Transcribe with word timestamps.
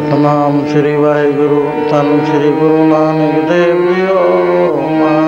ਸਤਨਾਮ 0.00 0.64
ਸ੍ਰੀ 0.66 0.94
ਵਾਹਿਗੁਰੂ 0.96 1.64
ਧੰਨ 1.90 2.24
ਸ੍ਰੀ 2.24 2.50
ਗੁਰੂ 2.50 2.84
ਨਾਨਕ 2.86 3.48
ਦੇਵ 3.48 3.82
ਜੀ 3.86 4.06
ਓ 4.10 5.19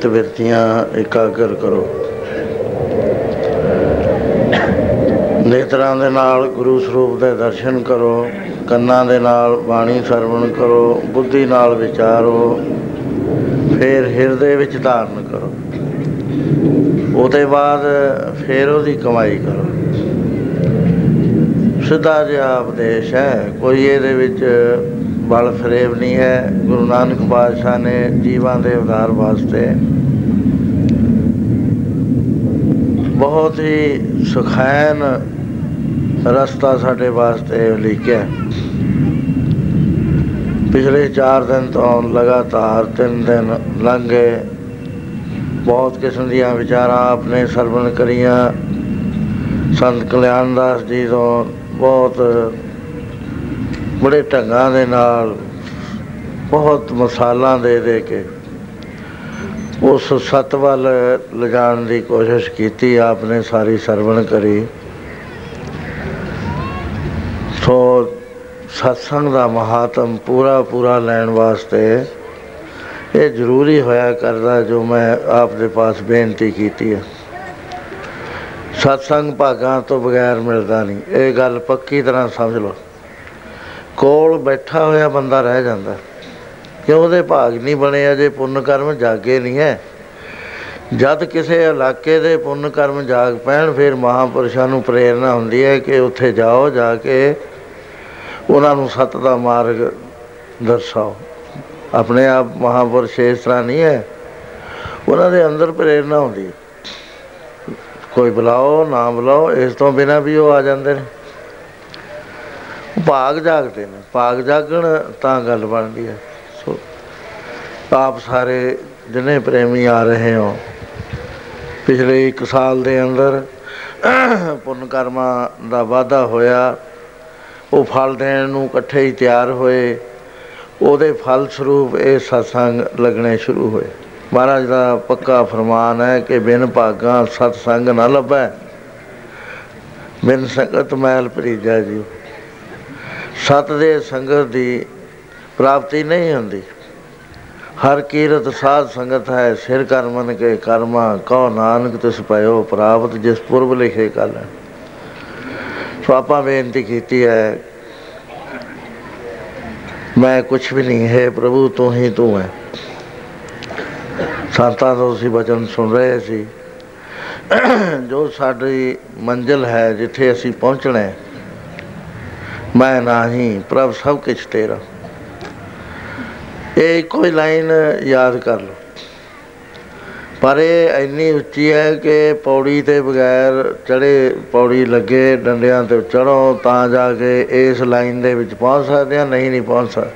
ਚਿੱਤ 0.00 0.12
ਬਿਰਤੀਆਂ 0.12 0.98
ਇਕਾਗਰ 0.98 1.54
ਕਰੋ। 1.54 1.86
ਨੇਤਰਾਂ 5.46 5.96
ਦੇ 5.96 6.08
ਨਾਲ 6.10 6.46
ਗੁਰੂ 6.48 6.78
ਸਰੂਪ 6.80 7.18
ਦੇ 7.20 7.32
ਦਰਸ਼ਨ 7.34 7.78
ਕਰੋ, 7.82 8.26
ਕੰਨਾਂ 8.68 9.04
ਦੇ 9.04 9.18
ਨਾਲ 9.18 9.56
ਬਾਣੀ 9.60 10.00
ਸਰਵਣ 10.08 10.46
ਕਰੋ, 10.48 11.02
ਬੁੱਧੀ 11.06 11.44
ਨਾਲ 11.44 11.74
ਵਿਚਾਰੋ, 11.74 12.60
ਫਿਰ 13.78 14.06
ਹਿਰਦੇ 14.08 14.54
ਵਿੱਚ 14.56 14.76
ਧਾਰਨ 14.82 15.22
ਕਰੋ। 15.24 15.52
ਉਹਦੇ 17.16 17.44
ਬਾਅਦ 17.46 17.84
ਫਿਰ 18.38 18.68
ਉਹਦੀ 18.68 18.92
ਕਮਾਈ 18.96 19.36
ਕਰੋ। 19.38 19.66
ਸਿੱਧਾ 21.88 22.22
ਜਿਹਾ 22.24 22.56
ਉਪਦੇਸ਼ 22.58 23.14
ਹੈ, 23.14 23.48
ਕੋਈ 23.60 23.84
ਇਹਦੇ 23.84 24.14
ਵਿੱਚ 24.14 24.44
ਬਲ 25.30 25.50
ਫਰੇਬ 25.52 25.94
ਨਹੀਂ 25.94 26.14
ਹੈ। 26.16 26.50
ਗੁਰੂ 26.64 26.86
ਨਾਨਕ 26.86 27.18
ਪਾਤਸ਼ਾਹ 27.30 27.78
ਨੇ 27.78 27.92
ਜੀਵਾਂ 28.22 28.58
ਦੇ 28.60 28.74
ਉਧਾਰ 28.74 29.10
ਵਾਸਤੇ 29.10 29.60
ਬਹੁਤ 33.20 33.58
ਹੀ 33.60 34.24
ਸੁਖੈਨ 34.24 35.02
ਰਸਤਾ 36.26 36.76
ਸਾਡੇ 36.78 37.08
ਵਾਸਤੇ 37.08 37.58
ਲਿਖਿਆ 37.76 38.20
ਪਿਛਲੇ 40.72 41.08
4 41.08 41.44
ਦਿਨ 41.44 41.66
ਤੋਂ 41.66 41.90
ਲਗਾਤਾਰ 42.12 42.86
3 42.98 43.20
ਦਿਨ 43.22 43.54
ਲੰਘੇ। 43.82 44.40
ਬਹੁਤ 45.64 45.98
ਕਿਸਮ 45.98 46.28
ਦੀਆਂ 46.28 46.54
ਵਿਚਾਰਾਂ 46.54 46.98
ਆਪਣੇ 47.10 47.46
ਸਰਵਣ 47.46 47.90
ਕਰੀਆਂ। 47.90 48.38
ਸੰਤ 49.74 50.04
ਕਲਿਆਣ 50.04 50.54
ਦਾਸ 50.54 50.82
ਜੀ 50.82 51.04
ਤੋਂ 51.06 51.44
ਬਹੁਤ 51.74 52.20
ਬੜੇ 54.02 54.22
ਢੰਗਾਂ 54.32 54.70
ਦੇ 54.70 54.86
ਨਾਲ, 54.86 55.36
ਬਹੁਤ 56.50 56.92
ਮਸਾਲਾਂ 56.92 57.58
ਦੇ 57.58 57.78
ਦੇ 57.80 58.00
ਕੇ 58.00 58.24
ਉਸ 59.90 60.14
ਸਤ 60.14 60.54
ਵੱਲ 60.54 60.88
ਲਿਜਾਣ 61.34 61.76
ਦੀ 61.76 62.00
ਕੋਸ਼ਿਸ਼ 62.00 62.50
ਕੀਤੀ, 62.50 62.96
ਆਪਨੇ 62.96 63.42
ਸਾਰੀ 63.42 63.78
ਸਰਵਣ 63.78 64.22
ਕਰੀ। 64.22 64.66
ਸੋ 67.64 68.06
ਸਤਸੰਗ 68.74 69.32
ਦਾ 69.32 69.46
ਮਹਾਤਮ 69.46 70.16
ਪੂਰਾ 70.26 70.62
ਪੂਰਾ 70.62 70.98
ਲੈਣ 70.98 71.30
ਵਾਸਤੇ 71.30 72.04
ਇਹ 73.14 73.30
ਜ਼ਰੂਰੀ 73.30 73.80
ਹੋਇਆ 73.80 74.12
ਕਰਦਾ 74.12 74.62
ਜੋ 74.62 74.84
ਮੈਂ 74.84 75.30
ਆਪ 75.30 75.52
ਦੇ 75.52 75.68
ਪਾਸ 75.68 76.02
ਬੇਨਤੀ 76.02 76.50
ਕੀਤੀ 76.50 76.94
ਹੈ। 76.94 77.02
ਸਤਸੰਗ 78.74 79.32
ਭਾਗਾਂ 79.32 79.82
ਤੋਂ 79.82 80.00
ਬਗੈਰ 80.00 80.36
ਮਿਲਦਾ 80.36 80.84
ਨਹੀਂ। 80.84 81.00
ਇਹ 81.08 81.34
ਗੱਲ 81.34 81.58
ਪੱਕੀ 81.58 82.02
ਤਰ੍ਹਾਂ 82.02 82.28
ਸਮਝ 82.28 82.56
ਲਓ। 82.56 82.74
ਕੋਲ 83.96 84.38
ਬੈਠਾ 84.38 84.84
ਹੋਇਆ 84.84 85.08
ਬੰਦਾ 85.08 85.40
ਰਹਿ 85.40 85.62
ਜਾਂਦਾ। 85.62 85.96
ਕਿਉਂ? 86.86 87.04
ਉਹਦੇ 87.04 87.22
ਭਾਗ 87.22 87.54
ਨਹੀਂ 87.54 87.76
ਬਣੇ, 87.76 88.12
ਅਜੇ 88.12 88.28
ਪੁੰਨ 88.28 88.60
ਕਰਮ 88.60 88.92
ਜਾਗੇ 88.92 89.40
ਨਹੀਂ 89.40 89.58
ਹੈ। 89.58 89.79
ਜਦ 91.00 91.24
ਕਿਸੇ 91.24 91.64
ਇਲਾਕੇ 91.64 92.20
ਦੇ 92.20 92.36
ਪੁੰਨ 92.36 92.70
ਕਰਮ 92.70 93.02
ਜਾਗ 93.02 93.36
ਪੈਣ, 93.36 93.72
ਫਿਰ 93.72 93.94
ਮਹਾਪੁਰਸ਼ਾਂ 93.94 94.68
ਨੂੰ 94.68 94.82
ਪ੍ਰੇਰਣਾ 94.82 95.34
ਹੁੰਦੀ 95.34 95.64
ਹੈ 95.64 95.78
ਕਿ 95.78 95.98
ਉੱਥੇ 95.98 96.32
ਜਾਓ, 96.32 96.70
ਜਾ 96.70 96.96
ਕੇ 96.96 97.34
ਉਹਨਾਂ 98.50 98.76
ਨੂੰ 98.76 98.88
ਸਤ 98.88 99.16
ਦਾ 99.16 99.36
ਮਾਰਗ 99.36 99.92
ਦਰਸਾਓ। 100.62 101.16
ਆਪਣੇ 101.94 102.26
ਆਪ 102.28 102.46
ਮਹਾਪੁਰਸ਼ 102.56 103.20
ਇਸ 103.20 103.38
ਤਰ੍ਹਾਂ 103.38 103.62
ਨਹੀਂ 103.62 103.82
ਹੈ। 103.82 104.06
ਉਹਨਾਂ 105.08 105.30
ਦੇ 105.30 105.46
ਅੰਦਰ 105.46 105.72
ਪ੍ਰੇਰਣਾ 105.72 106.18
ਹੁੰਦੀ 106.18 106.46
ਹੈ। 106.46 106.52
ਕੋਈ 108.14 108.30
ਬੁਲਾਓ, 108.30 108.84
ਨਾ 108.84 109.10
ਬੁਲਾਓ, 109.10 109.52
ਇਸ 109.52 109.74
ਤੋਂ 109.74 109.92
ਬਿਨਾ 109.92 110.18
ਵੀ 110.18 110.36
ਉਹ 110.36 110.52
ਆ 110.52 110.62
ਜਾਂਦੇ 110.62 110.94
ਨੇ। 110.94 111.02
ਭਾਗ 113.06 113.38
ਜਾਗਦੇ 113.38 113.86
ਨੇ। 113.86 113.98
ਭਾਗ 114.12 114.40
ਜਾਗਣ 114.40 114.98
ਤਾਂ 115.20 115.40
ਗੱਲ 115.40 115.66
ਬਣਦੀ 115.66 116.08
ਹੈ। 116.08 116.16
ਸੋ 116.64 116.78
ਆਪ 117.92 118.20
ਸਾਰੇ 118.20 118.78
ਜਿਨੇ 119.10 119.38
ਪ੍ਰੇਮੀ 119.38 119.84
ਆ 119.84 120.02
ਰਹੇ 120.02 120.34
ਹੋ 120.34 120.56
ਪਿਛਲੇ 121.90 122.16
1 122.28 122.44
ਸਾਲ 122.44 122.82
ਦੇ 122.82 123.02
ਅੰਦਰ 123.02 123.42
ਪੁੰਨ 124.64 124.86
ਕਰਮਾਂ 124.86 125.68
ਦਾ 125.68 125.82
ਵਾਧਾ 125.82 126.26
ਹੋਇਆ। 126.26 126.76
ਉਹ 127.72 127.84
ਫਲ 127.84 128.14
ਦੇਣ 128.14 128.48
ਨੂੰ 128.48 128.64
ਇਕੱਠੇ 128.64 129.00
ਹੀ 129.00 129.12
ਤਿਆਰ 129.12 129.50
ਹੋਏ। 129.50 129.98
ਉਹਦੇ 130.82 131.12
ਫਲ 131.12 131.48
ਸਰੂਪ 131.48 131.96
ਇਹ 131.96 132.18
ਸਤਸੰਗ 132.18 133.00
ਲੱਗਣੇ 133.00 133.36
ਸ਼ੁਰੂ 133.36 133.68
ਹੋਏ। 133.70 133.84
ਮਹਾਰਾਜ 134.34 134.66
ਦਾ 134.66 134.96
ਪੱਕਾ 134.96 135.42
ਫਰਮਾਨ 135.44 136.00
ਹੈ 136.00 136.20
ਕਿ 136.20 136.38
ਬਿਨ 136.38 136.66
ਭਾਗਾ 136.66 137.24
ਸਤ 137.24 137.54
ਸੰਗ 137.54 137.88
ਨਾ 137.88 138.06
ਲੱਭੈ। 138.06 138.48
ਬਿਨ 140.24 140.46
ਸੰਗਤ 140.46 140.94
ਮੈਲ 140.94 141.28
ਭਰੀਜਾ 141.28 141.80
ਜੀ। 141.80 142.02
ਸਤ 143.48 143.72
ਦੇ 143.72 144.00
ਸੰਗਤ 144.00 144.46
ਦੀ 144.46 144.86
ਪ੍ਰਾਪਤੀ 145.58 146.02
ਨਹੀਂ 146.02 146.34
ਹੁੰਦੀ। 146.34 146.62
ਹਰ 147.80 148.00
ਕੀਰਤ 148.00 148.48
ਸਾਧ 148.50 148.88
ਸੰਗਤ 148.88 149.28
ਹੈ 149.30 149.54
ਸਿਰ 149.56 149.82
ਕਰ 149.84 150.06
ਮਨ 150.06 150.32
ਕੇ 150.34 150.56
ਕਰਮਾ 150.56 151.16
ਕਉ 151.26 151.48
ਨਾਨਕ 151.48 151.96
ਤਿਸ 151.96 152.20
ਪਇਓ 152.20 152.62
ਪ੍ਰਾਪਤ 152.62 153.16
ਜਿਸ 153.16 153.38
ਪੁਰਬ 153.40 153.72
ਲਿਖੇ 153.74 154.08
ਕਲ 154.08 154.32
ਸੋ 156.06 156.12
ਆਪਾਂ 156.12 156.42
ਬੇਨਤੀ 156.42 156.82
ਕੀਤੀ 156.82 157.24
ਹੈ 157.24 157.58
ਮੈਂ 160.18 160.42
ਕੁਛ 160.42 160.72
ਵੀ 160.72 160.82
ਨਹੀਂ 160.82 161.08
ਹੈ 161.08 161.28
ਪ੍ਰਭੂ 161.30 161.68
ਤੂੰ 161.68 161.92
ਹੀ 161.94 162.10
ਤੂੰ 162.10 162.40
ਹੈ 162.40 162.48
ਸੰਤਾਂ 164.52 164.94
ਤੋਂ 164.96 165.14
ਅਸੀਂ 165.14 165.30
ਬਚਨ 165.30 165.66
ਸੁਣ 165.66 165.92
ਰਹੇ 165.92 166.18
ਸੀ 166.20 166.46
ਜੋ 168.08 168.26
ਸਾਡੀ 168.28 168.96
ਮੰਜ਼ਿਲ 169.20 169.64
ਹੈ 169.64 169.92
ਜਿੱਥੇ 169.92 170.32
ਅਸੀਂ 170.32 170.52
ਪਹੁੰਚਣਾ 170.52 170.98
ਹੈ 170.98 171.16
ਮੈਂ 172.76 173.00
ਨਹੀਂ 173.02 173.60
ਪ੍ਰਭ 173.60 173.92
ਸਭ 173.94 174.18
ਕੁਝ 174.18 174.36
ਤੇਰਾ 174.50 174.78
ਇਹ 176.80 177.04
ਕੋਈ 177.04 177.30
ਲਾਈਨ 177.30 177.72
ਯਾਦ 178.02 178.36
ਕਰ 178.36 178.60
ਲਓ। 178.60 178.74
ਪਰ 180.40 180.58
ਇਹ 180.58 181.04
ਇੰਨੀ 181.04 181.30
ਉੱਚੀ 181.30 181.72
ਹੈ 181.72 181.94
ਕਿ 181.94 182.32
ਪੌੜੀ 182.32 182.82
ਤੇ 182.82 183.00
ਬਗੈਰ 183.00 183.74
ਚੜੇ 183.88 184.36
ਪੌੜੀ 184.52 184.84
ਲੱਗੇ 184.84 185.36
ਡੰਡਿਆਂ 185.36 185.84
ਤੇ 185.84 186.00
ਚੜੋ 186.00 186.60
ਤਾਂ 186.64 186.88
ਜਾ 186.88 187.12
ਕੇ 187.12 187.46
ਇਸ 187.50 187.82
ਲਾਈਨ 187.82 188.22
ਦੇ 188.22 188.34
ਵਿੱਚ 188.34 188.54
ਪਹੁੰਚ 188.54 188.86
ਸਕਦੇ 188.86 189.18
ਆ 189.18 189.24
ਨਹੀਂ 189.24 189.50
ਨਹੀਂ 189.50 189.62
ਪਹੁੰਚ 189.62 189.90
ਸਕਦੇ। 189.90 190.10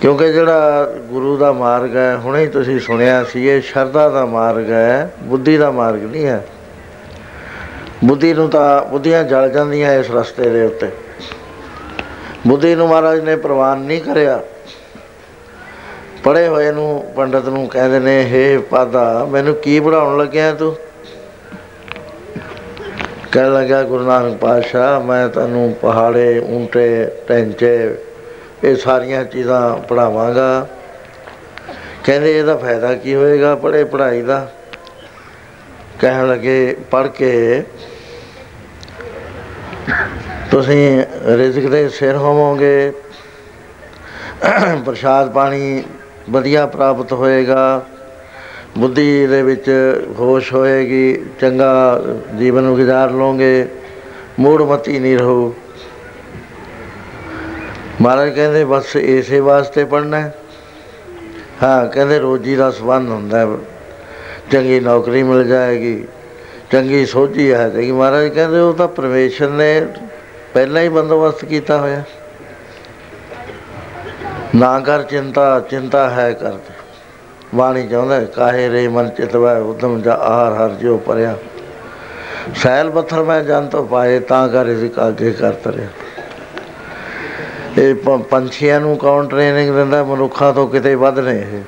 ਕਿਉਂਕਿ 0.00 0.32
ਜਿਹੜਾ 0.32 0.92
ਗੁਰੂ 0.98 1.36
ਦਾ 1.36 1.52
ਮਾਰਗ 1.52 1.96
ਹੈ, 1.96 2.16
ਹੁਣੇ 2.16 2.42
ਹੀ 2.42 2.46
ਤੁਸੀਂ 2.46 2.80
ਸੁਣਿਆ 2.80 3.24
ਸੀ, 3.24 3.48
ਇਹ 3.48 3.60
ਸ਼ਰਧਾ 3.60 4.08
ਦਾ 4.08 4.26
ਮਾਰਗ 4.26 4.70
ਹੈ, 4.70 5.10
ਬੁੱਧੀ 5.22 5.56
ਦਾ 5.56 5.70
ਮਾਰਗ 5.70 6.02
ਨਹੀਂ 6.02 6.26
ਹੈ। 6.26 6.46
ਬੁੱਧੀ 8.04 8.34
ਨੂੰ 8.34 8.48
ਤਾਂ, 8.48 8.84
ਬੁੱਧੀਆਂ 8.84 9.24
ਜਲ 9.24 9.50
ਜਾਂਦੀਆਂ 9.50 9.92
ਇਸ 9.92 10.10
ਰਸਤੇ 10.10 10.50
ਦੇ 10.50 10.62
ਉੱਤੇ। 10.62 10.88
ਬੁੱਧੀ 12.46 12.74
ਨੂੰ 12.74 12.88
ਮਹਾਰਾਜ 12.88 13.20
ਨੇ 13.20 13.36
ਪ੍ਰਵਾਨ 13.36 13.78
ਨਹੀਂ 13.78 14.00
ਕਰਿਆ। 14.00 14.40
ਪੜੇ 16.24 16.46
ਹੋਏ 16.48 16.70
ਨੂੰ 16.72 17.04
ਪੰਡਤ 17.16 17.48
ਨੂੰ 17.48 17.66
ਕਹਿੰਦੇ 17.68 17.98
ਨੇ 17.98 18.22
ਹੇ 18.24 18.58
ਪਾਦਾ, 18.70 19.24
ਮੈਨੂੰ 19.24 19.54
ਕੀ 19.54 19.78
ਪੜਾਉਣ 19.80 20.18
ਲੱਗਿਆ 20.18 20.52
ਤੂੰ? 20.52 20.74
ਕਹਿ 23.32 23.50
ਲੱਗਾ 23.50 23.82
ਗੁਰੂ 23.82 24.04
ਨਾਨਕ 24.04 24.36
ਪਾਤਸ਼ਾਹ, 24.38 25.00
ਮੈਂ 25.00 25.28
ਤੈਨੂੰ 25.28 25.74
ਪਹਾੜੇ 25.82 26.38
ਉਂਟੇ 26.38 27.04
ਟੈਂਚੇ 27.28 27.96
ਇਹ 28.64 28.76
ਸਾਰੀਆਂ 28.76 29.24
ਚੀਜ਼ਾਂ 29.24 29.76
ਪੜਾਵਾਂਗਾ 29.78 30.66
ਕਹਿੰਦੇ, 32.04 32.38
ਇਹਦਾ 32.38 32.56
ਫਾਇਦਾ 32.56 32.94
ਕੀ 32.94 33.14
ਹੋਏਗਾ 33.14 33.54
ਪੜੇ 33.54 33.84
ਪੜਾਈ 33.84 34.22
ਦਾ? 34.22 34.46
ਕਹਿਣ 36.00 36.28
ਲੱਗੇ 36.28 36.76
ਪੜ 36.90 37.06
ਕੇ 37.08 37.62
ਤੁਸੀਂ 40.50 41.02
ਰਿਜ਼ਕ 41.36 41.66
ਦੇ 41.66 41.88
ਸਿਰ 41.88 42.16
ਹੋਵੋਗੇ। 42.16 42.92
ਪ੍ਰਸ਼ਾਦ 44.86 45.32
ਪਾਣੀ 45.32 45.82
ਵਧੀਆ 46.30 46.66
ਪ੍ਰਾਪਤ 46.66 47.12
ਹੋਏਗਾ, 47.12 47.86
ਬੁੱਧੀ 48.78 49.26
ਦੇ 49.26 49.42
ਵਿੱਚ 49.42 49.70
ਹੋਸ਼ 50.18 50.54
ਹੋਏਗੀ, 50.54 51.26
ਚੰਗਾ 51.40 52.02
ਜੀਵਨ 52.38 52.74
ਗੁਜ਼ਾਰ 52.74 53.10
ਲਓਗੇ, 53.10 53.68
ਮੂੜਮਤੀ 54.40 54.98
ਨਹੀਂ 54.98 55.18
ਰਹੋ। 55.18 55.54
ਮਹਾਰਾਜ 58.00 58.30
ਕਹਿੰਦੇ, 58.30 58.64
ਬਸ 58.64 58.96
ਇਸੇ 58.96 59.40
ਵਾਸਤੇ 59.40 59.84
ਪੜਨਾ 59.84 60.30
ਹਾਂ। 61.62 61.86
ਕਹਿੰਦੇ 61.86 62.18
ਰੋਜੀ 62.18 62.56
ਦਾ 62.56 62.70
ਸਬੰਧ 62.70 63.08
ਹੁੰਦਾ 63.08 63.38
ਹੈ। 63.38 63.46
ਚੰਗੀ 64.50 64.80
ਨੌਕਰੀ 64.80 65.22
ਮਿਲ 65.22 65.44
ਜਾਏਗੀ, 65.44 66.04
ਚੰਗੀ 66.72 67.06
ਸੋਝੀ 67.06 67.52
ਹੈ। 67.52 67.68
ਤੇ 67.68 67.92
ਮਹਾਰਾਜ 67.92 68.28
ਕਹਿੰਦੇ, 68.28 68.58
ਉਹ 68.58 68.74
ਤਾਂ 68.74 68.88
ਪਰਮੇਸ਼ਰ 68.88 69.48
ਨੇ 69.48 69.86
ਪਹਿਲਾਂ 70.54 70.82
ਹੀ 70.82 70.88
ਬੰਦੋਬਸਤ 70.88 71.44
ਕੀਤਾ 71.44 71.78
ਹੋਇਆ। 71.78 72.02
ਨਾ 74.54 74.78
ਕਰ 74.80 75.02
ਚਿੰਤਾ 75.02 75.60
ਚਿੰਤਾ 75.60 76.08
ਹੈ 76.10 76.30
ਕਰ। 76.32 76.52
ਬਾਣੀ 77.54 77.86
ਚਾਹੁੰਦਾ 77.88 78.20
ਕਾਹੇ 78.26 78.68
ਰੇ 78.70 78.86
ਮਨ 78.88 79.08
ਚਿਤਵੈ 79.08 79.56
ਉਦਮ 79.58 80.00
ਜਾ 80.02 80.14
ਆਹਰ 80.14 80.52
ਹਰ 80.54 80.74
ਜੋ 80.74 80.96
ਪਰਿਆ। 80.98 81.36
ਸੈਲ 82.54 82.90
ਪੱਥਰ 82.90 83.22
ਮੈਂ 83.22 83.42
ਜਨ 83.42 83.66
ਤੋਂ 83.66 83.86
ਪਾਏ, 83.86 84.18
ਤਾਂ 84.20 84.48
ਕਰ 84.48 84.66
ਇਸ 84.66 84.90
ਅੱਗੇ 85.08 85.32
ਕਰਤ 85.32 85.66
ਰਿਹਾ 85.66 85.88
ਇਹ 87.78 87.94
ਪੰਛੀਆਂ 88.30 88.80
ਨੂੰ 88.80 88.96
ਕੌਣ 88.96 89.28
ਟ੍ਰੇਨਿੰਗ 89.28 89.74
ਦਿੰਦਾ, 89.74 90.02
ਮਨੁੱਖਾਂ 90.04 90.52
ਤੋਂ 90.52 90.68
ਕਿਤੇ 90.68 90.94
ਵੱਧ 90.94 91.18
ਨੇ 91.18 91.38
ਇਹ। 91.38 91.62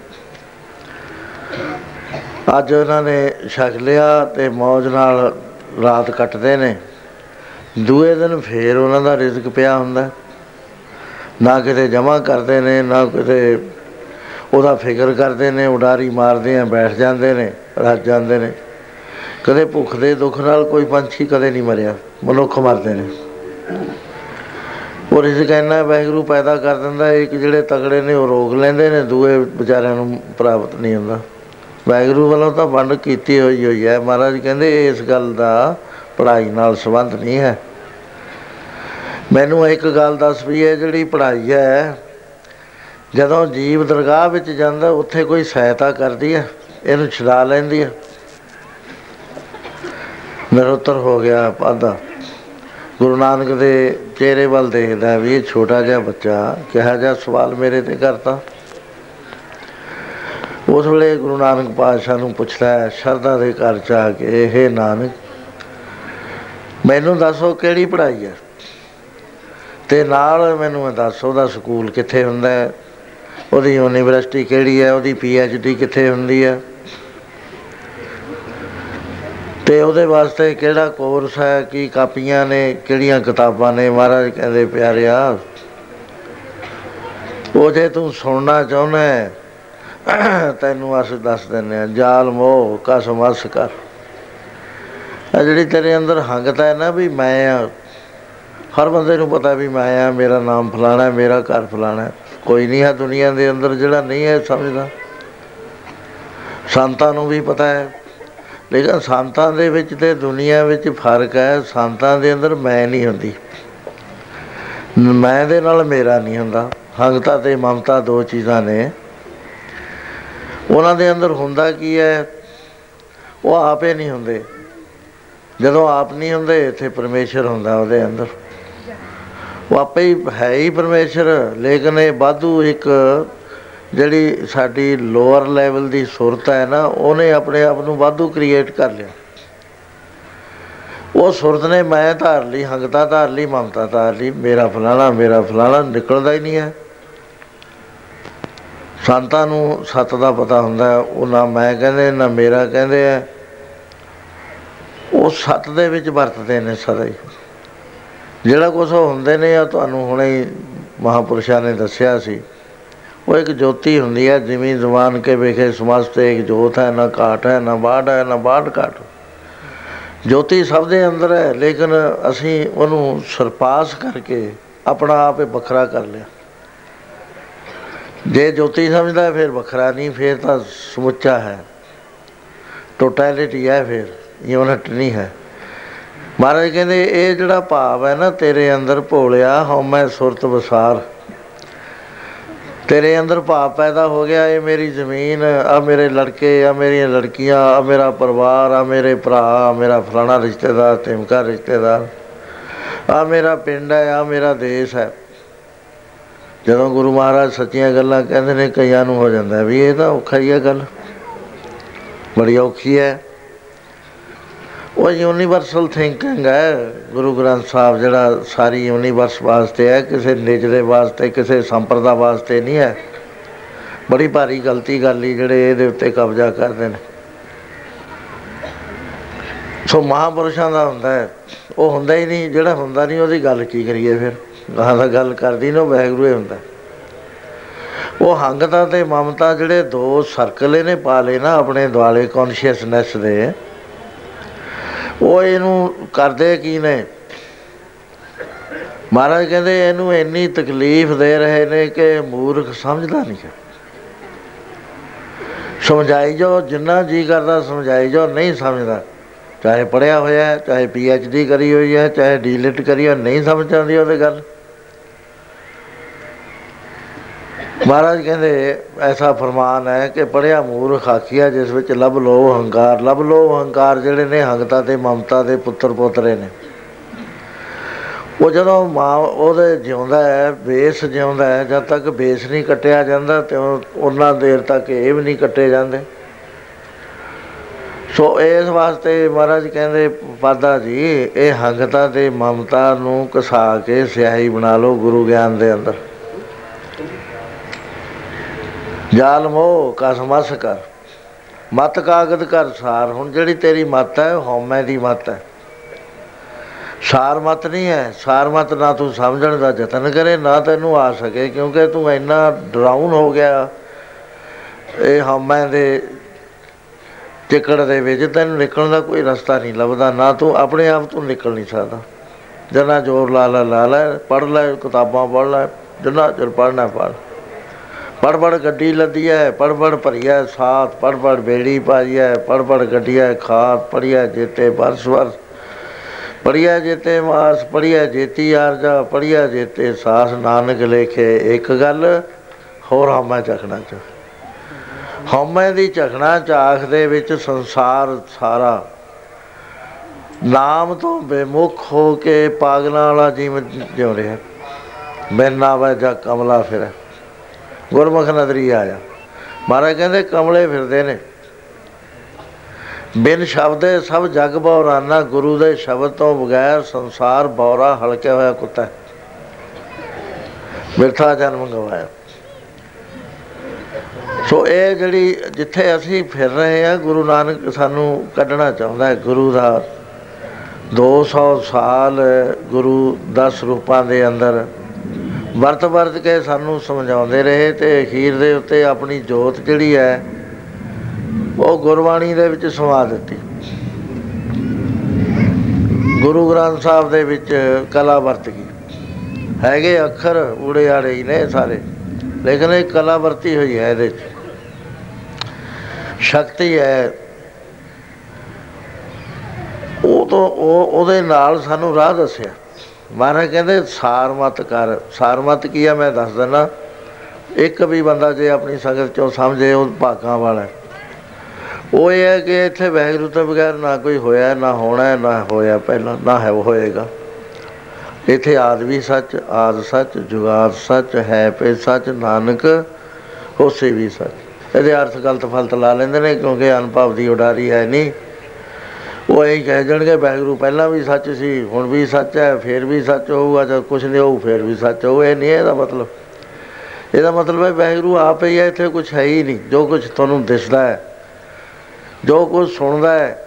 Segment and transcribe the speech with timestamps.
[2.58, 5.32] ਅੱਜ ਉਹਨਾਂ ਨੇ ਛਕ ਲਿਆ ਤੇ ਮौज ਨਾਲ
[5.82, 6.76] ਰਾਤ ਕੱਟਦੇ ਨੇ।
[7.78, 10.08] ਦੂਏ ਦਿਨ ਫੇਰ ਉਹਨਾਂ ਦਾ ਰਿਜ਼ਕ ਪਿਆ ਹੁੰਦਾ।
[11.42, 13.58] ਨਾ ਕਿਤੇ ਜਮਾ ਕਰਦੇ ਨੇ, ਨਾ ਕਿਤੇ
[14.54, 18.52] ਉਹਦਾ ਫਿਕਰ ਕਰਦੇ ਨੇ, ਉਡਾਰੀ ਮਾਰਦੇ ਆ, ਬੈਠ ਜਾਂਦੇ ਨੇ, ਰੱਜ ਜਾਂਦੇ ਨੇ।
[19.44, 23.08] ਕਦੇ ਭੁੱਖ ਦੇ ਦੁੱਖ ਨਾਲ ਕੋਈ ਪੰਛੀ ਕਦੇ ਨਹੀਂ ਮਰਿਆ, ਮਨੁੱਖ ਮਰਦੇ ਨੇ।
[25.12, 29.02] ਉਹ ਰਿਜ਼ਕ ਇੰਨਾ ਵੈਗਰੂ ਪੈਦਾ ਕਰ ਦਿੰਦਾ, ਇੱਕ ਜਿਹੜੇ ਤਗੜੇ ਨੇ ਉਹ ਰੋਕ ਲੈਂਦੇ ਨੇ,
[29.02, 31.20] ਦੂਏ ਵਿਚਾਰਿਆਂ ਨੂੰ ਪ੍ਰਾਪਤ ਨਹੀਂ ਹੁੰਦਾ।
[31.88, 35.76] ਵੈਗਰੂ ਵੱਲੋਂ ਤਾਂ ਵੰਡ ਕੀਤੀ ਹੋਈ ਹੋਈ ਹੈ। ਮਹਾਰਾਜ ਕਹਿੰਦੇ, ਇਸ ਗੱਲ ਦਾ
[36.18, 37.58] ਪੜ੍ਹਾਈ ਨਾਲ ਸੰਬੰਧ ਨਹੀਂ ਹੈ।
[39.32, 41.96] ਮੈਨੂੰ ਇੱਕ ਗੱਲ ਦੱਸ ਵੀ ਇਹ ਜਿਹੜੀ ਪੜ੍ਹਾਈ ਹੈ,
[43.14, 46.48] ਜਦੋਂ ਜੀਵ ਦਰਗਾਹ ਵਿੱਚ ਜਾਂਦਾ, ਉੱਥੇ ਕੋਈ ਸਹਾਇਤਾ ਕਰਦੀ ਹੈ?
[46.84, 47.90] ਇਹਨੂੰ ਛਡਾ ਲੈਂਦੀ ਹੈ?
[50.54, 51.96] ਨਿਰੁੱਤਰ ਹੋ ਗਿਆ ਪਾਦਾ
[52.98, 57.82] ਗੁਰੂ ਨਾਨਕ ਦੇ ਚਿਹਰੇ ਵੱਲ ਦੇਖਦਾ ਵੀ ਇਹ ਛੋਟਾ ਜਿਹਾ ਬੱਚਾ ਕਿਹਾ ਜਿਹਾ ਸਵਾਲ ਮੇਰੇ
[57.82, 58.38] ਤੇ ਕਰਤਾ
[60.68, 64.70] ਉਸ ਵੇਲੇ ਗੁਰੂ ਨਾਨਕ ਪਾਤਸ਼ਾਹ ਨੂੰ ਪੁੱਛਦਾ ਹੈ, ਸ਼ਰਧਾ ਦੇ ਘਰ ਚ ਆ ਕੇ ਇਹ
[64.70, 65.10] ਨਾਨਕ,
[66.86, 68.32] ਮੈਨੂੰ ਦੱਸੋ ਕਿਹੜੀ ਪੜ੍ਹਾਈ ਹੈ?
[69.88, 72.72] ਤੇ ਨਾਲ ਮੈਨੂੰ ਦੱਸੋ ਦਾ ਸਕੂਲ ਕਿੱਥੇ ਹੁੰਦਾ ਹੈ?
[73.52, 74.92] ਉਹਦੀ ਯੂਨੀਵਰਸਿਟੀ ਕਿਹੜੀ ਹੈ?
[74.92, 76.60] ਉਹਦੀ ਪੀ ਐਚ ਡੀ ਕਿੱਥੇ ਹੁੰਦੀ ਹੈ?
[79.66, 81.62] ਤੇ ਉਹਦੇ ਵਾਸਤੇ ਕਿਹੜਾ ਕੋਰਸ ਹੈ?
[81.62, 82.76] ਕੀ ਕਾਪੀਆਂ ਨੇ?
[82.86, 83.90] ਕਿਹੜੀਆਂ ਕਿਤਾਬਾਂ ਨੇ?
[83.90, 85.38] ਮਹਾਰਾਜ ਕਹਿੰਦੇ ਪਿਆਰਿਆ
[87.56, 89.30] ਉਹ ਜੇ ਤੂੰ ਸੁਣਨਾ ਚਾਹੁੰਦਾ
[90.60, 93.68] ਤੈਨੂੰ ਅਸ ਦੱਸ ਦਿੰਨੇ ਆ ਜਾਲ ਮੋਹ ਕਸਮ ਅਸ ਕਰ।
[95.38, 97.68] ਆ ਜਿਹੜੀ ਤੇਰੇ ਅੰਦਰ ਹੰਗਤਾ ਹੈ ਨਾ ਵੀ ਮੈਂ ਆ
[98.82, 102.10] ਹਰ ਬੰਦੇ ਨੂੰ ਪਤਾ ਵੀ ਮੈਂ ਆ, ਮੇਰਾ ਨਾਮ ਫਲਾਣਾ ਮੇਰਾ ਘਰ ਫਲਾਣਾ
[102.46, 104.88] ਕੋਈ ਨਹੀਂ ਹੈ ਦੁਨੀਆ ਦੇ ਅੰਦਰ ਜਿਹੜਾ ਨਹੀਂ ਹੈ ਸਮਝਦਾ।
[106.68, 107.92] ਸੰਤਾਂ ਨੂੰ ਵੀ ਪਤਾ ਹੈ।
[108.72, 113.32] ਲੇਕਿਨ ਸੰਤਾਂ ਦੇ ਵਿੱਚ ਤੇ ਦੁਨੀਆ ਵਿੱਚ ਫ਼ਰਕ ਹੈ। ਸੰਤਾਂ ਦੇ ਅੰਦਰ ਮੈਂ ਨਹੀਂ ਹੁੰਦੀ।
[114.98, 118.90] ਮੈਂ ਦੇ ਨਾਲ ਮੇਰਾ ਨਹੀਂ ਹੁੰਦਾ। ਹੰਗਤਾ ਤੇ ਮਮਤਾ ਦੋ ਚੀਜ਼ਾਂ ਨੇ।
[120.70, 122.26] ਉਹਨਾਂ ਦੇ ਅੰਦਰ ਹੁੰਦਾ ਕੀ ਹੈ?
[123.44, 124.44] ਉਹ ਆਪੇ ਨਹੀਂ ਹੁੰਦੇ।
[125.60, 128.26] ਜਦੋਂ ਆਪ ਨਹੀਂ ਹੁੰਦੇ, ਇੱਥੇ ਪਰਮੇਸ਼ਰ ਹੁੰਦਾ ਉਹਦੇ ਅੰਦਰ।
[129.72, 132.88] ਉਹ ਆਪੇ ਹੀ ਹੈ ਹੀ ਪਰਮੇਸ਼ਰ, ਲੇਕਿਨ ਇਹ ਬਾਧੂ ਇੱਕ
[133.94, 138.90] ਜਿਹੜੀ ਸਾਡੀ ਲੋਅਰ ਲੈਵਲ ਦੀ ਸੁਰਤ ਹੈ ਨਾ, ਉਹਨੇ ਆਪਣੇ ਆਪ ਨੂੰ ਵਾਧੂ ਕ੍ਰੀਏਟ ਕਰ
[138.90, 139.08] ਲਿਆ।
[141.16, 145.40] ਉਹ ਸੁਰਤ ਨੇ ਮੈਂ ਧਾਰ ਲਈ, ਹੰਗਤਾ ਧਾਰ ਲਈ, ਮਮਤਾ ਧਾਰ ਲਈ, ਮੇਰਾ ਫਲਾਣਾ ਮੇਰਾ
[145.42, 146.72] ਫਲਾਣਾ, ਨਿਕਲਦਾ ਹੀ ਨਹੀਂ ਹੈ।
[149.06, 153.20] ਸੰਤਾਂ ਨੂੰ ਸੱਤ ਦਾ ਪਤਾ ਹੁੰਦਾ ਉਹ ਨਾ ਮੈਂ ਕਹਿੰਦੇ, ਨਾ ਮੇਰਾ ਕਹਿੰਦੇ ਆ
[155.14, 157.12] ਉਹ ਸੱਤ ਦੇ ਵਿੱਚ ਵਰਤਦੇ ਨੇ ਸਦਾ ਹੀ
[158.46, 160.46] ਜਿਹੜਾ ਕੁਝ ਹੁੰਦੇ ਨੇ ਆ, ਤੁਹਾਨੂੰ ਹੁਣੇ
[161.00, 162.40] ਮਹਾਪੁਰਸ਼ਾਂ ਨੇ ਦੱਸਿਆ ਸੀ।
[163.28, 167.46] ਉਹ ਇੱਕ ਜੋਤੀ ਹੁੰਦੀ ਹੈ ਜਿਵੇਂ ਜ਼ਮਾਨ ਕੇ ਵੇਖੇ, ਸਮਸਤੇ ਇੱਕ ਜੋਤ ਹੈ, ਨਾ ਕਾਟ
[167.46, 168.94] ਹੈ, ਨਾ ਬਾੜ ਹੈ, ਨਾ ਬਾੜ ਕਾਟ
[170.26, 171.90] ਜੋਤੀ ਸਭ ਦੇ ਅੰਦਰ ਹੈ, ਲੇਕਿਨ
[172.30, 174.52] ਅਸੀਂ ਉਹਨੂੰ ਸਰਪਾਸ ਕਰਕੇ
[174.86, 176.24] ਆਪਣਾ ਆਪ ਹੀ ਵੱਖਰਾ ਕਰ ਲਿਆ।
[178.26, 180.58] ਜੇ ਜੋਤੀ ਸਮਝਦਾ ਫਿਰ ਵੱਖਰਾ ਨਹੀਂ, ਫਿਰ ਤਾਂ
[180.94, 181.58] ਸਮੁੱਚਾ ਹੈ।
[182.98, 184.06] ਟੋਟੈਲਿਟੀ ਹੈ ਫਿਰ,
[184.44, 185.30] ਯੂਨਿਟ ਨਹੀਂ ਹੈ।
[186.40, 191.02] ਮਹਾਰਾਜ ਕਹਿੰਦੇ, ਇਹ ਜਿਹੜਾ ਭਾਵ ਹੈ ਨਾ, ਤੇਰੇ ਅੰਦਰ ਭੋਲਿਆ, ਹਉਮੈ ਸੁਰਤ ਵਸਾਰ।
[192.88, 197.58] ਤੇਰੇ ਅੰਦਰ ਭਾਵ ਪੈਦਾ ਹੋ ਗਿਆ, ਇਹ ਮੇਰੀ ਜ਼ਮੀਨ ਆ ਮੇਰੇ ਲੜਕੇ ਆ ਮੇਰੀਆਂ ਲੜਕੀਆਂ
[197.58, 202.06] ਆ ਮੇਰਾ ਪਰਿਵਾਰ ਆ ਮੇਰੇ ਭਰਾ ਆ ਮੇਰਾ ਫਲਾਣਾ ਰਿਸ਼ਤੇਦਾਰ ਤਿਮਕਾ ਰਿਸ਼ਤੇਦਾਰ।
[203.10, 205.12] ਆ ਮੇਰਾ ਪਿੰਡ ਹੈ ਆ ਮੇਰਾ ਦੇਸ਼ ਹੈ।
[206.66, 210.38] ਜਦੋਂ ਗੁਰੂ ਮਹਾਰਾਜ ਸੱਚੀਆਂ ਗੱਲਾਂ ਕਹਿੰਦੇ ਨੇ, ਕਈਆਂ ਨੂੰ ਹੋ ਜਾਂਦਾ ਵੀ ਇਹ ਤਾਂ ਔਖਾ
[210.38, 210.84] ਹੀ ਹੈ ਗੱਲ।
[212.38, 213.22] ਬੜੀ ਔਖੀ ਹੈ।
[214.98, 220.80] ਉਹ ਯੂਨੀਵਰਸਲ ਥਿੰਕਿੰਗ ਹੈ। ਗੁਰੂ ਗ੍ਰੰਥ ਸਾਹਿਬ ਜਿਹੜਾ ਸਾਰੀ ਯੂਨੀਵਰਸ ਵਾਸਤੇ ਹੈ, ਕਿਸੇ ਨਿਜ ਦੇ
[220.80, 222.96] ਵਾਸਤੇ, ਕਿਸੇ ਸੰਪਰਦਾ ਵਾਸਤੇ ਨਹੀਂ ਹੈ।
[224.10, 226.94] ਬੜੀ ਭਾਰੀ ਗਲਤੀ ਗੱਲ ਹੀ ਜਿਹੜੇ ਇਹਦੇ ਉੱਤੇ ਕਬਜ਼ਾ ਕਰਦੇ ਨੇ।
[229.86, 231.28] ਸੋ ਮਹਾਪੁਰਸ਼ਾਂ ਦਾ ਹੁੰਦਾ ਹੈ।
[231.78, 234.32] ਉਹ ਹੁੰਦਾ ਹੀ ਨਹੀਂ, ਜਿਹੜਾ ਹੁੰਦਾ ਨਹੀਂ ਉਹਦੀ ਗੱਲ ਕੀ ਕਰੀਏ ਫਿਰ?
[234.76, 236.56] ਗਾਂ ਦਾ ਗੱਲ ਕਰਦੀ ਨਾ ਵੈਗਰੂ ਹੁੰਦਾ।
[238.20, 243.52] ਉਹ ਹੰਗਤਾ ਤੇ ਮਮਤਾ ਜਿਹੜੇ ਦੋ ਸਰਕਲ ਇਹਨੇ ਪਾ ਲਏ ਨਾ ਆਪਣੇ ਦੁਆਲੇ ਕੌਨਸ਼ੀਅਸਨੈਸ ਦੇ
[245.22, 247.04] ਉਹ ਇਹਨੂੰ ਕਰਦੇ ਕੀ ਨੇ?
[249.12, 253.36] ਮਹਾਰਾਜ ਕਹਿੰਦੇ ਇਹਨੂੰ ਇੰਨੀ ਤਕਲੀਫ ਦੇ ਰਹੇ ਨੇ ਕਿ ਮੂਰਖ ਸਮਝਦਾ ਨਹੀਂ
[255.82, 259.02] ਸਮਝਾਈ ਜੋ, ਜਿੰਨਾ ਜੀ ਕਰਦਾ ਸਮਝਾਈ ਜੋ, ਨਹੀਂ ਸਮਝਦਾ।
[259.62, 263.16] ਚਾਹੇ ਪੜਿਆ ਹੋਇਆ ਹੈ, ਚਾਹੇ ਪੀ ਐਚ ਡੀ ਕਰੀ ਹੋਈ ਹੈ, ਚਾਹੇ ਡੀਲਿਟ ਕਰੀ ਹੋਈ
[263.16, 264.42] ਨਹੀਂ ਸਮਝ ਆਉਂਦੀ ਉਹਦੇ ਗੱਲ।
[267.88, 273.22] ਮਹਾਰਾਜ ਕਹਿੰਦੇ, ਐਸਾ ਫਰਮਾਨ ਹੈ ਕਿ ਪੜਿਆ ਮੂਰਖ ਆਖਿਆ ਜਿਸ ਵਿੱਚ ਲਬ ਲੋ ਹੰਕਾਰ। ਲਬ
[273.22, 276.48] ਲੋ ਹੰਕਾਰ ਜਿਹੜੇ ਨੇ ਹੰਗਤਾ ਤੇ, ਮਮਤਾ ਦੇ ਪੁੱਤਰ ਪੋਤਰੇ ਨੇ।
[278.40, 283.40] ਉਹ ਜਦੋਂ ਮਾਂ ਉਹਦੇ ਜਿਉਂਦਾ ਹੈ ਬੇਸ ਜਿਉਂਦਾ ਹੈ, ਜਦ ਤੱਕ ਬੇਸ ਨਹੀਂ ਕੱਟਿਆ ਜਾਂਦਾ,
[283.40, 283.56] ਤੇ
[283.96, 285.98] ਉਹਨਾਂ ਦੇਰ ਤੱਕ ਇਹ ਵੀ ਨਹੀਂ ਕੱਟੇ ਜਾਂਦੇ।
[288.16, 290.08] ਸੋ ਇਸ ਵਾਸਤੇ ਮਹਾਰਾਜ ਕਹਿੰਦੇ,
[290.40, 295.74] ਪਾਦਾ ਜੀ, ਇਹ ਹੰਗਤਾ ਤੇ ਮਮਤਾ ਨੂੰ ਕਸਾ ਕੇ ਸਿਆਹੀ ਬਣਾ ਲਓ ਗੁਰੂ ਗਿਆਨ ਦੇ
[295.74, 295.94] ਅੰਦਰ।
[299.16, 300.76] ਜਾਲ ਮੋ ਕਸਮਸ ਕਰ।
[301.74, 305.42] ਮਤ ਕਾਗਦ ਕਰ ਸਾਰ। ਹੁਣ ਜਿਹੜੀ ਤੇਰੀ ਮਤ ਹੈ ਹਉਮੈ ਦੀ ਮਤ ਹੈ।
[307.02, 311.12] ਸਾਰ ਮਤ ਨਹੀਂ ਹੈ। ਸਾਰ ਮਤ ਨਾ ਤੂੰ ਸਮਝਣ ਦਾ ਯਤਨ ਕਰੇ, ਨਾ ਤੈਨੂੰ ਆ
[311.12, 313.68] ਸਕੇ, ਕਿਉਂਕਿ ਤੂੰ ਇੰਨਾ ਡਰਾਊਨ ਹੋ ਗਿਆ।
[314.98, 316.02] ਇਹ ਹਉਮੈ ਦੇ
[317.48, 321.22] ਟਿਕੜ ਦੇ ਵਿੱਚ ਤੈਨੂੰ ਨਿਕਲਣ ਦਾ ਕੋਈ ਰਸਤਾ ਨਹੀਂ ਲੱਭਦਾ। ਨਾ ਤੂੰ ਆਪਣੇ ਆਪ ਤੋਂ
[321.22, 321.98] ਨਿਕਲ ਨਹੀਂ ਸਕਦਾ।
[322.72, 325.66] ਜਨਾ ਜੋਰ ਲਾ ਲਾ ਲਾ ਲੈ ਪੜ ਲੈ, ਕਿਤਾਬਾਂ ਪੜ ਲੈ,
[326.02, 327.10] ਜਿੰਨਾ ਚਿਰ ਪੜਨਾ ਪੜ
[328.26, 332.62] ਪੜ ਪੜ ਗੱਡੀ ਲੱਦੀ ਹੈ ਪੜ ਪੜ ਭਰੀਆ ਸਾਥ ਪੜ ਪੜ ਬੇੜੀ ਪਾਈ ਹੈ ਪੜ
[332.62, 335.30] ਪੜ ਗੱਡੀਆ ਖਾਤ ਪੜਿਆ ਜੇਤੇ ਬਰਸਵਰ
[336.44, 342.22] ਪੜਿਆ ਜੇਤੇ ਮਾਸ ਪੜਿਆ ਜੇਤੀ ਆਰਜਾ ਪੜਿਆ ਜੇਤੇ ਸਾਸ ਨਾਨਕ ਲੇਖੇ। ਇੱਕ ਗੱਲ
[342.92, 343.94] ਹੋਰ ਹਮਾ ਚਖਣਾ ਚ।
[345.34, 348.86] ਹਮੇ ਦੀ ਚਖਣਾ ਚਾਖ ਦੇ ਵਿੱਚ ਸੰਸਾਰ ਸਾਰਾ।
[350.44, 353.64] ਨਾਮ ਤੋਂ ਬੇਮੁਖ ਹੋ ਕੇ ਪਾਗਲਾਂ ਵਾਲਾ ਜੀਵਨ
[353.96, 354.36] ਜਿਉ ਰਿਹਾ।
[355.32, 356.86] ਮੈਨਾ ਵਜਾ ਕਮਲਾ ਫਿਰ।
[357.94, 358.98] ਗੁਰਮੁਖ ਨਦਰੀ ਆਇਆ
[359.68, 361.18] ਮਹਾਰਾਜ ਕਹਿੰਦੇ ਕਮਲੇ ਫਿਰਦੇ ਨੇ।
[363.18, 368.86] ਬਿਨ ਸ਼ਬਦੇ ਸਭ ਜਗ ਬੌਰਾਨਾ, ਗੁਰੂ ਦੇ ਸ਼ਬਦ ਤੋਂ ਬਗੈਰ ਸੰਸਾਰ ਬੌਰਾ ਹਲਕੇ ਹੋਇਆ ਕੁੱਤਾ
[370.98, 372.06] ਮਿਰਥਾ ਜਨਮ ਗਵਾਇਆ।
[374.50, 379.50] ਸੋ ਇਹ ਜਿਹੜੀ ਜਿੱਥੇ ਅਸੀਂ ਫਿਰ ਰਹੇ ਆ ਗੁਰੂ ਨਾਨਕ ਸਾਨੂੰ ਕੱਢਣਾ ਚਾਹੁੰਦਾ ਹੈ। ਗੁਰੂ
[379.52, 379.82] ਦਾ
[380.94, 382.20] 200 ਸਾਲ
[382.70, 384.64] ਗੁਰੂ 10 ਰੂਪਾਂ ਦੇ ਅੰਦਰ
[385.56, 390.22] ਵਰਤ ਵਰਤ ਕੇ ਸਾਨੂੰ ਸਮਝਾਉਂਦੇ ਰਹੇ ਤੇ ਅਖੀਰ ਦੇ ਉੱਤੇ ਆਪਣੀ ਜੋਤ ਜਿਹੜੀ ਹੈ,
[391.58, 393.36] ਉਹ ਗੁਰਬਾਣੀ ਦੇ ਵਿੱਚ ਸਮਾ ਦਿੱਤੀ।
[396.22, 397.54] ਗੁਰੂ ਗ੍ਰੰਥ ਸਾਹਿਬ ਦੇ ਵਿੱਚ
[397.92, 398.64] ਕਲਾ ਵਰਤ ਗਈ।
[399.64, 401.80] ਹੈਗੇ ਅੱਖਰ ਊੜੇ ਆੜੇ ਹੀ ਨੇ ਸਾਰੇ,
[402.44, 404.20] ਲੇਕਿਨ ਇਹ ਕਲਾ ਵਰਤੀ ਹੋਈ ਹੈ ਇਹਦੇ ਵਿੱਚ।
[406.20, 407.12] ਸ਼ਕਤੀ ਹੈ।
[410.04, 412.52] ਉਹ ਤੋਂ ਉਹ, ਉਹਦੇ ਨਾਲ ਸਾਨੂੰ ਰਾਹ ਦੱਸਿਆ।
[413.16, 416.68] ਮਹਾਰਾਜ ਕਹਿੰਦੇ ਸਾਰ ਮਤ ਕਰ, ਸਾਰ ਮਤ ਕੀ ਆ ਮੈਂ ਦੱਸ ਦਿੰਦਾ।
[417.56, 420.66] ਇੱਕ ਵੀ ਬੰਦਾ ਜੇ ਆਪਣੀ ਸੰਗਤ ਚੋਂ ਸਮਝੇ ਉਹ ਭਾਗਾਂ ਵਾਲਾ
[421.94, 425.78] ਉਹ ਇਹ ਹੈ ਕਿ ਇੱਥੇ ਵੈਗਰੂ ਤੋਂ ਬਗੈਰ ਨਾ ਕੋਈ ਹੋਇਆ, ਨਾ ਹੋਣਾ, ਨਾ ਹੋਇਆ
[425.78, 427.06] ਪਹਿਲਾਂ, ਨਾ ਹੈ ਹੋਏਗਾ।
[428.28, 432.66] ਇੱਥੇ ਆਦ ਵੀ ਸੱਚ, ਆਦ ਸੱਚ, ਜੁਗਾਦ ਸੱਚ, ਹੈ ਪੇ ਸੱਚ, ਨਾਨਕ,
[433.60, 437.84] ਹੋਸੇ ਵੀ ਸੱਚ। ਇਹਦੇ ਅਰਥ ਗਲਤ ਫਲਤ ਲਾ ਲੈਂਦੇ ਨੇ ਕਿਉਂਕਿ ਅਨੁਭਵ ਦੀ ਉਡਾਰੀ ਹੈ
[437.86, 438.10] ਨਹੀਂ।
[439.30, 443.00] ਉਹ ਇਹ ਕਹਿ ਜਾਣਗੇ ਵੈਗਰੂ ਪਹਿਲਾਂ ਵੀ ਸੱਚ ਸੀ, ਹੁਣ ਵੀ ਸੱਚ ਹੈ, ਫੇਰ ਵੀ
[443.02, 446.06] ਸੱਚ ਹੋਊਗਾ, ਜਦ ਕੁਝ ਨਹੀਂ ਹੋਊ, ਫੇਰ ਵੀ ਸੱਚ ਹੋਊ। ਇਹ ਨਹੀਂ ਇਹਦਾ ਮਤਲਬ।
[447.14, 450.44] ਇਹਦਾ ਮਤਲਬ ਹੈ ਵੈਗਰੂ ਆਪ ਹੀ ਹੈ, ਇੱਥੇ ਕੁਝ ਹੈ ਹੀ ਨਹੀਂ। ਜੋ ਕੁਝ ਤੁਹਾਨੂੰ
[450.44, 451.02] ਦਿਸਦਾ ਹੈ,
[452.24, 453.42] ਜੋ ਕੁਝ ਸੁਣਦਾ ਹੈ,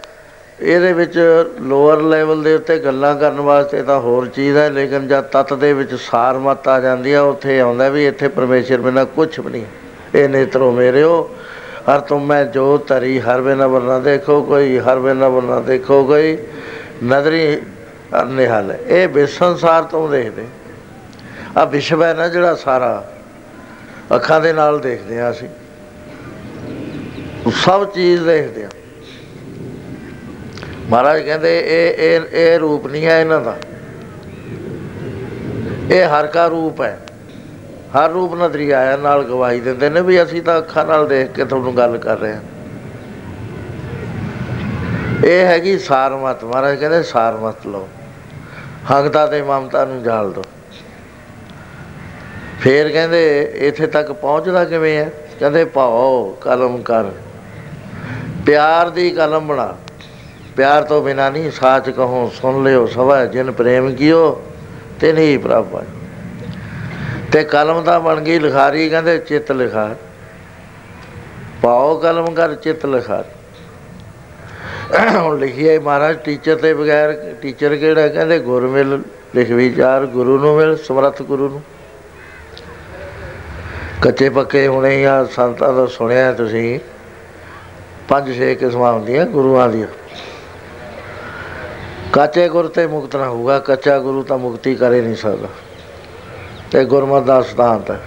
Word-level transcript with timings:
ਇਹਦੇ 0.60 0.94
ਵਿੱਚ 0.94 1.18
ਲੋਅਰ 1.62 2.02
ਲੈਵਲ 2.02 2.44
ਦੇ 2.44 2.54
ਉੱਤੇ 2.56 2.78
ਗੱਲਾਂ 2.80 3.16
ਕਰਨ 3.16 3.40
ਵਾਸਤੇ 3.40 3.82
ਤਾਂ 3.84 4.00
ਹੋਰ 4.00 4.28
ਚੀਜ਼ 4.28 4.58
ਹੈ, 4.58 4.70
ਲੇਕਿਨ 4.70 5.08
ਜਦ 5.08 5.24
ਤਤ 5.24 5.54
ਦੇ 5.54 5.74
ਵਿੱਚ 5.74 5.94
ਸਾਰ 5.96 6.38
ਮਤ 6.38 6.68
ਆ 6.68 6.80
ਜਾਂਦੀ 6.80 7.14
ਆ 7.14 7.22
ਉੱਥੇ 7.22 7.60
ਆਉਂਦਾ 7.60 7.90
ਵੀ 7.90 8.06
ਇੱਥੇ 8.08 8.28
ਪਰਮੇਸ਼ਰ 8.28 8.78
ਬਿਨਾ 8.78 9.04
ਕੁਝ 9.04 9.40
ਵੀ 9.40 9.52
ਨਹੀਂ। 9.52 9.66
ਇਹ 10.16 10.30
ਨੇਤਰੋ 10.30 10.72
ਮੇਰਿਓ 10.72 11.30
ਹਰ 11.88 12.00
ਤੁਮ 12.00 12.26
ਮੈਂ 12.26 12.44
ਜੋ 12.46 12.78
ਤਰੀ 12.78 13.20
ਹਰ 13.20 13.42
ਬਿਨਾ 13.42 13.68
ਵਰਨਾ 13.68 14.00
ਦੇਖੋ 14.00 14.42
ਕੋਈ, 14.44 14.78
ਹਰ 14.80 15.00
ਬਿਨਾ 15.00 15.28
ਵਰਨਾ 15.30 15.60
ਦੇਖੋ 15.60 16.04
ਕੋਈ। 16.06 16.38
ਨਦਰੀ 17.04 17.62
ਨਿਹਾਲ 18.28 18.72
ਇਹ 18.88 19.08
ਬੇਸੰਸਾਰ 19.08 19.84
ਤੋਂ 19.84 20.08
ਦੇਖਦੇ 20.10 20.46
ਆ 21.58 21.64
ਵਿਸ਼ਵ 21.66 22.04
ਹੈ 22.04 22.14
ਨਾ 22.14 22.28
ਜਿਹੜਾ 22.28 22.56
ਸਾਰਾ, 22.56 22.92
ਅੱਖਾਂ 24.16 24.40
ਦੇ 24.42 24.54
ਨਾਲ 24.54 24.80
ਦੇਖਦੇ 24.80 25.20
ਆ 25.20 25.32
ਅਸੀਂ। 25.32 25.50
ਸਭ 27.56 27.86
ਚੀਜ਼ 27.86 28.24
ਦੇਖਦੇ 28.24 28.64
ਆ 28.64 28.70
ਮਹਾਰਾਜ 30.90 31.22
ਕਹਿੰਦੇ, 31.22 31.58
ਇਹ 31.60 32.04
ਇਹ 32.04 32.22
ਇਹ 32.34 32.60
ਰੂਪ 32.60 32.88
ਨਹੀਂ 32.88 33.06
ਹੈ 33.06 33.20
ਇਹਨਾਂ 33.22 33.42
ਦਾ। 33.42 33.56
ਇਹ 35.92 36.04
ਹਰ 36.10 36.28
ਕਾ 36.28 36.48
ਰੂਪ 36.48 36.82
ਹੈ। 36.82 36.98
ਹਰ 37.96 38.10
ਰੂਪ 38.10 38.36
ਨਦਰੀ 38.36 38.72
ਆਇਆ, 38.72 38.98
ਨਾਲ 38.98 39.24
ਗਵਾਹੀ 39.24 39.60
ਦਿੰਦੇ 39.60 39.90
ਨੇ 39.90 40.02
ਵੀ 40.02 40.24
ਅਸੀਂ 40.24 40.42
ਤਾਂ 40.42 40.58
ਅੱਖਾਂ 40.58 40.86
ਨਾਲ 40.86 41.08
ਦੇਖ 41.08 41.32
ਕੇ 41.32 41.46
ਤੁਹਾਨੂੰ 41.46 41.78
ਗੱਲ 41.78 41.98
ਕਰ 41.98 42.18
ਰਹੇ 42.18 42.34
ਹਾਂ। 42.34 42.42
ਇਹ 45.26 45.46
ਹੈਗੀ 45.46 45.78
ਸਾਰਮਤ, 45.80 46.44
ਮਹਾਰਾਜ 46.44 46.80
ਕਹਿੰਦੇ 46.80 47.04
ਸਾਰਮਤ 47.04 47.68
ਲਓ। 47.68 47.88
ਹੰਗਤਾ 48.92 49.28
ਤੇ 49.28 49.42
ਮਮਤਾ 49.42 49.86
ਨੂੰ 49.86 50.04
ਜਾਲ 50.04 50.32
ਦੋ 50.32 50.44
ਫੇਰ 52.62 52.90
ਕਹਿੰਦੇ, 52.90 53.52
ਇੱਥੇ 53.56 53.88
ਤੱਕ 53.88 54.12
ਪਹੁੰਚਦਾ 54.12 54.64
ਕਿਵੇਂ 54.66 54.98
ਹੈ? 54.98 55.12
ਕਹਿੰਦੇ 55.40 55.66
ਭਾਓ 55.66 56.38
ਕਲਮ 56.42 56.82
ਕਰ। 56.82 57.12
ਪਿਆਰ 58.46 58.90
ਦੀ 58.90 59.10
ਕਲਮ 59.10 59.48
ਬਣਾ। 59.48 59.76
ਪਿਆਰ 60.58 60.84
ਤੋਂ 60.84 61.02
ਬਿਨਾ 61.02 61.30
ਨਹੀਂ, 61.30 61.52
ਸਾਚ 61.52 61.90
ਕਹੋ, 61.90 62.32
ਸੁਣ 62.42 62.64
ਲਿਓ 62.64 62.86
ਸਵਾ 62.86 63.26
ਜਿਨ 63.26 63.52
ਪ੍ਰੇਮ 63.52 63.96
ਕੀਓ 63.96 64.42
ਤੇ 65.00 65.14
ਨਹੀਂ 65.14 65.40
ਪ੍ਰਾਪਤ 65.40 65.99
ਤੇ 67.34 67.44
ਕਲਮ 67.44 67.84
ਦਾ 67.84 68.00
ਬਣ 68.00 68.22
ਗਈ 68.22 68.40
ਲਿਖਾਰੀ, 68.40 68.90
ਕਹਿੰਦੇ 68.90 69.18
ਚਿੱਤ 69.18 69.52
ਲਿਖਾ 69.52 69.96
ਪਾਓ 71.62 71.98
ਕਲਮ 71.98 72.34
ਕਰ, 72.34 72.56
ਚਿੱਤ 72.56 72.86
ਲਿਖਾ 72.86 73.24
ਹੁਣ 75.16 75.40
ਲਿਖੀਏ 75.40 75.80
ਮਹਾਰਾਜ 75.80 76.18
ਟੀਚਰ 76.18 76.56
ਤੇ 76.56 76.74
ਬਗੈਰ 76.74 77.36
ਟੀਚਰ 77.42 77.76
ਕਿਹੜਾ? 77.76 78.08
ਕਹਿੰਦੇ 78.08 78.40
ਗੁਰ 78.40 78.68
ਮਿਲ 78.68 79.02
ਲਿਖ 79.36 79.52
ਵਿਚਾਰ 79.52 80.06
ਗੁਰੂ 80.06 80.40
ਨੂੰ 80.40 80.56
ਮਿਲ, 80.58 80.78
ਸਮਰੱਥ 80.78 81.22
ਗੁਰੂ 81.22 81.50
ਨੂੰ। 81.50 81.62
ਕੱਚੇ 84.02 84.30
ਪੱਕੇ 84.30 84.68
ਹੁਣੇ 84.68 85.06
ਆ, 85.06 85.24
ਸੰਤਾਂ 85.26 85.74
ਦਾ 85.74 85.86
ਸੁਣਿਆ 85.86 86.32
ਤੁਸੀਂ। 86.32 86.80
ਪੰਜ 88.10 88.38
ਛੇ 88.38 88.56
ਕਿਸਮਾਂ 88.56 88.94
ਹੁੰਦੀਆਂ 88.94 89.26
ਗੁਰੂਆਂ 89.26 89.70
ਦੀਆਂ। 89.70 89.88
ਕੱਚੇ 92.14 92.50
ਗੁਰ 92.50 92.68
ਤੇ 92.68 92.88
ਮੁਕਤ 92.88 93.16
ਨਾ 93.16 93.30
ਹੋਊਗਾ, 93.30 93.60
ਕੱਚਾ 93.60 94.00
ਗੁਰੂ 94.00 94.24
ਤਾਂ 94.24 94.38
ਮੁਕਤੀ 94.38 94.76
ਕਰੇ 94.76 95.02
ਨਹੀਂ 95.02 95.16
ਸਕਦਾ। 95.16 95.48
ਤੇ 96.72 96.84
ਗੁਰਮਤ 96.86 97.24
ਦਾ 97.24 97.42
ਸਿਧਾਂਤ 97.42 97.92
ਹੈ। 97.92 98.00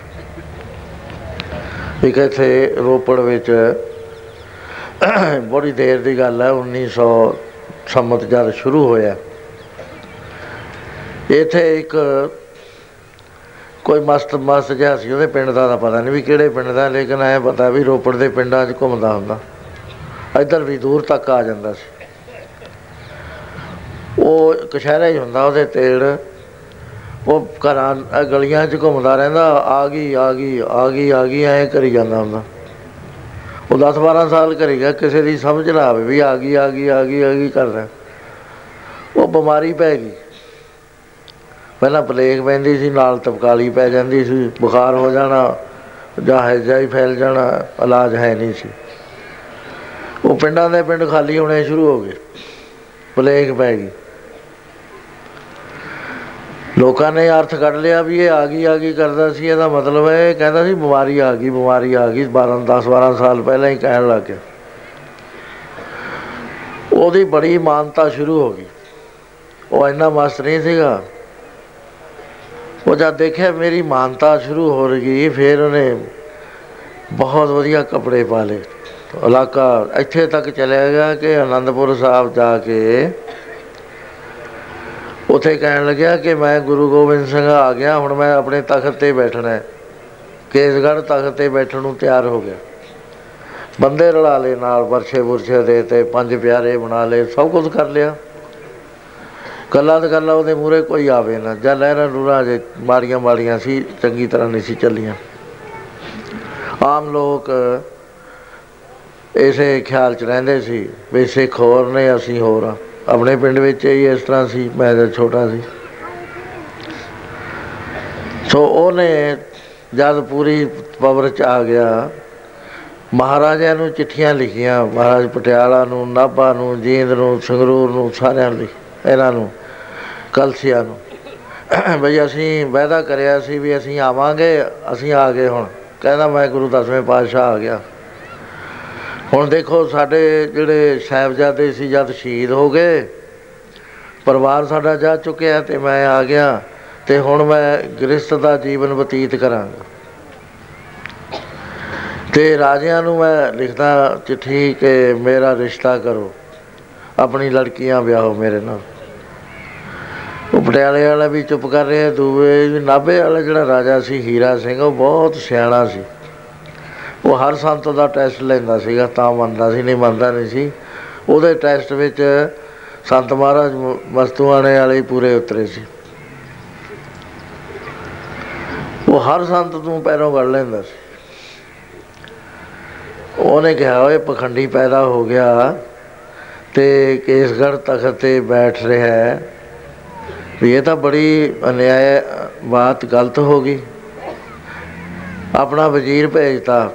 ਇੱਕ 2.05 2.19
ਇੱਥੇ 2.19 2.75
ਰੋਪੜ 2.79 3.19
ਵਿੱਚ 3.21 3.51
ਬੜੀ 5.51 5.73
ਦੇਰ 5.73 5.99
ਦੀ 6.01 6.19
ਗੱਲ 6.19 6.43
ਹੈ 6.43 6.51
1900 6.51 7.09
ਸੰਮਤ 7.87 8.25
ਜਦ 8.25 8.51
ਸ਼ੁਰੂ 8.51 8.87
ਹੋਇਆ। 8.89 9.17
ਇੱਥੇ 11.31 11.79
ਇੱਕ 11.79 11.97
ਕੋਈ 13.85 14.01
ਮਸਤ 14.01 14.35
ਮਸਤ 14.35 14.73
ਜਿਹਾ 14.73 14.97
ਸੀ, 14.97 15.13
ਉਹਦੇ 15.13 15.27
ਪਿੰਡ 15.27 15.51
ਦਾ 15.51 15.67
ਤਾਂ 15.69 15.79
ਪਤਾ 15.79 16.01
ਨਹੀਂ 16.01 16.13
ਵੀ 16.13 16.23
ਕਿਹੜੇ 16.23 16.49
ਪਿੰਡ 16.49 16.69
ਦਾ, 16.69 16.89
ਲੇਕਿਨ 16.89 17.23
ਐ 17.23 17.39
ਪਤਾ 17.39 17.69
ਵੀ 17.71 17.83
ਰੋਪੜ 17.85 18.17
ਦੇ 18.17 18.29
ਪਿੰਡਾਂ 18.29 18.67
'ਚ 18.67 18.75
ਘੁੰਮਦਾ 18.83 19.13
ਹੁੰਦਾ। 19.13 19.39
ਇੱਧਰ 20.41 20.63
ਵੀ 20.63 20.77
ਦੂਰ 20.79 21.03
ਤੱਕ 21.03 21.31
ਆ 21.31 21.43
ਜਾਂਦਾ 21.43 21.73
ਸੀ। 21.73 22.07
ਉਹ 24.19 24.55
ਕਸ਼ਹਿਰਾ 24.73 25.07
ਹੀ 25.07 25.19
ਹੁੰਦਾ, 25.19 25.45
ਉਹਦੇ 25.45 25.65
ਤੇੜ 25.65 26.03
ਉਹ 27.29 27.49
ਘਰਾਂ, 27.67 28.21
ਅਹ 28.21 28.25
ਗਲੀਆਂ 28.25 28.67
'ਚ 28.67 28.83
ਘੁੰਮਦਾ 28.83 29.17
ਰਹਿੰਦਾ, 29.17 29.53
ਆ 29.53 29.89
ਗਈ 29.89 30.15
ਆ 30.15 30.33
ਗਈ 30.33 30.63
ਆ 30.69 30.89
ਗਈ 30.89 31.11
ਆ 31.11 31.27
ਗਈ, 31.27 31.43
ਐਂ 31.43 31.67
ਕਰੀ 31.67 31.91
ਜਾਂਦਾ 31.91 32.17
ਹੁੰਦਾ। 32.17 32.43
ਉਹ 33.71 33.79
10 33.79 33.99
12 33.99 34.29
ਸਾਲ 34.29 34.55
ਕਰੀ 34.55 34.79
ਗਿਆ, 34.79 34.93
ਕਿਸੇ 34.93 35.23
ਦੀ 35.23 35.39
ਸਮਝ 35.39 35.71
ਨਾ 35.71 35.81
ਆਵੇ 35.81 36.05
ਵੀ 36.05 36.21
ਆ 36.21 36.37
ਗਈ 36.37 36.55
ਆ 36.55 36.69
ਗਈ 36.69 36.89
ਆ 36.89 37.05
ਗਈ 37.05 37.23
ਆ 37.23 37.33
ਗਈ 37.33 37.49
ਕਰਦਾ। 37.49 37.87
ਉਹ 39.17 39.29
ਬਿਮਾਰੀ 39.29 39.73
ਪੈ 39.73 39.97
ਗਈ। 39.97 40.11
ਪਹਿਲਾਂ 41.81 42.03
ਪਲੇਗ 42.03 42.43
ਪੈਂਦੀ 42.43 42.79
ਸੀ, 42.79 42.91
ਨਾਲ 42.91 43.19
ਤਪਕਾਲੀ 43.19 43.71
ਪੈ 43.71 43.89
ਜਾਂਦੀ 43.89 44.25
ਸੀ, 44.25 44.51
ਬੁਖਾਰ 44.61 44.95
ਹੋ 44.95 45.11
ਜਾਣਾ 45.11 45.57
ਜਾਂ 46.25 46.43
ਹੈਜਾ 46.43 46.79
ਹੀ 46.79 46.87
ਫੈਲ 46.87 47.17
ਜਾਣਾ, 47.17 47.67
ਇਲਾਜ 47.85 48.15
ਹੈ 48.15 48.35
ਨਹੀਂ 48.35 48.53
ਸੀ। 48.53 48.69
ਉਹ 50.25 50.37
ਪਿੰਡਾਂ 50.37 50.71
ਦੇ 50.71 50.83
ਪਿੰਡ 50.83 51.11
ਖਾਲੀ 51.11 51.39
ਹੋਣੇ 51.39 51.65
ਸ਼ੁਰੂ 51.65 51.87
ਹੋ 51.87 52.01
ਗਏ। 52.01 52.13
ਪਲੇਗ 53.17 53.55
ਪੈ 53.55 53.77
ਗਈ। 53.77 53.89
ਲੋਕਾਂ 56.83 57.13
ਨੇ 57.13 57.31
ਅਰਥ 57.31 57.55
ਕੱਢ 57.55 57.77
ਲਿਆ 57.77 58.03
ਵੀ 58.03 58.19
ਇਹ 58.19 58.31
ਆ 58.31 58.47
ਗਈ 58.47 58.65
ਆ 58.65 58.77
ਗਈ 58.77 58.93
ਕਰਦਾ 58.93 59.33
ਸੀ, 59.33 59.47
ਇਹਦਾ 59.47 59.69
ਮਤਲਬ 59.69 60.09
ਹੈ, 60.09 60.31
ਇਹ 60.31 60.35
ਕਹਿੰਦਾ 60.35 60.65
ਸੀ 60.65 60.75
ਬਿਮਾਰੀ 60.75 61.19
ਆ 61.19 61.35
ਗਈ, 61.35 61.51
ਬਿਮਾਰੀ 61.51 61.95
ਆ 61.95 62.07
ਗਈ 62.09 62.25
12 62.25 62.59
10 62.67 62.89
12 62.89 63.13
ਸਾਲ 63.15 63.43
ਪਹਿਲਾਂ 63.43 63.69
ਹੀ 63.69 63.77
ਕਹਿਣ 63.77 64.09
ਲੱਗ 64.09 64.23
ਗਿਆ। 64.23 64.37
ਉਹਦੀ 66.93 67.25
ਬੜੀ 67.25 67.59
ਮਾਨਤਾ 67.59 68.09
ਸ਼ੁਰੂ 68.09 68.41
ਹੋ 68.41 68.53
ਗਈ। 68.53 68.67
ਉਹ 69.73 69.89
ਇੰਨਾ 69.89 70.11
ਮਸਤ 70.11 70.41
ਨਹੀਂ 70.41 70.63
ਸੀਗਾ। 70.63 71.03
ਉਹ 72.89 72.97
ਜਦ 72.97 73.17
ਦੇਖਿਆ 73.17 73.53
ਮੇਰੀ 73.53 73.83
ਮਾਨਤਾ 73.83 74.39
ਸ਼ੁਰੂ 74.39 74.71
ਹੋ 74.71 74.89
ਰਹੀ, 74.89 75.29
ਫਿਰ 75.29 75.61
ਉਹਨੇ 75.61 75.97
ਬਹੁਤ 77.13 77.49
ਵਧੀਆ 77.49 77.83
ਕੱਪੜੇ 77.83 78.25
ਪਾ 78.25 78.45
ਲਏ। 78.45 78.61
ਇਲਾਕਾ 79.27 79.87
ਇੱਥੇ 79.99 80.27
ਤੱਕ 80.27 80.51
ਚਲਿਆ 80.51 80.89
ਗਿਆ 80.89 81.15
ਕਿ 81.15 81.37
ਆਨੰਦਪੁਰ 81.37 81.97
ਸਾਹਿਬ 81.97 82.35
ਜਾ 82.35 82.59
ਕੇ 82.59 83.11
ਉਥੇ 85.31 85.57
ਕਹਿਣ 85.57 85.87
ਲੱਗਿਆ 85.87 86.17
ਕਿ 86.17 86.35
ਮੈਂ 86.35 86.61
ਗੁਰੂ 86.61 86.91
ਗੋਬਿੰਦ 86.91 87.27
ਸਿੰਘ 87.27 87.49
ਆ 87.49 87.73
ਗਿਆ, 87.73 87.99
ਹੁਣ 87.99 88.15
ਮੈਂ 88.15 88.35
ਆਪਣੇ 88.35 88.63
ਤਖਤ 88.63 88.93
ਤੇ 88.93 89.13
ਬੈਠਣਾ 89.13 89.49
ਹੈ। 89.49 89.65
ਕੇਸਗੜ੍ਹ 90.51 91.01
ਤਖਤ 91.01 91.31
ਤੇ 91.31 91.49
ਬੈਠਣ 91.49 91.83
ਨੂੰ 91.83 91.95
ਤਿਆਰ 91.95 92.27
ਹੋ 92.27 92.41
ਗਿਆ। 92.41 92.55
ਬੰਦੇ 93.81 94.13
ਰਲਾ 94.13 94.39
ਲਏ 94.39 94.57
ਨਾਲ 94.57 94.83
ਵਰਛੇ 94.83 95.23
ਬੁਰਛੇ 95.23 95.63
ਦੇ 95.63 95.83
ਤੇ 95.83 96.03
ਪੰਜ 96.03 96.35
ਪਿਆਰੇ 96.35 96.77
ਬਣਾ 96.77 97.05
ਲਏ, 97.05 97.25
ਸਭ 97.25 97.51
ਕੁਝ 97.51 97.69
ਕਰ 97.69 97.89
ਲਿਆ। 97.89 98.15
ਕੱਲਾ 99.71 100.01
ਤੇ 100.01 100.09
ਕੱਲਾ 100.09 100.33
ਉਹਦੇ 100.33 100.55
ਮੂਰੇ 100.55 100.83
ਕੋਈ 100.83 101.09
ਆਵੇ 101.09 101.39
ਨਾ। 101.39 101.55
ਜਾਂ 101.55 101.77
ਲਹਿਰਾਂ 101.77 102.09
ਨੂਰਾਂ 102.09 102.45
ਜੇ 102.45 102.61
ਮਾੜੀਆਂ 102.81 103.19
ਮਾੜੀਆਂ 103.19 103.59
ਸੀ, 103.59 103.85
ਚੰਗੀ 104.03 104.27
ਤਰ੍ਹਾਂ 104.27 104.49
ਨਹੀਂ 104.49 104.63
ਸੀ 104.63 104.75
ਚੱਲੀਆਂ। 104.75 105.15
ਆਮ 106.83 107.13
ਲੋਕ 107.13 107.51
ਇਸੇ 109.37 109.81
ਖਿਆਲ 109.81 110.15
'ਚ 110.15 110.25
ਰਹਿੰਦੇ 110.25 110.61
ਸੀ 110.61 110.89
ਵੀ 111.15 111.27
ਸਿੱਖ 111.27 111.61
ਹੋਰ 111.61 111.87
ਨੇ, 111.87 112.17
ਅਸੀਂ 112.17 112.41
ਹੋਰ 112.41 112.65
ਆ 112.65 112.77
ਆਪਣੇ 113.09 113.37
ਪਿੰਡ 113.37 113.59
ਵਿੱਚ 113.59 113.85
ਹੀ 113.87 114.07
ਇਸ 114.07 114.23
ਤਰ੍ਹਾਂ 114.23 114.47
ਸੀ, 114.49 114.71
ਮੈਂ 114.77 114.95
ਤਾਂ 114.97 115.07
ਛੋਟਾ 115.07 115.49
ਸੀ। 115.49 115.63
ਸੋ 118.51 118.65
ਉਹਨੇ 118.67 119.37
ਜਦ 119.95 120.21
ਪੂਰੀ 120.21 120.65
ਪਵਰ 121.01 121.29
'ਚ 121.29 121.43
ਆ 121.43 121.63
ਗਿਆ, 121.63 122.11
ਮਹਾਰਾਜਿਆਂ 123.15 123.75
ਨੂੰ 123.77 123.91
ਚਿੱਠੀਆਂ 123.91 124.35
ਲਿਖੀਆਂ, 124.35 124.85
ਮਹਾਰਾਜ 124.87 125.27
ਪਟਿਆਲਾ 125.27 125.85
ਨੂੰ, 125.85 126.09
ਨਾਭਾ 126.13 126.53
ਨੂੰ, 126.53 126.81
ਜੀਂਦ 126.83 127.13
ਨੂੰ, 127.13 127.41
ਸੰਗਰੂਰ 127.41 127.91
ਨੂੰ, 127.91 128.11
ਸਾਰਿਆਂ 128.13 128.51
ਨੂੰ 128.51 128.67
ਇਹਨਾਂ 129.07 129.33
ਨੂੰ, 129.33 129.51
ਕਲਸੀਆ 130.33 130.83
ਨੂੰ। 130.83 130.99
ਬਈ 132.01 132.25
ਅਸੀਂ 132.25 132.67
ਵਾਅਦਾ 132.67 133.03
ਕਰਿਆ 133.03 133.41
ਸੀ 133.41 133.59
ਵੀ 133.59 133.77
ਅਸੀਂ 133.77 134.01
ਆਵਾਂਗੇ, 134.01 134.65
ਅਸੀਂ 134.93 135.13
ਆ 135.13 135.31
ਗਏ 135.33 135.49
ਹੁਣ। 135.49 135.67
ਕਹਿੰਦਾ 136.01 136.29
ਮੈਂ 136.29 136.47
ਗੁਰੂ 136.49 136.69
ਦਸਵੇਂ 136.69 137.03
ਪਾਤਸ਼ਾਹ 137.03 137.53
ਆ 137.53 137.59
ਗਿਆ। 137.59 137.81
ਹੁਣ 139.33 139.49
ਦੇਖੋ 139.49 139.85
ਸਾਡੇ 139.89 140.47
ਜਿਹੜੇ 140.47 140.99
ਸਾਹਿਬਜ਼ਾਦੇ 141.09 141.71
ਸੀ 141.73 141.89
ਜਦ 141.89 142.11
ਸ਼ਹੀਦ 142.13 142.51
ਹੋ 142.51 142.69
ਗਏ, 142.71 143.07
ਪਰਿਵਾਰ 144.25 144.65
ਸਾਡਾ 144.67 144.95
ਜਾ 144.97 145.17
ਚੁੱਕਿਆ 145.17 145.61
ਤੇ 145.61 145.79
ਮੈਂ 145.79 146.07
ਆ 146.07 146.23
ਗਿਆ 146.23 146.61
ਤੇ 147.07 147.19
ਹੁਣ 147.19 147.43
ਮੈਂ 147.45 147.79
ਗ੍ਰਸਥ 148.03 148.35
ਦਾ 148.35 148.57
ਜੀਵਨ 148.57 148.95
ਬਤੀਤ 148.95 149.35
ਕਰਾਂਗਾ। 149.37 149.85
ਤੇ 152.35 152.59
ਰਾਜਿਆਂ 152.59 153.03
ਨੂੰ 153.03 153.19
ਮੈਂ 153.19 153.53
ਲਿਖਦਾ 153.53 154.21
ਚਿੱਠੀ 154.27 154.73
ਕਿ 154.75 155.13
ਮੇਰਾ 155.15 155.57
ਰਿਸ਼ਤਾ 155.57 155.97
ਕਰੋ, 155.99 156.33
ਆਪਣੀ 157.19 157.51
ਲੜਕੀਆਂ 157.51 158.03
ਵਿਆਹੋ 158.03 158.35
ਮੇਰੇ 158.35 158.61
ਨਾਲ। 158.61 158.81
ਉਹ 160.55 160.63
ਪਟਿਆਲੇ 160.63 161.07
ਵਾਲਾ 161.07 161.27
ਵੀ 161.27 161.43
ਚੁੱਪ 161.43 161.67
ਕਰ 161.67 161.87
ਰਿਹਾ, 161.87 162.11
ਦੂਏ 162.11 162.81
ਨਾਭੇ 162.81 163.21
ਵਾਲਾ 163.21 163.41
ਜਿਹੜਾ 163.41 163.67
ਰਾਜਾ 163.67 164.01
ਸੀ, 164.01 164.21
ਹੀਰਾ 164.21 164.57
ਸਿੰਘ, 164.59 164.81
ਉਹ 164.81 164.93
ਬਹੁਤ 164.93 165.37
ਸਿਆਣਾ 165.39 165.85
ਸੀ। 165.87 166.03
ਉਹ 167.25 167.37
ਹਰ 167.39 167.55
ਸੰਤ 167.55 167.89
ਦਾ 167.89 168.07
ਟੈਸਟ 168.07 168.43
ਲੈਂਦਾ 168.43 168.79
ਸੀਗਾ, 168.79 169.07
ਤਾਂ 169.07 169.33
ਮੰਨਦਾ 169.33 169.73
ਸੀ, 169.73 169.83
ਨਹੀਂ 169.83 169.97
ਮੰਨਦਾ 169.97 170.31
ਨਹੀਂ 170.31 170.47
ਸੀ। 170.47 170.73
ਉਹਦੇ 171.29 171.55
ਟੈਸਟ 171.55 171.93
ਵਿੱਚ 171.93 172.49
ਸੰਤ 173.05 173.33
ਮਹਾਰਾਜ 173.33 173.73
ਮਸਤੂਆਣੇ 174.09 174.79
ਵਾਲੇ 174.79 174.97
ਹੀ 174.97 175.03
ਪੂਰੇ 175.03 175.35
ਉਤਰੇ 175.35 175.67
ਸੀ। 175.67 175.85
ਉਹ 179.09 179.21
ਹਰ 179.21 179.45
ਸੰਤ 179.45 179.75
ਨੂੰ 179.75 180.03
ਪੈਰੋਂ 180.03 180.35
ਗੜ 180.35 180.45
ਲੈਂਦਾ 180.45 180.83
ਸੀ। 180.83 180.99
ਉਹਨੇ 183.39 183.75
ਕਿਹਾ, 183.75 184.01
ਓਏ 184.03 184.19
ਪਖੰਡੀ 184.19 184.67
ਪੈਦਾ 184.67 185.05
ਹੋ 185.05 185.25
ਗਿਆ 185.25 185.79
ਤੇ 186.75 187.17
ਕੇਸਗੜ 187.27 187.77
ਤਖਤ 187.77 188.15
ਤੇ 188.15 188.41
ਬੈਠ 188.41 188.85
ਰਿਹਾ 188.85 189.07
ਹੈ। 189.07 189.53
ਵੀ 190.63 190.75
ਇਹ 190.75 190.83
ਤਾਂ 190.83 190.97
ਬੜੀ 190.97 191.55
ਅਨਿਆਇ, 191.71 192.23
ਬਾਤ 192.65 193.05
ਗਲਤ 193.05 193.39
ਹੋ 193.39 193.61
ਗਈ। 193.61 193.79
ਆਪਣਾ 195.55 195.89
ਵਜ਼ੀਰ 195.89 196.29
ਭੇਜਤਾ। 196.29 196.93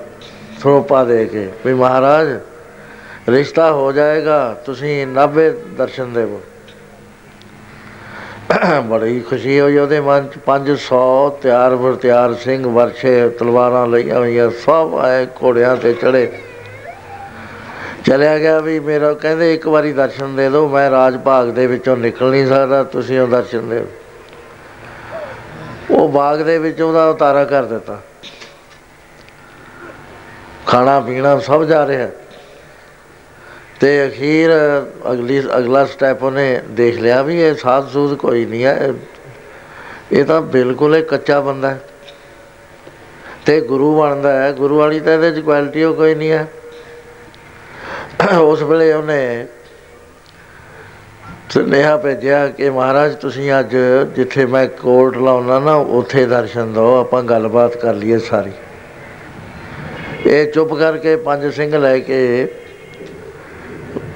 ਸਰੋਪਾ 0.64 1.04
ਦੇ 1.04 1.26
ਕੇ 1.26 1.50
ਵੀ 1.66 1.74
ਮਹਾਰਾਜ, 1.74 2.28
ਰਿਸ਼ਤਾ 3.30 3.72
ਹੋ 3.72 3.92
ਜਾਏਗਾ, 3.92 4.54
ਤੁਸੀਂ 4.66 5.08
90 5.08 5.50
ਦਰਸ਼ਨ 5.78 6.14
ਦੇਵੋ। 6.14 6.42
ਬੜੀ 8.86 9.20
ਖੁਸ਼ੀ 9.20 9.60
ਹੋਈ 9.60 9.78
ਉਹਦੇ 9.78 10.00
ਮਨ 10.00 10.28
ਚ। 10.28 10.38
500 10.46 11.30
ਤਿਆਰ 11.42 11.76
ਬਰ 11.76 11.96
ਤਿਆਰ 11.96 12.34
ਸਿੰਘ 12.34 12.68
ਵਰਛੇ 12.68 13.30
ਤਲਵਾਰਾਂ 13.30 13.88
ਲਈਆਂ 13.88 14.18
ਹੋਈਆਂ, 14.18 14.50
ਸਭ 14.50 14.96
ਆਏ 14.96 15.26
ਘੋੜਿਆਂ 15.44 15.76
ਤੇ 15.76 15.94
ਚੜੇ 15.94 16.32
ਚਲਿਆ 18.06 18.38
ਗਿਆ 18.40 18.60
ਵੀ 18.60 18.80
ਮੇਰਾ 18.80 19.14
ਕਹਿੰਦੇ 19.14 19.54
ਇੱਕ 19.54 19.68
ਵਾਰੀ 19.68 19.94
ਦਰਸ਼ਨ 19.94 20.36
ਦੇ 20.36 20.50
ਦਿਓ, 20.50 20.68
ਮੈਂ 20.68 20.90
ਰਾਜ 20.92 21.18
ਭਾਗ 21.18 21.50
ਦੇ 21.50 21.68
ਵਿੱਚੋਂ 21.68 21.98
ਨਿਕਲ 21.98 22.32
ਨਹੀਂ 22.32 22.48
ਸਕਦਾ, 22.48 22.84
ਤੁਸੀਂ 22.84 23.20
ਉਹ 23.20 23.28
ਦਰਸ਼ਨ 23.28 23.70
ਦਿਓ। 23.70 23.86
ਉਹ 25.92 26.10
ਬਾਗ 26.10 26.42
ਦੇ 26.42 26.58
ਵਿੱਚ 26.58 26.82
ਉਹਦਾ 26.82 27.10
ਉਤਾਰਾ 27.10 27.44
ਕਰ 27.46 27.64
ਦਿੱਤਾ। 27.64 27.98
ਖਾਣਾ 30.68 31.00
ਪੀਣਾ 31.00 31.40
ਸਭ 31.40 31.64
ਜਾ 31.64 31.88
ਰਿਹਾ। 31.88 32.08
ਤੇ 33.80 34.08
ਅਖੀਰ 34.08 34.50
ਅਗਲੀ, 35.12 35.40
ਅਗਲਾ 35.40 35.86
ਸਟੈਪ 35.86 36.24
ਉਹਨੇ 36.24 36.62
ਦੇਖ 36.70 37.00
ਲਿਆ 37.00 37.22
ਵੀ 37.22 37.42
ਇਹ 37.42 37.56
ਸਾਧ 37.56 37.88
ਸੂਦ 37.88 38.14
ਕੋਈ 38.14 38.46
ਨਹੀਂ 38.46 38.66
ਹੈ। 38.66 38.94
ਇਹ 40.12 40.26
ਤਾਂ 40.26 40.42
ਬਿਲਕੁਲ 40.42 40.96
ਹੀ 40.96 41.02
ਕੱਚਾ 41.02 41.40
ਬੰਦਾ 41.40 41.70
ਹੈ। 41.70 41.82
ਤੇ 43.46 43.62
ਗੁਰੂ 43.62 44.02
ਬਣਦਾ 44.02 44.44
ਹੈ। 44.44 44.52
ਗੁਰੂ 44.52 44.78
ਵਾਲੀ 44.78 45.00
ਤਾਂ 45.00 45.14
ਇਹਦੇ 45.14 45.32
ਚ 45.32 45.40
ਕੁਆਲਿਟੀ 45.40 45.84
ਉਹ 45.84 45.96
ਕੋਈ 45.96 46.16
ਨਹੀਂ 46.16 46.32
ਹੈ। 46.32 46.48
ਉਸ 48.40 48.62
ਵੇਲੇ 48.62 48.94
ਉਹਨੇ 48.94 49.48
ਸੁਨੇਹਾ 51.50 51.98
ਭੇਜਿਆ 51.98 52.48
ਕਿ 52.48 52.70
ਮਹਾਰਾਜ, 52.70 53.16
ਤੁਸੀਂ 53.16 53.52
ਅੱਜ 53.60 53.76
ਜਿੱਥੇ 54.16 54.46
ਮੈਂ 54.46 54.68
ਕੋਰਟ 54.68 55.18
ਲਾਉਣਾ 55.18 55.60
ਨਾ, 55.60 55.76
ਉੱਥੇ 55.76 56.26
ਦਰਸ਼ਨ 56.26 56.74
ਦਿਓ, 56.74 57.00
ਆਪਾਂ 57.00 57.24
ਗੱਲਬਾਤ 57.24 57.78
ਕਰ 57.78 57.94
ਲਈਏ 57.94 58.18
ਸਾਰੀ। 58.18 58.52
ਇਹ 60.26 60.52
ਚੁੱਪ 60.52 60.74
ਕਰਕੇ 60.74 61.16
ਪੰਜ 61.16 61.46
ਸਿੰਘ 61.54 61.78
ਲੈ 61.78 61.98
ਕੇ 62.00 62.48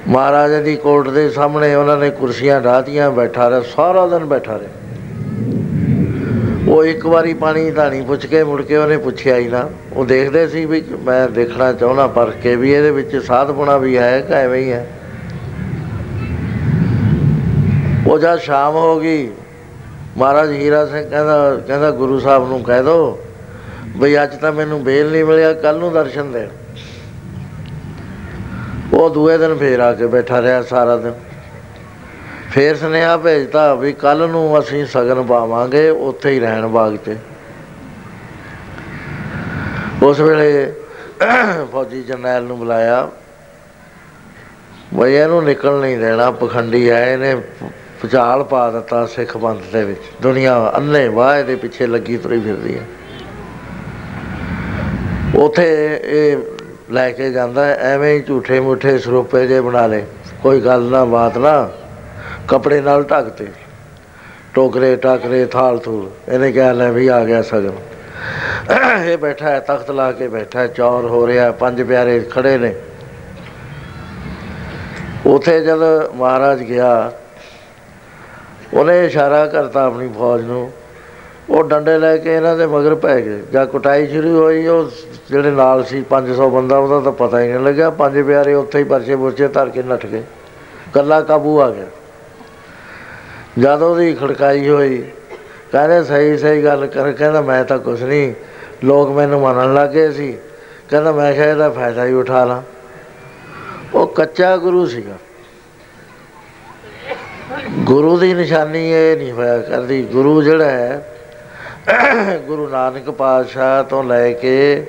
ਮਹਾਰਾਜਾ 0.08 0.60
ਦੀ 0.60 0.76
ਕੋਰਟ 0.76 1.08
ਦੇ 1.08 1.28
ਸਾਹਮਣੇ 1.30 1.74
ਉਹਨਾਂ 1.74 1.96
ਨੇ 1.96 2.10
ਕੁਰਸੀਆਂ 2.10 2.60
ਢਾਤੀਆਂ 2.60 3.10
ਬੈਠਾ 3.10 3.48
ਰਿਹਾ, 3.50 3.60
ਸਾਰਾ 3.76 4.06
ਦਿਨ 4.06 4.24
ਬੈਠਾ 4.24 4.58
ਰਿਹਾ। 4.58 4.70
ਉਹ 6.68 6.84
ਇੱਕ 6.84 7.06
ਵਾਰੀ 7.06 7.34
ਪਾਣੀ 7.34 7.70
ਧਾਣੀ 7.70 8.00
ਪੁੱਛ 8.00 8.26
ਕੇ 8.26 8.42
ਮੁੜ 8.44 8.62
ਕੇ 8.62 8.76
ਉਹਨੇ 8.76 8.96
ਪੁੱਛਿਆ 8.96 9.36
ਹੀ 9.36 9.48
ਨਾ। 9.48 9.68
ਉਹ 9.92 10.04
ਦੇਖਦੇ 10.04 10.46
ਸੀ 10.48 10.64
ਵੀ 10.64 10.82
ਮੈਂ 11.02 11.28
ਦੇਖਣਾ 11.28 11.72
ਚਾਹੁੰਦਾ 11.72 12.06
ਪਰਖ 12.06 12.36
ਕੇ 12.42 12.54
ਵੀ 12.56 12.72
ਇਹਦੇ 12.72 12.90
ਵਿੱਚ 12.90 13.16
ਸਾਧਪੁਣਾ 13.16 13.76
ਵੀ 13.76 13.96
ਹੈ 13.98 14.20
ਕਿ 14.20 14.32
ਐਵੇਂ 14.34 14.60
ਹੀ 14.60 14.72
ਹੈ। 14.72 14.86
ਉਹ 18.06 18.18
ਜਦ 18.18 18.38
ਸ਼ਾਮ 18.38 18.74
ਹੋ 18.74 18.98
ਗਈ, 19.00 19.28
ਮਹਾਰਾਜ 20.16 20.52
ਹੀਰਾ 20.52 20.84
ਸਿੰਘ 20.86 21.08
ਕਹਿੰਦਾ 21.10 21.54
ਕਹਿੰਦਾ 21.66 21.90
ਗੁਰੂ 21.90 22.18
ਸਾਹਿਬ 22.20 22.48
ਨੂੰ 22.48 22.62
ਕਹਿ 22.62 22.82
ਦੋ 22.82 23.18
ਬਈ 23.96 24.22
ਅੱਜ 24.22 24.34
ਤਾਂ 24.36 24.52
ਮੈਨੂੰ 24.52 24.82
ਬੇਲ 24.84 25.10
ਨਹੀਂ 25.10 25.24
ਮਿਲਿਆ 25.24 25.52
ਕੱਲ 25.54 25.78
ਨੂੰ 25.78 25.92
ਦਰਸ਼ਨ 25.92 26.32
ਦੇ 26.32 26.48
ਉਹ 28.94 29.10
ਦੂਏ 29.10 29.36
ਦਿਨ 29.38 29.54
ਫੇਰ 29.56 29.80
ਆ 29.80 29.92
ਕੇ 29.92 30.06
ਬੈਠਾ 30.06 30.40
ਰਿਹਾ 30.42 30.62
ਸਾਰਾ 30.62 30.96
ਦਿਨ। 30.96 31.12
ਫੇਰ 32.50 32.76
ਸੁਨੇਹਾ 32.76 33.16
ਭੇਜਤਾ 33.16 33.74
ਵੀ 33.74 33.92
ਕੱਲ 33.92 34.28
ਨੂੰ 34.30 34.58
ਅਸੀਂ 34.58 34.84
ਸਗਨ 34.86 35.22
ਪਾਵਾਂਗੇ, 35.22 35.88
ਉੱਥੇ 35.90 36.30
ਹੀ 36.30 36.40
ਰਹਿਣ 36.40 36.66
ਬਾਗ 36.68 36.96
'ਚ 36.96 37.16
ਉਸ 40.02 40.20
ਵੇਲੇ 40.20 40.72
ਫੌਜੀ 41.72 42.02
ਜਰਨੈਲ 42.02 42.42
ਨੂੰ 42.44 42.58
ਬੁਲਾਇਆ, 42.58 43.08
ਬਈ 44.94 45.14
ਇਹਨੂੰ 45.14 45.42
ਨਿਕਲ 45.44 45.80
ਨਹੀਂ 45.80 45.98
ਦੇਣਾ, 45.98 46.30
ਪਖੰਡੀ 46.30 46.88
ਹੈ 46.90 47.06
ਇਹਨੇ 47.12 47.34
ਪਚਾਲ 48.02 48.42
ਪਾ 48.44 48.70
ਦਿੱਤਾ 48.70 49.04
ਸਿੱਖ 49.06 49.36
ਪੰਥ 49.36 49.62
ਦੇ 49.72 49.84
ਵਿੱਚ। 49.84 50.00
ਦੁਨੀਆ 50.22 50.72
ਅੰਨੇ 50.76 51.06
ਵਾਹ 51.10 51.42
ਦੇ 51.44 51.56
ਪਿੱਛੇ 51.56 51.86
ਲੱਗੀ 51.86 52.16
ਤੁਰੀ 52.16 52.40
ਫਿਰਦੀ 52.40 52.76
ਹੈ 52.78 52.86
ਉਥੇ 55.42 56.00
ਇਹ 56.04 56.36
ਲੈ 56.90 57.10
ਕੇ 57.10 57.30
ਜਾਂਦਾ, 57.30 57.64
ਐਵੇਂ 57.66 58.14
ਹੀ 58.14 58.22
ਝੂਠੇ 58.22 58.60
ਮੁੱਠੇ 58.60 58.98
ਸਰੂਪੇ 58.98 59.46
ਜੇ 59.46 59.60
ਬਣਾ 59.60 59.86
ਲੇ 59.86 60.04
ਕੋਈ 60.42 60.60
ਗੱਲ 60.60 60.82
ਨਾ, 60.82 61.04
ਬਾਤ 61.04 61.38
ਨਾ। 61.38 61.70
ਕਪੜੇ 62.48 62.80
ਨਾਲ 62.80 63.02
ਢੱਕਤੇ 63.02 63.46
ਟੋਕਰੇ, 64.54 64.96
ਟਾਕਰੇ, 64.96 65.44
ਥਾਲ 65.46 65.78
ਥੂਲ। 65.78 66.10
ਇਹਨੇ 66.32 66.52
ਕਿਹਾ, 66.52 66.72
ਲੈ 66.72 66.90
ਵੀ 66.90 67.06
ਆ 67.08 67.24
ਗਿਆ 67.24 67.42
ਸਗਨ। 67.42 67.72
ਇਹ 69.06 69.16
ਬੈਠਾ 69.18 69.48
ਹੈ, 69.48 69.58
ਤਖਤ 69.60 69.90
ਲਾ 69.90 70.10
ਕੇ 70.12 70.28
ਬੈਠਾ 70.28 70.60
ਹੈ, 70.60 70.66
ਚੌਰ 70.66 71.04
ਹੋ 71.04 71.26
ਰਿਹਾ 71.26 71.50
ਪੰਜ 71.52 71.82
ਪਿਆਰੇ 71.82 72.20
ਖੜੇ 72.20 72.56
ਨੇ। 72.58 72.74
ਉਥੇ 75.26 75.60
ਜਦ 75.60 75.82
ਮਹਾਰਾਜ 76.14 76.62
ਗਿਆ, 76.62 77.12
ਉਹਨੇ 78.74 79.04
ਇਸ਼ਾਰਾ 79.06 79.46
ਕਰਤਾ 79.46 79.86
ਆਪਣੀ 79.86 80.08
ਫੌਜ 80.08 80.44
ਨੂੰ। 80.44 80.70
ਉਹ 81.50 81.64
ਡੰਡੇ 81.64 81.98
ਲੈ 81.98 82.16
ਕੇ 82.16 82.36
ਇਹਨਾਂ 82.36 82.56
ਦੇ 82.56 82.66
ਮਗਰ 82.66 82.94
ਪੈ 82.94 83.20
ਗਏ। 83.20 83.42
ਜਾਂ 83.52 83.66
ਕੁਟਾਈ 83.66 84.06
ਸ਼ੁਰੂ 84.06 84.42
ਹੋਈ, 84.42 84.66
ਉਹ 84.66 84.90
ਜਿਹੜੇ 85.30 85.50
ਨਾਲ 85.50 85.84
ਸੀ 85.84 86.02
500 86.02 86.50
ਬੰਦਾ, 86.50 86.78
ਉਹਦਾ 86.78 87.00
ਤਾਂ 87.00 87.12
ਪਤਾ 87.12 87.40
ਹੀ 87.40 87.52
ਨਹੀਂ 87.52 87.60
ਲੱਗਿਆ। 87.60 87.90
ਪੰਜ 87.90 88.26
ਪਿਆਰੇ 88.26 88.54
ਉੱਥੇ 88.54 88.78
ਹੀ 88.78 88.84
ਪਰਚੇ 88.84 89.16
ਪੁਰਚੇ 89.16 89.48
ਧਰ 89.48 89.68
ਕੇ 89.68 89.82
ਨੱਠ 89.82 90.06
ਗਏ। 90.06 90.22
ਕੱਲਾ 90.94 91.20
ਕਾਬੂ 91.20 91.60
ਆ 91.60 91.70
ਗਿਆ। 91.70 91.86
ਜਦ 93.58 93.82
ਉਹਦੀ 93.82 94.14
ਖੜਕਾਈ 94.14 94.68
ਹੋਈ, 94.68 95.04
ਕਹਿੰਦੇ, 95.72 96.04
ਸਹੀ 96.04 96.38
ਸਹੀ 96.38 96.64
ਗੱਲ 96.64 96.86
ਕਰ 96.86 97.12
ਕਹਿੰਦਾ, 97.12 97.40
ਮੈਂ 97.40 97.64
ਤਾਂ 97.64 97.78
ਕੁਛ 97.78 98.02
ਨਹੀਂ। 98.02 98.34
ਲੋਕ 98.84 99.10
ਮੈਨੂੰ 99.10 99.40
ਮੰਨਣ 99.40 99.74
ਲੱਗੇ 99.74 100.10
ਸੀ। 100.10 100.38
ਕਹਿੰਦਾ, 100.90 101.12
ਮੈਂ 101.12 101.34
ਕਿਹਾ 101.34 101.46
ਇਹਦਾ 101.46 101.70
ਫਾਇਦਾ 101.70 102.04
ਹੀ 102.04 102.12
ਉਠਾ 102.12 102.44
ਲਾਂ। 102.44 102.62
ਉਹ 103.94 104.06
ਕੱਚਾ 104.06 104.56
ਗੁਰੂ 104.56 104.86
ਸੀਗਾ। 104.86 105.14
ਗੁਰੂ 107.78 108.16
ਦੀ 108.16 108.34
ਨਿਸ਼ਾਨੀ 108.34 108.90
ਇਹ 108.90 109.16
ਨਹੀਂ 109.16 109.32
ਹੋਇਆ 109.32 109.58
ਕਰਦੀ। 109.58 110.02
ਗੁਰੂ 110.02 110.42
ਜਿਹੜਾ 110.42 110.64
ਹੈ 110.64 111.11
ਗੁਰੂ 112.46 112.68
ਨਾਨਕ 112.68 113.10
ਪਾਤਸ਼ਾਹ 113.10 113.82
ਤੋਂ 113.84 114.02
ਲੈ 114.04 114.32
ਕੇ 114.32 114.86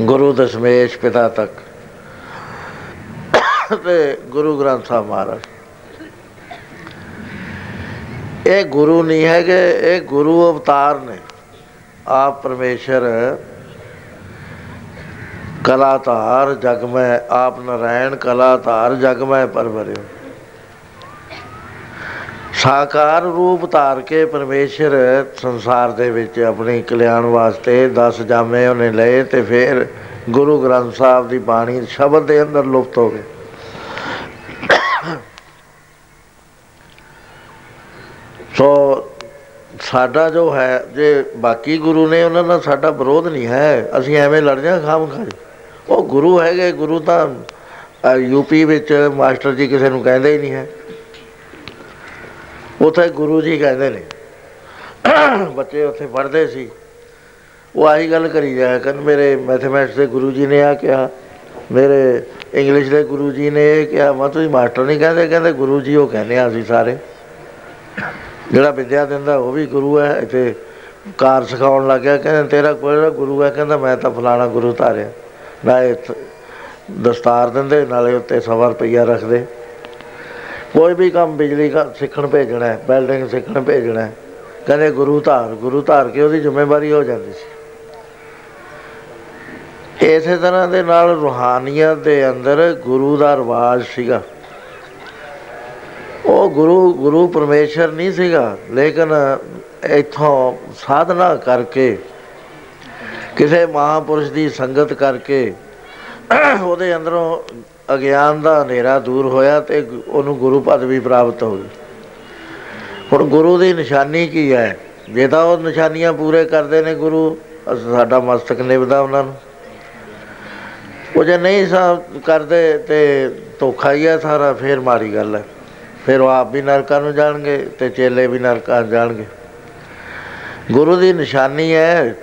ਗੁਰੂ 0.00 0.32
ਦਸ਼ਮੇਸ਼ 0.32 0.98
ਪਿਤਾ 0.98 1.28
ਤੱਕ 1.28 1.60
ਤੇ 3.84 4.18
ਗੁਰੂ 4.28 4.58
ਗ੍ਰੰਥ 4.60 4.86
ਸਾਹਿਬ 4.86 5.06
ਮਹਾਰਾਜ। 5.06 5.38
ਇਹ 8.46 8.64
ਗੁਰੂ 8.64 9.02
ਨਹੀਂ 9.02 9.26
ਹੈਗੇ, 9.26 9.60
ਇਹ 9.82 10.00
ਗੁਰੂ 10.00 10.52
ਅਵਤਾਰ 10.52 10.98
ਨੇ। 10.98 11.18
ਆਪ 12.08 12.42
ਪਰਮੇਸ਼ਰ 12.42 13.02
ਕਲਾਧਾਰ 15.64 16.54
ਜਗ 16.54 16.84
ਮੈਂ, 16.84 17.18
ਆਪ 17.30 17.60
ਨਰਾਇਣ 17.60 18.16
ਕਲਾਧਾਰ 18.16 18.94
ਜਗ 18.94 19.22
ਮੈਂ 19.22 19.46
ਪਰਵਰਿਓ 19.46 20.04
ਸਾਕਾਰ 22.58 23.22
ਰੂਪ 23.22 23.70
ਧਾਰ 23.70 24.00
ਕੇ 24.00 24.24
ਪਰਮੇਸ਼ਰ 24.26 24.94
ਸੰਸਾਰ 25.36 25.90
ਦੇ 25.90 26.08
ਵਿੱਚ 26.10 26.38
ਆਪਣੀ 26.40 26.80
ਕਲਿਆਣ 26.82 27.24
ਵਾਸਤੇ 27.24 27.74
10 27.96 28.22
ਜਾਮੇ 28.28 28.66
ਉਹਨੇ 28.66 28.90
ਲਏ 28.92 29.22
ਤੇ 29.24 29.42
ਫਿਰ 29.42 29.86
ਗੁਰੂ 30.30 30.58
ਗ੍ਰੰਥ 30.62 30.94
ਸਾਹਿਬ 30.94 31.28
ਦੀ 31.28 31.38
ਬਾਣੀ 31.48 31.80
ਸ਼ਬਦ 31.90 32.26
ਦੇ 32.26 32.40
ਅੰਦਰ 32.42 32.64
ਲੁਪਤ 32.64 32.98
ਹੋ 32.98 33.08
ਗਏ। 33.10 33.22
ਸੋ 38.56 38.70
ਸਾਡਾ 39.80 40.28
ਜੋ 40.30 40.54
ਹੈ, 40.54 40.84
ਜੇ 40.94 41.24
ਬਾਕੀ 41.36 41.76
ਗੁਰੂ 41.78 42.06
ਨੇ 42.08 42.22
ਉਹਨਾਂ 42.22 42.42
ਨਾਲ 42.44 42.60
ਸਾਡਾ 42.60 42.90
ਵਿਰੋਧ 42.90 43.28
ਨਹੀਂ 43.28 43.46
ਹੈ, 43.46 43.90
ਅਸੀਂ 43.98 44.16
ਐਵੇਂ 44.16 44.42
ਲੜ 44.42 44.58
ਜਾ 44.60 44.78
ਖਾਮ 44.80 45.06
ਖਾਈ 45.06 45.26
ਉਹ 45.88 46.02
ਗੁਰੂ 46.06 46.40
ਹੈਗੇ, 46.40 46.72
ਗੁਰੂ 46.72 46.98
ਤਾਂ 47.00 48.16
ਯੂਪੀ 48.16 48.64
ਵਿੱਚ 48.64 48.92
ਮਾਸਟਰ 49.14 49.54
ਜੀ 49.54 49.68
ਕਿਸੇ 49.68 49.90
ਨੂੰ 49.90 50.02
ਕਹਿੰਦੇ 50.02 50.32
ਹੀ 50.32 50.38
ਨਹੀਂ 50.38 50.52
ਹੈ। 50.52 50.66
ਉਥੇ 52.82 53.08
ਗੁਰੂ 53.08 53.40
ਜੀ 53.40 53.58
ਕਹਿੰਦੇ 53.58 53.88
ਨੇ, 53.90 54.02
ਬੱਚੇ 55.54 55.84
ਉੱਥੇ 55.84 56.06
ਪੜ੍ਹਦੇ 56.06 56.46
ਸੀ। 56.46 56.68
ਉਹ 57.76 57.86
ਆਹੀ 57.86 58.10
ਗੱਲ 58.10 58.28
ਕਰੀ 58.28 58.54
ਜਾਇਆ 58.54 58.78
ਕਰਨ, 58.78 59.00
ਮੇਰੇ 59.00 59.34
ਮੈਥਮੈਟਿਕਸ 59.36 59.96
ਦੇ 59.96 60.06
ਗੁਰੂ 60.06 60.30
ਜੀ 60.30 60.46
ਨੇ 60.46 60.62
ਆ 60.62 60.74
ਕਿਹਾ, 60.74 61.08
ਮੇਰੇ 61.72 62.22
ਇੰਗਲਿਸ਼ 62.54 62.90
ਦੇ 62.90 63.02
ਗੁਰੂ 63.04 63.30
ਜੀ 63.30 63.50
ਨੇ 63.50 63.82
ਇਹ 63.82 63.86
ਕਿਹਾ, 63.86 64.12
ਮੈਂ 64.12 64.28
ਤੁਸੀਂ 64.28 64.48
ਮਾਸਟਰ 64.48 64.84
ਨਹੀਂ 64.84 64.98
ਕਹਿੰਦੇ? 65.00 65.26
ਕਹਿੰਦੇ, 65.28 65.52
ਗੁਰੂ 65.52 65.80
ਜੀ 65.80 65.96
ਉਹ 65.96 66.08
ਕਹਿੰਦੇ 66.08 66.38
ਆ 66.38 66.48
ਅਸੀਂ 66.48 66.64
ਸਾਰੇ। 66.64 66.96
ਜਿਹੜਾ 68.52 68.70
ਵਿਦਿਆ 68.70 69.04
ਦਿੰਦਾ 69.04 69.36
ਉਹ 69.36 69.52
ਵੀ 69.52 69.66
ਗੁਰੂ 69.66 69.98
ਹੈ, 70.00 70.18
ਇੱਥੇ 70.22 70.54
ਕਾਰ 71.18 71.44
ਸਿਖਾਉਣ 71.44 71.86
ਲੱਗਿਆ, 71.88 72.16
ਕਹਿੰਦੇ, 72.16 72.48
ਤੇਰਾ 72.48 72.72
ਕੋਈ 72.72 73.10
ਗੁਰੂ 73.10 73.42
ਹੈ। 73.42 73.50
ਕਹਿੰਦਾ, 73.50 73.76
ਮੈਂ 73.78 73.96
ਤਾਂ 73.96 74.10
ਫਲਾਣਾ 74.10 74.46
ਗੁਰੂ 74.46 74.72
ਧਾਰਿਆ। 74.72 75.10
ਨਾ 75.66 75.82
ਇਹ 75.82 75.94
ਦਸਤਾਰ 77.02 77.48
ਦਿੰਦੇ, 77.48 77.84
ਨਾਲੇ 77.86 78.14
ਉੱਤੇ 78.14 78.40
ਸਵਾ 78.40 78.68
ਰੁਪਈਆ 78.68 79.04
ਰੱਖਦੇ। 79.04 79.44
ਕੋਈ 80.72 80.94
ਵੀ 80.94 81.10
ਕੰਮ 81.10 81.36
ਬਿਜਲੀ 81.36 81.68
ਦਾ 81.68 81.92
ਸਿੱਖਣ 81.98 82.26
ਭੇਜਣਾ 82.26 82.66
ਹੈ 82.66 82.78
ਬਿਲਡਿੰਗ 82.88 83.28
ਸਿੱਖਣ 83.28 83.60
ਭੇਜਣਾ 83.62 84.00
ਹੈ, 84.00 84.12
ਕਹਿੰਦੇ 84.66 84.90
ਗੁਰੂ 84.90 85.20
ਧਾਰ 85.20 85.54
ਗੁਰੂ 85.54 85.80
ਧਾਰ 85.82 86.08
ਕੇ 86.08 86.22
ਉਹਦੀ 86.22 86.40
ਜ਼ਿੰਮੇਵਾਰੀ 86.40 86.92
ਹੋ 86.92 87.02
ਜਾਂਦੀ 87.02 87.32
ਸੀ। 87.32 87.46
ਇਸੇ 90.06 90.36
ਤਰ੍ਹਾਂ 90.36 90.68
ਦੇ 90.68 90.82
ਨਾਲ 90.82 91.10
ਰੂਹਾਨੀਅਤ 91.20 91.98
ਦੇ 91.98 92.28
ਅੰਦਰ 92.30 92.72
ਗੁਰੂ 92.84 93.16
ਦਾ 93.16 93.36
ਰਿਵਾਜ 93.36 93.82
ਸੀਗਾ। 93.84 94.20
ਉਹ 96.26 96.50
ਗੁਰੂ 96.50 96.92
ਗੁਰੂ 96.94 97.26
ਪਰਮੇਸ਼ਰ 97.28 97.92
ਨਹੀਂ 97.92 98.12
ਸੀਗਾ, 98.12 98.56
ਲੇਕਿਨ 98.70 99.12
ਇਥੋਂ 99.90 100.52
ਸਾਧਨਾ 100.76 101.34
ਕਰਕੇ, 101.36 101.98
ਕਿਸੇ 103.36 103.66
ਮਹਾਪੁਰਸ਼ 103.66 104.30
ਦੀ 104.32 104.48
ਸੰਗਤ 104.50 104.92
ਕਰਕੇ 104.92 105.52
ਉਹਦੇ 106.62 106.96
ਅੰਦਰੋਂ 106.96 107.54
ਅਗਿਆਨ 107.94 108.40
ਦਾ 108.40 108.62
ਹਨੇਰਾ 108.62 108.98
ਦੂਰ 108.98 109.26
ਹੋਇਆ 109.26 109.60
ਤੇ 109.60 109.86
ਉਹਨੂੰ 110.08 110.38
ਗੁਰੂ 110.38 110.60
ਪਦਵੀ 110.60 111.00
ਪ੍ਰਾਪਤ 111.00 111.42
ਹੋ 111.42 111.56
ਗਈ। 111.56 111.68
ਹੁਣ 113.12 113.24
ਗੁਰੂ 113.24 113.58
ਦੀ 113.58 113.72
ਨਿਸ਼ਾਨੀ 113.72 114.28
ਕੀ 114.28 114.52
ਹੈ? 114.52 114.78
ਜੇ 115.10 115.28
ਤਾਂ 115.28 115.44
ਉਹ 115.44 115.58
ਨਿਸ਼ਾਨੀਆਂ 115.58 116.12
ਪੂਰੇ 116.12 116.44
ਕਰਦੇ 116.44 116.82
ਨੇ 116.82 116.94
ਗੁਰੂ 116.94 117.38
ਸਾਡਾ 117.92 118.20
ਮਸਤਕ 118.20 118.60
ਨਿਵਦਾ 118.60 119.00
ਉਹਨਾਂ 119.00 119.24
ਨੂੰ। 119.24 119.36
ਉਹ 121.16 121.24
ਜੇ 121.24 121.38
ਨਹੀਂ 121.38 121.66
ਸਾ 121.66 122.02
ਕਰਦੇ 122.26 122.78
ਤੇ 122.78 123.30
ਧੋਖਾ 123.60 123.92
ਹੀ 123.92 124.06
ਹੈ 124.06 124.18
ਸਾਰਾ, 124.18 124.52
ਫੇਰ 124.52 124.80
ਮਾਰੀ 124.80 125.14
ਗੱਲ 125.14 125.36
ਹੈ। 125.36 125.44
ਫਿਰ 126.06 126.20
ਉਹ 126.20 126.28
ਆਪ 126.28 126.52
ਵੀ 126.52 126.62
ਨਰਕਾਂ 126.62 127.00
ਨੂੰ 127.00 127.14
ਜਾਣਗੇ 127.14 127.56
ਤੇ 127.78 127.88
ਚੇਲੇ 127.88 128.26
ਵੀ 128.26 128.38
ਨਰਕਾਂ 128.38 128.82
ਜਾਣਗੇ। 128.82 129.24
ਗੁਰੂ 130.72 130.96
ਦੀ 130.96 131.12
ਨਿਸ਼ਾਨੀ 131.12 131.74
ਹੈ 131.74 132.14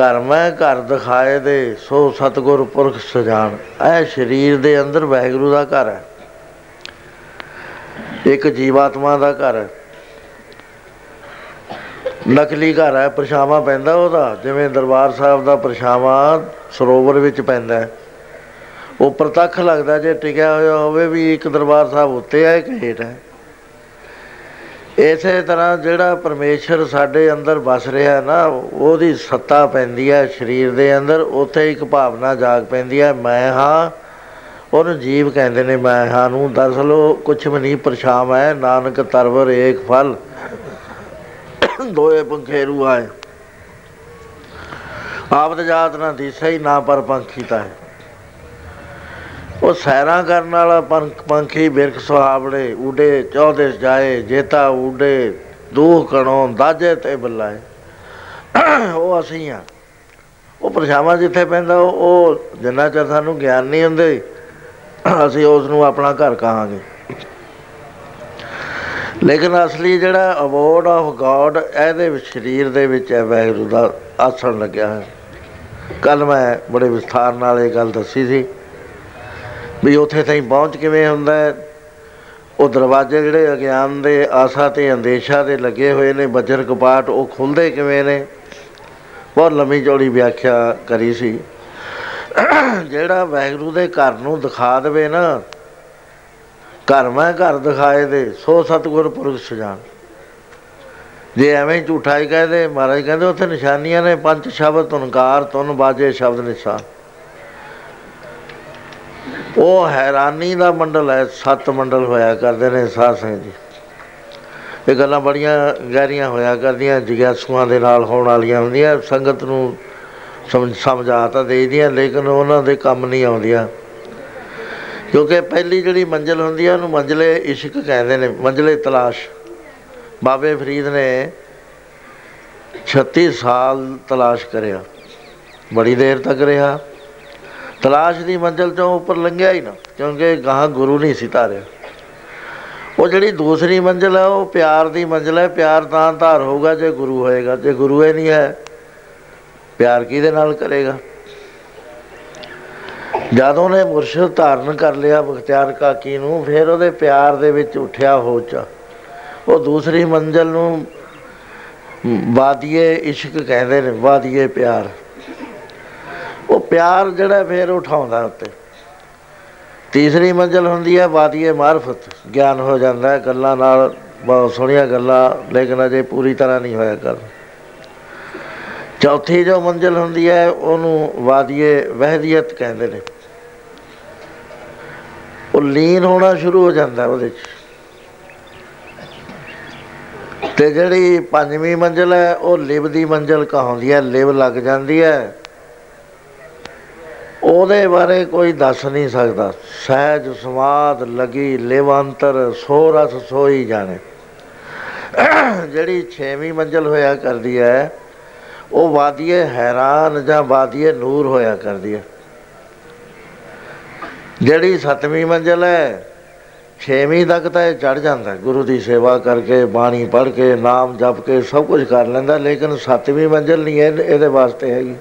ਘਰ 0.00 0.20
ਮੈਂ 0.20 0.50
ਘਰ 0.50 0.76
ਦਿਖਾਏ 0.76 1.38
ਦੇ, 1.38 1.76
ਸੋ 1.80 2.10
ਸਤਗੁਰ 2.10 2.64
ਪੁਰਖ 2.64 2.96
ਸਜਾਨ। 2.96 3.56
ਇਹ 3.88 4.06
ਸਰੀਰ 4.06 4.56
ਦੇ 4.56 4.80
ਅੰਦਰ 4.80 5.04
ਵਾਹਿਗੁਰੂ 5.04 5.50
ਦਾ 5.52 5.64
ਘਰ 5.64 5.88
ਹੈ। 5.88 6.04
ਇੱਕ 8.26 8.48
ਜੀਵਾਤਮਾ 8.48 9.16
ਦਾ 9.16 9.32
ਘਰ 9.32 9.56
ਹੈ। 9.56 9.68
ਨਕਲੀ 12.28 12.74
ਘਰ 12.74 12.96
ਹੈ, 12.96 13.08
ਪਰਛਾਵਾਂ 13.08 13.62
ਪੈਂਦਾ 13.62 13.94
ਉਹਦਾ। 13.94 14.36
ਜਿਵੇਂ 14.42 14.70
ਦਰਬਾਰ 14.70 15.12
ਸਾਹਿਬ 15.12 15.44
ਦਾ 15.44 15.56
ਪਰਛਾਵਾਂ 15.56 16.40
ਸਰੋਵਰ 16.72 17.18
ਵਿੱਚ 17.18 17.40
ਪੈਂਦਾ 17.40 17.80
ਹੈ। 17.80 17.90
ਉਹ 19.00 19.10
ਪ੍ਰਤੱਖ 19.10 19.60
ਲੱਗਦਾ 19.60 19.98
ਜੇ 19.98 20.14
ਟਿਕਿਆ 20.14 20.54
ਹੋਇਆ 20.54 20.76
ਹੋਵੇ 20.76 21.06
ਵੀ 21.06 21.34
ਇੱਕ 21.34 21.48
ਦਰਬਾਰ 21.48 21.88
ਸਾਹਿਬ 21.88 22.10
ਉੱਤੇ 22.10 22.44
ਹੈ 22.44 22.60
ਕਿ 22.60 22.78
ਹੇਠ 22.82 23.00
ਹੈ। 23.00 23.16
ਇਸੇ 24.98 25.42
ਤਰ੍ਹਾਂ 25.42 25.78
ਜਿਹੜਾ 25.78 26.14
ਪਰਮੇਸ਼ਰ 26.14 26.84
ਸਾਡੇ 26.84 27.32
ਅੰਦਰ 27.32 27.58
ਵਸ 27.58 27.88
ਰਿਹਾ 27.88 28.20
ਨਾ, 28.20 28.44
ਉਹਦੀ 28.72 29.14
ਸੱਤਾ 29.14 29.66
ਪੈਂਦੀ 29.66 30.10
ਹੈ 30.10 30.26
ਸਰੀਰ 30.26 30.70
ਦੇ 30.70 30.98
ਅੰਦਰ, 30.98 31.20
ਉੱਥੇ 31.20 31.72
ਇੱਕ 31.72 31.84
ਭਾਵਨਾ 31.84 32.34
ਜਾਗ 32.34 32.64
ਪੈਂਦੀ 32.64 33.00
ਹੈ, 33.00 33.12
ਮੈਂ 33.12 33.52
ਹਾਂ। 33.52 33.90
ਉਹਨੂੰ 34.76 35.00
ਜੀਵ 35.00 35.30
ਕਹਿੰਦੇ 35.30 35.62
ਨੇ, 35.62 35.76
ਮੈਂ 35.76 36.06
ਹਾਂ 36.06 36.30
ਨੂੰ। 36.30 36.52
ਦਰਸਲ 36.52 36.92
ਉਹ 36.92 37.14
ਕੁਛ 37.14 37.46
ਵੀ 37.46 37.60
ਨਹੀਂ 37.60 37.76
ਪਰਛਾਮ 37.76 38.34
ਹੈ, 38.34 38.54
ਨਾਨਕ 38.54 39.00
ਤਰਵਰ 39.00 39.50
ਏਕ 39.50 39.86
ਫਲ। 39.86 40.16
ਦੋਏ 41.90 42.22
ਪੰਖੇਰੂ 42.22 42.86
ਆਏ। 42.86 43.06
ਆਪਦ 45.32 45.62
ਜਾਤ 45.62 45.96
ਨਾ 45.96 46.12
ਦਿਸੈ 46.12 46.50
ਹੀ 46.50 46.58
ਨਾ 46.58 46.80
ਪਰ 46.80 47.00
ਪੰਖੀ 47.00 47.42
ਤਾਂ 47.42 47.58
ਹੈ। 47.58 47.70
ਉਹ 49.62 49.74
ਸੈਰਾਂ 49.74 50.22
ਕਰਨ 50.24 50.50
ਵਾਲਾ 50.50 50.80
ਪੰਖੀ 51.28 51.68
ਬਿਰਖ 51.68 51.98
ਸੁਹਾਵੜੇ 51.98 52.72
ਉਡੇ 52.80 53.22
ਚੌਦੇ 53.22 53.70
ਜਾਏ, 53.72 54.20
ਜੇਤਾ 54.22 54.66
ਉਡੇ 54.68 55.34
ਦੂਹ 55.74 56.04
ਕਣੋਂ, 56.04 56.48
ਦਾਜੇ 56.48 56.94
ਤੇ 56.94 57.14
ਬੱਲਾਏ। 57.16 57.58
ਉਹ 58.94 59.18
ਅਸੀਂ 59.20 59.50
ਆ। 59.50 59.60
ਉਹ 60.62 60.70
ਪਰਛਾਵਾਂ 60.70 61.16
ਜਿੱਥੇ 61.16 61.44
ਪੈਂਦਾ, 61.44 61.76
ਉਹ 61.76 62.44
ਜਿੰਨਾ 62.62 62.88
ਚਿਰ 62.88 63.06
ਸਾਨੂੰ 63.06 63.38
ਗਿਆਨ 63.38 63.64
ਨਹੀਂ 63.64 63.84
ਹੁੰਦੇ, 63.84 64.20
ਅਸੀਂ 65.26 65.44
ਉਸ 65.46 65.66
ਨੂੰ 65.66 65.84
ਆਪਣਾ 65.84 66.12
ਘਰ 66.12 66.34
ਕਹਾਂਗੇ। 66.34 66.78
ਲੇਕਿਨ 69.24 69.64
ਅਸਲੀ 69.64 69.98
ਜਿਹੜਾ 69.98 70.36
ਅਵਾਰਡ 70.40 70.86
ਆਫ 70.86 71.14
ਗੋਡ 71.14 71.56
ਇਹਦੇ 71.56 72.08
ਵਿੱਚ 72.08 72.24
ਸਰੀਰ 72.24 72.68
ਦੇ 72.68 72.86
ਵਿੱਚ 72.86 73.12
ਹੈ 73.12 73.22
ਵੈਗਰੂ 73.24 73.68
ਦਾ 73.68 73.92
ਆਸਣ 74.20 74.58
ਲੱਗਿਆ 74.58 74.88
ਹੈ 74.88 75.06
ਕੱਲ 76.02 76.24
ਮੈਂ 76.24 76.56
ਬੜੇ 76.72 76.88
ਵਿਸਥਾਰ 76.88 77.32
ਨਾਲ 77.34 77.60
ਇਹ 77.60 77.70
ਗੱਲ 77.70 77.90
ਦੱਸੀ 77.90 78.26
ਸੀ। 78.26 78.44
ਵੀ 79.84 79.96
ਉੱਥੇ 79.96 80.22
ਤਾਈਂ 80.22 80.42
ਪਹੁੰਚ 80.42 80.76
ਕਿਵੇਂ 80.76 81.08
ਹੁੰਦਾ 81.08 81.34
ਹੈ? 81.34 81.54
ਉਹ 82.60 82.68
ਦਰਵਾਜ਼ੇ 82.68 83.22
ਜਿਹੜੇ 83.22 83.52
ਅਗਿਆਨ 83.52 84.02
ਦੇ 84.02 84.28
ਆਸਾ 84.32 84.68
ਤੇ 84.68 84.92
ਅੰਦੇਸ਼ਾ 84.92 85.42
ਦੇ 85.42 85.56
ਲੱਗੇ 85.56 85.92
ਹੋਏ 85.92 86.12
ਨੇ 86.12 86.26
ਬਜਰ 86.26 86.62
ਕਪਾਟ 86.62 87.08
ਉਹ 87.08 87.26
ਖੁੱਲਦੇ 87.26 87.70
ਕਿਵੇਂ 87.70 88.04
ਨੇ? 88.04 88.26
ਬਹੁਤ 89.36 89.52
ਲੰਮੀ 89.52 89.84
ਚੌੜੀ 89.84 90.08
ਵਿਆਖਿਆ 90.08 90.76
ਕਰੀ 90.86 91.14
ਸੀ। 91.14 91.38
ਜਿਹੜਾ 92.86 93.24
ਵੈਗਰੂ 93.24 93.70
ਦੇ 93.70 93.88
ਘਰ 93.88 94.12
ਨੂੰ 94.12 94.40
ਦਿਖਾ 94.40 94.80
ਦੇਵੇ 94.80 95.08
ਨਾ, 95.08 95.42
ਘਰ 96.92 97.10
ਮੈਂ 97.10 97.32
ਘਰ 97.32 97.58
ਦਿਖਾਏ 97.58 98.04
ਦੇ, 98.04 98.30
ਸੋ 98.30 98.62
ਸਤਗੁਰ 98.62 99.08
ਪੁਰਖ 99.08 99.40
ਸੁਜਾਨ। 99.40 99.78
ਜੇ 101.36 101.50
ਐਵੇਂ 101.50 101.82
ਝੂਠਾ 101.82 102.18
ਹੀ 102.18 102.26
ਕਹਦੇ, 102.26 102.66
ਮਹਾਰਾਜ 102.68 103.00
ਕਹਿੰਦੇ 103.00 103.26
ਉੱਥੇ 103.26 103.46
ਨਿਸ਼ਾਨੀਆਂ 103.46 104.02
ਨੇ, 104.02 104.16
ਪੰਜ 104.16 104.48
ਸ਼ਬਦ 104.48 104.84
ਤੁਨਕਾਰ 104.84 105.44
ਤੁਨ 105.44 105.72
ਬਾਜੇ, 105.72 106.12
ਸ਼ਬਦ 106.12 106.40
ਨਿਸ਼ਾਨ। 106.40 106.80
ਉਹ 109.58 109.88
ਹੈਰਾਨੀ 109.88 110.54
ਦਾ 110.54 110.72
ਮੰਡਲ 110.72 111.10
ਹੈ, 111.10 111.24
ਸੱਤ 111.24 111.70
ਮੰਡਲ 111.70 112.04
ਹੋਇਆ 112.04 112.34
ਕਰਦੇ 112.34 112.70
ਨੇ 112.70 112.88
ਸਾਧ 112.88 113.16
ਸੰਗਤ 113.16 113.42
ਜੀ। 113.42 113.50
ਇਹ 114.88 114.96
ਗੱਲਾਂ 114.96 115.20
ਬੜੀਆਂ 115.20 115.74
ਗਹਿਰੀਆਂ 115.94 116.28
ਹੋਇਆ 116.28 116.56
ਕਰਦੀਆਂ, 116.56 117.00
ਜਿਗਿਆਸੂਆਂ 117.00 117.66
ਦੇ 117.66 117.78
ਨਾਲ 117.78 118.04
ਹੋਣ 118.04 118.26
ਵਾਲੀਆਂ 118.26 118.60
ਹੁੰਦੀਆਂ, 118.60 119.00
ਸੰਗਤ 119.00 119.44
ਨੂੰ 119.44 119.76
ਸਮਝ, 120.52 120.76
ਸਮਝਾ 120.76 121.28
ਤਾਂ 121.28 121.44
ਦੇਈਦੀਆਂ, 121.44 121.90
ਲੇਕਿਨ 121.90 122.26
ਉਹਨਾਂ 122.26 122.62
ਦੇ 122.62 122.76
ਕੰਮ 122.76 123.06
ਨਹੀਂ 123.06 123.24
ਆਉਂਦੀਆਂ। 123.24 123.68
ਕਿਉਂਕਿ 125.12 125.40
ਪਹਿਲੀ 125.40 125.82
ਜਿਹੜੀ 125.82 126.04
ਮੰਜ਼ਲ 126.04 126.40
ਹੁੰਦੀ 126.40 126.66
ਹੈ 126.66 126.74
ਉਹਨੂੰ 126.74 126.90
ਮੰਜ਼ਲੇ 126.90 127.36
ਇਸ਼ਕ 127.36 127.78
ਕਹਿੰਦੇ 127.78 128.16
ਨੇ, 128.16 128.28
ਮੰਜ਼ਲੇ 128.28 128.76
ਤਲਾਸ਼। 128.76 129.28
ਬਾਬੇ 130.24 130.56
ਫਰੀਦ 130.56 130.88
ਨੇ 130.88 131.30
36 132.86 133.32
ਸਾਲ 133.32 133.98
ਤਲਾਸ਼ 134.08 134.46
ਕਰਿਆ। 134.46 134.80
ਬੜੀ 135.74 135.94
ਦੇਰ 135.94 136.18
ਤੱਕ 136.18 136.40
ਰਿਹਾ। 136.40 136.78
ਤਲਾਸ਼ 137.82 138.18
ਦੀ 138.18 138.36
ਮੰਜ਼ਲ 138.36 138.70
ਤੋਂ 138.70 138.94
ਉੱਪਰ 138.96 139.16
ਲੰਘਿਆ 139.16 139.52
ਹੀ 139.52 139.60
ਨਾ, 139.60 139.74
ਕਿਉਂਕਿ 139.96 140.34
ਗਾਹ 140.36 140.66
ਗੁਰੂ 140.68 140.98
ਨਹੀਂ 140.98 141.14
ਸੀ 141.14 141.26
ਤਾਰਿਆ 141.28 141.60
ਉਹ 142.98 143.08
ਜਿਹੜੀ 143.08 143.30
ਦੂਸਰੀ 143.30 143.78
ਮੰਜ਼ਲ 143.80 144.16
ਹੈ, 144.16 144.24
ਉਹ 144.24 144.44
ਪਿਆਰ 144.46 144.88
ਦੀ 144.88 145.04
ਮੰਜ਼ਲ 145.04 145.38
ਹੈ। 145.38 145.46
ਪਿਆਰ 145.48 145.84
ਤਾਂ 145.84 146.12
ਧਾਰ 146.12 146.42
ਹੋਊਗਾ 146.42 146.74
ਜੇ 146.74 146.90
ਗੁਰੂ 146.90 147.18
ਹੋਏਗਾ। 147.20 147.56
ਜੇ 147.56 147.72
ਗੁਰੂ 147.72 148.02
ਹੀ 148.04 148.12
ਨਹੀਂ 148.12 148.28
ਹੈ, 148.28 148.56
ਪਿਆਰ 149.78 150.04
ਕਿਹਦੇ 150.04 150.30
ਨਾਲ 150.30 150.52
ਕਰੇਗਾ? 150.54 150.96
ਜਦੋਂ 153.34 153.68
ਨੇ 153.70 153.82
ਮੁਰਸ਼ਿਦ 153.84 154.34
ਧਾਰਨ 154.36 154.72
ਕਰ 154.72 154.94
ਲਿਆ 154.94 155.22
ਬਖਤਿਆਰ 155.22 155.72
ਕਾਕੀ 155.72 156.16
ਨੂੰ, 156.18 156.44
ਫਿਰ 156.44 156.68
ਉਹਦੇ 156.68 156.90
ਪਿਆਰ 156.90 157.36
ਦੇ 157.36 157.50
ਵਿੱਚ 157.50 157.76
ਉੱਠਿਆ 157.78 158.16
ਹੋਚਾ। 158.16 158.64
ਉਹ 159.48 159.58
ਦੂਸਰੀ 159.58 160.04
ਮੰਜ਼ਲ 160.04 160.46
ਨੂੰ 160.46 160.86
ਵਾਦੀਏ 162.34 162.94
ਇਸ਼ਕ 162.94 163.38
ਕਹਿੰਦੇ 163.38 163.80
ਨੇ, 163.80 163.90
ਵਾਦੀਏ 163.90 164.46
ਪਿਆਰ। 164.46 164.88
ਉਹ 166.50 166.60
ਪਿਆਰ 166.60 167.10
ਜਿਹੜਾ 167.10 167.44
ਫਿਰ 167.44 167.70
ਉਠਾਉਂਦਾ 167.70 168.24
ਉੱਤੇ। 168.24 168.46
ਤੀਸਰੀ 169.92 170.32
ਮੰਜ਼ਲ 170.32 170.66
ਹੁੰਦੀ 170.66 170.98
ਹੈ 170.98 171.08
ਵਾਦੀਏ 171.08 171.52
ਮਾਰਫਤ। 171.52 171.96
ਗਿਆਨ 172.34 172.60
ਹੋ 172.60 172.78
ਜਾਂਦਾ 172.78 173.10
ਹੈ, 173.10 173.18
ਗੱਲਾਂ 173.18 173.56
ਨਾਲ 173.56 173.96
ਬਹੁਤ 174.24 174.52
ਸੋਹਣੀਆਂ 174.52 174.86
ਗੱਲਾਂ, 174.86 175.52
ਲੇਕਿਨ 175.54 175.86
ਅਜੇ 175.86 176.02
ਪੂਰੀ 176.02 176.34
ਤਰ੍ਹਾਂ 176.34 176.60
ਨਹੀਂ 176.60 176.74
ਹੋਇਆ 176.74 176.94
ਕਰ। 176.94 177.16
ਚੌਥੀ 179.00 179.44
ਜੋ 179.44 179.60
ਮੰਜ਼ਲ 179.60 179.96
ਹੁੰਦੀ 179.96 180.30
ਹੈ, 180.30 180.50
ਉਹਨੂੰ 180.50 181.12
ਵਾਦੀਏ 181.16 181.86
ਵਹਦੀਅਤ 181.86 182.52
ਕਹਿੰਦੇ 182.52 182.86
ਨੇ। 182.86 183.00
ਉਹ 185.54 185.62
ਲੀਨ 185.62 186.04
ਹੋਣਾ 186.04 186.34
ਸ਼ੁਰੂ 186.34 186.64
ਹੋ 186.64 186.70
ਜਾਂਦਾ 186.70 187.06
ਉਹਦੇ 187.06 187.28
'ਚ। 187.28 187.32
ਤੇ 190.56 190.70
ਜਿਹੜੀ 190.70 191.20
ਪੰਜਵੀਂ 191.20 191.76
ਮੰਜ਼ਲ 191.76 192.12
ਹੈ, 192.12 192.34
ਉਹ 192.34 192.58
ਲਿਵ 192.58 192.88
ਦੀ 192.88 193.04
ਮੰਜ਼ਲ 193.04 193.44
ਕਹਾਉਂਦੀ 193.44 193.92
ਹੈ, 193.92 194.00
ਲਿਵ 194.00 194.32
ਲੱਗ 194.32 194.52
ਜਾਂਦੀ 194.52 195.02
ਹੈ। 195.02 195.36
ਉਹਦੇ 197.42 197.86
ਬਾਰੇ 197.88 198.24
ਕੋਈ 198.24 198.52
ਦੱਸ 198.52 198.84
ਨਹੀਂ 198.86 199.08
ਸਕਦਾ। 199.08 199.52
ਸਹਿਜ 199.86 200.28
ਸਮਾਦ 200.42 201.02
ਲਗੀ, 201.10 201.56
ਲਿਵੰਤਰ 201.58 202.52
ਸੋ 202.58 202.90
ਰਸ 202.92 203.14
ਸੋਈ 203.28 203.64
ਜਾਣੇ। 203.64 203.98
ਜਿਹੜੀ 205.72 206.02
6ਵੀਂ 206.12 206.52
ਮੰਜ਼ਲ 206.52 206.86
ਹੋਇਆ 206.86 207.14
ਕਰਦੀ 207.14 207.58
ਹੈ, 207.58 207.90
ਉਹ 208.72 208.88
ਵਾਦੀਏ 208.88 209.42
ਹੈਰਾਨ 209.46 210.24
ਜਾਂ 210.24 210.42
ਵਾਦੀਏ 210.44 210.92
ਨੂਰ 210.92 211.26
ਹੋਇਆ 211.26 211.56
ਕਰਦੀ 211.56 211.94
ਹੈ। 211.94 212.02
ਜਿਹੜੀ 214.42 214.78
7ਵੀਂ 214.78 215.26
ਮੰਜ਼ਲ 215.26 215.64
ਹੈ 215.64 216.04
6ਵੀਂ 216.80 217.26
ਤੱਕ 217.26 217.48
ਤਾਂ 217.48 217.62
ਇਹ 217.62 217.74
ਚੜ 217.74 217.98
ਜਾਂਦਾ। 217.98 218.34
ਗੁਰੂ 218.36 218.62
ਦੀ 218.62 218.78
ਸੇਵਾ 218.80 219.18
ਕਰਕੇ, 219.18 219.64
ਬਾਣੀ 219.74 220.04
ਪੜ੍ਹ 220.04 220.30
ਕੇ, 220.30 220.54
ਨਾਮ 220.56 220.96
ਜਪ 220.96 221.20
ਕੇ, 221.20 221.40
ਸਭ 221.42 221.66
ਕੁਝ 221.66 221.82
ਕਰ 221.84 222.06
ਲੈਂਦਾ, 222.06 222.36
ਲੇਕਿਨ 222.38 222.76
7ਵੀਂ 222.78 223.28
ਮੰਜ਼ਲ 223.28 223.60
ਨਹੀਂ 223.60 223.82
ਇਹਦੇ 223.82 224.28
ਵਾਸਤੇ 224.28 224.70
ਹੈਗੀ। 224.70 224.94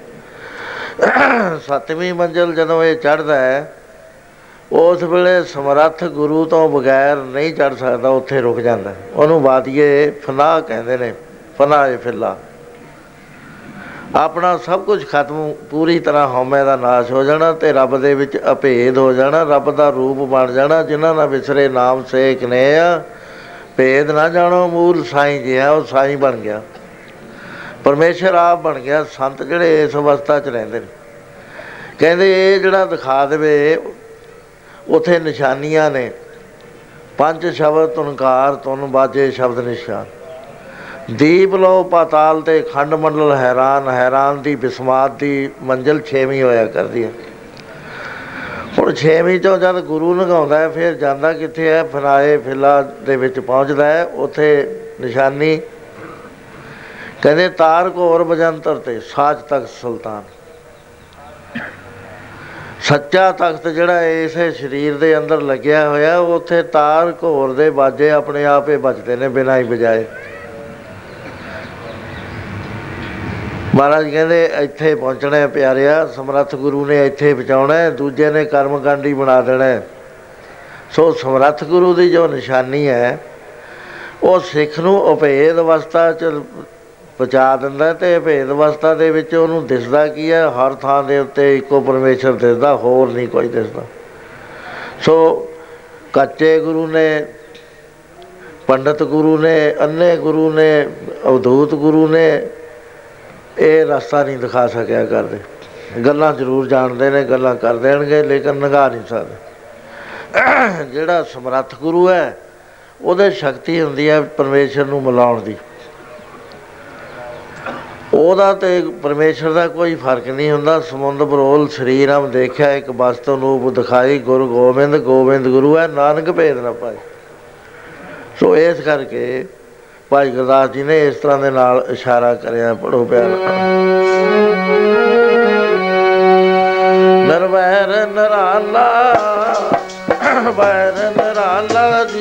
ਸੱਤਵੀਂ 1.67 2.13
ਮੰਜ਼ਲ 2.13 2.53
ਜਦੋਂ 2.53 2.83
ਇਹ 2.83 2.95
ਚੜਦਾ 2.95 3.35
ਹੈ, 3.35 3.73
ਉਸ 4.71 5.03
ਵੇਲੇ 5.03 5.43
ਸਮਰੱਥ 5.43 6.03
ਗੁਰੂ 6.03 6.45
ਤੋਂ 6.45 6.69
ਬਗੈਰ 6.69 7.17
ਨਹੀਂ 7.17 7.53
ਚੜ 7.53 7.73
ਸਕਦਾ, 7.75 8.09
ਉੱਥੇ 8.09 8.41
ਰੁਕ 8.41 8.59
ਜਾਂਦਾ। 8.59 8.93
ਉਹਨੂੰ 9.15 9.41
ਬਾਦੀਏ 9.43 10.11
ਫਨਾ 10.11 10.59
ਕਹਿੰਦੇ 10.59 10.97
ਨੇ 10.97 11.13
ਫਨਾਏ 11.57 11.97
ਫਿੱਲਾ। 11.97 12.37
ਆਪਣਾ 14.15 14.57
ਸਭ 14.57 14.83
ਕੁਝ 14.83 15.07
ਖਤਮ 15.07 15.53
ਪੂਰੀ 15.71 15.99
ਤਰ੍ਹਾਂ 15.99 16.27
ਹਉਮੈ 16.27 16.63
ਦਾ 16.63 16.75
ਨਾਸ਼ 16.75 17.11
ਹੋ 17.11 17.23
ਜਾਣਾ 17.23 17.51
ਤੇ 17.51 17.73
ਰੱਬ 17.73 17.97
ਦੇ 17.97 18.13
ਵਿੱਚ 18.13 18.37
ਅਭੇਦ 18.51 18.97
ਹੋ 18.97 19.13
ਜਾਣਾ, 19.13 19.43
ਰੱਬ 19.43 19.71
ਦਾ 19.75 19.89
ਰੂਪ 19.89 20.17
ਬਣ 20.17 20.51
ਜਾਣਾ, 20.51 20.83
ਜਿਨ੍ਹਾਂ 20.83 21.15
ਨਾਲ 21.15 21.27
ਵਿਸਰੇ 21.27 21.67
ਨਾਮ 21.69 22.03
ਸੇਕ 22.03 22.43
ਨੇ 22.43 22.79
ਆ। 22.79 23.01
ਭੇਦ 23.77 24.11
ਨਾ 24.11 24.29
ਜਾਣੋ, 24.29 24.67
ਮੂਲ 24.67 25.03
ਸਾਈਂ 25.03 25.41
ਜਿਹਾ, 25.41 25.71
ਉਹ 25.71 25.83
ਸਾਈਂ 25.83 26.17
ਬਣ 26.17 26.31
ਗਿਆ। 26.31 26.61
ਪਰਮੇਸ਼ਰ 27.83 28.35
ਆਪ 28.35 28.61
ਬਣ 28.61 28.79
ਗਿਆ, 28.79 29.03
ਸੰਤ 29.03 29.43
ਜਿਹੜੇ 29.43 29.83
ਇਸ 29.83 29.95
ਅਵਸਥਾ 29.95 30.39
'ਚ 30.39 30.47
ਰਹਿੰਦੇ 30.47 30.79
ਨੇ। 30.79 30.85
ਕਹਿੰਦੇ 31.99 32.55
ਇਹ 32.55 32.59
ਜਿਹੜਾ 32.59 32.85
ਦਿਖਾ 32.85 33.25
ਦੇਵੇ, 33.25 33.77
ਉਥੇ 34.89 35.19
ਨਿਸ਼ਾਨੀਆਂ 35.19 35.91
ਨੇ। 35.91 36.11
ਪੰਜ 37.17 37.47
ਸ਼ਬਦ 37.47 37.89
ਤੁਨਕਾਰ, 37.89 38.55
ਤੁਨ 38.55 38.85
ਬਾਜੇ 38.85 39.31
ਸ਼ਬਦ 39.31 39.59
ਨਿਸ਼ਾਨ। 39.59 40.05
ਦੀਪ 41.11 41.55
ਲੋ 41.55 41.83
ਪਾਤਾਲ 41.83 42.41
ਤੇ 42.41 42.61
ਖੰਡ 42.61 42.93
ਮੰਡਲ 42.93 43.35
ਹੈਰਾਨ 43.35 43.89
ਹੈਰਾਨ 43.89 44.41
ਦੀ 44.41 44.55
ਬਿਸਮਾਤ 44.55 45.11
ਦੀ 45.11 45.49
ਮੰਜ਼ਲ 45.63 46.01
6ਵੀਂ 46.01 46.43
ਹੋਇਆ 46.43 46.65
ਕਰਦੀ 46.65 47.03
ਹੈ। 47.03 47.09
ਹੁਣ 48.79 48.93
6ਵੀਂ 48.93 49.39
ਚੋਂ 49.39 49.57
ਜਦ 49.57 49.79
ਗੁਰੂ 49.79 50.15
ਨਗਾਉਂਦਾ 50.15 50.59
ਹੈ, 50.59 50.69
ਫਿਰ 50.69 50.93
ਜਾਂਦਾ 50.93 51.33
ਕਿੱਥੇ 51.33 51.69
ਹੈ? 51.69 51.83
ਫਰਾਏ 51.83 52.37
ਫਿਲਾ 52.37 52.81
ਦੇ 52.81 53.15
ਵਿੱਚ 53.15 53.39
ਪਹੁੰਚਦਾ 53.39 53.85
ਹੈ। 53.85 54.05
ਉਥੇ 54.05 54.79
ਨਿਸ਼ਾਨੀ 55.01 55.61
ਕਹਿੰਦੇ 57.21 57.47
ਤਾਰ 57.49 57.89
ਘੋਰ 57.95 58.23
ਬਜੰਤਰ 58.23 58.75
ਤੇ 58.85 58.99
ਸਾਜ 59.07 59.41
ਤਖਤ 59.49 59.67
ਸੁਲਤਾਨ। 59.71 60.23
ਸੱਚਾ 62.83 63.31
ਤਖਤ 63.31 63.67
ਜਿਹੜਾ 63.67 64.01
ਇਸੇ 64.03 64.49
ਸਰੀਰ 64.51 64.97
ਦੇ 64.97 65.17
ਅੰਦਰ 65.17 65.41
ਲੱਗਿਆ 65.41 65.87
ਹੋਇਆ, 65.89 66.17
ਉੱਥੇ 66.19 66.61
ਤਾਰ 66.63 67.13
ਘੋਰ 67.23 67.53
ਦੇ 67.53 67.69
ਬਾਜੇ 67.69 68.09
ਆਪਣੇ 68.11 68.45
ਆਪੇ 68.45 68.75
ਵੱਜਦੇ 68.77 69.15
ਨੇ 69.15 69.27
ਬਿਨਾਂ 69.29 69.57
ਹੀ 69.57 69.63
ਵਜਾਏ 69.63 70.05
ਮਹਾਰਾਜ 73.75 74.09
ਕਹਿੰਦੇ, 74.09 74.43
ਇੱਥੇ 74.63 74.95
ਪਹੁੰਚਣਾ 74.95 75.45
ਪਿਆਰਿਆ, 75.47 76.05
ਸਮਰੱਥ 76.15 76.55
ਗੁਰੂ 76.55 76.85
ਨੇ 76.85 77.05
ਇੱਥੇ 77.05 77.33
ਪਹੁੰਚਾਉਣਾ 77.33 77.89
ਦੂਜੇ 77.91 78.31
ਨੇ 78.31 78.45
ਕਰਮ 78.45 78.77
ਕਾਂਡੀ 78.79 79.13
ਬਣਾ 79.13 79.41
ਦੇਣਾ 79.41 79.81
ਸੋ 80.95 81.11
ਸਮਰੱਥ 81.13 81.63
ਗੁਰੂ 81.63 81.93
ਦੀ 81.93 82.09
ਜੋ 82.11 82.27
ਨਿਸ਼ਾਨੀ 82.27 82.87
ਹੈ, 82.87 83.17
ਉਹ 84.23 84.39
ਸਿੱਖ 84.51 84.79
ਨੂੰ 84.79 84.99
ਉਪੇਦ 85.03 85.59
ਅਵਸਥਾ 85.59 86.11
ਚ 86.11 86.33
ਪਹੁੰਚਾ 87.21 87.55
ਦਿੰਦਾ 87.55 87.93
ਤੇ 87.93 88.19
ਭੇਦ 88.19 88.49
ਅਵਸਥਾ 88.49 88.93
ਦੇ 88.93 89.11
ਵਿੱਚ 89.11 89.33
ਉਹਨੂੰ 89.35 89.65
ਦਿਸਦਾ 89.67 90.07
ਕੀ 90.07 90.31
ਹੈ? 90.31 90.49
ਹਰ 90.49 90.73
ਥਾਂ 90.73 91.03
ਦੇ 91.03 91.19
ਉੱਤੇ 91.19 91.57
ਇੱਕੋ 91.57 91.79
ਪਰਮੇਸ਼ਰ 91.79 92.33
ਦਿਸਦਾ, 92.33 92.75
ਹੋਰ 92.75 93.09
ਨਹੀਂ 93.09 93.27
ਕੋਈ 93.27 93.47
ਦਿਸਦਾ। 93.47 93.83
ਸੋ 95.01 95.47
ਕੱਚੇ 96.13 96.59
ਗੁਰੂ 96.59 96.87
ਨੇ, 96.87 97.25
ਪੰਡਤ 98.67 99.03
ਗੁਰੂ 99.03 99.37
ਨੇ 99.37 99.75
ਅੰਨੇ 99.83 100.17
ਗੁਰੂ 100.17 100.51
ਨੇ, 100.51 100.87
ਅਵਧੂਤ 101.27 101.75
ਗੁਰੂ 101.75 102.07
ਨੇ, 102.07 102.47
ਇਹ 103.59 103.85
ਰਸਤਾ 103.85 104.23
ਨਹੀਂ 104.23 104.37
ਦਿਖਾ 104.37 104.67
ਸਕਿਆ 104.67 105.05
ਕਰਦੇ। 105.05 105.39
ਗੱਲਾਂ 106.05 106.33
ਜ਼ਰੂਰ 106.33 106.67
ਜਾਣਦੇ 106.67 107.09
ਨੇ, 107.09 107.23
ਗੱਲਾਂ 107.23 107.55
ਕਰ 107.55 107.75
ਦੇਣਗੇ, 107.75 108.23
ਲੇਕਿਨ 108.23 108.55
ਨਗਾ 108.55 108.87
ਨਹੀਂ 108.89 109.01
ਸਕਦੇ। 109.09 109.35
ਜਿਹੜਾ 110.83 111.23
ਸਮਰੱਥ 111.23 111.75
ਗੁਰੂ 111.75 112.09
ਹੈ, 112.09 112.37
ਉਹਦੇ 113.01 113.29
ਸ਼ਕਤੀ 113.31 113.81
ਹੁੰਦੀ 113.81 114.09
ਹੈ 114.09 114.21
ਪਰਮੇਸ਼ਰ 114.21 114.85
ਨੂੰ 114.85 115.03
ਮਿਲਾਉਣ 115.03 115.41
ਦੀ। 115.41 115.55
ਉਹਦਾ 118.21 118.51
ਤੇ 118.53 118.81
ਪਰਮੇਸ਼ਰ 119.03 119.51
ਦਾ 119.51 119.67
ਕੋਈ 119.67 119.95
ਫ਼ਰਕ 119.95 120.27
ਨਹੀਂ 120.27 120.49
ਹੁੰਦਾ। 120.51 120.79
ਸਮੁੰਦ 120.79 121.23
ਬਰੋਲ 121.23 121.67
ਸਰੀਰਮ 121.67 122.29
ਦੇਖਿਆ, 122.31 122.71
ਇੱਕ 122.71 122.89
ਵਸਤੂ 122.91 123.35
ਨੂੰ 123.37 123.73
ਦਿਖਾਈ, 123.73 124.17
ਗੁਰੂ 124.19 124.47
ਗੋਬਿੰਦ 124.47 124.97
ਗੋਬਿੰਦ 125.03 125.47
ਗੁਰੂ 125.47 125.77
ਹੈ, 125.77 125.87
ਨਾਨਕ 125.87 126.31
ਭੇਦ 126.31 126.57
ਨਾ 126.57 126.71
ਪਾਏ। 126.81 126.95
ਸੋ 128.39 128.55
ਇਸ 128.57 128.79
ਕਰਕੇ 128.81 129.45
ਭਾਈ 130.09 130.31
ਗੁਰਦਾਸ 130.31 130.69
ਜੀ 130.69 130.83
ਨੇ 130.83 130.97
ਇਸ 131.07 131.15
ਤਰ੍ਹਾਂ 131.15 131.37
ਦੇ 131.37 131.49
ਨਾਲ 131.51 131.85
ਇਸ਼ਾਰਾ 131.91 132.33
ਕਰਿਆ 132.35 132.73
ਪੜੋ 132.73 133.03
ਪਿਆਰ 133.05 133.29
ਨਰਵੈਰ 137.27 137.89
ਨਰਾਲਾ, 138.07 138.87
ਵੈਰ 140.57 140.93
ਨਰਾਲਾ 141.17 142.03
ਜੀ 142.03 142.20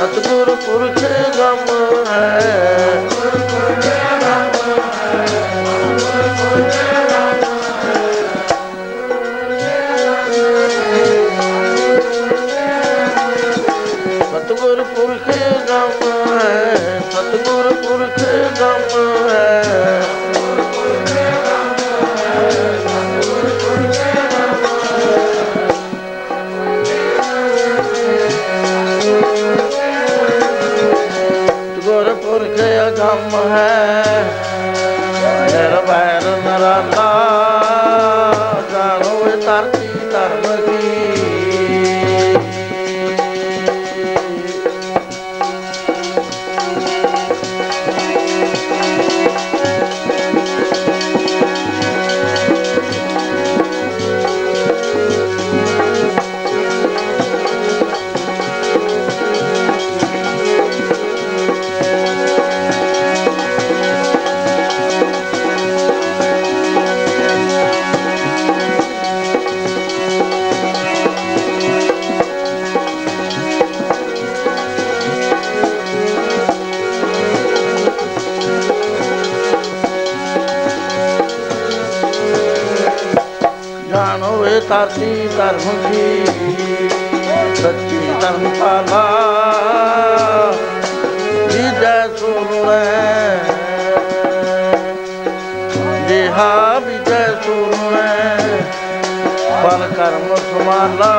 ਸਤਿਗੁਰ 0.00 0.54
ਪੁਰਖ 0.54 0.98
ਗਮ 1.38 1.66
ਹੈ। 2.06 3.00
ਸਤਿਗੁਰ 14.32 14.82
ਪੁਰਖ 14.84 15.28
ਗਮ 15.68 16.38
ਹੈ 16.38 17.00
ਸਤਿਗੁਰ 17.12 17.72
ਪੁਰਖ 17.74 18.24
ਗਮ 18.60 19.28
ਹੈ। 19.28 19.99
है 33.48 33.79
ਧਰਤੀ 84.70 85.28
ਧਰਮ 85.28 85.78
ਕੀ 85.84 86.88
ਸੱਚੀ 87.54 88.10
ਧਰਮ 88.20 88.44
ਪਾਲਾ 88.60 89.00
ਵਿਜੈ 91.46 92.06
ਸੁਣੈ 92.16 93.38
ਜਿਹਾ 96.08 96.78
ਵਿਜੈ 96.78 97.24
ਸੁਣੈ 97.44 98.38
ਫਲ 99.62 99.86
ਕਰਮ 99.96 100.36
ਸਮਾਲਾ 100.44 101.12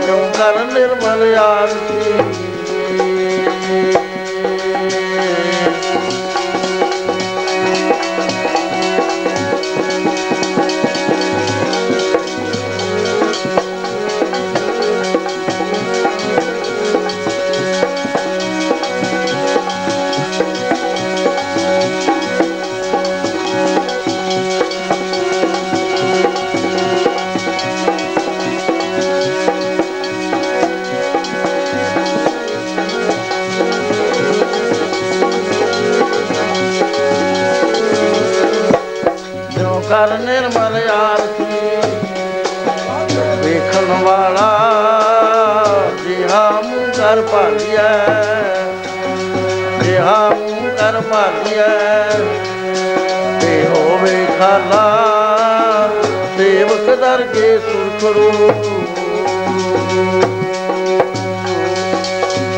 ਕਿਉ 0.00 0.18
ਕਰ 0.38 0.64
ਨਿਰਮਲ 0.72 1.34
ਆਰਤੀ 1.38 2.31
ਕਰ 39.92 40.18
ਨਿਰਮਲ 40.18 40.90
ਆਰਤੀ। 40.90 41.44
ਵੇਖਣ 43.40 44.02
ਵਾਲਾ 44.02 44.46
ਜਿਹਾ 46.04 46.50
ਮੂੰਹ 46.50 46.92
ਕਰ 46.92 47.22
ਭਾਲੀਐ 47.22 47.98
ਜਿਹਾ 49.82 50.30
ਮੂੰਹ 50.30 50.70
ਕਰ 50.70 51.00
ਭਾਲੀਐ 51.00 52.08
ਤੇ 53.40 53.66
ਹੋਵੇ 53.68 54.26
ਖਾਲਾ 54.38 54.86
ਸੇਵਕ 56.38 56.96
ਦਰ 57.00 57.22
ਕੇ 57.34 57.58
ਸੁਰਖਰੂ। 57.58 58.50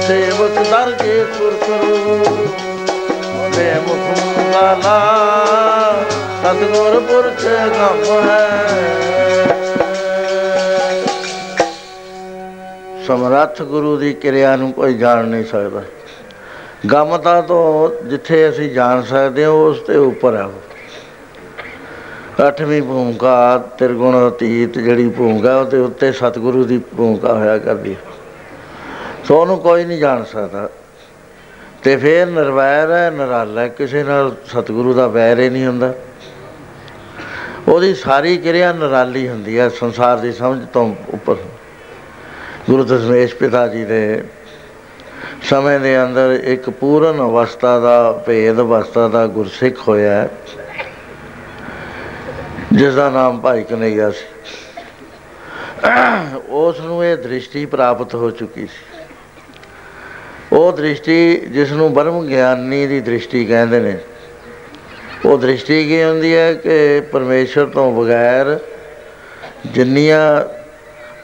ਸੇਵਕ 0.09 0.63
ਦਰ 0.71 0.93
ਕੇ 1.03 1.25
ਸੁਰਖਰੂ। 1.39 2.49
ਵੇ 3.57 3.75
ਮੁਖ 3.87 4.39
ਮੰਗਾਲਾ 4.39 5.01
ਸਤਿਗੁਰ 6.45 7.01
ਪੁਰਖ 7.01 7.45
ਗਮ 7.45 8.29
ਹੈ। 8.29 8.69
ਸਮਰੱਥ 13.07 13.63
ਗੁਰੂ 13.63 13.97
ਦੀ 13.97 14.13
ਕਿਰਿਆ 14.15 14.57
ਨੂੰ 14.57 14.73
ਕੋਈ 14.73 14.95
ਜਾਣ 14.95 15.25
ਨਹੀਂ 15.25 15.45
ਸਕਦਾ। 15.45 15.83
ਗਮਤਾ 16.93 17.41
ਤੋਂ 17.41 17.89
ਜਿੱਥੇ 18.07 18.49
ਅਸੀਂ 18.49 18.71
ਜਾਣ 18.71 19.03
ਸਕਦੇ 19.03 19.45
ਹਾਂ 19.45 19.51
ਉਸ 19.51 19.81
ਤੇ 19.81 19.97
ਉੱਪਰ 19.97 20.37
ਹੈ 20.37 20.43
ਉਹ 20.43 20.61
ਅੱਠਵੀਂ 22.49 22.83
ਭੂਮਿਕਾ 22.83 23.59
ਤਿਰਗੁਣ 23.59 24.29
ਅਤੀਤ 24.29 24.79
ਜਿਹੜੀ 24.79 25.09
ਭੂਮਿਕਾ 25.09 25.57
ਉਹਦੇ 25.57 25.79
ਉੱਤੇ 25.79 26.13
ਸਤਿਗੁਰੂ 26.13 26.65
ਦੀ 26.65 26.79
ਭੂਮਿਕਾ 26.97 27.35
ਹੋਇਆ 27.35 27.59
ਕਰਦੀ 27.59 27.95
ਹੈ। 27.95 28.01
ਸੋ 29.25 29.41
ਉਹਨੂੰ 29.41 29.59
ਕੋਈ 29.59 29.85
ਨਹੀਂ 29.85 29.99
ਜਾਣ 29.99 30.25
ਸਕਦਾ। 30.25 30.69
ਤੇ 31.83 31.97
ਫਿਰ 31.97 32.27
ਨਿਰਵੈਰ 32.27 32.91
ਹੈ 32.91 33.11
ਨਿਰਾਲਾ 33.11 33.61
ਹੈ, 33.61 33.69
ਕਿਸੇ 33.69 34.03
ਨਾਲ 34.03 34.37
ਸਤਿਗੁਰੂ 34.47 34.95
ਦਾ 34.95 35.07
ਵੈਰ 35.07 35.41
ਹੀ 35.41 35.49
ਨਹੀਂ 35.49 35.67
ਹੁੰਦਾ। 35.67 35.93
ਉਹਦੀ 37.69 37.95
ਸਾਰੀ 37.95 38.37
ਕਿਰਿਆ 38.37 38.73
ਨਿਰਾਲੀ 38.73 39.29
ਹੁੰਦੀ 39.29 39.59
ਹੈ 39.59 39.69
ਸੰਸਾਰ 39.71 40.19
ਦੀ 40.19 40.33
ਸਮਝ 40.33 40.67
ਤੋਂ 40.73 40.95
ਉੱਪਰ। 41.15 41.37
ਗੁਰੂ 42.67 42.85
ਦਸ਼ਮੇਸ਼ 42.85 43.35
ਪਿਤਾ 43.35 43.67
ਜੀ 43.69 43.85
ਦੇ 43.85 44.25
ਸਮੇਂ 45.43 45.79
ਦੇ 45.81 46.03
ਅੰਦਰ 46.03 46.39
ਇੱਕ 46.45 46.69
ਪੂਰਨ 46.71 47.21
ਅਵਸਥਾ 47.21 47.79
ਦਾ 47.81 48.13
ਭੇਦ 48.27 48.61
ਅਵਸਥਾ 48.61 49.09
ਦਾ 49.09 49.27
ਗੁਰਸਿੱਖ 49.27 49.89
ਹੋਇਆ 49.89 50.13
ਹੈ, 50.13 50.31
ਜਿਸ 52.73 52.95
ਦਾ 52.95 53.09
ਨਾਮ 53.11 53.41
ਭਾਈ 53.41 53.63
ਕਨਈਆ 53.63 54.11
ਸੀ। 54.11 54.27
ਉਸ 56.49 56.81
ਨੂੰ 56.81 57.05
ਇਹ 57.05 57.17
ਦ੍ਰਿਸ਼ਟੀ 57.17 57.65
ਪ੍ਰਾਪਤ 57.67 58.15
ਹੋ 58.15 58.31
ਚੁੱਕੀ 58.31 58.67
ਸੀ। 58.67 59.03
ਉਹ 60.53 60.73
ਦ੍ਰਿਸ਼ਟੀ 60.73 61.37
ਜਿਸ 61.49 61.73
ਨੂੰ 61.73 61.93
ਬ੍ਰਹਮ 61.95 62.27
ਗਿਆਨੀ 62.27 62.87
ਦੀ 62.87 63.01
ਦ੍ਰਿਸ਼ਟੀ 63.01 63.45
ਕਹਿੰਦੇ 63.45 63.81
ਨੇ 63.81 63.99
ਉਹ 65.25 65.39
ਦ੍ਰਿਸ਼ਟੀ 65.39 65.89
ਕੀ 65.89 66.05
ਹੁੰਦੀ 66.05 66.35
ਹੈ 66.35 66.55
ਕਿ 66.55 67.01
ਪਰਮੇਸ਼ਰ 67.01 67.67
ਤੋਂ 67.67 68.05
ਬਗੈਰ 68.05 68.59
ਜਿੰਨੀਆਂ 69.67 70.45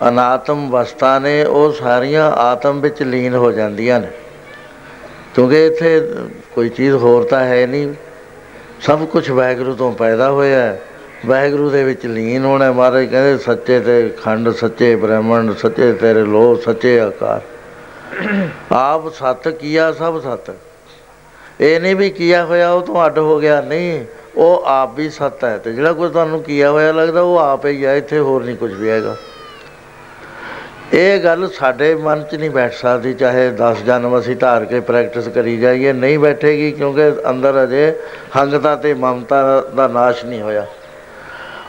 ਅਨਾਤਮ 0.09 0.71
ਵਸਤਾਂ 0.71 1.21
ਨੇ, 1.21 1.45
ਉਹ 1.45 1.73
ਸਾਰੀਆਂ 1.73 2.31
ਆਤਮ 2.31 2.81
ਵਿੱਚ 2.81 3.03
ਲੀਨ 3.03 3.35
ਹੋ 3.35 3.53
ਜਾਂਦੀਆਂ 3.53 4.01
ਨੇ। 4.01 4.09
ਕਿਉਂਕਿ 5.35 5.67
ਇੱਥੇ 5.67 6.15
ਕੋਈ 6.55 6.69
ਚੀਜ਼ 6.69 6.95
ਹੋਰ 6.95 7.25
ਤਾਂ 7.25 7.45
ਹੈ 7.45 7.67
ਨਹੀਂ। 7.67 7.95
ਸਭ 8.81 9.07
ਕੁਝ 9.07 9.31
ਵਾਹਿਗੁਰੂ 9.31 9.75
ਤੋਂ 9.75 9.93
ਪੈਦਾ 9.93 10.31
ਹੋਇਆ 10.31 10.61
ਹੈ। 10.61 10.81
ਵਾਹਿਗੁਰੂ 11.27 11.71
ਦੇ 11.71 11.85
ਵਿੱਚ 11.85 12.07
ਲੀਨ 12.07 12.45
ਹੋਣਾ 12.45 12.73
ਮਹਾਰਾਜ 12.73 13.05
ਕਹਿੰਦੇ, 13.05 13.39
ਸੱਚੇ 13.39 13.81
ਤੇ 13.81 14.09
ਖੰਡ, 14.25 14.51
ਸੱਚੇ 14.51 14.97
ਬ੍ਰਹਮਣ 14.97 15.55
ਸੱਚੇ 15.55 15.93
ਤੇਰੇ 15.93 16.23
ਲੋ 16.23 16.57
ਸੱਚੇ 16.57 17.01
ਆਕਾਰ। 17.01 17.41
ਆਪ 18.73 19.15
ਸਤ, 19.15 19.49
ਕੀਆ 19.49 19.93
ਸਭ 19.93 20.21
ਸਤ? 20.21 20.55
ਇਹ 21.61 21.81
ਨਹੀਂ 21.81 21.97
ਵੀ 21.97 22.11
ਕੀਆ 22.11 22.45
ਹੋਇਆ, 22.45 22.71
ਉਹ 22.71 22.83
ਤੋਂ 22.83 23.07
ਅੱਡ 23.07 23.19
ਹੋ 23.19 23.39
ਗਿਆ। 23.39 23.61
ਨਹੀਂ, 23.61 24.05
ਉਹ 24.37 24.63
ਆਪ 24.67 24.95
ਵੀ 24.95 25.11
ਸਤ 25.11 25.45
ਹੈ 25.45 25.59
ਤੇ 25.59 25.73
ਜਿਹੜਾ 25.73 25.93
ਕੁਝ 25.93 26.13
ਤੁਹਾਨੂੰ 26.13 26.43
ਕੀਆ 26.43 26.71
ਹੋਇਆ 26.71 26.93
ਲੱਗਦਾ, 26.93 27.21
ਉਹ 27.21 27.39
ਆਪ 27.39 27.67
ਹੀ 27.67 27.85
ਹੈ 27.85 27.97
ਇੱਥੇ 27.97 28.19
ਹੋਰ 28.19 28.45
ਨਹੀਂ 28.45 28.57
ਕੁਝ 28.57 28.73
ਵੀ 28.73 28.91
ਹੈਗਾ। 28.91 29.17
ਇਹ 30.93 31.19
ਗੱਲ 31.25 31.49
ਸਾਡੇ 31.49 31.95
ਮਨ 31.95 32.23
'ਚ 32.23 32.35
ਨਹੀਂ 32.35 32.51
ਬੈਠ 32.51 32.73
ਸਕਦੀ, 32.73 33.15
ਚਾਹੇ 33.15 33.51
10 33.51 33.83
ਜਨਮ 33.83 34.19
ਅਸੀਂ 34.19 34.37
ਧਾਰ 34.37 34.65
ਕੇ 34.65 34.81
ਪ੍ਰੈਕਟਿਸ 34.81 35.29
ਕਰੀ 35.29 35.57
ਜਾਈਏ, 35.57 35.93
ਨਹੀਂ 35.93 36.19
ਬੈਠੇਗੀ, 36.19 36.71
ਕਿਉਂਕਿ 36.73 37.13
ਅੰਦਰ 37.31 37.63
ਅਜੇ 37.63 37.93
ਹੰਗਤਾ 38.37 38.77
ਤੇ 38.77 38.95
ਮਮਤਾ 38.95 39.65
ਦਾ 39.77 39.89
ਨਾਸ਼ 39.89 40.25
ਨਹੀਂ 40.25 40.43
ਹੋਇਆ। 40.43 40.67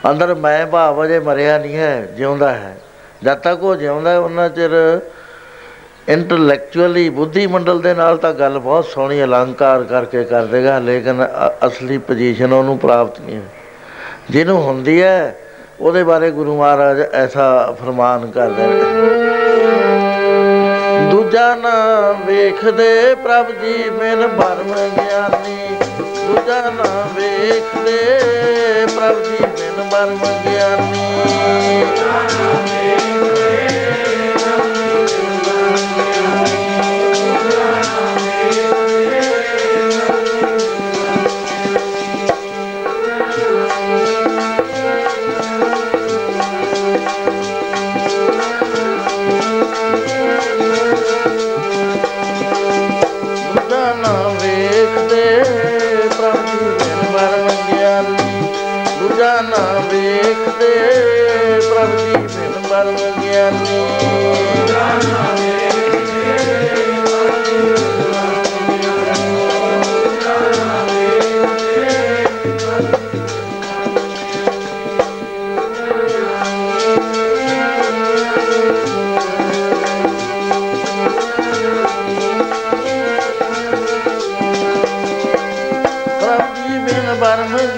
ਅੰਦਰ 0.10 0.34
ਮੈਂ 0.36 0.66
ਭਾਵ 0.68 1.04
ਅਜੇ 1.06 1.20
ਮਰਿਆ 1.20 1.58
ਨਹੀਂ 1.58 1.76
ਹੈ, 1.76 2.08
ਜਿਉਂਦਾ 2.18 2.52
ਹੈ। 2.52 2.78
ਜਦ 3.24 3.38
ਤੱਕ 3.38 3.64
ਉਹ 3.64 3.76
ਜਿਉਂਦਾ 3.76 4.10
ਹੈ, 4.10 4.18
ਉਹਨਾਂ 4.18 4.50
ਚਿਰ 4.50 5.00
ਇੰਟੈਲੈਕਚੁਅਲੀ 6.12 7.09
ਬੁੱਧੀ 7.09 7.47
ਮੰਡਲ 7.47 7.82
ਦੇ 7.82 7.93
ਨਾਲ 7.93 8.18
ਤਾਂ 8.18 8.34
ਗੱਲ 8.34 8.59
ਬਹੁਤ 8.59 8.86
ਸੋਹਣੀ 8.86 9.24
ਅਲੰਕਾਰ 9.24 9.84
ਕਰਕੇ 9.84 10.24
ਕਰ 10.24 10.45
ਦੇਗਾ 10.45 10.80
ਲੇਕਿਨ 10.80 11.26
ਅ- 11.26 11.68
ਅਸਲੀ 11.68 11.97
ਪੋਜੀਸ਼ਨ 11.97 12.53
ਉਹਨੂੰ 12.53 12.78
ਪ੍ਰਾਪਤ 12.78 13.22
ਨਹੀਂ 13.22 13.38
ਹੋਈ। 13.38 13.45
ਜਿਹਨੂੰ 14.30 14.64
ਹੁੰਦੀ 14.64 15.03
ਹੈ, 15.03 15.36
ਉਹਦੇ 15.80 16.03
ਬਾਰੇ 16.03 16.32
ਗੁਰੂ 16.32 16.59
ਮਹਾਰਾਜ 16.59 17.01
ਐਸਾ 17.01 17.76
ਫਰਮਾਨ 17.82 18.32
ਕਰਦੇ 18.32 18.68
ਨੇ। 18.68 18.84
ਦੂਜਾ 21.12 21.55
ਨਾ 21.55 22.12
ਵੇਖਦੇ 22.26 23.16
ਪ੍ਰਭ 23.16 23.51
ਜੀ, 23.62 23.89
ਬਿਨ 23.89 24.28
ਭਰਮ 24.28 24.74
ਗਿਆਨੀ। 24.74 25.76
ਦੂਜਾ 26.28 26.62
ਨਾ 26.62 27.07
ਵੇਖਦੇ 27.16 28.20
ਪ੍ਰਭ 28.86 29.24
ਜੀ, 29.24 29.45
ਬਿਨ 29.45 29.89
ਭਰਮ 29.91 30.51
ਗਿਆਨੀ। 30.51 31.86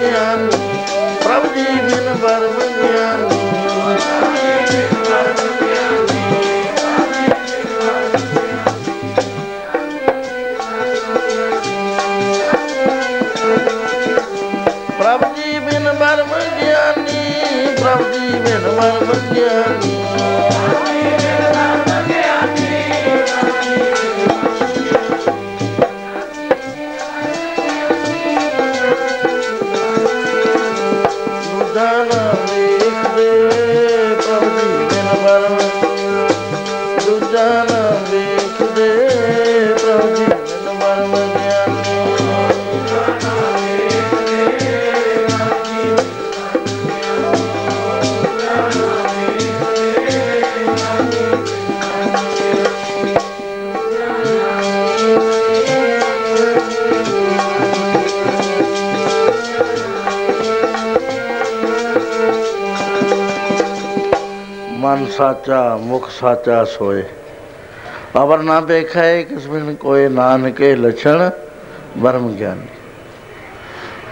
ਭਰਮ 0.04 0.48
ਗਿਆਨੀ 0.52 0.58
ਪ੍ਰਭ 1.24 1.44
ਜੀ 1.54 1.64
ਬਿਨ 1.80 2.14
ਭਰਮ 2.14 2.58
ਗਿਆਨੀ 2.72 3.38
ਪ੍ਰਭ 14.98 15.24
ਜੀ 15.34 15.58
ਬਿਨ 15.58 15.92
ਭਰਮ 15.92 16.34
ਗਿਆਨੀ 16.58 17.76
ਪ੍ਰਭ 17.80 18.12
ਜੀ 18.12 18.38
ਬਿਨ 18.38 18.70
ਭਰਮ 18.70 19.12
ਗਿਆਨੀ 19.34 19.94
ਸਾਚਾ, 65.16 65.76
ਮੁਖ 65.76 66.10
ਸਾਚਾ 66.10 66.64
ਸੋਏ। 66.64 67.02
ਅਵਰ 68.16 68.38
ਨਾ 68.38 68.60
ਦੇਖੈ, 68.60 69.22
ਕਿਸ 69.22 69.46
ਬਿਨ 69.46 69.74
ਕੋਏ 69.74 70.08
ਨਾਨਕੇ 70.08 70.76
ਲਛਣ 70.76 71.30
ਬਰਮ 71.98 72.28
ਗਿਆਨੀ। 72.28 72.66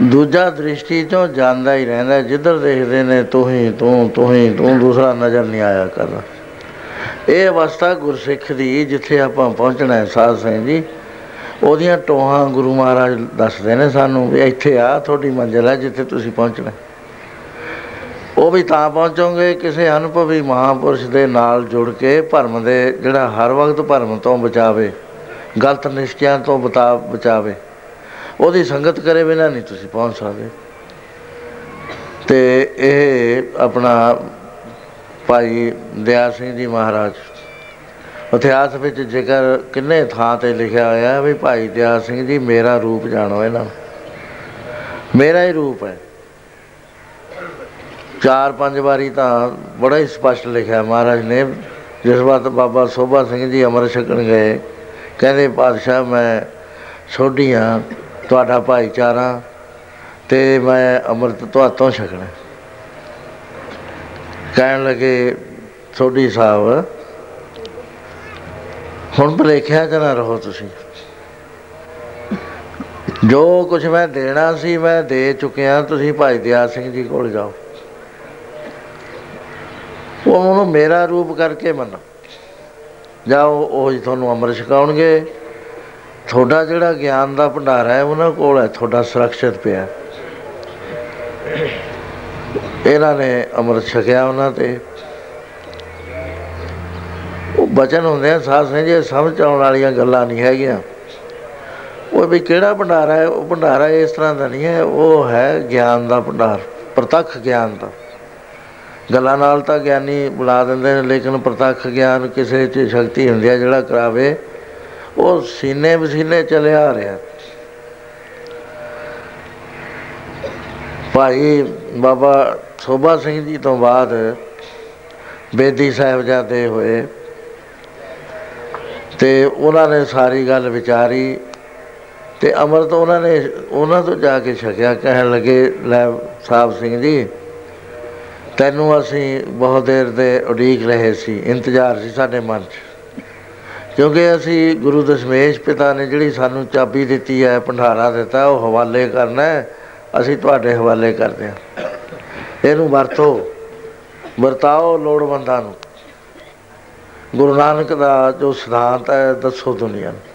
ਦੂਜਾ 0.03 0.50
ਦ੍ਰਿਸ਼ਟੀ 0.50 1.05
ਤੋਂ 1.05 1.28
ਜਾਂਦਾ 1.28 1.74
ਹੀ 1.74 1.84
ਰਹਿੰਦਾ, 1.84 2.20
ਜਿੱਧਰ 2.20 2.59
ਦੇਖਦੇ 2.59 3.03
ਨੇ 3.03 3.22
ਤੂੰ 3.22 3.50
ਹੀ 3.50 3.70
ਤੂੰ 3.70 4.11
ਤੂੰ 4.14 4.34
ਹੀ 4.34 4.55
ਤੂੰ, 4.55 4.78
ਦੂਸਰਾ 4.78 5.12
ਨਜ਼ਰ 5.12 5.44
ਨਹੀਂ 5.44 5.61
ਆਇਆ 5.61 5.86
ਕਰਦਾ। 5.86 6.22
ਇਹ 7.28 7.48
ਅਵਸਥਾ 7.48 7.94
ਗੁਰਸਿੱਖ 7.94 8.53
ਦੀ, 8.53 8.84
ਜਿੱਥੇ 8.84 9.20
ਆਪਾਂ 9.20 9.50
ਪਹੁੰਚਣਾ 9.50 9.94
ਹੈ, 9.94 10.05
ਸਾਧ 10.05 10.38
ਸਿੰਘ 10.38 10.66
ਜੀ। 10.66 10.82
ਉਹਦੀਆਂ 11.62 11.98
ਟੋਹਾਂ 11.98 12.48
ਗੁਰੂ 12.50 12.74
ਮਹਾਰਾਜ 12.74 13.20
ਦੱਸਦੇ 13.34 13.74
ਨੇ 13.74 13.90
ਸਾਨੂੰ, 13.90 14.30
ਵੀ 14.30 14.40
ਇੱਥੇ 14.40 14.78
ਆ, 14.78 14.98
ਤੁਹਾਡੀ 14.98 15.30
ਮੰਜ਼ਿਲ 15.30 15.68
ਹੈ, 15.68 15.76
ਜਿੱਥੇ 15.76 16.05
ਤੁਸੀਂ 16.05 16.32
ਪਹੁੰਚਣਾ 16.32 16.70
ਹੈ। 16.70 16.91
ਉਹ 18.38 18.50
ਵੀ 18.50 18.62
ਤਾਂ 18.62 18.90
ਪਹੁੰਚੋਗੇ 18.90 19.54
ਕਿਸੇ 19.54 19.88
ਅਨੁਭਵੀ 19.90 20.40
ਮਹਾਪੁਰਸ਼ 20.42 21.04
ਦੇ 21.04 21.26
ਨਾਲ 21.26 21.64
ਜੁੜ 21.64 21.90
ਕੇ 21.90 22.20
ਭਰਮ 22.20 22.64
ਦੇ 22.64 22.92
ਜਿਹੜਾ 22.92 23.30
ਹਰ 23.30 23.52
ਵਕਤ 23.52 23.80
ਭਰਮ 23.80 24.18
ਤੋਂ 24.18 24.38
ਬਚਾਵੇ, 24.38 24.92
ਗਲਤ 25.62 25.86
ਨਿਸ਼ਚਿਆਂ 25.86 26.38
ਤੋਂ 26.38 26.58
ਬਤਾ, 26.58 26.94
ਬਚਾਵੇ। 26.94 27.54
ਉਹਦੀ 28.40 28.64
ਸੰਗਤ 28.64 29.00
ਕਰੇ 29.00 29.24
ਬਿਨਾਂ 29.24 29.50
ਨਹੀਂ 29.50 29.62
ਤੁਸੀਂ 29.62 29.88
ਪਹੁੰਚ 29.88 30.16
ਸਕਦੇ। 30.16 30.48
ਤੇ 32.28 32.72
ਇਹ 32.76 33.42
ਆਪਣਾ 33.58 34.20
ਭਾਈ 35.28 35.72
ਦਿਆ 35.96 36.30
ਸਿੰਘ 36.30 36.56
ਜੀ 36.56 36.66
ਮਹਾਰਾਜ, 36.66 37.12
ਇਤਿਹਾਸ 38.34 38.74
ਵਿੱਚ 38.74 39.00
ਜ਼ਿਕਰ 39.00 39.58
ਕਿੰਨੇ 39.72 40.04
ਥਾਂ 40.04 40.36
ਤੇ 40.36 40.52
ਲਿਖਿਆ 40.54 40.88
ਹੋਇਆ 40.88 41.12
ਹੈ 41.12 41.20
ਵੀ 41.20 41.32
ਭਾਈ 41.34 41.68
ਦਿਆ 41.68 41.98
ਸਿੰਘ 42.00 42.26
ਜੀ 42.26 42.38
ਮੇਰਾ 42.38 42.76
ਰੂਪ 42.78 43.06
ਜਾਣੋ 43.06 43.44
ਇਹਨਾਂ 43.44 43.60
ਨੂੰ। 43.60 43.70
ਮੇਰਾ 45.16 45.44
ਹੀ 45.44 45.52
ਰੂਪ 45.52 45.84
ਹੈ। 45.84 45.96
ਚਾਰ 48.22 48.52
ਪੰਜ 48.52 48.78
ਵਾਰੀ 48.78 49.08
ਤਾਂ 49.10 49.48
ਬੜਾ 49.80 49.96
ਹੀ 49.96 50.06
ਸਪਸ਼ਟ 50.06 50.46
ਲਿਖਿਆ 50.46 50.82
ਮਹਾਰਾਜ 50.82 51.22
ਨੇ, 51.22 51.44
ਜਿਸ 52.04 52.18
ਵਾਰ 52.18 52.48
ਬਾਬਾ 52.48 52.84
ਸੋਭਾ 52.86 53.22
ਸਿੰਘ 53.24 53.50
ਜੀ 53.50 53.64
ਅਮਰ 53.64 53.86
ਛਕਣ 53.88 54.22
ਗਏ, 54.22 54.58
ਕਹਿੰਦੇ, 55.18 55.46
ਪਾਤਸ਼ਾਹ, 55.48 56.04
ਮੈਂ 56.04 56.42
ਸੋਢੀਆਂ 57.08 57.80
ਤੁਹਾਡਾ 58.28 58.58
ਭਾਈਚਾਰਾ 58.60 59.40
ਤੇ 60.28 60.58
ਮੈਂ 60.58 61.00
ਅੰਮ੍ਰਿਤ 61.08 61.44
ਤੁਹਾਤੋਂ 61.44 61.90
ਛਕਣਾ 61.90 62.26
ਕਹਿਣ 64.56 64.84
ਲੱਗੇ 64.84 65.34
ਸੋਢੀ 65.94 66.28
ਸਾਹਿਬ, 66.30 66.84
ਹੁਣ 69.18 69.36
ਭਲੇਖਿਆ 69.36 69.86
ਚ 69.86 69.94
ਨਾ 69.94 70.12
ਰਹੋ 70.14 70.36
ਤੁਸੀਂ। 70.36 70.68
ਜੋ 73.24 73.42
ਕੁਝ 73.70 73.86
ਮੈਂ 73.86 74.06
ਦੇਣਾ 74.08 74.52
ਸੀ, 74.52 74.76
ਮੈਂ 74.76 75.02
ਦੇ 75.02 75.32
ਚੁੱਕਿਆ, 75.32 75.80
ਤੁਸੀਂ 75.82 76.12
ਭਾਈ 76.12 76.38
ਦਿਆ 76.38 76.66
ਸਿੰਘ 76.66 76.90
ਜੀ 76.92 77.04
ਕੋਲ 77.04 77.30
ਜਾਓ। 77.30 77.52
ਉਹ 80.26 80.34
ਉਹਨੂੰ 80.34 80.68
ਮੇਰਾ 80.68 81.04
ਰੂਪ 81.04 81.32
ਕਰਕੇ 81.32 81.72
ਮੰਨੋ। 81.72 81.98
ਜਾਓ 83.28 83.60
ਉਹ 83.62 83.90
ਹੀ 83.92 83.98
ਤੁਹਾਨੂੰ 83.98 84.30
ਅੰਮ੍ਰਿਤ 84.30 84.56
ਛਕਾਉਣਗੇ। 84.56 85.24
ਤੁਹਾਡਾ 86.28 86.64
ਜਿਹੜਾ 86.64 86.92
ਗਿਆਨ 86.92 87.34
ਦਾ 87.34 87.48
ਭੰਡਾਰ 87.48 87.88
ਹੈ, 87.88 88.02
ਉਹਨਾਂ 88.02 88.30
ਕੋਲ 88.30 88.60
ਹੈ, 88.62 88.66
ਤੁਹਾਡਾ 88.66 89.02
ਸੁਰੱਖਿਅਤ 89.02 89.58
ਪਿਆ 89.58 89.86
ਇਹਨਾਂ 92.86 93.14
ਨੇ 93.14 93.46
ਅੰਮ੍ਰਿਤ 93.58 93.86
ਛਕਿਆ 93.86 94.24
ਉਹਨਾਂ 94.24 94.50
ਤੇ। 94.52 94.78
ਉਹ 97.58 97.66
ਬਚਨ 97.66 98.06
ਹੁੰਦੇ 98.06 98.30
ਆ, 98.30 98.38
ਸਾਧ 98.38 98.68
ਸਿੰਘ 98.68 98.86
ਜੀ 98.86 99.02
ਸਮਝ 99.02 99.40
ਆਉਣ 99.40 99.58
ਵਾਲੀਆਂ 99.58 99.92
ਗੱਲਾਂ 99.92 100.26
ਨਹੀਂ 100.26 100.42
ਹੈਗੀਆਂ। 100.42 100.78
ਉਹ 102.12 102.26
ਵੀ 102.26 102.38
ਕਿਹੜਾ 102.38 102.74
ਭੰਡਾਰਾ 102.74 103.12
ਹੈ? 103.12 103.26
ਉਹ 103.26 103.44
ਭੰਡਾਰਾ 103.44 103.88
ਇਸ 103.88 104.10
ਤਰ੍ਹਾਂ 104.10 104.34
ਦਾ 104.34 104.48
ਨਹੀਂ 104.48 104.64
ਹੈ। 104.64 104.82
ਉਹ 104.82 105.28
ਹੈ 105.28 105.64
ਗਿਆਨ 105.70 106.08
ਦਾ 106.08 106.20
ਭੰਡਾਰ, 106.20 106.60
ਪ੍ਰਤੱਖ 106.96 107.38
ਗਿਆਨ 107.38 107.76
ਦਾ। 107.80 107.88
ਗੱਲਾਂ 109.11 109.36
ਨਾਲ 109.38 109.61
ਤਾਂ 109.61 109.78
ਗਿਆਨੀ 109.78 110.28
ਬੁਲਾ 110.28 110.62
ਦਿੰਦੇ 110.64 110.94
ਨੇ, 110.94 111.03
ਲੇਕਿਨ 111.03 111.38
ਪ੍ਰਤੱਖ 111.38 111.86
ਗਿਆਨ 111.86 112.26
ਕਿਸੇ 112.28 112.66
'ਚ 112.66 112.88
ਸ਼ਕਤੀ 112.90 113.28
ਹੁੰਦੀ 113.28 113.48
ਹੈ 113.48 113.57
ਜਿਹੜਾ 113.59 113.80
ਕਰਾਵੇ, 113.80 114.34
ਉਹ 115.18 115.40
ਸੀਨੇ 115.50 115.94
ਵਸੀਨੇ 115.96 116.42
ਚਲਿਆ 116.42 116.88
ਆ 116.88 116.94
ਰਿਹਾ। 116.94 117.16
ਭਾਈ 121.14 121.62
ਬਾਬਾ 121.96 122.59
ਸੋਭਾ 122.78 123.16
ਸਿੰਘ 123.16 123.44
ਜੀ 123.46 123.57
ਤੋਂ 123.57 123.76
ਬਾਅਦ 123.78 124.12
ਬੇਦੀ 125.57 125.90
ਸਾਹਿਬਜ਼ਾਦੇ 125.92 126.66
ਹੋਏ 126.66 127.05
ਤੇ 129.18 129.44
ਉਹਨਾਂ 129.44 129.88
ਨੇ 129.88 130.05
ਸਾਰੀ 130.05 130.48
ਗੱਲ 130.48 130.68
ਵਿਚਾਰੀ 130.70 131.38
ਤੇ 132.40 132.55
ਅੰਮ੍ਰਿਤ 132.55 132.92
ਉਹਨਾਂ 132.92 133.20
ਨੇ, 133.20 133.48
ਉਹਨਾਂ 133.70 134.03
ਤੋਂ 134.03 134.16
ਜਾ 134.16 134.38
ਕੇ 134.38 134.55
ਛਕਿਆ, 134.55 134.94
ਕਹਿਣ 134.94 135.30
ਲੱਗੇ, 135.30 135.72
ਲੈ 135.84 136.07
ਸਾਹਿਬ 136.44 136.78
ਸਿੰਘ 136.78 137.00
ਜੀ 137.00 137.26
ਤੈਨੂੰ 138.62 139.00
ਅਸੀਂ 139.00 139.44
ਬਹੁਤ 139.46 139.82
ਦੇਰ 139.82 140.10
ਦੇ 140.10 140.40
ਉਡੀਕ 140.40 140.86
ਰਹੇ 140.86 141.14
ਸੀ, 141.14 141.42
ਇੰਤਜ਼ਾਰ 141.44 141.98
ਸੀ 141.98 142.10
ਸਾਡੇ 142.10 142.40
ਮਨ 142.40 142.60
'ਚ। 142.60 143.20
ਕਿਉਂਕਿ 143.96 144.36
ਅਸੀਂ 144.36 144.76
ਗੁਰੂ 144.76 145.02
ਦਸ਼ਮੇਸ਼ 145.02 145.60
ਪਿਤਾ 145.60 145.92
ਨੇ 145.92 146.06
ਜਿਹੜੀ 146.06 146.30
ਸਾਨੂੰ 146.30 146.66
ਚਾਬੀ 146.66 147.04
ਦਿੱਤੀ 147.04 147.44
ਹੈ, 147.44 147.60
ਭੰਡਾਰਾ 147.60 148.10
ਦਿੱਤਾ, 148.10 148.46
ਉਹ 148.46 148.70
ਹਵਾਲੇ 148.70 149.08
ਕਰਨਾ 149.08 149.42
ਹੈ, 149.42 149.74
ਅਸੀਂ 150.20 150.36
ਤੁਹਾਡੇ 150.36 150.74
ਹਵਾਲੇ 150.74 151.12
ਕਰਦੇ 151.12 151.48
ਹਾਂ। 151.48 151.54
ਇਹਨੂੰ 152.64 152.88
ਵਰਤੋ, 152.88 153.46
ਵਰਤਾਓ 154.40 154.98
ਲੋੜਵੰਦਾਂ 154.98 155.62
ਨੂੰ। 155.62 155.74
ਗੁਰੂ 157.36 157.54
ਨਾਨਕ 157.54 157.92
ਦਾ 157.92 158.34
ਜੋ 158.40 158.52
ਸਿਧਾਂਤ 158.52 159.10
ਹੈ, 159.10 159.32
ਦੱਸੋ 159.32 159.72
ਦੁਨੀਆ 159.72 160.10
ਨੂੰ। 160.10 160.31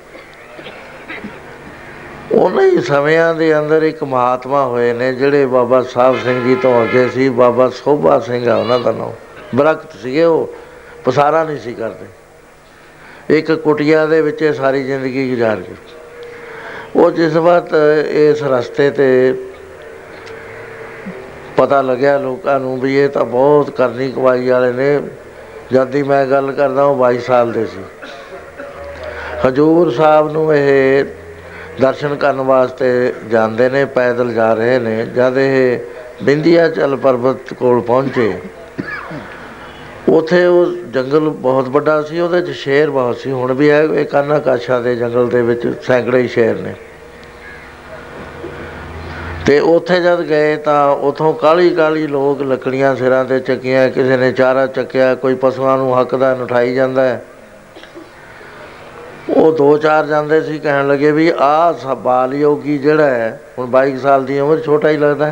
ਉਹਨਾਂ 2.37 2.63
ਹੀ 2.63 2.81
ਸਮਿਆਂ 2.81 3.35
ਦੇ 3.35 3.59
ਅੰਦਰ 3.59 3.83
ਇੱਕ 3.83 4.03
ਮਹਾਤਮਾ 4.03 4.65
ਹੋਏ 4.65 4.93
ਨੇ, 4.93 5.13
ਜਿਹੜੇ 5.13 5.45
ਬਾਬਾ 5.45 5.81
ਸਾਹਿਬ 5.81 6.23
ਸਿੰਘ 6.23 6.43
ਜੀ 6.43 6.55
ਤੋਂ 6.55 6.83
ਅੱਗੇ 6.83 7.09
ਸੀ, 7.09 7.29
ਬਾਬਾ 7.29 7.69
ਸੋਭਾ 7.69 8.19
ਸਿੰਘ 8.19 8.49
ਆ 8.49 8.55
ਉਹਨਾਂ 8.55 8.79
ਦਾ 8.79 8.91
ਨਾਮ। 8.91 9.13
ਬਰਕਤ 9.55 9.93
ਸੀਗੇ 10.03 10.23
ਉਹ, 10.23 10.53
ਪਸਾਰਾ 11.05 11.43
ਨਹੀਂ 11.43 11.57
ਸੀ 11.57 11.73
ਕਰਦੇ। 11.73 12.05
ਇੱਕ 13.37 13.51
ਕੁਟਿਆ 13.51 14.05
ਦੇ 14.05 14.21
ਵਿੱਚ 14.21 14.53
ਸਾਰੀ 14.57 14.83
ਜ਼ਿੰਦਗੀ 14.83 15.29
ਗੁਜ਼ਾਰ 15.29 15.57
ਗਏ। 15.57 15.75
ਉਹ 16.95 17.11
ਜਿਸ 17.11 17.35
ਵਕਤ 17.35 17.73
ਇਸ 18.09 18.43
ਰਸਤੇ 18.43 18.91
ਤੇ 18.91 19.33
ਪਤਾ 21.57 21.81
ਲੱਗਿਆ 21.81 22.17
ਲੋਕਾਂ 22.17 22.59
ਨੂੰ 22.59 22.79
ਵੀ 22.79 22.97
ਇਹ 22.97 23.09
ਤਾਂ 23.09 23.25
ਬਹੁਤ 23.25 23.69
ਕਰਨੀ 23.69 24.11
ਕਵਾਈ 24.11 24.49
ਵਾਲੇ 24.49 24.71
ਨੇ, 24.71 25.01
ਜਦ 25.71 25.87
ਦੀ 25.87 26.03
ਮੈਂ 26.03 26.25
ਗੱਲ 26.25 26.51
ਕਰਦਾ 26.51 26.83
ਉਹ 26.83 26.95
22 26.95 27.19
ਸਾਲ 27.19 27.51
ਦੇ 27.51 27.65
ਸੀ। 27.65 27.83
ਹਜੂਰ 29.47 29.91
ਸਾਹਿਬ 29.91 30.31
ਨੂੰ 30.31 30.55
ਇਹ 30.55 31.05
ਦਰਸ਼ਨ 31.79 32.15
ਕਰਨ 32.15 32.41
ਵਾਸਤੇ 32.41 33.13
ਜਾਂਦੇ 33.29 33.69
ਨੇ, 33.69 33.83
ਪੈਦਲ 33.85 34.31
ਜਾ 34.33 34.53
ਰਹੇ 34.53 34.79
ਨੇ, 34.79 35.05
ਜਦ 35.05 35.37
ਇਹ 35.37 35.79
ਬਿੰਦੀਆ 36.23 36.67
ਚਲ 36.69 36.95
ਪਰਬਤ 36.95 37.53
ਕੋਲ 37.53 37.81
ਪਹੁੰਚੇ, 37.81 38.33
ਉਥੇ 40.09 40.45
ਉਹ 40.45 40.65
ਜੰਗਲ 40.93 41.29
ਬਹੁਤ 41.29 41.69
ਵੱਡਾ 41.69 42.01
ਸੀ, 42.01 42.19
ਉਹਦੇ 42.19 42.41
'ਚ 42.41 42.51
ਸ਼ੇਰ 42.55 42.89
ਬਹੁਤ 42.89 43.17
ਸੀ, 43.17 43.31
ਹੁਣ 43.31 43.53
ਵੀ 43.53 43.69
ਹੈ, 43.69 43.83
ਇਹ 43.83 44.05
ਕਾਨਾ 44.05 44.39
ਕਾਸ਼ਾ 44.39 44.79
ਦੇ 44.79 44.95
ਜੰਗਲ 44.95 45.27
ਦੇ 45.29 45.41
ਵਿੱਚ 45.41 45.67
ਸੈਂਕੜੇ 45.83 46.21
ਹੀ 46.21 46.27
ਸ਼ੇਰ 46.27 46.55
ਨੇ। 46.55 46.73
ਤੇ 49.45 49.59
ਉੱਥੇ 49.59 49.99
ਜਦ 50.01 50.21
ਗਏ 50.21 50.55
ਤਾਂ 50.55 50.89
ਉਥੋਂ 50.89 51.33
ਕਾਲੀ 51.33 51.69
ਕਾਲੀ 51.69 52.07
ਲੋਕ 52.07 52.41
ਲੱਕੜੀਆਂ 52.41 52.95
ਸਿਰਾਂ 52.95 53.23
ਤੇ 53.25 53.39
ਚੱਕੀਆਂ, 53.39 53.89
ਕਿਸੇ 53.89 54.17
ਨੇ 54.17 54.31
ਚਾਰਾ 54.31 54.65
ਚੱਕਿਆ, 54.67 55.13
ਕੋਈ 55.15 55.35
ਪਸ਼ੂਆਂ 55.35 55.77
ਨੂੰ 55.77 55.99
ਹੱਕ 55.99 56.15
ਦਾ 56.15 56.33
ਨਠਾਈ 56.35 56.73
ਜਾਂਦਾ 56.75 57.03
ਹੈ। 57.03 57.21
ਉਹ 59.29 59.51
ਦੋ 59.51 59.77
ਚਾਰ 59.77 60.05
ਜਾਂਦੇ 60.05 60.41
ਸੀ 60.41 60.59
ਕਹਿਣ 60.59 60.87
ਲੱਗੇ 60.87 61.11
ਵੀ 61.11 61.31
ਆਹ 61.37 61.95
ਬਾਲ 61.95 62.33
ਯੋਗੀ 62.33 62.77
ਜਿਹੜਾ 62.77 63.05
ਹੈ, 63.05 63.39
ਹੁਣ 63.57 63.67
22 63.67 63.97
ਸਾਲ 63.99 64.25
ਦੀ 64.25 64.39
ਉਮਰ, 64.39 64.59
ਛੋਟਾ 64.59 64.89
ਹੀ 64.89 64.97
ਲੱਗਦਾ। 64.97 65.31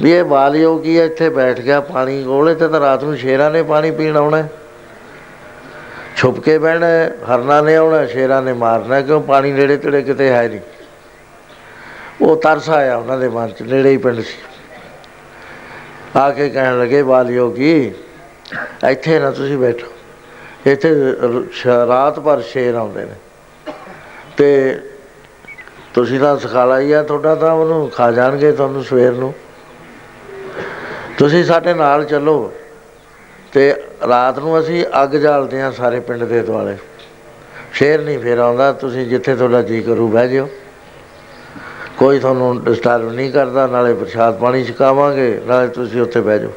ਵੀ 0.00 0.12
ਇਹ 0.12 0.24
ਬਾਲ 0.24 0.56
ਯੋਗੀ 0.56 0.98
ਇੱਥੇ 1.00 1.28
ਬੈਠ 1.30 1.60
ਗਿਆ 1.60 1.80
ਪਾਣੀ 1.80 2.22
ਕੋਲੇ 2.24 2.54
ਤੇ 2.54 2.68
ਤਾਂ 2.68 2.80
ਰਾਤ 2.80 3.04
ਨੂੰ 3.04 3.16
ਸ਼ੇਰਾਂ 3.16 3.50
ਨੇ 3.50 3.62
ਪਾਣੀ 3.62 3.90
ਪੀਣ 3.90 4.16
ਆਉਣਾ 4.16 4.46
ਛੁਪ 6.16 6.38
ਕੇ 6.40 6.56
ਬਹਿਣਾ 6.58 6.86
ਹਰਨਾ 7.28 7.60
ਨੇ 7.60 7.74
ਆਉਣਾ 7.76 8.04
ਸ਼ੇਰਾਂ 8.06 8.42
ਨੇ 8.42 8.52
ਮਾਰਨਾ 8.52 9.00
ਕਿਉਂ 9.00 9.20
ਪਾਣੀ 9.22 9.52
ਨੇੜੇ 9.52 9.76
ਤੇੜੇ 9.76 10.02
ਕਿਤੇ 10.02 10.30
ਹੈ 10.30 10.48
ਨਹੀਂ। 10.48 10.60
ਉਹ 12.22 12.36
ਤਰਸ 12.36 12.68
ਆਇਆ 12.70 12.96
ਉਹਨਾਂ 12.96 13.18
ਦੇ 13.18 13.28
ਮਨ 13.28 13.48
'ਚ, 13.48 13.62
ਨੇੜੇ 13.62 13.90
ਹੀ 13.90 13.96
ਪਿੰਡ 13.96 14.20
ਸੀ। 14.20 14.36
ਆ 16.16 16.30
ਕੇ 16.30 16.48
ਕਹਿਣ 16.50 16.78
ਲੱਗੇ 16.80 17.02
ਬਾਲ 17.02 17.30
ਯੋਗੀ 17.30 17.92
ਇੱਥੇ 18.90 19.18
ਨਾ 19.18 19.30
ਤੁਸੀਂ 19.30 19.58
ਬੈਠੋ। 19.58 19.86
ਇੱਥੇ 20.66 20.90
ਰਾਤ 21.88 22.18
ਭਰ 22.20 22.40
ਸ਼ੇਰ 22.42 22.74
ਆਉਂਦੇ 22.74 23.04
ਨੇ। 23.04 23.14
ਤੇ 24.36 24.78
ਤੁਸੀਂ 25.94 26.20
ਤਾਂ 26.20 26.36
ਸਖਾਲਾ 26.38 26.78
ਹੀ 26.78 26.92
ਆ 26.92 27.02
ਤੁਹਾਡਾ 27.02 27.34
ਤਾਂ, 27.34 27.52
ਉਹਨੂੰ 27.52 27.90
ਖਾ 27.90 28.10
ਜਾਣਗੇ 28.12 28.52
ਤੁਹਾਨੂੰ 28.52 28.82
ਸਵੇਰ 28.84 29.12
ਨੂੰ। 29.12 29.32
ਤੁਸੀਂ 31.18 31.44
ਸਾਡੇ 31.44 31.74
ਨਾਲ 31.74 32.04
ਚੱਲੋ 32.04 32.52
ਤੇ 33.52 33.72
ਰਾਤ 34.08 34.38
ਨੂੰ 34.38 34.58
ਅਸੀਂ 34.60 34.84
ਅੱਗ 35.02 35.10
ਜਾਲਦੇ 35.10 35.62
ਆ 35.62 35.70
ਸਾਰੇ 35.70 36.00
ਪਿੰਡ 36.00 36.24
ਦੇ 36.24 36.42
ਦੁਆਲੇ। 36.42 36.76
ਸ਼ੇਰ 37.72 38.00
ਨਹੀਂ 38.00 38.18
ਫੇਰ 38.18 38.38
ਆਉਂਦਾ, 38.38 38.72
ਤੁਸੀਂ 38.72 39.06
ਜਿੱਥੇ 39.06 39.34
ਤੁਹਾਡਾ 39.36 39.62
ਜੀ 39.62 39.80
ਕਰੂ 39.82 40.08
ਬਹਿ 40.08 40.28
ਜਿਓ। 40.28 40.48
ਕੋਈ 41.98 42.18
ਤੁਹਾਨੂੰ 42.18 42.64
ਡਿਸਟਰਬ 42.64 43.12
ਨਹੀਂ 43.12 43.32
ਕਰਦਾ, 43.32 43.66
ਨਾਲੇ 43.66 43.94
ਪ੍ਰਸ਼ਾਦ 43.94 44.38
ਪਾਣੀ 44.38 44.64
ਛਕਾਵਾਂਗੇ, 44.64 45.40
ਨਾਲੇ 45.46 45.68
ਤੁਸੀਂ 45.68 46.00
ਉੱਥੇ 46.00 46.20
ਬਹਿ 46.20 46.38
ਜਾਓ। 46.38 46.52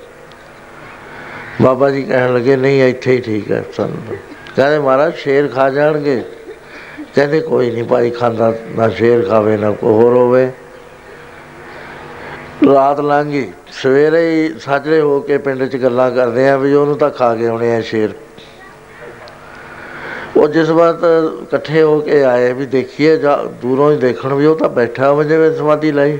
ਬਾਬਾ 1.61 1.89
ਜੀ 1.91 2.01
ਕਹਿਣ 2.03 2.33
ਲੱਗੇ, 2.33 2.55
ਨਹੀਂ, 2.55 2.83
ਇੱਥੇ 2.83 3.11
ਹੀ 3.11 3.21
ਠੀਕ 3.21 3.51
ਹੈ 3.51 3.63
ਸਾਨੂੰ। 3.75 4.15
ਕਹਿੰਦੇ, 4.55 4.77
ਮਹਾਰਾਜ, 4.79 5.13
ਸ਼ੇਰ 5.15 5.47
ਖਾ 5.47 5.69
ਜਾਣਗੇ। 5.69 6.21
ਕਹਿੰਦੇ, 7.15 7.39
ਕੋਈ 7.39 7.71
ਨਹੀਂ 7.71 7.83
ਭਾਈ, 7.83 8.09
ਖਾਂਦਾ 8.09 8.53
ਨਾ 8.75 8.87
ਸ਼ੇਰ 8.89 9.21
ਖਾਵੇ, 9.29 9.57
ਨਾ 9.57 9.71
ਕੋ 9.71 9.91
ਹੋਰ 9.93 10.13
ਹੋਵੇ। 10.13 10.51
ਰਾਤ 12.65 12.99
ਲੰਘੀ 12.99 13.51
ਸਵੇਰੇ 13.71 14.21
ਹੀ 14.31 14.53
ਸਾਜਰੇ 14.59 14.99
ਹੋ 15.01 15.19
ਕੇ 15.19 15.37
ਪਿੰਡ 15.37 15.63
'ਚ 15.63 15.75
ਗੱਲਾਂ 15.75 16.09
ਕਰਦੇ 16.11 16.47
ਆ 16.49 16.57
ਵੀ 16.57 16.73
ਉਹਨੂੰ 16.73 16.97
ਤਾਂ 16.97 17.09
ਖਾ 17.09 17.33
ਕੇ 17.35 17.47
ਆਉਣੇ 17.47 17.75
ਆ 17.75 17.81
ਸ਼ੇਰ। 17.81 18.13
ਉਹ 20.37 20.47
ਜਿਸ 20.47 20.69
ਵਾਰ 20.69 20.97
ਇਕੱਠੇ 21.43 21.81
ਹੋ 21.81 21.99
ਕੇ 21.99 22.23
ਆਏ 22.23 22.51
ਵੀ 22.53 22.65
ਦੇਖੀਏ 22.65 23.15
ਦੂਰੋਂ 23.61 23.91
ਹੀ 23.91 23.97
ਦੇਖਣ 23.97 24.33
ਵੀ 24.33 24.45
ਉਹ 24.45 24.55
ਤਾਂ 24.55 24.69
ਬੈਠਾ 24.69 25.11
ਹੋ 25.11 25.23
ਜਿਵੇਂ 25.23 25.53
ਸਮਾਧੀ 25.53 25.91
ਲਈ। 25.91 26.19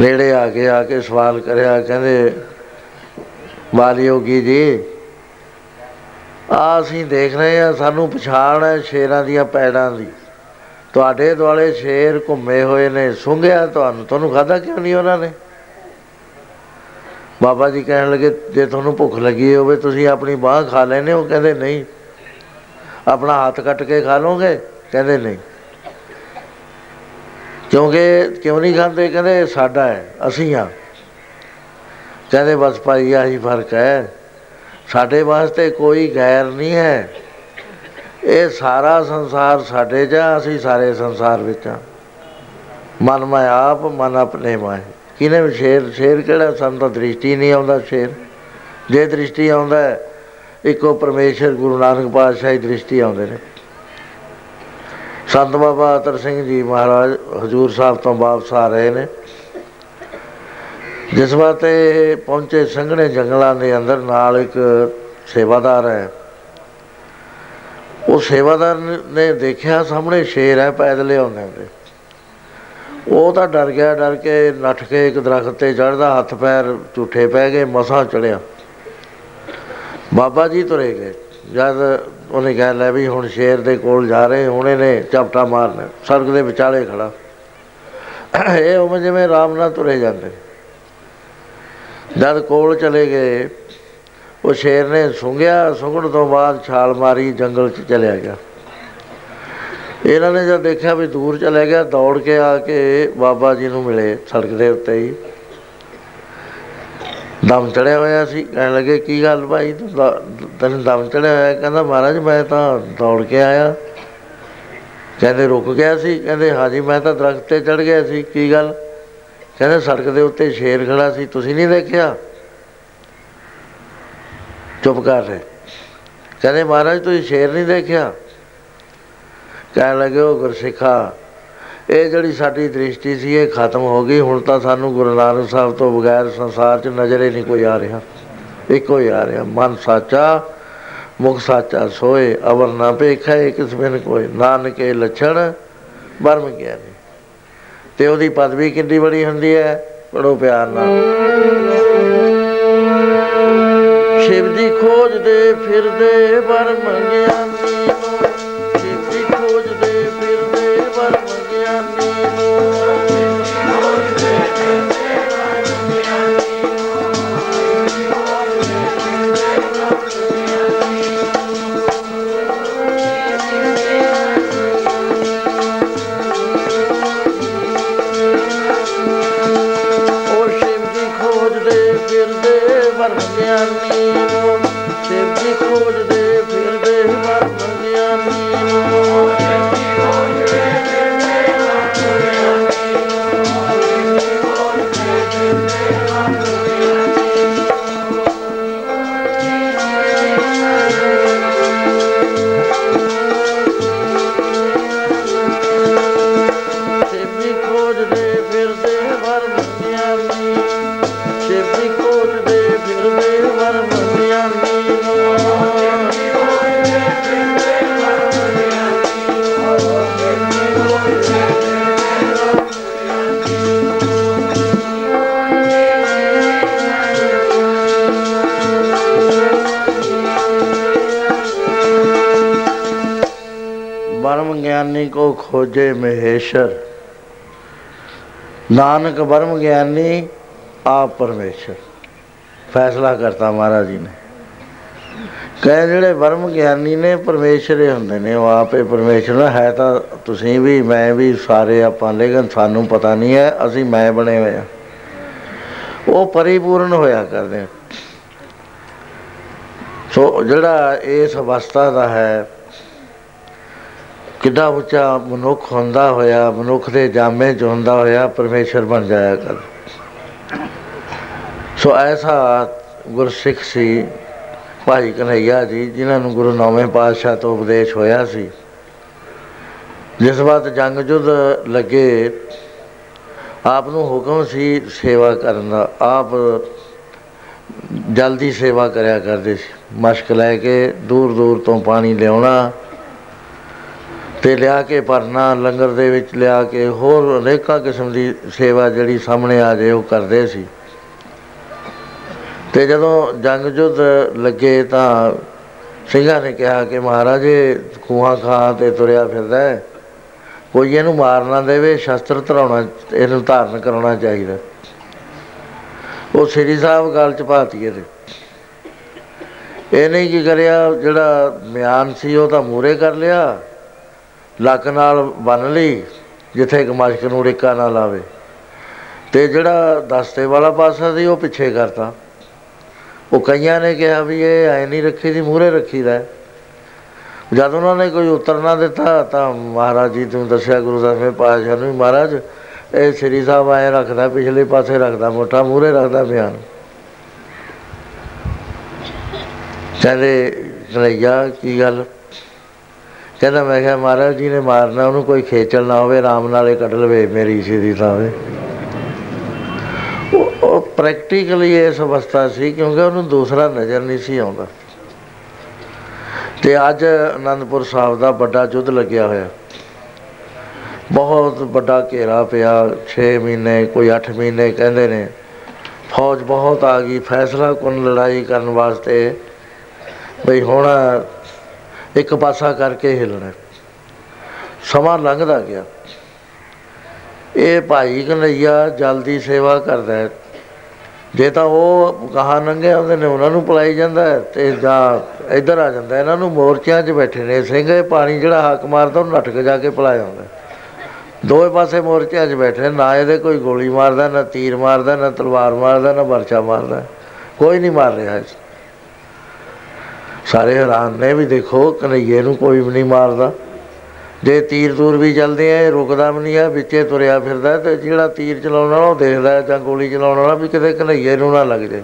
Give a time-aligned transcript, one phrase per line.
[0.00, 2.32] ਨੇੜੇ ਆ ਕੇ ਆ ਕੇ ਸਵਾਲ ਕਰਿਆ, ਕਹਿੰਦੇ
[3.74, 4.84] ਬਾਲੀਓਗੀ ਜੀ?
[6.52, 10.06] ਆ ਅਸੀਂ ਦੇਖ ਰਹੇ ਆ ਸਾਨੂੰ ਪਛਾਣ ਹੈ ਸ਼ੇਰਾਂ ਦੀਆਂ ਪੈੜਾਂ ਦੀ।
[10.92, 15.30] ਤੁਹਾਡੇ ਦੁਆਲੇ ਸ਼ੇਰ ਘੁੰਮੇ ਹੋਏ ਨੇ, ਸੁੰਘਿਆ ਤੁਹਾਨੂੰ ਤੁਹਾਨੂੰ ਖਾਦਾ ਕਿਉਂ ਨਹੀਂ ਉਹਨਾਂ ਨੇ?
[17.42, 21.24] ਬਾਬਾ ਜੀ ਕਹਿਣ ਲੱਗੇ, ਜੇ ਤੁਹਾਨੂੰ ਭੁੱਖ ਲੱਗੀ ਹੋਵੇ, ਤੁਸੀਂ ਆਪਣੀ ਬਾਹ ਖਾ ਲੈਨੇ ਉਹ
[21.24, 21.84] ਕਹਿੰਦੇ ਨਹੀਂ।
[23.08, 24.58] ਆਪਣਾ ਹੱਥ ਕੱਟ ਕੇ ਖਾ ਲੋਗੇ
[24.92, 25.38] ਕਹਿੰਦੇ ਨਹੀਂ।
[27.74, 29.08] ਕਿਉਂਕਿ ਕਿਉਂ ਨਹੀਂ ਖਾਂਦੇ?
[29.08, 30.68] ਕਹਿੰਦੇ ਸਾਡਾ ਹੈ, ਅਸੀਂ ਆ
[32.30, 34.12] ਕਹਿੰਦੇ ਬਸ ਭਾਈ, ਆਹੀ ਫ਼ਰਕ ਹੈ।
[34.88, 37.08] ਸਾਡੇ ਵਾਸਤੇ ਕੋਈ ਗੈਰ ਨਹੀਂ ਹੈ।
[38.24, 41.78] ਇਹ ਸਾਰਾ ਸੰਸਾਰ ਸਾਡੇ ਜਾਂ ਅਸੀਂ ਸਾਰੇ ਸੰਸਾਰ ਵਿੱਚ ਆ।
[43.02, 44.78] ਮਨ ਮੈਂ ਆਪ, ਮਨ ਆਪਣੇ ਮੈਂ।
[45.18, 46.52] ਕਿਨੇ ਸ਼ੇਰ ਸ਼ੇਰ ਕਿਹੜਾ?
[46.52, 48.08] ਸਾਨੂੰ ਤਾਂ ਦ੍ਰਿਸ਼ਟੀ ਨਹੀਂ ਆਉਂਦਾ ਸ਼ੇਰ।
[48.90, 49.96] ਜੇ ਦ੍ਰਿਸ਼ਟੀ ਆਉਂਦਾ,
[50.64, 53.38] ਇੱਕੋ ਪਰਮੇਸ਼ਰ ਗੁਰੂ ਨਾਨਕ ਪਾਤਸ਼ਾਹ ਦੀ ਦ੍ਰਿਸ਼ਟੀ ਆਉਂਦੇ ਨੇ।
[55.34, 57.12] ਸੰਤ ਬਾਬਾ ਅਤਰ ਸਿੰਘ ਜੀ ਮਹਾਰਾਜ
[57.44, 59.06] ਹਜੂਰ ਸਾਹਿਬ ਤੋਂ ਵਾਪਸ ਆ ਰਹੇ ਨੇ।
[61.14, 64.52] ਜਿਸ ਵਾਤੇ ਪਹੁੰਚੇ ਸੰਘਣੇ ਜੰਗਲਾਂ ਦੇ ਅੰਦਰ ਨਾਲ ਇੱਕ
[65.26, 66.10] ਸੇਵਾਦਾਰ ਹੈ।
[68.08, 68.78] ਉਹ ਸੇਵਾਦਾਰ
[69.14, 71.66] ਨੇ ਦੇਖਿਆ ਸਾਹਮਣੇ ਸ਼ੇਰ ਹੈ ਪੈਦਲ ਆਉਂਦੇ ਹੁੰਦੇ
[73.08, 77.26] ਉਹ ਤਾਂ ਡਰ ਗਿਆ, ਡਰ ਕੇ ਨੱਠ ਕੇ ਇੱਕ ਦਰਖਤ ਤੇ ਚੜਦਾ ਹੱਥ ਪੈਰ ਝੂਠੇ
[77.26, 78.40] ਪੈ ਗਏ, ਮਸਾਂ ਚੜਿਆ
[80.14, 81.12] ਬਾਬਾ ਜੀ ਤੁਰੇ ਗਏ।
[81.54, 81.76] ਜਦ
[82.34, 86.26] ਉਹਨੇ ਕਿਹਾ, ਲੈ ਵੀ ਹੁਣ ਸ਼ੇਰ ਦੇ ਕੋਲ ਜਾ ਰਹੇ, ਹੁਣੇ ਨੇ ਚਪਟਾ ਮਾਰਨਾ। ਸਰਗ
[86.26, 87.10] ਦੇ ਵਿਚਾਲੇ ਖੜਾ।
[88.58, 90.30] ਇਹ ਉਹ ਜਿਵੇਂ ਰਾਮ ਨਾਲ ਤੁਰੇ ਜਾਂਦੇ।
[92.18, 93.48] ਜਦ ਕੋਲ ਚਲੇ ਗਏ,
[94.44, 98.36] ਉਹ ਸ਼ੇਰ ਨੇ ਸੁੰਘਿਆ, ਸੁੰਘਣ ਤੋਂ ਬਾਅਦ ਛਾਲ ਮਾਰੀ, ਜੰਗਲ 'ਚ ਚਲਿਆ ਗਿਆ।
[100.06, 103.84] ਇਹਨਾਂ ਨੇ ਜਦ ਦੇਖਿਆ ਵੀ ਦੂਰ ਚਲੇ ਗਿਆ, ਦੌੜ ਕੇ ਆ ਕੇ ਬਾਬਾ ਜੀ ਨੂੰ
[103.84, 105.14] ਮਿਲੇ ਸੜਕ ਦੇ ਉੱਤੇ ਹੀ।
[107.48, 109.72] ਦਮ ਚੜਿਆ ਹੋਇਆ ਸੀ। ਕਹਿਣ ਲੱਗੇ, ਕੀ ਗੱਲ ਭਾਈ?
[109.72, 109.88] ਤੂੰ
[110.60, 113.74] ਤੈਨੂੰ ਦਮ ਚੜਿਆ ਹੋਇਆ ਕਹਿੰਦਾ, ਮਹਾਰਾਜ, ਮੈਂ ਤਾਂ ਦੌੜ ਕੇ ਆਇਆ।
[115.20, 116.18] ਕਹਿੰਦੇ, ਰੁਕ ਗਿਆ ਸੀ?
[116.18, 118.74] ਕਹਿੰਦੇ, ਹਾਂਜੀ, ਮੈਂ ਤਾਂ ਦਰਖਤ ਤੇ ਚੜ ਗਿਆ ਸੀ। ਕੀ ਗੱਲ?
[119.58, 122.16] ਕਹਿੰਦੇ, ਸੜਕ ਦੇ ਉੱਤੇ ਸ਼ੇਰ ਖੜਾ ਸੀ। ਤੁਸੀਂ ਨਹੀਂ ਦੇਖਿਆ?
[124.84, 125.38] ਚੁੱਪ ਕਰ ਰਹੇ।
[126.42, 128.12] ਕਹਿੰਦੇ, ਮਹਾਰਾਜ, ਤੁਸੀਂ ਸ਼ੇਰ ਨਹੀਂ ਦੇਖਿਆ?
[129.74, 131.16] ਕਹਿਣ ਲੱਗੇ, ਉਹ ਗੁਰਸਿੱਖਾ
[131.90, 135.72] ਇਹ ਜਿਹੜੀ ਸਾਡੀ ਦ੍ਰਿਸ਼ਟੀ ਸੀ, ਇਹ ਖਤਮ ਹੋ ਗਈ। ਹੁਣ ਤਾਂ ਸਾਨੂੰ ਗੁਰੂ ਨਾਨਕ ਸਾਹਿਬ
[135.72, 138.00] ਤੋਂ ਬਗੈਰ ਸੰਸਾਰ 'ਚ ਨਜ਼ਰ ਹੀ ਨਹੀਂ ਕੋਈ ਆ ਰਿਹਾ।
[138.70, 140.40] ਇੱਕੋ ਹੀ ਆ ਰਿਹਾ। ਮਨ ਸਾਚਾ,
[141.20, 145.52] ਮੁਖ ਸਾਚਾ ਸੋਏ, ਅਵਰ ਨਾ ਪੇਖੇ ਕਿਸ ਬਿਨ ਕੋਈ ਨਾਨਕੇ ਲੱਛਣ
[146.22, 146.92] ਬਰਮ ਗਿਆਨੀ
[147.98, 149.84] ਤੇ ਉਹਦੀ ਪਦਵੀ ਕਿੰਨੀ ਬੜੀ ਹੁੰਦੀ ਹੈ?
[150.12, 150.86] ਪੜੋ ਪਿਆਰ ਨਾਲ।
[154.20, 157.33] ਸ਼ਿਵ ਦੀ ਖੋਜਦੇ ਫਿਰਦੇ ਵਰ ਮੰਗਿਆਨੀ
[234.84, 236.72] ਗਿਆਨੀ ਕੋ ਖੋਜੇ ਮਹੇਸ਼ਰ
[238.72, 240.28] ਨਾਨਕ ਬਰਮ ਗਿਆਨੀ,
[240.86, 241.74] ਆਪ ਪਰਮੇਸ਼ਰ
[242.74, 244.10] ਫੈਸਲਾ ਕਰਤਾ ਮਹਾਰਾਜ ਜੀ ਨੇ
[245.62, 250.00] ਕਹੇ ਜਿਹੜੇ ਬਰਮ ਗਿਆਨੀ ਨੇ, ਪਰਮੇਸ਼ਰ ਹੀ ਹੁੰਦੇ ਨੇ, ਉਹ ਆਪੇ ਪਰਮੇਸ਼ਰ ਨੇ। ਹੈ ਤਾਂ
[250.24, 254.54] ਤੁਸੀਂ ਵੀ, ਮੈਂ ਵੀ, ਸਾਰੇ ਆਪਾਂ ਲੇਕਿਨ ਸਾਨੂੰ ਪਤਾ ਨਹੀਂ ਹੈ, ਅਸੀਂ ਮੈਂ ਬਣੇ ਹੋਏ
[254.56, 254.64] ਆ
[256.08, 257.66] ਉਹ ਪਰਿਪੂਰਨ ਹੋਇਆ ਕਰਦੇ ਆ।
[260.14, 262.46] ਸੋ ਜਿਹੜਾ ਇਸ ਅਵਸਥਾ ਦਾ ਹੈ
[264.44, 269.54] ਕਿੱਡਾ ਉੱਚਾ ਮਨੁੱਖ ਹੁੰਦਾ ਹੋਇਆ, ਮਨੁੱਖ ਦੇ ਜਾਮੇ 'ਚ ਹੁੰਦਾ ਹੋਇਆ, ਪਰਮੇਸ਼ਰ ਬਣ ਜਾਇਆ ਕਰ।
[271.78, 272.68] ਸੋ ਐਸਾ
[273.08, 274.06] ਗੁਰਸਿੱਖ ਸੀ
[274.86, 278.48] ਭਾਈ ਕਨਈਆ ਜੀ, ਜਿਨ੍ਹਾਂ ਨੂੰ ਗੁਰੂ ਨੌਵੇਂ ਪਾਤਸ਼ਾਹ ਤੋਂ ਉਪਦੇਸ਼ ਹੋਇਆ ਸੀ।
[280.20, 281.28] ਜਿਸ ਵਾਰ ਜੰਗ ਜੁੱਧ
[281.68, 282.40] ਲੱਗੇ,
[283.66, 286.26] ਆਪ ਨੂੰ ਹੁਕਮ ਸੀ ਸੇਵਾ ਕਰਨ ਦਾ। ਆਪ
[288.12, 292.70] ਜਲਦੀ ਸੇਵਾ ਕਰਿਆ ਕਰਦੇ ਸੀ। ਮਸ਼ਕ ਲੈ ਕੇ ਦੂਰ ਦੂਰ ਤੋਂ ਪਾਣੀ ਲਿਆਉਣਾ
[294.44, 299.18] ਤੇ ਲਿਆ ਕੇ ਭਰਨਾ, ਲੰਗਰ ਦੇ ਵਿੱਚ ਲਿਆ ਕੇ ਹੋਰ ਅਨੇਕਾਂ ਕਿਸਮ ਦੀ ਸੇਵਾ ਜਿਹੜੀ
[299.18, 300.66] ਸਾਹਮਣੇ ਆ ਜਾਏ, ਉਹ ਕਰਦੇ ਸੀ।
[302.72, 304.00] ਤੇ ਜਦੋਂ ਜੰਗ ਜੁੱਧ
[304.36, 305.32] ਲੱਗੇ ਤਾਂ
[306.08, 309.84] ਸਿੰਘਾਂ ਨੇ ਕਿਹਾ ਕਿ ਮਹਾਰਾਜ ਇਹ ਖੂਹਾਂ ਖਾਂ ਤੇ ਤੁਰਿਆ ਫਿਰਦਾ ਹੈ।
[310.72, 314.56] ਕੋਈ ਇਹਨੂੰ ਮਾਰ ਨਾ ਦੇਵੇ, ਸ਼ਸਤਰ ਧਰਾਉਣਾ, ਇਹਨੂੰ ਧਾਰਨ ਕਰਾਉਣਾ ਚਾਹੀਦਾ।
[316.34, 318.02] ਉਹ ਸ੍ਰੀ ਸਾਹਿਬ ਗੱਲ ਚ ਪਾਤੀ ਇਹਦੇ
[319.92, 320.92] ਇਹਨੇ ਕੀ ਕਰਿਆ?
[320.92, 323.58] ਜਿਹੜਾ ਮਿਆਨ ਸੀ, ਉਹ ਤਾਂ ਮੂਰੇ ਕਰ ਲਿਆ।
[324.60, 326.02] ਲੱਕ ਨਾਲ ਬੰਨ ਲਈ,
[326.54, 328.20] ਜਿੱਥੇ ਇੱਕ ਮਸ਼ਕ ਨੂੰ ਰਿਕਾ ਨਾ ਲਾਵੇ।
[329.32, 332.12] ਤੇ ਜਿਹੜਾ ਦਸਤੇ ਵਾਲਾ ਪਾਸਾ ਸੀ, ਉਹ ਪਿੱਛੇ ਕਰਤਾ।
[333.32, 336.20] ਉਹ ਕਈਆਂ ਨੇ ਕਿਹਾ ਵੀ ਇਹ ਐ ਨਹੀਂ ਰੱਖੀ ਦੀ ਮੂਰੇ ਰੱਖੀਦਾ
[337.54, 341.76] ਜਦ ਉਹਨਾਂ ਨੇ ਕੋਈ ਉੱਤਰ ਨਾ ਦਿੱਤਾ, ਤਾਂ ਮਹਾਰਾਜ ਜੀ ਨੂੰ ਦੱਸਿਆ, ਗੁਰੂ ਦਸਵੇਂ ਪਾਤਸ਼ਾਹ
[341.76, 342.40] ਨੂੰ ਵੀ ਮਹਾਰਾਜ,
[342.94, 346.56] ਇਹ ਸ੍ਰੀ ਸਾਹਿਬ ਐ ਰੱਖਦਾ, ਪਿਛਲੇ ਪਾਸੇ ਰੱਖਦਾ, ਮੋਟਾ ਮੂਰੇ ਰੱਖਦਾ ਬਿਆਨ
[350.02, 352.04] ਕਹਿੰਦੇ ਕਨਈਆ ਕੀ ਗੱਲ?
[353.44, 356.76] ਕਹਿੰਦਾ, ਮੈਂ ਕਿਹਾ, ਮਹਾਰਾਜ ਜੀ ਨੇ ਮਾਰਨਾ, ਉਹਨੂੰ ਕੋਈ ਖੇਚਲ ਨਾ ਹੋਵੇ, ਆਰਾਮ ਨਾਲ ਇਹ
[356.76, 358.30] ਕੱਢ ਲਵੇ, ਮੇਰੀ ਸਿੱਧੀ ਥਾਵੇ
[360.34, 364.66] ਉਹ- ਉਹ ਪ੍ਰੈਕਟੀਕਲੀ ਇਸ ਅਵਸਥਾ ਸੀ, ਕਿਉਂਕਿ ਉਹਨੂੰ ਦੂਸਰਾ ਨਜ਼ਰ ਨਹੀਂ ਸੀ ਆਉਂਦਾ।
[366.62, 367.04] ਤੇ ਅੱਜ
[367.36, 369.48] ਅਨੰਦਪੁਰ ਸਾਹਿਬ ਦਾ ਵੱਡਾ ਯੁੱਧ ਲੱਗਿਆ ਹੋਇਆ।
[371.12, 375.28] ਬਹੁਤ ਵੱਡਾ ਘੇਰਾ ਪਿਆ 6 ਮਹੀਨੇ, ਕੋਈ 8 ਮਹੀਨੇ ਕਹਿੰਦੇ ਨੇ।
[376.10, 379.36] ਫੌਜ ਬਹੁਤ ਆ ਗਈ ਫੈਸਲਾ ਕੁਨ ਲੜਾਈ ਕਰਨ ਵਾਸਤੇ,
[380.46, 380.86] ਬਈ ਹੁਣ
[382.16, 383.50] ਇੱਕ ਪਾਸਾ ਕਰਕੇ ਹਿੱਲਣਾ
[384.84, 385.84] ਸਮਾਂ ਲੰਘਦਾ ਗਿਆ।
[387.56, 390.30] ਇਹ ਭਾਈ ਕਨਈਆ ਜਲਦੀ ਸੇਵਾ ਕਰਦਾ ਹੈ।
[391.34, 395.78] ਜੇ ਤਾਂ ਉਹ ਕਹਾ ਨੰਗੇ ਆਉਂਦੇ ਨੇ, ਉਹਨਾਂ ਨੂੰ ਪਲਾਈ ਜਾਂਦਾ ਹੈ ਤੇ ਜਾਂ ਇੱਧਰ
[395.78, 399.34] ਆ ਜਾਂਦਾ ਇਹਨਾਂ ਨੂੰ ਮੋਰਚਿਆਂ 'ਚ ਬੈਠੇ ਨੇ। ਸਿੰਘ ਇਹ ਪਾਣੀ ਜਿਹੜਾ ਹੱਕ ਮਾਰਦਾ, ਉਹਨੂੰ
[399.34, 400.42] ਨੱਠ ਕੇ ਜਾ ਕੇ ਪਲਾਇਆ ਹੁੰਦਾ
[401.46, 405.30] ਦੋਵੇਂ ਪਾਸੇ ਮੋਰਚਿਆਂ 'ਚ ਬੈਠੇ ਨੇ। ਨਾ ਇਹਦੇ ਕੋਈ ਗੋਲੀ ਮਾਰਦਾ, ਨਾ ਤੀਰ ਮਾਰਦਾ, ਨਾ
[405.30, 407.02] ਤਲਵਾਰ ਮਾਰਦਾ, ਨਾ ਵਰਚਾ ਮਾਰਦਾ।
[407.58, 408.54] ਕੋਈ ਨਹੀਂ ਮਾਰ ਰਿਹਾ ਇਸ
[410.46, 413.50] ਸਾਰੇ ਹੈਰਾਨ ਨੇ ਵੀ ਦੇਖੋ ਕਨਈਏ ਨੂੰ ਕੋਈ ਵੀ ਨਹੀਂ ਮਾਰਦਾ।
[414.44, 417.96] ਜੇ ਤੀਰ ਤੂਰ ਵੀ ਚੱਲਦੇ ਆ, ਇਹ ਰੁਕਦਾ ਵੀ ਨਹੀਂ ਆ, ਵਿੱਚੇ ਤੁਰਿਆ ਫਿਰਦਾ ਤੇ
[417.96, 421.52] ਜਿਹੜਾ ਤੀਰ ਚਲਾਉਣ ਵਾਲਾ ਉਹ ਦੇਖਦਾ ਹੈ ਜਾਂ ਗੋਲੀ ਚਲਾਉਣ ਵਾਲਾ ਵੀ ਕਿਤੇ ਕਨਈਏ ਨੂੰ
[421.52, 422.02] ਨਾ ਲੱਗ ਜੇ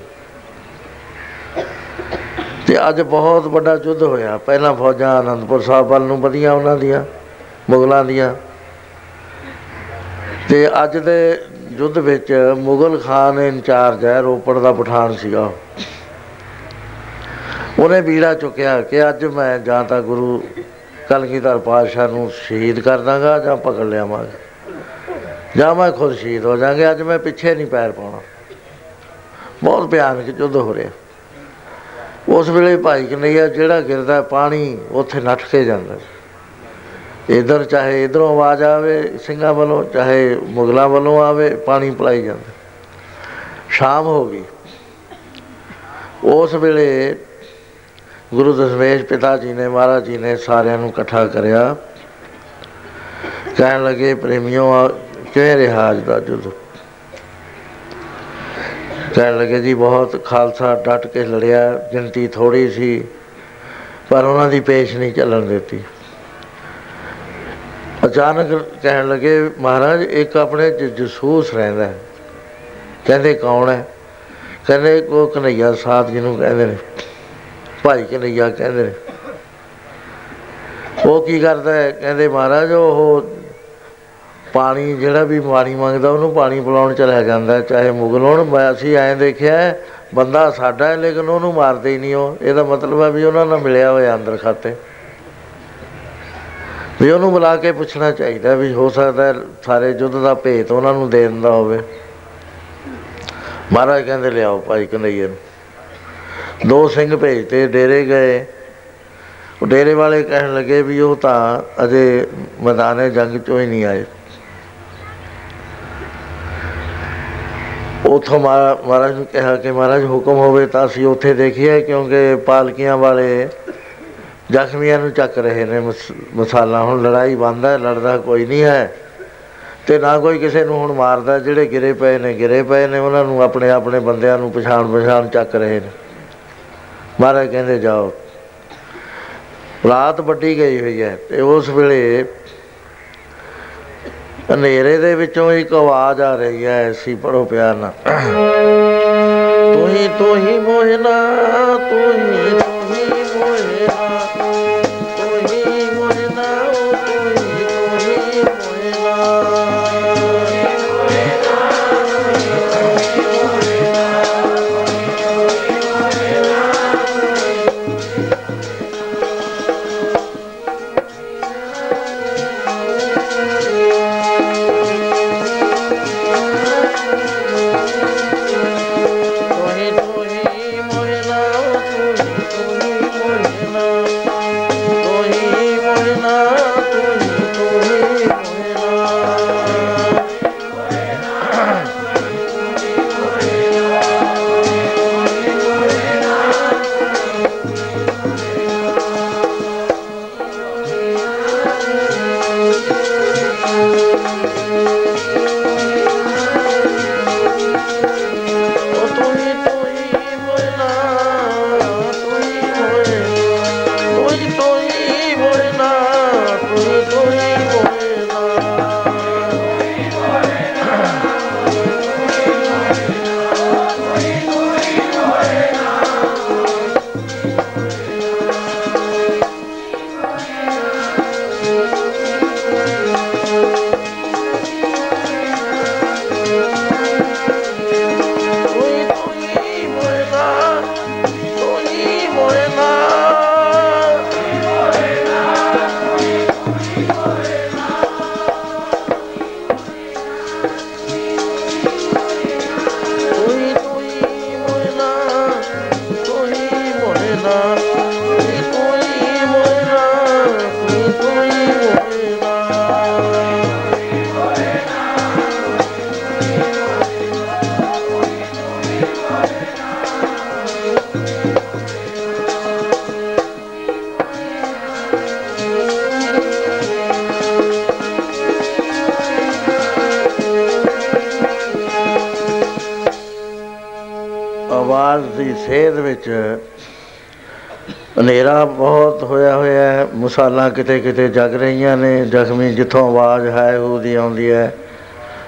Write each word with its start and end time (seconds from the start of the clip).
ਤੇ 2.67 2.77
ਅੱਜ 2.89 3.01
ਬਹੁਤ 3.01 3.47
ਵੱਡਾ 3.47 3.75
ਯੁੱਧ 3.85 4.03
ਹੋਇਆ। 4.03 4.37
ਪਹਿਲਾਂ 4.39 4.75
ਫੌਜਾਂ 4.75 5.11
ਆਨੰਦਪੁਰ 5.11 5.61
ਸਾਹਿਬ 5.61 5.87
ਵੱਲ 5.87 6.03
ਨੂੰ 6.03 6.21
ਵਧੀਆਂ 6.21 6.53
ਉਹਨਾਂ 6.53 6.77
ਦੀਆਂ, 6.77 7.05
ਮੁਗਲਾਂ 7.71 8.05
ਦੀਆਂ। 8.05 8.35
ਤੇ 10.49 10.69
ਅੱਜ 10.83 10.97
ਦੇ 10.99 11.41
ਯੁੱਧ 11.73 11.99
ਵਿੱਚ 11.99 12.33
ਮੁਗਲ 12.59 12.99
ਖਾਨ 12.99 13.39
ਇੰਚਾਰਜ 13.41 14.05
ਹੈ, 14.05 14.21
ਰੋਪੜ 14.21 14.59
ਦਾ 14.59 14.73
ਪਠਾਨ 14.73 15.15
ਸੀਗਾ 15.15 15.41
ਉਹ। 15.41 15.55
ਉਹਨੇ 17.81 18.01
ਬੀੜਾ 18.01 18.35
ਚੁੱਕਿਆ 18.35 18.81
ਕਿ 18.83 19.09
ਅੱਜ 19.09 19.25
ਮੈਂ 19.25 19.59
ਜਾਂ 19.59 19.85
ਤਾਂ 19.85 20.03
ਗੁਰੂ 20.03 20.45
ਕਲਗੀਧਰ 21.09 21.59
ਪਾਤਸ਼ਾਹ 21.59 22.09
ਨੂੰ 22.09 22.31
ਸ਼ਹੀਦ 22.31 22.81
ਕਰ 22.81 22.99
ਦਾਂਗਾ 22.99 23.39
ਜਾਂ 23.39 23.57
ਪਕੜ 23.57 23.85
ਲਿਆਵਾਂਗਾ। 23.85 24.31
ਜਾਂ 25.57 25.75
ਮੈਂ 25.75 25.93
ਖੁਦ 25.93 26.17
ਸ਼ਹੀਦ 26.17 26.45
ਹੋ 26.45 26.57
ਜਾਾਂਗੇ, 26.57 26.91
ਅੱਜ 26.91 27.03
ਮੈਂ 27.03 27.19
ਪਿੱਛੇ 27.19 27.55
ਨਹੀਂ 27.55 27.67
ਪੈਰ 27.67 27.93
ਪਾਉਣਾ। 27.93 28.21
ਬਹੁਤ 29.65 29.91
ਭਿਆਨਕ 29.91 30.41
ਯੁੱਧ 30.41 30.57
ਹੋ 30.57 30.75
ਰਿਹਾ। 30.75 30.91
ਉਸ 32.29 32.49
ਵੇਲੇ 32.49 32.77
ਭਾਈ 32.77 33.07
ਕਨਈਆ 33.07 33.47
ਜਿਹੜਾ 33.47 33.81
ਗਿਰਦਾ 33.81 34.23
ਪਾਣੀ 34.23 34.79
ਉੱਥੇ 34.91 35.21
ਨੱਠ 35.21 35.43
ਕੇ 35.53 35.65
ਜਾਂਦਾ 35.65 35.97
ਇਧਰ 37.31 37.65
ਚਾਹੇ 37.65 38.05
ਇਧਰੋਂ 38.05 38.31
ਆਵਾਜ਼ 38.31 38.63
ਆਵੇ 38.63 39.19
ਸਿੰਘਾਂ 39.19 39.55
ਵੱਲੋਂ, 39.55 39.85
ਚਾਹੇ 39.85 40.39
ਮੁਗਲਾਂ 40.43 40.89
ਵੱਲੋਂ 40.89 41.23
ਆਵੇ, 41.23 41.55
ਪਾਣੀ 41.55 41.91
ਪਲਾਈ 41.91 42.23
ਜਾਂਦਾ। 42.23 42.53
ਸ਼ਾਮ 43.69 44.07
ਹੋ 44.07 44.25
ਗਈ। 44.25 44.45
ਉਸ 46.25 46.55
ਵੇਲੇ 46.55 47.17
ਗੁਰੂ 48.35 48.53
ਦਸ਼ਮੇਸ਼ 48.53 49.05
ਪਿਤਾ 49.05 49.37
ਜੀ 49.37 49.53
ਨੇ, 49.53 49.69
ਮਹਾਰਾਜ 49.69 50.05
ਜੀ 50.05 50.19
ਨੇ 50.19 50.37
ਸਾਰਿਆਂ 50.37 50.79
ਨੂੰ 50.79 50.89
ਇਕੱਠਾ 50.89 51.27
ਕਰਿਆ। 51.27 51.77
ਕਹਿਣ 53.57 53.85
ਲੱਗੇ, 53.85 54.15
ਪ੍ਰੇਮਿਓ 54.15 54.89
ਕਿਵੇਂ 55.35 55.57
ਰਿਹਾ 55.57 55.91
ਅੱਜ 55.91 55.99
ਦਾ 55.99 56.21
ਜੁਦ 56.21 56.49
ਕਹਿਣ 59.15 59.39
ਲੱਗੇ, 59.39 59.61
ਜੀ 59.61 59.75
ਬਹੁਤ 59.75 60.25
ਖਾਲਸਾ 60.25 60.75
ਡਟ 60.75 61.07
ਕੇ 61.07 61.25
ਲੜਿਆ, 61.25 61.73
ਗਿਣਤੀ 61.93 62.29
ਥੋੜੀ 62.29 62.69
ਸੀ, 62.71 63.05
ਪਰ 64.11 64.25
ਉਹਨਾਂ 64.25 64.49
ਦੀ 64.49 64.61
ਪੇਸ਼ 64.61 64.97
ਨਹੀਂ 64.97 65.13
ਚੱਲਣ 65.13 65.47
ਦਿੱਤੀ। 65.47 65.81
ਅਚਾਨਕ 68.05 68.69
ਕਹਿਣ 68.83 69.09
ਲੱਗੇ, 69.09 69.51
ਮਹਾਰਾਜ, 69.59 70.03
ਇੱਕ 70.03 70.37
ਆਪਣੇ 70.37 70.71
ਜਸੂਸ 70.71 71.55
ਰਹਿੰਦਾ 71.55 71.93
ਕਹਿੰਦੇ, 73.07 73.35
ਕੌਣ 73.35 73.69
ਹੈ? 73.69 73.87
ਕਹਿੰਦੇ 74.67 75.01
ਕੋ 75.01 75.27
ਕਨਈਆ 75.27 75.73
ਸਾਧ 75.73 76.11
ਜਿਹਨੂੰ 76.11 76.37
ਕਹਿੰਦੇ 76.37 76.67
ਨੇ। 76.67 76.77
ਭਾਈ 77.85 78.05
ਕਨਈਆ 78.05 78.51
ਕਹਿੰਦੇ 78.51 78.83
ਨੇ। 78.83 78.93
ਉਹ 81.07 81.27
ਕੀ 81.27 81.41
ਕਰਦਾ 81.41 81.73
ਹੈ? 81.73 81.91
ਕਹਿੰਦੇ 81.91 82.29
ਮਹਾਰਾਜ, 82.29 82.73
ਉਹ 82.73 83.23
ਪਾਣੀ 84.53 84.95
ਜਿਹੜਾ 84.95 85.25
ਵੀ 85.25 85.41
ਪਾਣੀ 85.41 85.75
ਮੰਗਦਾ, 85.75 86.11
ਉਹਨੂੰ 86.11 86.35
ਪਾਣੀ 86.35 86.61
ਪਿਲਾਉਣ 86.61 86.95
ਚਲਾ 86.95 87.23
ਜਾਂਦਾ 87.23 87.61
ਚਾਹੇ 87.61 87.91
ਮੁਗਲ 87.91 88.21
ਹੋਣ, 88.21 88.45
ਮੈਂ 88.45 88.73
ਅਸੀਂ 88.73 88.97
ਐਂ 88.97 89.17
ਦੇਖਿਆ 89.17 89.75
ਬੰਦਾ 90.15 90.51
ਸਾਡਾ 90.51 90.89
ਹੈ, 90.89 90.97
ਲੇਕਿਨ 90.97 91.29
ਉਹਨੂੰ 91.29 91.55
ਮਾਰਦੇ 91.55 91.91
ਹੀ 91.91 91.99
ਨਹੀਂ 91.99 92.15
ਉਹ। 92.15 92.37
ਇਹਦਾ 92.43 92.65
ਮਤਲਬ 92.65 93.03
ਹੈ 93.03 93.11
ਵੀ 93.11 93.25
ਉਹਨਾਂ 93.25 93.47
ਨਾਲ 93.47 93.59
ਮਿਲਿਆ 93.59 93.93
ਹੋਇਆ 93.93 94.15
ਅੰਦਰ 94.15 94.37
ਖਾਤੇ। 94.37 94.75
ਵੀ 97.03 97.11
ਉਹਨੂੰ 97.11 97.33
ਬੁਲਾ 97.33 97.57
ਕੇ 97.57 97.73
ਪੁੱਛਣਾ 97.73 98.11
ਚਾਹੀਦਾ 98.11 98.55
ਵੀ 98.55 98.73
ਹੋ 98.73 98.89
ਸਕਦਾ 98.89 99.35
ਸਾਰੇ 99.67 99.91
ਯੁੱਧ 99.91 100.17
ਦਾ 100.17 100.35
ਭੇਤ 100.35 100.73
ਉਹਨਾਂ 100.73 100.93
ਨੂੰ 100.93 101.11
ਦੇ 101.11 101.29
ਦਿੰਦਾ 101.29 101.51
ਹੋਵੇ। 101.51 101.81
ਮਹਾਰਾਜ 103.73 104.03
ਕਹਿੰਦੇ, 104.03 104.31
ਲਿਆਓ 104.31 104.61
ਭਾਈ 104.61 104.87
ਕਨਈਏ 104.87 105.27
ਨੂੰ। 105.27 105.37
ਦੋ 106.67 106.87
ਸਿੰਘ 106.89 107.17
ਭੇਜਤੇ, 107.17 107.67
ਡੇਰੇ 107.67 108.05
ਗਏ। 108.07 108.45
ਉਹ 109.63 109.67
ਡੇਰੇ 109.67 109.95
ਵਾਲੇ 109.95 110.23
ਕਹਿਣ 110.23 110.55
ਲੱਗੇ 110.55 110.81
ਵੀ 110.83 111.01
ਉਹ 111.01 111.17
ਤਾਂ 111.17 111.85
ਅਜੇ 111.85 112.27
ਮੈਦਾਨੇ 112.63 113.09
ਜੰਗ 113.11 113.39
ਚੋਂ 113.39 113.61
ਹੀ 113.61 113.67
ਨਹੀਂ 113.67 113.85
ਆਏ। 113.85 114.05
ਉਥੋਂ 118.07 118.39
ਮਹਾਰਾਜ 118.41 119.15
ਨੂੰ 119.15 119.25
ਕਿਹਾ 119.25 119.55
ਕਿ 119.57 119.71
ਮਹਾਰਾਜ 119.71 120.05
ਹੁਕਮ 120.05 120.37
ਹੋਵੇ 120.37 120.67
ਤਾਂ 120.67 120.87
ਅਸੀਂ 120.87 121.07
ਉੱਥੇ 121.07 121.35
ਦੇਖੀਏ, 121.35 121.81
ਕਿਉਂਕਿ 121.81 122.37
ਪਾਲਕੀਆਂ 122.37 122.97
ਵਾਲੇ 122.97 123.49
ਜ਼ਖਮੀਆਂ 124.51 124.99
ਨੂੰ 124.99 125.11
ਚੱਕ 125.11 125.39
ਰਹੇ 125.39 125.65
ਨੇ। 125.65 125.81
ਮਸਾਲਾ 126.35 126.83
ਹੁਣ 126.83 127.03
ਲੜਾਈ 127.03 127.35
ਬੰਦ 127.35 127.65
ਹੈ, 127.65 127.77
ਲੜਦਾ 127.79 128.17
ਕੋਈ 128.19 128.47
ਨਹੀਂ 128.47 128.63
ਹੈ। 128.63 128.93
ਤੇ 129.87 129.99
ਨਾ 129.99 130.19
ਕੋਈ 130.19 130.39
ਕਿਸੇ 130.39 130.65
ਨੂੰ 130.65 130.79
ਹੁਣ 130.79 130.93
ਮਾਰਦਾ, 130.93 131.39
ਜਿਹੜੇ 131.39 131.67
ਗਿਰੇ 131.67 131.93
ਪਏ 131.93 132.19
ਨੇ, 132.19 132.35
ਗਿਰੇ 132.35 132.63
ਪਏ 132.63 132.87
ਨੇ, 132.87 132.99
ਉਹਨਾਂ 132.99 133.25
ਨੂੰ 133.25 133.43
ਆਪਣੇ 133.43 133.71
ਆਪਣੇ 133.71 134.01
ਬੰਦਿਆਂ 134.01 134.39
ਨੂੰ 134.39 134.51
ਪਛਾਣ 134.53 134.89
ਪਛਾਣ 134.89 135.29
ਚੱਕ 135.29 135.55
ਰਹੇ 135.57 135.81
ਨੇ। 135.81 135.91
ਮਹਾਰਾਜ 137.21 137.51
ਕਹਿੰਦੇ 137.51 137.79
ਜਾਓ। 137.79 138.13
ਰਾਤ 139.89 140.21
ਵੱਡੀ 140.21 140.57
ਗਈ 140.59 140.81
ਹੋਈ 140.81 141.03
ਹੈ 141.03 141.17
ਤੇ 141.29 141.41
ਉਸ 141.41 141.69
ਵੇਲੇ 141.69 142.25
ਹਨੇਰੇ 144.53 144.97
ਦੇ 144.99 145.15
ਵਿੱਚੋਂ 145.15 145.53
ਇੱਕ 145.53 145.73
ਆਵਾਜ਼ 145.73 146.21
ਆ 146.21 146.35
ਰਹੀ 146.37 146.65
ਹੈ, 146.67 146.89
ਐਸੀ 146.89 147.15
ਪੜੋ 147.15 147.45
ਪਿਆਰ 147.45 147.75
ਨਾਲ। 147.75 147.93
ਤੂੰ 149.75 149.89
ਹੀ 149.89 150.09
ਤੂੰ 150.19 150.37
ਹੀ 150.37 150.59
ਮੋਹਨਾ 150.59 151.15
ਮਸਾਲਾ 290.41 290.69
ਕਿਤੇ 290.69 290.99
ਕਿਤੇ 291.01 291.29
ਜਗ 291.29 291.55
ਰਹੀਆਂ 291.55 291.97
ਨੇ, 291.97 292.25
ਜ਼ਖਮੀ 292.25 292.73
ਜਿੱਥੋਂ 292.75 293.01
ਆਵਾਜ਼ 293.09 293.47
ਹੈ, 293.47 293.79
ਉਹਦੀ 293.79 294.15
ਆਉਂਦੀ 294.15 294.51
ਹੈ। 294.51 294.73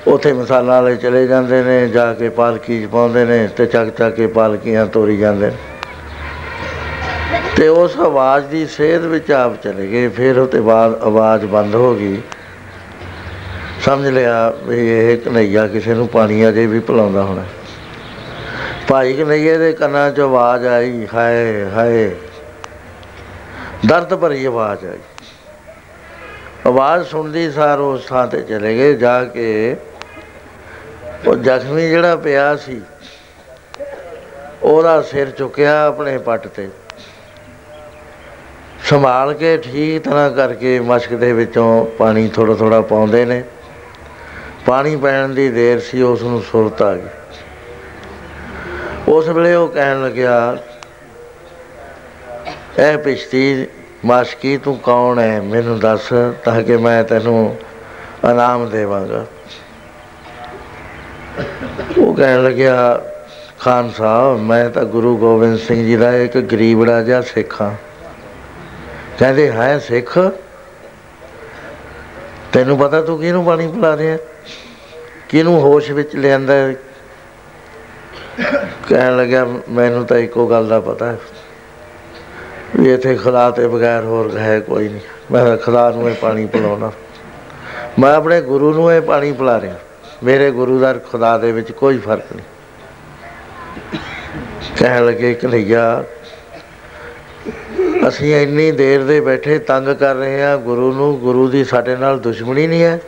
ਉਥੇ 0.06 0.32
ਮਸਾਲਾ 0.32 0.80
ਵਾਲੇ 0.80 0.96
ਚਲੇ 0.96 1.26
ਜਾਂਦੇ 1.26 1.62
ਨੇ, 1.62 1.88
ਜਾ 1.88 2.12
ਕੇ 2.12 2.28
ਪਾਲਕੀ 2.28 2.82
'ਚ 2.82 2.86
ਪਾਉਂਦੇ 2.86 3.24
ਨੇ 3.24 3.48
ਤੇ 3.56 3.66
ਚੱਕ 3.66 3.88
ਚੱਕ 3.88 4.14
ਕੇ 4.14 4.26
ਪਾਲਕੀਆਂ 4.26 4.86
ਤੋਰੀ 4.86 5.16
ਜਾਂਦੇ 5.16 5.46
ਨੇ। 5.46 5.56
ਤੇ 7.56 7.68
ਉਸ 7.68 7.98
ਆਵਾਜ਼ 8.00 8.46
ਦੀ 8.46 8.66
ਸੇਧ 8.66 9.04
ਵਿੱਚ 9.04 9.30
ਆਪ 9.32 9.62
ਚਲੇ 9.62 9.86
ਗਏ, 9.86 10.08
ਫਿਰ 10.08 10.38
ਉਹਤੇ 10.38 10.60
ਬਾਅਦ 10.60 10.98
ਆਵਾਜ਼ 11.02 11.44
ਬੰਦ 11.44 11.74
ਹੋ 11.74 11.94
ਗਈ। 11.94 12.20
ਸਮਝ 13.84 14.08
ਲਿਆ 14.08 14.52
ਵੀ 14.64 14.88
ਇਹ 14.88 15.16
ਕਨਈਆ 15.18 15.66
ਕਿਸੇ 15.66 15.94
ਨੂੰ 15.94 16.08
ਪਾਣੀ 16.08 16.48
ਅਜੇ 16.48 16.66
ਵੀ 16.66 16.80
ਪਿਲਾਉਂਦਾ 16.80 17.22
ਹੋਣਾ। 17.22 17.44
ਭਾਈ 18.88 19.12
ਕਨਈਏ 19.12 19.56
ਦੇ 19.56 19.72
ਕੰਨਾਂ 19.72 20.10
'ਚ 20.10 20.20
ਆਵਾਜ਼ 20.20 20.66
ਆਈ, 20.66 21.06
ਹਾਏ 21.14 21.64
ਹਾਏ। 21.74 22.10
ਦਰਦ 23.86 24.14
ਭਰੀ 24.14 24.44
ਆਵਾਜ਼ 24.44 24.84
ਆਈ। 24.86 24.98
ਆਵਾਜ਼ 26.66 27.06
ਸੁਣਦੀ 27.06 27.50
ਸਾਰ 27.50 27.78
ਉਸ 27.78 28.04
ਥਾਂ 28.06 28.26
ਤੇ 28.26 28.40
ਚਲੇ 28.40 28.76
ਗਏ, 28.76 28.92
ਜਾ 28.94 29.24
ਕੇ 29.24 29.76
ਉਹ 31.26 31.34
ਜ਼ਖਮੀ 31.36 31.88
ਜਿਹੜਾ 31.88 32.16
ਪਿਆ 32.16 32.54
ਸੀ, 32.56 32.80
ਉਹਦਾ 34.62 35.00
ਸਿਰ 35.02 35.30
ਚੁੱਕਿਆ 35.30 35.86
ਆਪਣੇ 35.86 36.16
ਪੱਟ 36.18 36.46
ਤੇ। 36.46 36.68
ਸੰਭਾਲ 38.84 39.32
ਕੇ 39.34 39.56
ਠੀਕ 39.56 40.02
ਤਰ੍ਹਾਂ 40.04 40.30
ਕਰਕੇ 40.30 40.78
ਮਸ਼ਕ 40.80 41.14
ਦੇ 41.14 41.32
ਵਿੱਚੋਂ 41.32 41.84
ਪਾਣੀ 41.98 42.28
ਥੋੜਾ 42.28 42.54
ਥੋੜਾ 42.54 42.80
ਪਾਉਂਦੇ 42.80 43.24
ਨੇ। 43.24 43.42
ਪਾਣੀ 44.66 44.96
ਪੈਣ 44.96 45.28
ਦੀ 45.28 45.48
ਦੇਰ 45.50 45.80
ਸੀ, 45.80 46.02
ਉਸ 46.02 46.22
ਨੂੰ 46.22 46.42
ਸੁਰਤ 46.42 46.82
ਆ 46.82 46.94
ਗਈ। 46.94 47.08
ਉਸ 49.08 49.28
ਵੇਲੇ 49.28 49.54
ਉਹ 49.54 49.68
ਕਹਿਣ 49.68 50.02
ਲੱਗਿਆ 50.04 50.58
ਇਹ 52.82 52.98
ਪਿਸ਼ਤੀ 52.98 53.66
ਮਾਸ਼ਕੀ 54.04 54.58
ਤੂੰ 54.58 54.78
ਕੌਣ 54.78 55.18
ਹੈ 55.18 55.40
ਮੈਨੂੰ 55.40 55.78
ਦੱਸ 55.78 56.12
ਤਾਂ 56.44 56.62
ਕਿ 56.62 56.76
ਮੈਂ 56.76 57.04
ਤੈਨੂੰ 57.04 57.56
ਇਨਾਮ 58.30 58.70
ਦੇਵਾਂਗਾ। 58.70 59.26
ਉਹ 61.98 62.14
ਕਹਿਣ 62.14 62.44
ਲੱਗਿਆ, 62.44 63.02
ਖਾਨ 63.58 63.90
ਸਾਹਿਬ, 63.90 64.38
ਮੈਂ 64.38 64.70
ਤਾਂ 64.70 64.84
ਗੁਰੂ 64.84 65.16
ਗੋਬਿੰਦ 65.16 65.58
ਸਿੰਘ 65.58 65.84
ਜੀ 65.84 65.96
ਦਾ 65.96 66.16
ਇੱਕ 66.16 66.38
ਗਰੀਬੜਾ 66.38 67.02
ਜਿਹਾ 67.02 67.20
ਸਿੱਖ 67.20 67.62
ਹਾਂ। 67.62 67.72
ਕਹਿੰਦੇ, 69.18 69.52
ਹੈ 69.52 69.78
ਸਿੱਖ? 69.78 70.18
ਤੈਨੂੰ 72.52 72.78
ਪਤਾ 72.78 73.02
ਤੂੰ 73.02 73.18
ਕਿਹਨੂੰ 73.18 73.44
ਪਾਣੀ 73.44 73.66
ਪਿਲਾ 73.66 73.96
ਰਿਹਾ? 73.96 74.18
ਕਿਹਨੂੰ 75.28 75.60
ਹੋਸ਼ 75.60 75.90
ਵਿੱਚ 75.90 76.16
ਲਿਆਂਦਾ 76.16 76.54
ਹੈ? 76.54 76.74
ਕਹਿਣ 78.88 79.16
ਲੱਗਿਆ, 79.16 79.46
ਮੈਨੂੰ 79.68 80.04
ਤਾਂ 80.04 80.16
ਇੱਕੋ 80.16 80.46
ਗੱਲ 80.46 80.68
ਦਾ 80.68 80.80
ਪਤਾ 80.80 81.06
ਹੈ। 81.06 81.16
ਵੀ 82.80 82.92
ਇੱਥੇ 82.92 83.14
ਖੁਦਾ 83.14 83.50
ਤੇ 83.50 83.68
ਬਗੈਰ 83.68 84.04
ਹੋਰ 84.04 84.38
ਹੈ 84.38 84.60
ਕੋਈ 84.60 84.88
ਨਹੀਂ। 84.88 85.00
ਮੈਂ 85.30 85.44
ਤਾਂ 85.44 85.56
ਖੁਦਾ 85.56 85.90
ਨੂੰ 85.90 86.10
ਇਹ 86.10 86.14
ਪਾਣੀ 86.14 86.46
ਪਿਲਾਉਣਾ। 86.46 86.92
ਮੈਂ 87.98 88.14
ਆਪਣੇ 88.14 88.40
ਗੁਰੂ 88.40 88.74
ਨੂੰ 88.74 88.92
ਇਹ 88.92 89.00
ਪਾਣੀ 89.00 89.32
ਪਿਲਾ 89.32 89.60
ਰਿਹਾ। 89.60 89.74
ਮੇਰੇ 90.24 90.50
ਗੁਰੂ 90.50 90.78
ਦਾ 90.78 90.92
ਖੁਦਾ 90.92 91.38
ਦੇ 91.38 91.52
ਵਿੱਚ 91.52 91.72
ਕੋਈ 91.72 91.98
ਫ਼ਰਕ 91.98 92.32
ਨਹੀਂ। 92.32 92.46
ਕਹਿਣ 94.76 95.06
ਲੱਗੇ 95.06 95.34
ਕਨਈਆ 95.34 96.04
ਅਸੀਂ 98.08 98.36
ਇੰਨੀ 98.36 98.70
ਦੇਰ 98.70 99.04
ਦੇ 99.04 99.20
ਬੈਠੇ 99.20 99.58
ਤੰਗ 99.58 99.88
ਕਰ 99.88 100.14
ਰਹੇ 100.14 100.42
ਹਾਂ 100.42 100.58
ਗੁਰੂ 100.58 100.92
ਨੂੰ। 100.92 101.18
ਗੁਰੂ 101.18 101.48
ਦੀ 101.48 101.64
ਸਾਡੇ 101.64 101.96
ਨਾਲ 101.96 102.20
ਦੁਸ਼ਮਣੀ 102.20 102.66
ਨਹੀਂ 102.66 102.82
ਹੈ। 102.82 103.00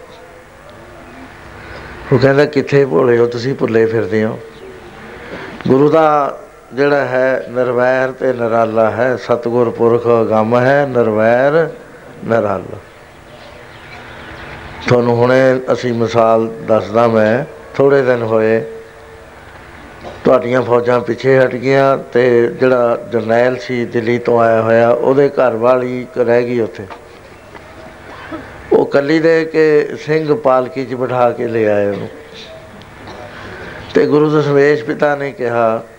ਉਹ 2.12 2.18
ਕਹਿੰਦਾ, 2.18 2.44
ਕਿੱਥੇ 2.44 2.86
ਭੁੱਲੇ 2.86 3.18
ਹੋ? 3.18 3.26
ਤੁਸੀਂ 3.26 3.54
ਭੁੱਲੇ 3.54 3.86
ਫਿਰਦੇ 3.86 4.24
ਹੋ। 4.24 4.40
ਗੁਰੂ 5.68 5.88
ਦਾ 5.88 6.38
ਜਿਹੜਾ 6.72 7.04
ਹੈ, 7.04 7.46
ਨਿਰਵੈਰ 7.50 8.12
ਤੇ 8.12 8.32
ਨਿਰਾਲਾ 8.32 8.90
ਹੈ। 8.90 9.16
ਸਤਗੁਰ 9.16 9.70
ਪੁਰਖ 9.70 10.06
ਗਮ 10.06 10.56
ਹੈ, 10.56 10.86
ਨਿਰਵੈਰ, 10.86 11.68
ਨਿਰਾਲਾ। 12.24 12.78
ਤੁਹਾਨੂੰ 14.88 15.16
ਹੁਣੇ 15.16 15.60
ਅਸੀਂ 15.72 15.94
ਮਿਸਾਲ 15.94 16.48
ਦੱਸਦਾ 16.48 17.08
ਮੈਂ 17.08 17.44
ਥੋੜੇ 17.74 18.02
ਦਿਨ 18.02 18.22
ਹੋਏ 18.22 18.60
ਤੁਹਾਡੀਆਂ 20.24 20.62
ਫੌਜਾਂ 20.62 21.00
ਪਿੱਛੇ 21.00 21.38
ਹਟ 21.38 21.54
ਗਈਆਂ 21.54 21.98
ਤੇ 21.98 22.46
ਜਿਹੜਾ 22.46 22.98
ਜਰਨੈਲ 23.12 23.56
ਸੀ 23.56 23.84
ਦਿੱਲੀ 23.84 24.18
ਤੋਂ 24.18 24.40
ਆਇਆ 24.40 24.62
ਹੋਇਆ, 24.62 24.90
ਉਹਦੇ 24.90 25.28
ਘਰ 25.28 25.56
ਵਾਲੀ 25.56 26.02
ਇੱਕ 26.02 26.18
ਰਹਿ 26.18 26.44
ਗਈ 26.44 26.60
ਉੱਥੇ। 26.60 26.86
ਉਹ 28.72 28.86
ਕੱਲੀ 28.86 29.18
ਦੇ 29.18 29.44
ਕੇ 29.44 29.96
ਸਿੰਘ 30.04 30.34
ਪਾਲਕੀ 30.34 30.84
'ਚ 30.84 30.94
ਬਿਠਾ 30.94 31.30
ਕੇ 31.30 31.48
ਲੈ 31.48 31.64
ਆਏ 31.64 31.90
ਉਹਨੂੰ। 31.90 32.08
ਤੇ 33.94 34.06
ਗੁਰੂ 34.06 34.30
ਦਸ਼ਮੇਸ਼ 34.30 34.84
ਪਿਤਾ 34.84 35.16
ਨੇ 35.16 35.32
ਕਿਹਾ 35.32 35.76
ਵੀ 35.76 35.93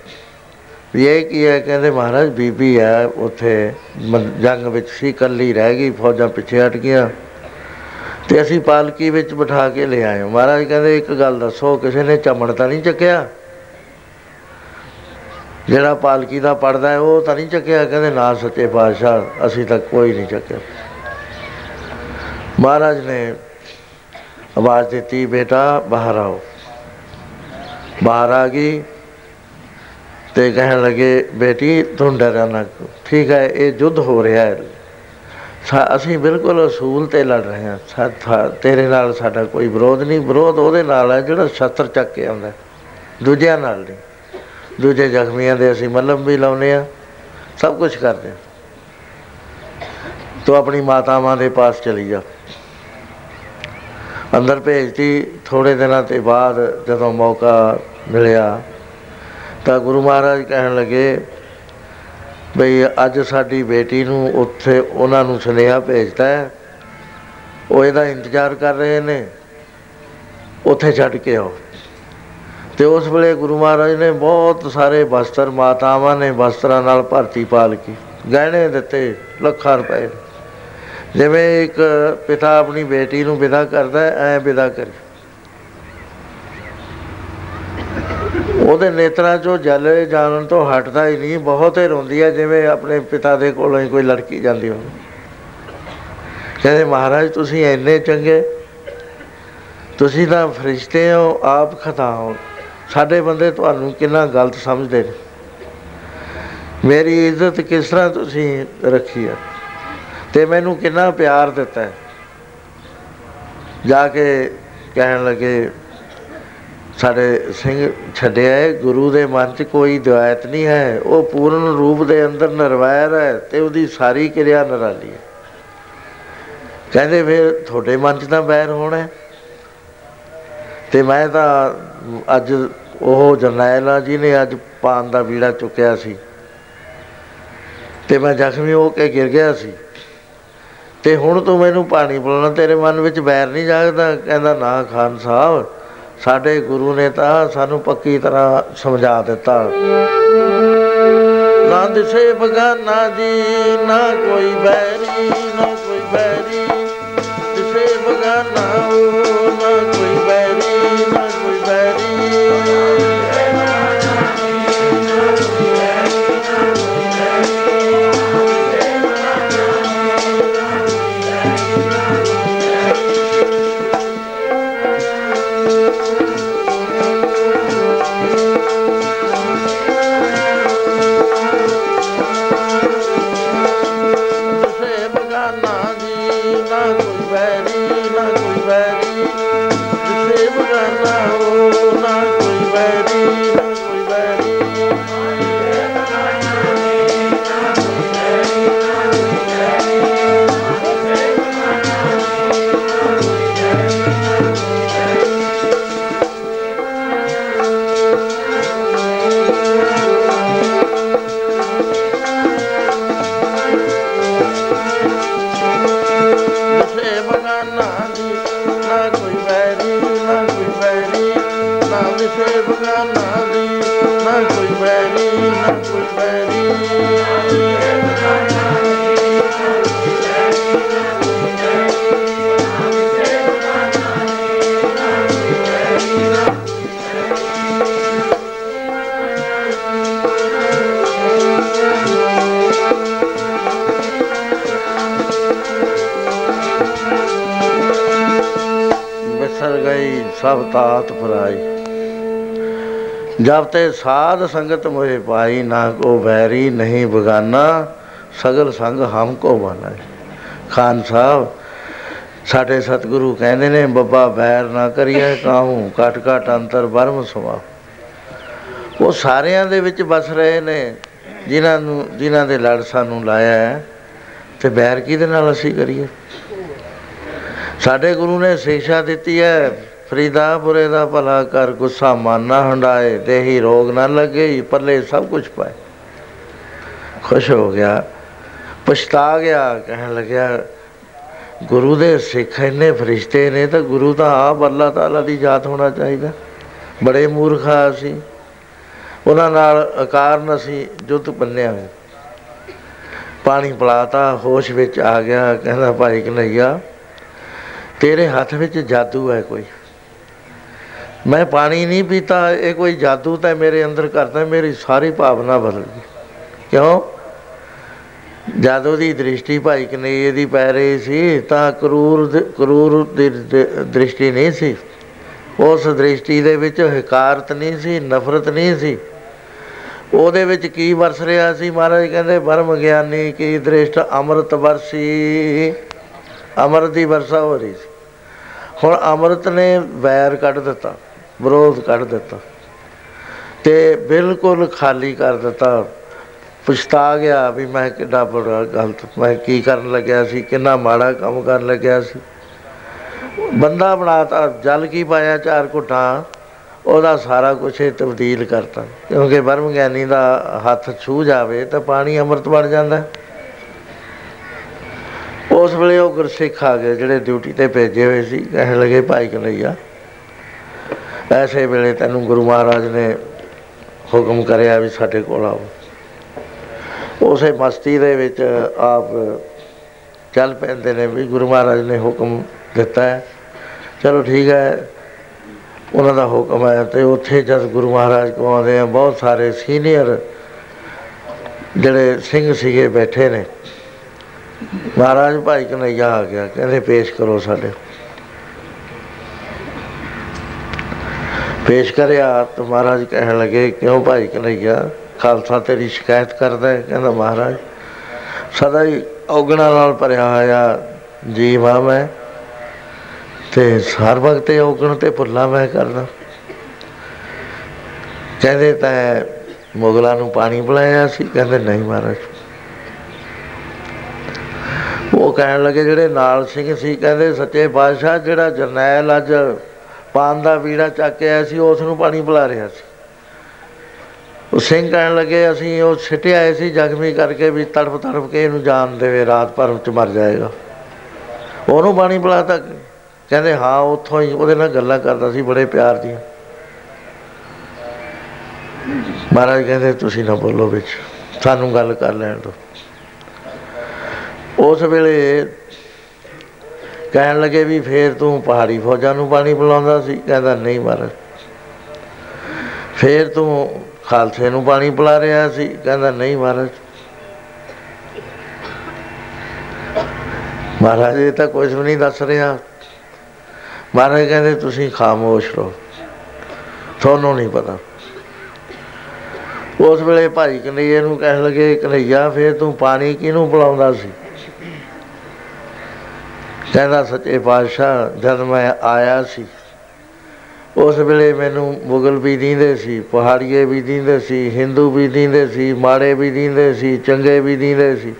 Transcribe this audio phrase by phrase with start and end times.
[1.03, 5.91] ਇਹ ਕੀ ਹੈ, ਕਹਿੰਦੇ ਮਹਾਰਾਜ ਬੀਬੀ ਹੈ, ਉੱਥੇ ਮ- ਜੰਗ ਵਿੱਚ ਸੀ ਕੱਲੀ ਰਹਿ ਗਈ,
[5.91, 7.09] ਫੌਜਾਂ ਪਿੱਛੇ ਹਟ ਗਈਆਂ।
[8.29, 12.17] ਤੇ ਅਸੀਂ ਪਾਲਕੀ ਵਿੱਚ ਬਿਠਾ ਕੇ ਲੈ ਆਏ ਮਹਾਰਾਜ ਕਹਿੰਦੇ, ਇੱਕ ਗੱਲ ਦੱਸੋ, ਕਿਸੇ ਨੇ
[12.17, 13.29] ਚਮੜ ਤਾਂ ਨਹੀਂ ਚੱਕਿਆ?
[15.67, 17.85] ਜਿਹੜਾ ਪਾਲਕੀ ਦਾ ਪੜਦਾ ਹੈ, ਉਹ ਤਾਂ ਨਹੀਂ ਚੱਕਿਆ?
[17.85, 20.57] ਕਹਿੰਦੇ, ਨਾ ਸੱਚੇ ਪਾਤਸ਼ਾਹ, ਅਸੀਂ ਤਾਂ ਕੋਈ ਨਹੀਂ ਚੱਕਿਆ।
[22.59, 23.33] ਮਹਾਰਾਜ ਨੇ
[24.57, 26.39] ਆਵਾਜ਼ ਦਿੱਤੀ, ਬੇਟਾ, ਬਾਹਰ ਆਓ।
[28.03, 28.83] ਬਾਹਰ ਆ ਗਈ।
[30.35, 32.65] ਤੇ ਕਹਿਣ ਲੱਗੇ ਬੇਟੀ ਤੂੰ ਡਰਿਆ ਨਾ
[33.05, 34.61] ਠੀਕ ਹੈ ਇਹ ਯੁੱਧ ਹੋ ਰਿਹਾ ਹੈ।
[35.65, 40.01] ਸਾ- ਅਸੀਂ ਬਿਲਕੁਲ ਅਸੂਲ ਤੇ ਲੜ ਰਹੇ ਹਾਂ। ਸਾ- ਥਾ- ਤੇਰੇ ਨਾਲ ਸਾਡਾ ਕੋਈ ਵਿਰੋਧ
[40.01, 42.53] ਨਹੀਂ। ਵਿਰੋਧ ਉਹਦੇ ਨਾਲ ਹੈ ਜਿਹੜਾ ਸ਼ਸਤਰ ਚੱਕ ਕੇ ਆਉਂਦਾ ਹੈ,
[43.23, 43.97] ਦੂਜਿਆਂ ਨਾਲ ਨਹੀਂ।
[44.81, 46.85] ਦੂਜੇ ਜ਼ਖਮੀਆਂ ਦੇ ਅਸੀਂ ਮੱਲਮ ਵੀ ਲਾਉਨੇ ਆ
[47.57, 48.35] ਸਭ ਕੁਝ ਕਰਦੇ ਹਾਂ।
[50.45, 52.21] ਤੂੰ ਆਪਣੀ ਮਾਤਾਵਾਂ ਦੇ ਪਾਸ ਚਲੀ ਜਾ।
[54.37, 57.79] ਅੰਦਰ ਭੇਜਤੀ। ਥੋੜੇ ਦਿਨਾਂ ਤੇ ਬਾਅਦ ਜਦੋਂ ਮੌਕਾ
[58.11, 58.61] ਮਿਲਿਆ
[59.65, 61.21] ਤਾਂ ਗੁਰੂ ਮਹਾਰਾਜ ਕਹਿਣ ਲੱਗੇ
[62.57, 66.51] ਬਈ ਅੱਜ ਸਾਡੀ ਬੇਟੀ ਨੂੰ ਉੱਥੇ ਉਹਨਾਂ ਨੂੰ ਸੁਨੇਹਾ ਭੇਜਤਾ ਹੈ।
[67.71, 69.27] ਉਹ ਇਹਦਾ ਇੰਤਜ਼ਾਰ ਕਰ ਰਹੇ ਨੇ।
[70.65, 71.57] ਉੱਥੇ ਛੱਡ ਕੇ ਆਓ।
[72.77, 77.95] ਤੇ ਉਸ ਵੇਲੇ ਗੁਰੂ ਮਹਾਰਾਜ ਨੇ ਬਹੁਤ ਸਾਰੇ ਵਸਤਰ, ਮਾਤਾਵਾਂ ਨੇ ਵਸਤਰਾਂ ਨਾਲ ਭਰਤੀ ਪਾਲਕੀ
[78.33, 80.09] ਗਹਿਣੇ ਦਿੱਤੇ, ਲੱਖਾਂ ਰੁਪਏ।
[81.15, 81.77] ਜਿਵੇਂ ਇੱਕ
[82.27, 84.91] ਪਿਤਾ ਆਪਣੀ ਬੇਟੀ ਨੂੰ ਵਿਦਾ ਕਰਦਾ ਐ ਵਿਦਾ ਕਰੀ।
[88.75, 92.99] ਉਹਦੇ ਨੇਤਰਾਂ 'ਚੋਂ ਜਲ ਜਾਣ ਤੋਂ ਹਟਦਾ ਹੀ ਨਹੀਂ, ਬਹੁਤ ਹੀ ਰੋਂਦੀ ਹੈ ਜਿਵੇਂ ਆਪਣੇ
[92.99, 94.89] ਪਿਤਾ ਦੇ ਕੋਲੋਂ ਹੀ ਕੋਈ ਲੜਕੀ ਜਾਂਦੀ ਹੋਵੇ।
[96.63, 98.57] ਕਹਿੰਦੇ, ਮਹਾਰਾਜ, ਤੁਸੀਂ ਇੰਨੇ ਚੰਗੇ,
[99.97, 102.35] ਤੁਸੀਂ ਤਾਂ ਫਰਿਸ਼ਤੇ ਹੋ, ਆਪ ਖਤਾ ਹੋ।
[102.89, 105.11] ਸਾਡੇ ਬੰਦੇ ਤੁਹਾਨੂੰ ਕਿੰਨਾ ਗਲਤ ਸਮਝਦੇ ਨੇ।
[106.85, 109.35] ਮੇਰੀ ਇੱਜ਼ਤ ਕਿਸ ਤਰ੍ਹਾਂ ਤੁਸੀਂ ਰੱਖੀ ਆ?
[110.33, 111.93] ਤੇ ਮੈਨੂੰ ਕਿੰਨਾ ਪਿਆਰ ਦਿੱਤਾ ਹੈ।
[113.85, 114.51] ਜਾ ਕੇ
[114.95, 115.69] ਕਹਿਣ ਲੱਗੇ
[116.97, 122.03] ਸਾਡੇ ਸਿੰਘ ਛੱਡਿਆ ਹੈ ਗੁਰੂ ਦੇ ਮਨ 'ਚ ਕੋਈ ਦੁਆਇਤ ਨਹੀਂ ਹੈ। ਉਹ ਪੂਰਨ ਰੂਪ
[122.03, 125.17] ਦੇ ਅੰਦਰ ਨਿਰਵੈਰ ਹੈ ਤੇ ਉਹਦੀ ਸਾਰੀ ਕਿਰਿਆ ਨਿਰਾਲੀ ਹੈ।
[126.93, 129.09] ਕਹਿੰਦੇ ਫਿਰ ਤੁਹਾਡੇ ਮਨ 'ਚ ਤਾਂ ਬੈਰ ਹੋਣਾ ਹੈ।
[130.91, 131.73] ਤੇ ਮੈਂ ਤਾਂ
[132.35, 132.53] ਅੱਜ
[133.01, 136.15] ਉਹ ਜਰਨੈਲ ਆ ਜੀ ਨੇ ਅੱਜ ਪਾਨ ਦਾ ਬੀੜਾ ਚੁੱਕਿਆ ਸੀ।
[138.09, 139.71] ਤੇ ਮੈਂ ਜ਼ਖਮੀ ਹੋ ਕੇ ਗਿਰ ਗਿਆ ਸੀ।
[141.03, 145.17] ਤੇ ਹੁਣ ਤੂੰ ਮੈਨੂੰ ਪਾਣੀ ਪਿਲਾਉਣਾ, ਤੇਰੇ ਮਨ ਵਿੱਚ ਬੈਰ ਨਹੀਂ ਜਾਗਦਾ। ਕਹਿੰਦਾ, ਨਾ ਖਾਨ
[145.17, 145.74] ਸਾਹਿਬ
[146.23, 149.71] ਸਾਡੇ ਗੁਰੂ ਨੇ ਤਾਂ ਸਾਨੂੰ ਪੱਕੀ ਤਰ੍ਹਾਂ ਸਮਝਾ ਦਿੱਤਾ।
[151.69, 153.41] ਨਾ ਦਿਸੇ ਬਗਾਨਾ ਜੀ,
[153.87, 155.04] ਨਾ ਕੋਈ ਬੈਰੀ
[249.65, 251.57] ਵਿਸਰ ਗਈ, ਸਭ ਤਾਤ ਫਰਾਈ।
[253.41, 257.87] ਜਬ ਤੇ ਸਾਧ ਸੰਗਤ ਮੋਹਿ ਪਾਈ, ਨਾ ਕੋ ਬੈਰੀ ਨਹੀਂ ਬਗਾਨਾ,
[258.41, 259.95] ਸਗਲ ਸੰਗ ਹਮ ਕੋ ਬਨਾਈ
[260.69, 261.47] ਖਾਨ ਸਾਹਿਬ,
[262.45, 267.59] ਸਾਡੇ ਸਤਿਗੁਰੂ ਕਹਿੰਦੇ ਨੇ, ਬੱਬਾ ਬੈਰ ਨਾ ਕਰੀਏ ਕਾਹੂ ਕਟ ਕਟ ਅੰਤਰ ਬਰਮ ਸਮਾ
[269.01, 270.95] ਉਹ ਸਾਰਿਆਂ ਦੇ ਵਿੱਚ ਵਸ ਰਹੇ ਨੇ,
[271.47, 273.83] ਜਿਨ੍ਹਾਂ ਨੂੰ, ਜਿਨ੍ਹਾਂ ਦੇ ਲੜ ਸਾਨੂੰ ਲਾਇਆ ਹੈ,
[274.59, 276.07] ਤੇ ਬੈਰ ਕਿਹਦੇ ਨਾਲ ਅਸੀਂ ਕਰੀਏ?
[277.85, 279.71] ਸਾਡੇ ਗੁਰੂ ਨੇ ਸਿੱਖਿਆ ਦਿੱਤੀ ਹੈ
[280.11, 285.25] ਫਰੀਦਾ ਬੁਰੇ ਦਾ ਭਲਾ ਕਰ ਗੁੱਸਾ ਮਨ ਨਾ ਹੰਡਾਏ, ਦੇਹੀ ਰੋਗ ਨਾ ਲੱਗੇ ਪੱਲੇ ਸਭ
[285.25, 285.71] ਕੁਝ ਪਾਏ।
[287.23, 288.03] ਖੁਸ਼ ਹੋ ਗਿਆ,
[288.85, 290.63] ਪਛਤਾ ਗਿਆ, ਕਹਿਣ ਲੱਗਿਆ,
[291.63, 295.89] ਗੁਰੂ ਦੇ ਸਿੱਖ ਇੰਨੇ ਫਰਿਸ਼ਤੇ ਨੇ ਤਾਂ ਗੁਰੂ ਤਾਂ ਆਪ ਅੱਲਾਹ ਤਾਲਾ ਦੀ ਜਾਤ ਹੋਣਾ
[295.89, 296.31] ਚਾਹੀਦਾ।
[297.03, 298.21] ਬੜੇ ਮੂਰਖ ਆ ਅਸੀਂ।
[299.27, 301.87] ਉਹਨਾਂ ਨਾਲ ਅਕਾਰਨ ਅਸੀਂ ਜੁੱਧ ਬੰਨਿਆ ਹੋਇਆ
[303.45, 306.79] ਪਾਣੀ ਪਲਾਤਾ, ਹੋਸ਼ ਵਿੱਚ ਆ ਗਿਆ, ਕਹਿੰਦਾ, ਭਾਈ ਕਨਈਆ
[307.99, 309.63] ਤੇਰੇ ਹੱਥ ਵਿੱਚ ਜਾਦੂ ਹੈ ਕੋਈ।
[311.27, 315.79] ਮੈਂ ਪਾਣੀ ਨਹੀਂ ਪੀਤਾ, ਇਹ ਕੋਈ ਜਾਦੂ ਤਾਂ ਮੇਰੇ ਅੰਦਰ ਕਰਦਾ, ਮੇਰੀ ਸਾਰੀ ਭਾਵਨਾ ਬਦਲ
[315.79, 315.99] ਗਈ।
[316.71, 317.01] ਕਿਉਂ?
[318.59, 323.83] ਜਾਦੂ ਦੀ ਦ੍ਰਿਸ਼ਟੀ ਭਾਈ ਕਨਈਏ ਦੀ ਪੈ ਰਹੀ ਸੀ, ਤਾਂ ਕਰੂਰ ਦ- ਕਰੂਰ ਦੀ ਦ-
[323.83, 324.75] ਦ੍ਰਿਸ਼ਟੀ ਨਹੀਂ ਸੀ।
[325.59, 328.97] ਉਸ ਦ੍ਰਿਸ਼ਟੀ ਦੇ ਵਿੱਚ ਹਕਾਰਤ ਨਹੀਂ ਸੀ, ਨਫ਼ਰਤ ਨਹੀਂ ਸੀ।
[330.13, 332.05] ਉਹਦੇ ਵਿੱਚ ਕੀ ਵਰਸ ਰਿਹਾ ਸੀ ਮਹਾਰਾਜ?
[332.05, 335.73] ਕਹਿੰਦੇ ਬਰਮ ਗਿਆਨੀ ਕੀ ਦ੍ਰਿਸ਼ਟ ਅੰਮ੍ਰਿਤ ਵਰਸੀ।
[336.57, 337.87] ਅੰਮ੍ਰਿਤ ਦੀ ਵਰਸਾ ਹੋ ਰਹੀ ਸੀ।
[338.83, 340.93] ਹੁਣ ਅੰਮ੍ਰਿਤ ਨੇ ਵੈਰ ਕੱਢ ਦਿੱਤਾ,
[341.41, 342.37] ਵਿਰੋਧ ਕੱਢ ਦਿੱਤਾ
[343.63, 345.85] ਤੇ ਬਿਲਕੁਲ ਖਾਲੀ ਕਰ ਦਿੱਤਾ।
[346.67, 351.41] ਪਛਤਾ ਗਿਆ ਵੀ ਮੈਂ ਕਿੱਡਾ ਬੜਾ ਗਲਤ, ਮੈਂ ਕੀ ਕਰਨ ਲੱਗਿਆ ਸੀ, ਕਿੰਨਾ ਮਾੜਾ ਕੰਮ
[351.41, 352.19] ਕਰਨ ਲੱਗਿਆ ਸੀ।
[353.53, 356.23] ਬੰਦਾ ਬਣਾਤਾ ਜਲ ਕੀ ਪਾਇਆ ਚਾਰ ਘੁੱਟਾਂ,
[356.85, 360.21] ਉਹਦਾ ਸਾਰਾ ਕੁਝ ਹੀ ਤਬਦੀਲ ਕਰਤਾ। ਕਿਉਂਕਿ ਬਰਮ ਗਿਆਨੀ ਦਾ
[360.67, 363.09] ਹੱਥ ਛੂ ਜਾਵੇ ਤਾਂ ਪਾਣੀ ਅੰਮ੍ਰਿਤ ਬਣ ਜਾਂਦਾ। ਹੈ।
[365.65, 369.27] ਉਸ ਵੇਲੇ ਉਹ ਗੁਰਸਿੱਖ ਆ ਗਏ ਜਿਹੜੇ ਡਿਊਟੀ ਤੇ ਭੇਜੇ ਹੋਏ ਸੀ। ਕਹਿਣ ਲੱਗੇ, ਭਾਈ
[369.27, 369.73] ਕਨਈਆ,
[371.31, 373.15] ਐਸੇ ਵੇਲੇ ਤੈਨੂੰ ਗੁਰੂ ਮਹਾਰਾਜ ਨੇ
[374.13, 375.61] ਹੁਕਮ ਕਰਿਆ ਵੀ ਸਾਡੇ ਕੋਲ ਆਓ।
[377.21, 378.41] ਉਸੇ ਮਸਤੀ ਦੇ ਵਿੱਚ
[378.77, 379.09] ਆਪ
[380.35, 382.41] ਚੱਲ ਪੈਂਦੇ ਨੇ ਵੀ ਗੁਰੂ ਮਹਾਰਾਜ ਨੇ ਹੁਕਮ
[382.75, 383.25] ਦਿੱਤਾ ਹੈ।
[384.03, 384.87] ਚਲੋ ਠੀਕ ਹੈ,
[385.93, 390.17] ਉਹਨਾਂ ਦਾ ਹੁਕਮ ਹੈ ਤੇ ਉੱਥੇ ਜਦ ਗੁਰੂ ਮਹਾਰਾਜ ਕੋ ਆਉਂਦੇ ਆ, ਬਹੁਤ ਸਾਰੇ ਸੀਨੀਅਰ
[391.77, 393.43] ਜਿਹੜੇ ਸਿੰਘ ਸੀਗੇ ਬੈਠੇ ਨੇ।
[394.97, 397.71] ਮਹਾਰਾਜ ਭਾਈ ਕਨਈਆ ਆ ਗਿਆ, ਕਹਿੰਦੇ ਪੇਸ਼ ਕਰੋ ਸਾਡੇ।
[401.67, 406.81] ਪੇਸ਼ ਕਰਿਆ ਤਾਂ ਮਹਾਰਾਜ ਕਹਿਣ ਲੱਗੇ, ਕਿਉਂ ਭਾਈ ਕਨਈਆ, ਖਾਲਸਾ ਤੇਰੀ ਸ਼ਿਕਾਇਤ ਕਰਦਾ ਹੈ?
[406.81, 407.55] ਕਹਿੰਦਾ ਮਹਾਰਾਜ,
[408.51, 410.87] ਸਦਾ ਹੀ ਔਗਣਾ ਨਾਲ ਭਰਿਆ ਹੋਇਆ
[411.33, 412.07] ਜੀਵ ਆ ਮੈਂ
[413.53, 416.05] ਤੇ ਹਰ ਵਕਤ ਇਹ ਔਗਣ ਤੇ ਭੁੱਲਾ ਮੈਂ ਕਰਦਾ।
[418.41, 418.91] ਕਹਿੰਦੇ ਤਾਂ
[419.77, 421.23] ਮੁਗਲਾਂ ਨੂੰ ਪਾਣੀ ਪਿਲਾਇਆ ਸੀ?
[421.23, 422.15] ਕਹਿੰਦੇ, ਨਹੀਂ ਮਹਾਰਾਜ
[425.15, 429.33] ਉਹ ਕਹਿਣ ਲੱਗੇ, ਜਿਹੜੇ ਨਾਲ ਸਿੰਘ ਸੀ, ਕਹਿੰਦੇ, ਸੱਚੇ ਬਾਦਸ਼ਾਹ ਜਿਹੜਾ ਜਰਨੈਲ ਅੱਜ
[430.13, 432.83] ਪਾਨ ਦਾ ਵੀੜਾ ਚੱਕ ਕੇ ਆਇਆ ਸੀ ਉਸ ਨੂੰ ਪਾਣੀ ਪਿਲਾ ਰਿਹਾ ਸੀ।
[434.53, 438.45] ਉਹ ਸਿੰਘ ਕਹਿਣ ਲੱਗੇ, ਅਸੀਂ ਉਹ ਛਿੱਟੇ ਆਏ ਸੀ, ਜ਼ਖਮੀ ਕਰਕੇ ਵੀ ਤੜਫ ਤੜਫ ਕੇ
[438.45, 440.51] ਇਹਨੂੰ ਜਾਨ ਦੇਵੇ, ਰਾਤ ਭਰ ਚ ਮਰ ਜਾਏਗਾ।
[441.69, 442.57] ਉਹਨੂੰ ਪਾਣੀ ਪਿਲਾਤਾ।
[443.29, 446.19] ਕਹਿੰਦੇ, ਹਾਂ, ਉੱਥੋਂ ਹੀ ਉਹਦੇ ਨਾਲ ਗੱਲਾਂ ਕਰਦਾ ਸੀ, ਬੜੇ ਪਿਆਰ ਦੀਆਂ।
[449.33, 450.87] ਮਹਾਰਾਜ ਕਹਿੰਦੇ, ਤੁਸੀਂ ਨਾ ਬੋਲੋ ਵਿੱਚ,
[451.43, 452.53] ਸਾਨੂੰ ਗੱਲ ਕਰ ਲੈਣ ਦਿਓ।
[454.59, 455.45] ਉਸ ਵੇਲੇ
[457.13, 461.09] ਕਹਿਣ ਲੱਗੇ ਵੀ ਫੇਰ ਤੂੰ ਪਹਾੜੀ ਫੌਜਾਂ ਨੂੰ ਪਾਣੀ ਪਿਲਾਉਂਦਾ ਸੀ, ਕਹਿੰਦਾ ਨਹੀਂ ਮਹਾਰਾਜ।
[462.95, 466.67] ਫੇਰ ਤੂੰ ਖਾਲਸੇ ਨੂੰ ਪਾਣੀ ਪਿਲਾ ਰਿਹਾ ਸੀ, ਕਹਿੰਦਾ ਨਹੀਂ ਮਹਾਰਾਜ।
[470.81, 472.57] ਮਹਾਰਾਜ, ਇਹ ਤਾਂ ਕੁਝ ਵੀ ਨਹੀਂ ਦੱਸ ਰਿਹਾ।
[473.95, 475.73] ਮਹਾਰਾਜ ਕਹਿੰਦੇ, ਤੁਸੀਂ ਖਾਮੋਸ਼ ਰਹੋ।
[477.01, 477.77] ਤੁਹਾਨੂੰ ਨਹੀਂ ਪਤਾ।
[479.81, 484.09] ਉਸ ਵੇਲੇ ਭਾਈ ਕਨਈਏ ਨੂੰ ਕਹਿਣ ਲੱਗੇ ਕਨਈਆ ਫੇਰ ਤੂੰ ਪਾਣੀ ਕਿਹਨੂੰ ਪਿਲਾਉਂਦਾ ਸੀ?
[486.75, 489.45] ਕਹਿੰਦਾ, ਸੱਚੇ ਪਾਤਸ਼ਾਹ, ਜਦ ਮੈਂ ਆਇਆ ਸੀ,
[490.77, 495.71] ਉਸ ਵੇਲੇ ਮੈਨੂੰ ਮੁਗਲ ਵੀ ਦੀਂਦੇ ਸੀ, ਪਹਾੜੀਏ ਵੀ ਦੀਂਦੇ ਸੀ, ਹਿੰਦੂ ਵੀ ਦੀਂਦੇ ਸੀ,
[495.73, 498.13] ਮਾੜੇ ਵੀ ਦੀਂਦੇ ਸੀ, ਚੰਗੇ ਵੀ ਦੀਂਦੇ ਸੀ।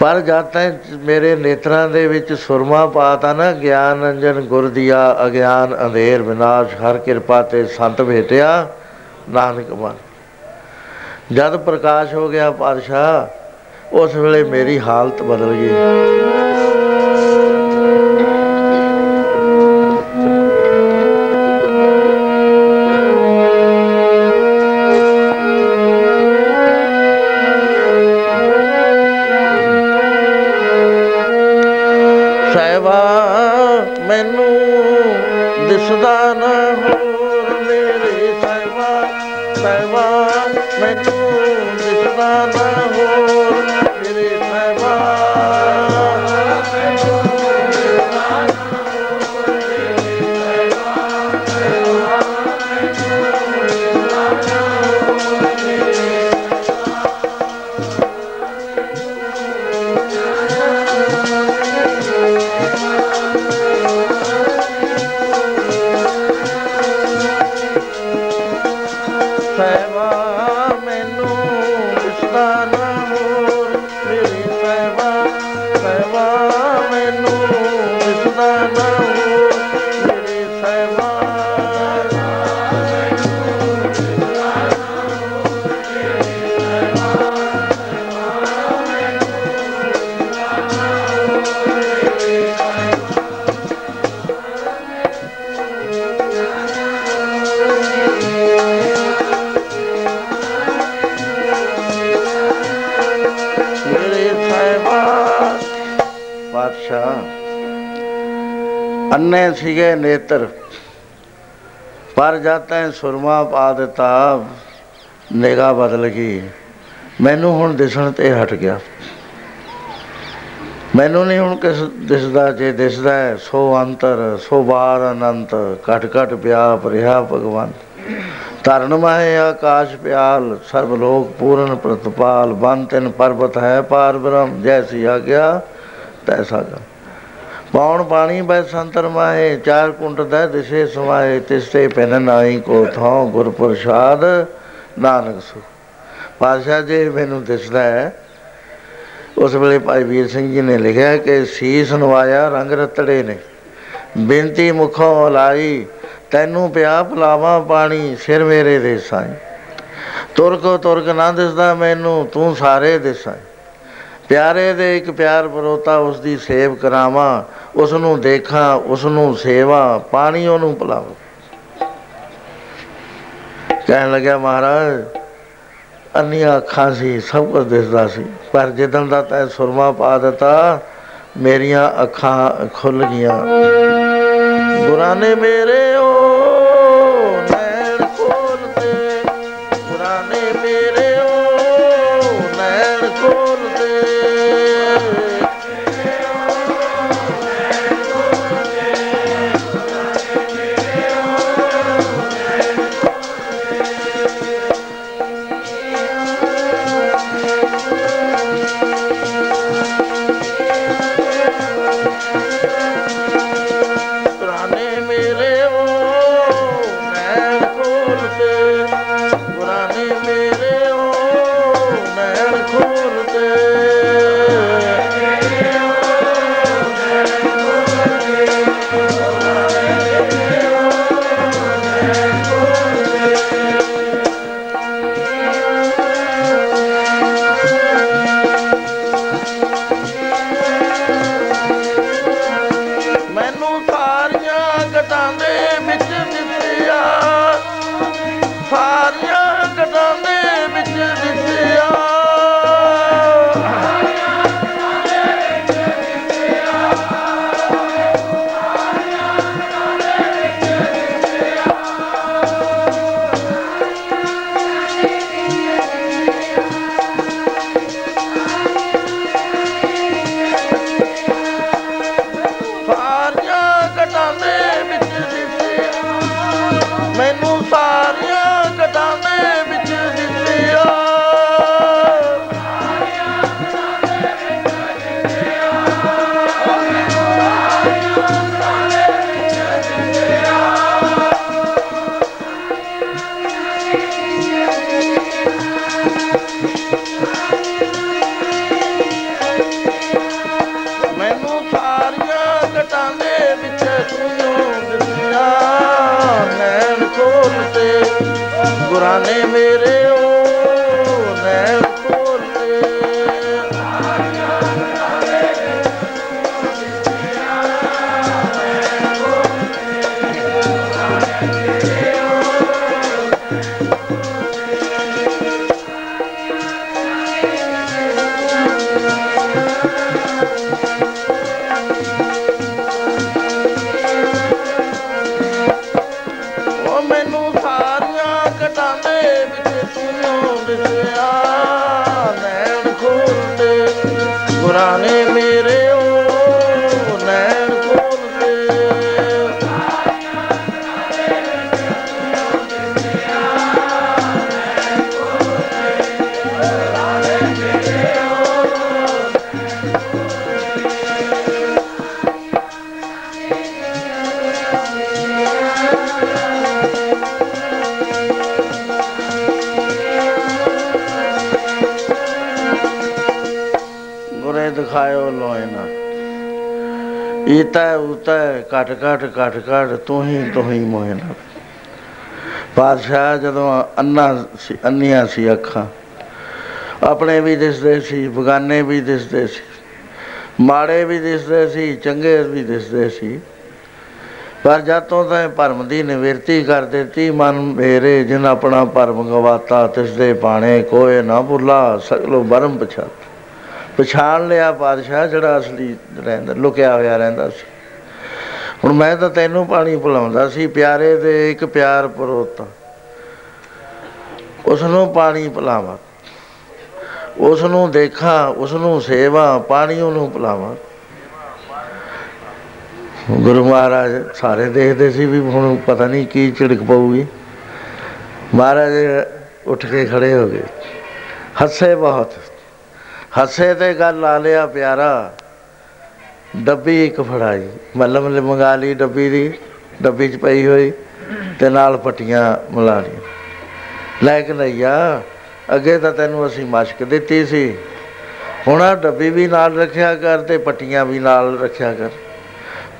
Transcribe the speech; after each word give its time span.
ਪਰ 0.00 0.20
ਜਦ 0.20 0.44
ਤੱਕ 0.44 0.92
ਮੇਰੇ 1.04 1.34
ਨੇਤਰਾਂ 1.36 1.88
ਦੇ 1.88 2.06
ਵਿੱਚ 2.06 2.32
ਸੁਰਮਾ 2.32 2.86
ਪਾਤਾ 2.86 3.32
ਨਾ, 3.32 3.52
ਗਿਆਨ 3.52 4.10
ਅੰਜਨ 4.10 4.40
ਗੁਰ 4.40 4.68
ਦੀਆ, 4.68 5.16
ਅਗਿਆਨ 5.26 5.76
ਅੰਧੇਰ 5.86 6.22
ਵਿਨਾਸ਼, 6.22 6.74
ਹਰ 6.76 6.98
ਕਿਰਪਾ 6.98 7.42
ਤੇ 7.42 7.64
ਸੰਤ 7.66 8.02
ਭੇਟਿਆ, 8.02 8.68
ਨਾਨਕ 9.30 9.72
ਮਨ 9.72 9.94
ਜਦ 11.32 11.56
ਪ੍ਰਕਾਸ਼ 11.56 12.14
ਹੋ 12.14 12.28
ਗਿਆ 12.28 12.50
ਪਾਤਸ਼ਾਹ, 12.50 13.94
ਉਸ 13.96 14.14
ਵੇਲੇ 14.14 14.44
ਮੇਰੀ 14.44 14.78
ਹਾਲਤ 14.78 15.22
ਬਦਲ 15.22 15.52
ਗਈ। 15.52 16.35
ਸਹਿਬਾ 32.86 33.15
ਅੰਨੇ 109.36 109.52
ਸੀਗੇ 109.52 109.94
ਨੇਤਰ 109.94 110.46
ਪਰ 112.16 112.36
ਜਾਤਾਂ 112.36 112.90
ਸੁਰਮਾ 112.92 113.42
ਪਾ 113.44 113.72
ਦਿੱਤਾ 113.72 114.06
ਨਿਗਾਹ 115.32 115.72
ਬਦਲ 115.74 116.08
ਗਈ। 116.08 116.40
ਮੈਨੂੰ 117.20 117.52
ਹੁਣ 117.52 117.74
ਦਿਸਣ 117.74 118.10
ਤੇ 118.12 118.30
ਹਟ 118.32 118.54
ਗਿਆ। 118.54 118.78
ਮੈਨੂੰ 120.96 121.26
ਨਹੀਂ 121.26 121.38
ਹੁਣ 121.38 121.56
ਕਿਸ 121.56 121.82
ਦਿਸਦਾ 122.08 122.50
ਜੇ 122.52 122.72
ਦਿਸਦਾ 122.72 123.12
ਹੈ, 123.12 123.36
ਸੋ 123.36 123.76
ਅੰਤਰ 123.82 124.38
ਸੋ 124.42 124.62
ਬਾਰ 124.62 125.10
ਅਨੰਤ 125.10 125.54
ਘਟ 125.90 126.06
ਘਟ 126.16 126.32
ਵਿਆਪ 126.32 126.86
ਰਿਹਾ 126.86 127.20
ਭਗਵਾਨ। 127.22 127.72
ਧਰਨ 128.64 128.94
ਮਾਹੇ 128.94 129.36
ਆਕਾਸ਼ 129.38 129.96
ਪਿਆਲ 129.96 130.56
ਸਰਬ 130.66 130.94
ਲੋਕ 130.94 131.30
ਪੂਰਨ 131.32 131.74
ਪ੍ਰਤਪਾਲ 131.76 132.52
ਬਨ 132.54 132.84
ਤਿਨ 132.84 133.10
ਪਰਬਤ 133.10 133.58
ਹੈ 133.58 133.80
ਪਾਰ 133.82 134.18
ਬ੍ਰਹਮ 134.18 134.60
ਜੈਸੀ 134.62 135.04
ਆਗਿਆ 135.04 135.60
ਤੈਸਾ 136.26 136.62
ਗਾ 136.62 136.78
ਪੌਣ 137.76 138.02
ਪਾਣੀ 138.02 138.40
ਬੈ 138.42 138.62
ਸੰਤਰ 138.62 139.08
ਮਾਹੇ, 139.08 139.56
ਚਾਰ 139.56 139.90
ਕੁੰਟ 139.90 140.20
ਦਾ 140.20 140.46
ਦਿਸੇ 140.46 140.86
ਸਮਾਏ 140.86 141.40
ਤਿਸਤੇ 141.40 141.88
ਪੈਨ 141.88 142.22
ਨਾਈ 142.22 142.60
ਕੋ 142.60 142.84
ਥਾਉ 142.86 143.28
ਗੁਰ 143.28 143.50
ਪ੍ਰਸਾਦ 143.50 144.24
ਨਾਨਕ 144.98 145.42
ਸੁ 145.42 145.60
ਪਾਸ਼ਾ 146.38 146.80
ਜੀ 146.80 147.08
ਮੈਨੂੰ 147.08 147.44
ਦਿਸਦਾ 147.44 147.82
ਹੈ, 147.82 148.12
ਉਸ 149.38 149.54
ਵੇਲੇ 149.54 149.78
ਭਾਈ 149.78 150.04
ਵੀਰ 150.04 150.28
ਸਿੰਘ 150.28 150.52
ਜੀ 150.52 150.60
ਨੇ 150.60 150.78
ਲਿਖਿਆ 150.78 151.16
ਕਿ 151.16 151.44
ਸੀਸ 151.44 151.92
ਨਵਾਇਆ, 151.92 152.48
ਰੰਗ 152.48 152.72
ਰਤੜੇ 152.72 153.22
ਨੇ। 153.22 153.36
ਬੇਨਤੀ 154.18 154.70
ਮੁਖੋਂ 154.72 155.30
ਲਾਈ, 155.30 155.86
ਤੈਨੂੰ 156.30 156.70
ਪਿਆ 156.70 157.02
ਪਲਾਵਾ 157.02 157.58
ਪਾਣੀ, 157.60 158.16
ਸਿਰ 158.16 158.44
ਮੇਰੇ 158.44 158.78
ਦੇ 158.78 158.98
ਸਾਈ। 158.98 159.34
ਤੁਰ 160.34 160.56
ਕੋ 160.56 160.76
ਤੁਰਕ 160.76 161.08
ਨਾ 161.08 161.32
ਦਿਸਦਾ 161.32 161.74
ਮੈਨੂੰ, 161.74 162.26
ਤੂੰ 162.26 162.56
ਸਾਰੇ 162.56 162.98
ਦਿਸਾਂ 162.98 163.34
ਪਿਆਰੇ 164.28 164.72
ਦੇ 164.72 164.96
ਇੱਕ 164.96 165.10
ਪਿਆਰ 165.10 165.48
ਪਰੋਤਾ 165.48 165.96
ਉਸ 165.96 166.20
ਦੀ 166.20 166.36
ਸੇਵ 166.36 166.74
ਕਰਾਵਾਂ 166.74 167.42
ਉਸ 167.76 167.92
ਨੂੰ 167.92 168.20
ਦੇਖਾਂ 168.20 168.76
ਉਸ 168.76 169.04
ਨੂੰ 169.04 169.36
ਸੇਵਾ, 169.36 169.98
ਪਾਣੀ 170.12 170.46
ਉਹਨੂੰ 170.46 170.74
ਪਿਲਾਵਾਂ। 170.74 171.14
ਕਹਿਣ 173.86 174.12
ਲੱਗਿਆ, 174.12 174.38
ਮਹਾਰਾਜ, 174.38 175.02
ਅੰਨੀਆਂ 176.16 176.56
ਅੱਖਾਂ 176.56 176.94
ਸੀ, 176.94 177.20
ਸਭ 177.20 177.44
ਕੁਝ 177.44 177.66
ਦਿਸਦਾ 177.66 178.06
ਸੀ, 178.06 178.24
ਪਰ 178.52 178.70
ਜਿੱਦਣ 178.70 179.06
ਦਾ 179.08 179.22
ਤੈ 179.22 179.46
ਸੁਰਮਾ 179.46 179.92
ਪਾ 179.92 180.18
ਦਿੱਤਾ, 180.18 180.80
ਮੇਰੀਆਂ 181.36 182.02
ਅੱਖਾਂ 182.02 182.66
ਖੁੱਲ 182.74 183.04
ਗਈਆਂ। 183.04 183.38
ਗੁਰਾਂ 184.86 185.16
ਨੇ 185.16 185.34
ਮੇਰੇ 185.34 185.85
ਗੁਰੇ 374.96 375.12
ਦਿਖਾਇਓ 375.12 375.30
ਲੋਇਨਾ 375.30 375.86
ਈਤਾ 377.52 377.96
ਉਤਾ 377.96 378.36
ਘਟ 378.74 378.90
ਘਟ 378.92 379.24
ਘਟ 379.38 379.56
ਘਟ 379.68 379.92
ਤੂੰ 380.06 380.24
ਹੀ 380.24 380.50
ਤੂੰ 380.54 380.72
ਹੀ 380.72 380.78
ਮੋਇਨਾ 380.78 381.34
ਬਾਦਸ਼ਾਹ 382.78 383.36
ਜਦੋਂ 383.36 383.84
ਅੰਨਾ 383.98 384.44
ਸੀ, 384.60 384.76
ਅੰਨੀਆਂ 384.86 385.26
ਸੀ 385.26 385.52
ਅੱਖਾਂ, 385.52 385.86
ਆਪਣੇ 387.02 387.40
ਵੀ 387.40 387.56
ਦਿਸਦੇ 387.56 388.00
ਸੀ, 388.00 388.28
ਬਗਾਨੇ 388.28 388.82
ਵੀ 388.82 389.00
ਦਿਸਦੇ 389.00 389.46
ਸੀ, 389.46 389.62
ਮਾੜੇ 390.60 391.04
ਵੀ 391.04 391.18
ਦਿਸਦੇ 391.18 391.66
ਸੀ, 391.68 391.96
ਚੰਗੇ 391.96 392.42
ਵੀ 392.42 392.62
ਦਿਸਦੇ 392.64 393.08
ਸੀ। 393.08 393.40
ਪਰ 394.64 394.80
ਜਦ 394.80 395.02
ਤੋਂ 395.02 395.24
ਤੈਂ 395.24 395.48
ਭਰਮ 395.48 395.86
ਦੀ 395.88 396.02
ਨਿਵਰਤੀ 396.02 396.62
ਕਰ 396.64 396.84
ਦਿੱਤੀ, 396.84 397.30
ਮਨ 397.30 397.60
ਮੇਰੇ 397.76 398.24
ਜਿਨ 398.24 398.46
ਆਪਣਾ 398.46 398.84
ਭਰਮ 398.84 399.22
ਗਵਾਤਾ 399.28 399.86
ਤਿਸ 399.86 400.10
ਦੇ 400.10 400.32
ਬਾਣੇ 400.32 400.82
ਕੋਏ 400.82 401.22
ਨਾ 401.22 401.40
ਭੁੱਲਾ, 401.42 401.98
ਸਗਲੋ 401.98 402.42
ਬਰਮ 402.42 402.78
ਪਛਾਤ। 402.78 403.25
ਪਛਾਣ 403.98 404.48
ਲਿਆ 404.48 404.72
ਪਾਤਸ਼ਾਹ 404.72 405.26
ਜਿਹੜਾ 405.26 405.58
ਅਸਲੀ 405.58 405.96
ਰਹਿੰਦਾ, 406.24 406.52
ਲੁਕਿਆ 406.52 406.94
ਹੋਇਆ 406.94 407.16
ਰਹਿੰਦਾ 407.16 407.48
ਸੀ। 407.48 407.64
ਹੁਣ 408.84 408.92
ਮੈਂ 408.92 409.16
ਤਾਂ 409.16 409.30
ਤੈਨੂੰ 409.30 409.66
ਪਾਣੀ 409.66 409.96
ਪਿਲਾਉਂਦਾ 409.96 410.48
ਸੀ, 410.48 410.66
ਪਿਆਰੇ 410.66 411.16
ਦੇ 411.16 411.50
ਇੱਕ 411.50 411.64
ਪਿਆਰ 411.64 412.08
ਪਰੋਤਾ। 412.08 412.66
ਉਸ 414.66 414.82
ਨੂੰ 414.82 415.12
ਪਾਣੀ 415.14 415.48
ਪਿਲਾਵਾਂ 415.48 415.96
ਉਸ 417.38 417.62
ਨੂੰ 417.62 417.90
ਦੇਖਾਂ 417.90 418.48
ਉਸ 418.48 418.72
ਨੂੰ 418.72 419.00
ਸੇਵਾ, 419.00 419.58
ਪਾਣੀ 419.58 420.00
ਉਹਨੂੰ 420.00 420.30
ਪਿਲਾਵਾਂ। 420.30 420.74
ਗੁਰੂ 423.30 423.64
ਮਹਾਰਾਜ 423.64 424.12
ਸਾਰੇ 424.34 424.64
ਦੇਖਦੇ 424.64 425.10
ਸੀ 425.10 425.26
ਵੀ 425.26 425.38
ਹੁਣ 425.40 425.76
ਪਤਾ 425.76 426.06
ਨਹੀਂ 426.06 426.26
ਕੀ 426.26 426.50
ਝਿੜਕ 426.52 426.82
ਪਊਗੀ। 426.82 427.26
ਮਹਾਰਾਜ 428.54 428.92
ਉੱਠ 429.66 429.86
ਕੇ 429.86 430.04
ਖੜੇ 430.04 430.34
ਹੋ 430.34 430.48
ਗਏ। 430.48 430.62
ਹੱਸੇ 431.62 431.94
ਬਹੁਤ। 431.94 432.32
ਹੱਸੇ 433.42 433.74
ਤੇ 433.74 433.94
ਗੱਲ 433.94 434.20
ਲਾ 434.20 434.38
ਲਿਆ 434.38 434.66
ਪਿਆਰਾ। 434.66 435.34
ਡੱਬੀ 436.56 437.06
ਇੱਕ 437.06 437.20
ਫੜਾਈ। 437.20 437.68
ਮੱਲਮ 437.96 438.28
ਨੇ 438.28 438.40
ਮੰਗਾ 438.40 438.76
ਲਈ 438.76 438.94
ਡੱਬੀ 438.94 439.30
ਦੀ। 439.30 439.52
ਡੱਬੀ 440.02 440.28
'ਚ 440.28 440.36
ਪਈ 440.36 440.66
ਹੋਈ 440.66 440.92
ਤੇ 441.60 441.68
ਨਾਲ 441.68 441.96
ਪੱਟੀਆਂ 441.96 442.74
ਮਿਲਾ 442.74 443.00
ਲਈਆਂ। 443.00 443.20
ਲੈ 444.24 444.40
ਕੇ 444.40 444.52
ਲਈਆ 444.52 445.22
ਅੱਗੇ 445.74 445.98
ਤਾਂ 445.98 446.12
ਤੈਨੂੰ 446.12 446.46
ਅਸੀਂ 446.46 446.66
ਮਸ਼ਕ 446.66 447.04
ਦਿੱਤੀ 447.04 447.46
ਸੀ। 447.46 447.76
ਹੁਣ 448.68 448.82
ਆ 448.82 448.94
ਡੱਬੀ 448.94 449.30
ਵੀ 449.30 449.46
ਨਾਲ 449.46 449.78
ਰੱਖਿਆ 449.78 450.14
ਕਰ 450.14 450.38
ਤੇ 450.38 450.58
ਪੱਟੀਆਂ 450.58 451.04
ਵੀ 451.04 451.18
ਨਾਲ 451.18 451.58
ਰੱਖਿਆ 451.58 451.94
ਕਰ। 451.94 452.08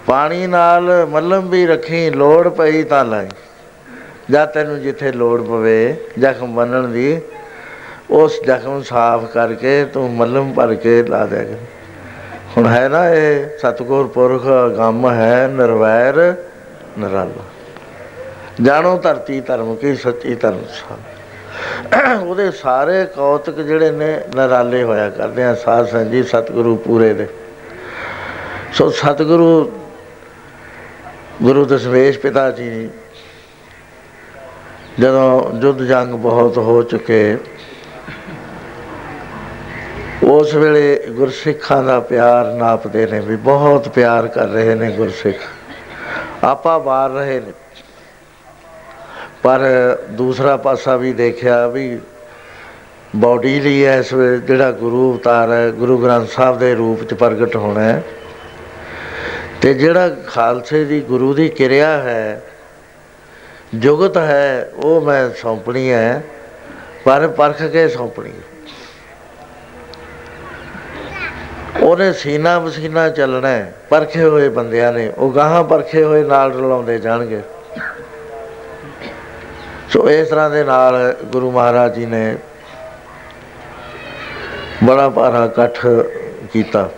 ਪਾਣੀ 0.07 0.47
ਨਾਲ 0.47 1.07
ਮੱਲਮ 1.07 1.51
ਵੀ 1.51 1.67
ਰੱਖੀ, 1.67 2.11
ਲੋੜ 2.11 2.49
ਪਈ 2.49 2.83
ਤਾਂ 2.83 3.05
ਲਾਈ। 3.05 3.29
ਜਾਂ 4.31 4.47
ਤੈਨੂੰ 4.47 4.81
ਜਿੱਥੇ 4.81 5.13
ਲੋੜ 5.13 5.43
ਪਵੇ, 5.43 5.97
ਜ਼ਖਮ 6.19 6.55
ਬੰਨਣ 6.55 6.89
ਦੀ 6.89 7.21
ਉਸ 8.11 8.41
ਜ਼ਖਮ 8.47 8.83
ਸਾਫ਼ 8.83 9.25
ਕਰਕੇ 9.25 9.85
ਤੂੰ 9.85 10.11
ਮੱਲਮ 10.15 10.53
ਭਰ 10.53 10.75
ਕੇ 10.75 11.03
ਲਾ 11.03 11.25
ਦਿਆ 11.27 11.43
ਕਰ। 11.45 11.57
ਹੁਣ 12.57 12.67
ਹੈ 12.67 12.89
ਨਾ 12.89 13.09
ਇਹ 13.11 13.59
ਸਤਗੁਰ 13.59 14.07
ਪੁਰਖ 14.07 14.45
ਗੰਮ 14.77 15.09
ਹੈ, 15.11 15.47
ਨਿਰਵੈਰ, 15.49 16.35
ਨਿਰਾਲਾ। 16.99 17.45
ਜਾਣੋ 18.63 18.97
ਧਰਤੀ 18.99 19.41
ਧਰਮ 19.41 19.75
ਕੀ, 19.75 19.95
ਸੱਚੀ 19.97 20.35
ਧਰਮ 20.35 20.63
ਸਾਹਿਬ 20.73 22.25
ਉਹਦੇ 22.29 22.51
ਸਾਰੇ 22.51 23.05
ਕੌਤਕ 23.07 23.61
ਜਿਹੜੇ 23.61 23.91
ਨੇ, 23.91 24.21
ਨਿਰਾਲੇ 24.37 24.83
ਹੋਇਆ 24.83 25.09
ਕਰਦੇ 25.11 25.45
ਆ, 25.45 25.55
ਸਾਧ 25.55 25.87
ਸੰਗਤ 25.87 26.11
ਜੀ, 26.11 26.23
ਸਤਿਗੁਰੂ 26.23 26.77
ਪੂਰੇ 26.77 27.13
ਦੇ 27.15 27.27
ਸੋ 28.75 28.89
ਸਤਿਗੁਰੂ, 28.91 29.71
ਗੁਰੂ 31.43 31.65
ਦਸ਼ਮੇਸ਼ 31.65 32.19
ਪਿਤਾ 32.19 32.51
ਜੀ, 32.51 32.89
ਜਦੋਂ 35.01 35.53
ਜੁੱਧ 35.53 35.83
ਜੰਗ 35.83 36.15
ਬਹੁਤ 36.15 36.59
ਹੋ 36.59 36.83
ਚੁੱਕੇ 36.83 37.37
ਉਸ 40.23 40.55
ਵੇਲੇ 40.55 41.07
ਗੁਰਸਿੱਖਾਂ 41.11 41.83
ਦਾ 41.83 42.01
ਪਿਆਰ 42.01 42.53
ਨਾਪਦੇ 42.53 43.07
ਨੇ 43.07 43.21
ਵੀ 43.21 43.37
ਬਹੁਤ 43.37 43.89
ਪਿਆਰ 43.89 44.27
ਕਰ 44.29 44.49
ਰਹੇ 44.49 44.75
ਨੇ 44.75 44.91
ਗੁਰਸਿੱਖ। 44.91 45.37
ਆਪਾ 46.45 46.79
ਬਾਰ 46.79 47.11
ਰਹੇ 47.11 47.41
ਨੇ। 47.41 47.53
ਪਰ 49.43 49.61
ਦੂਸਰਾ 50.11 50.57
ਪਾਸਾ 50.57 50.97
ਵੀ 50.97 51.13
ਦੇਖਿਆ 51.13 51.67
ਵੀ 51.69 51.99
ਬਾਡੀ 53.17 53.61
ਲਈ 53.61 53.85
ਇਸ 53.99 54.13
ਵੇਲੇ 54.13 54.39
ਜਿਹੜਾ 54.39 54.71
ਗੁਰੂ 54.73 55.13
ਅਵਤਾਰ 55.13 55.53
ਹੈ, 55.53 55.71
ਗੁਰੂ 55.71 55.99
ਗ੍ਰੰਥ 55.99 56.29
ਸਾਹਿਬ 56.29 56.59
ਦੇ 56.59 56.75
ਰੂਪ 56.75 57.05
ਚ 57.05 57.15
ਪ੍ਰਗਟ 57.15 57.57
ਹੋਣਾ 57.57 57.81
ਹੈ 57.81 58.03
ਤੇ 59.63 59.75
ਜਿਹੜਾ 59.75 60.09
ਖਾਲਸੇ 60.27 60.85
ਦੀ 60.85 61.01
ਗੁਰੂ 61.01 61.33
ਦੀ 61.35 61.49
ਕਿਰਿਆ 61.49 61.91
ਹੈ, 61.99 62.43
ਜੁਗਤ 63.75 64.17
ਹੈ, 64.17 64.71
ਉਹ 64.75 65.01
ਮੈਂ 65.01 65.31
ਸੌਂਪਣੀ 65.31 65.91
ਹੈ, 65.93 66.23
ਪਰ 67.05 67.29
ਪਰਖ 67.29 67.63
ਕੇ 67.63 67.89
ਸੌਂਪਣੀ 67.89 68.31
ਹੈ। 68.31 68.56
ਉਹਨੇ 71.83 72.13
ਸੀਨਾ 72.13 72.59
ਵਸੀਨਾ 72.59 73.09
ਚੱਲਣਾ 73.09 73.49
ਹੈ, 73.49 73.73
ਪਰਖੇ 73.91 74.25
ਹੋਏ 74.25 74.49
ਬੰਦਿਆਂ 74.49 74.93
ਨੇ, 74.93 75.13
ਉਹ 75.19 75.33
ਗਾਹਾਂ 75.33 75.65
ਪਰਖੇ 75.65 76.03
ਹੋਏ 76.05 76.23
ਨਾਲ 76.25 76.53
ਰਲਾਉਂਦੇ 76.53 76.99
ਜਾਣਗੇ। 76.99 77.41
ਸੋ 79.93 80.09
ਇਸ 80.11 80.29
ਤਰ੍ਹਾਂ 80.29 80.51
ਦੇ 80.51 80.65
ਨਾਲ 80.65 81.15
ਗੁਰੂ 81.25 81.51
ਮਹਾਰਾਜ 81.51 81.95
ਜੀ 81.95 82.07
ਨੇ 82.07 82.37
ਬੜਾ 84.85 85.09
ਭਾਰਾ 85.09 85.45
ਇਕੱਠ 85.45 85.87
ਕੀਤਾ। 86.53 86.89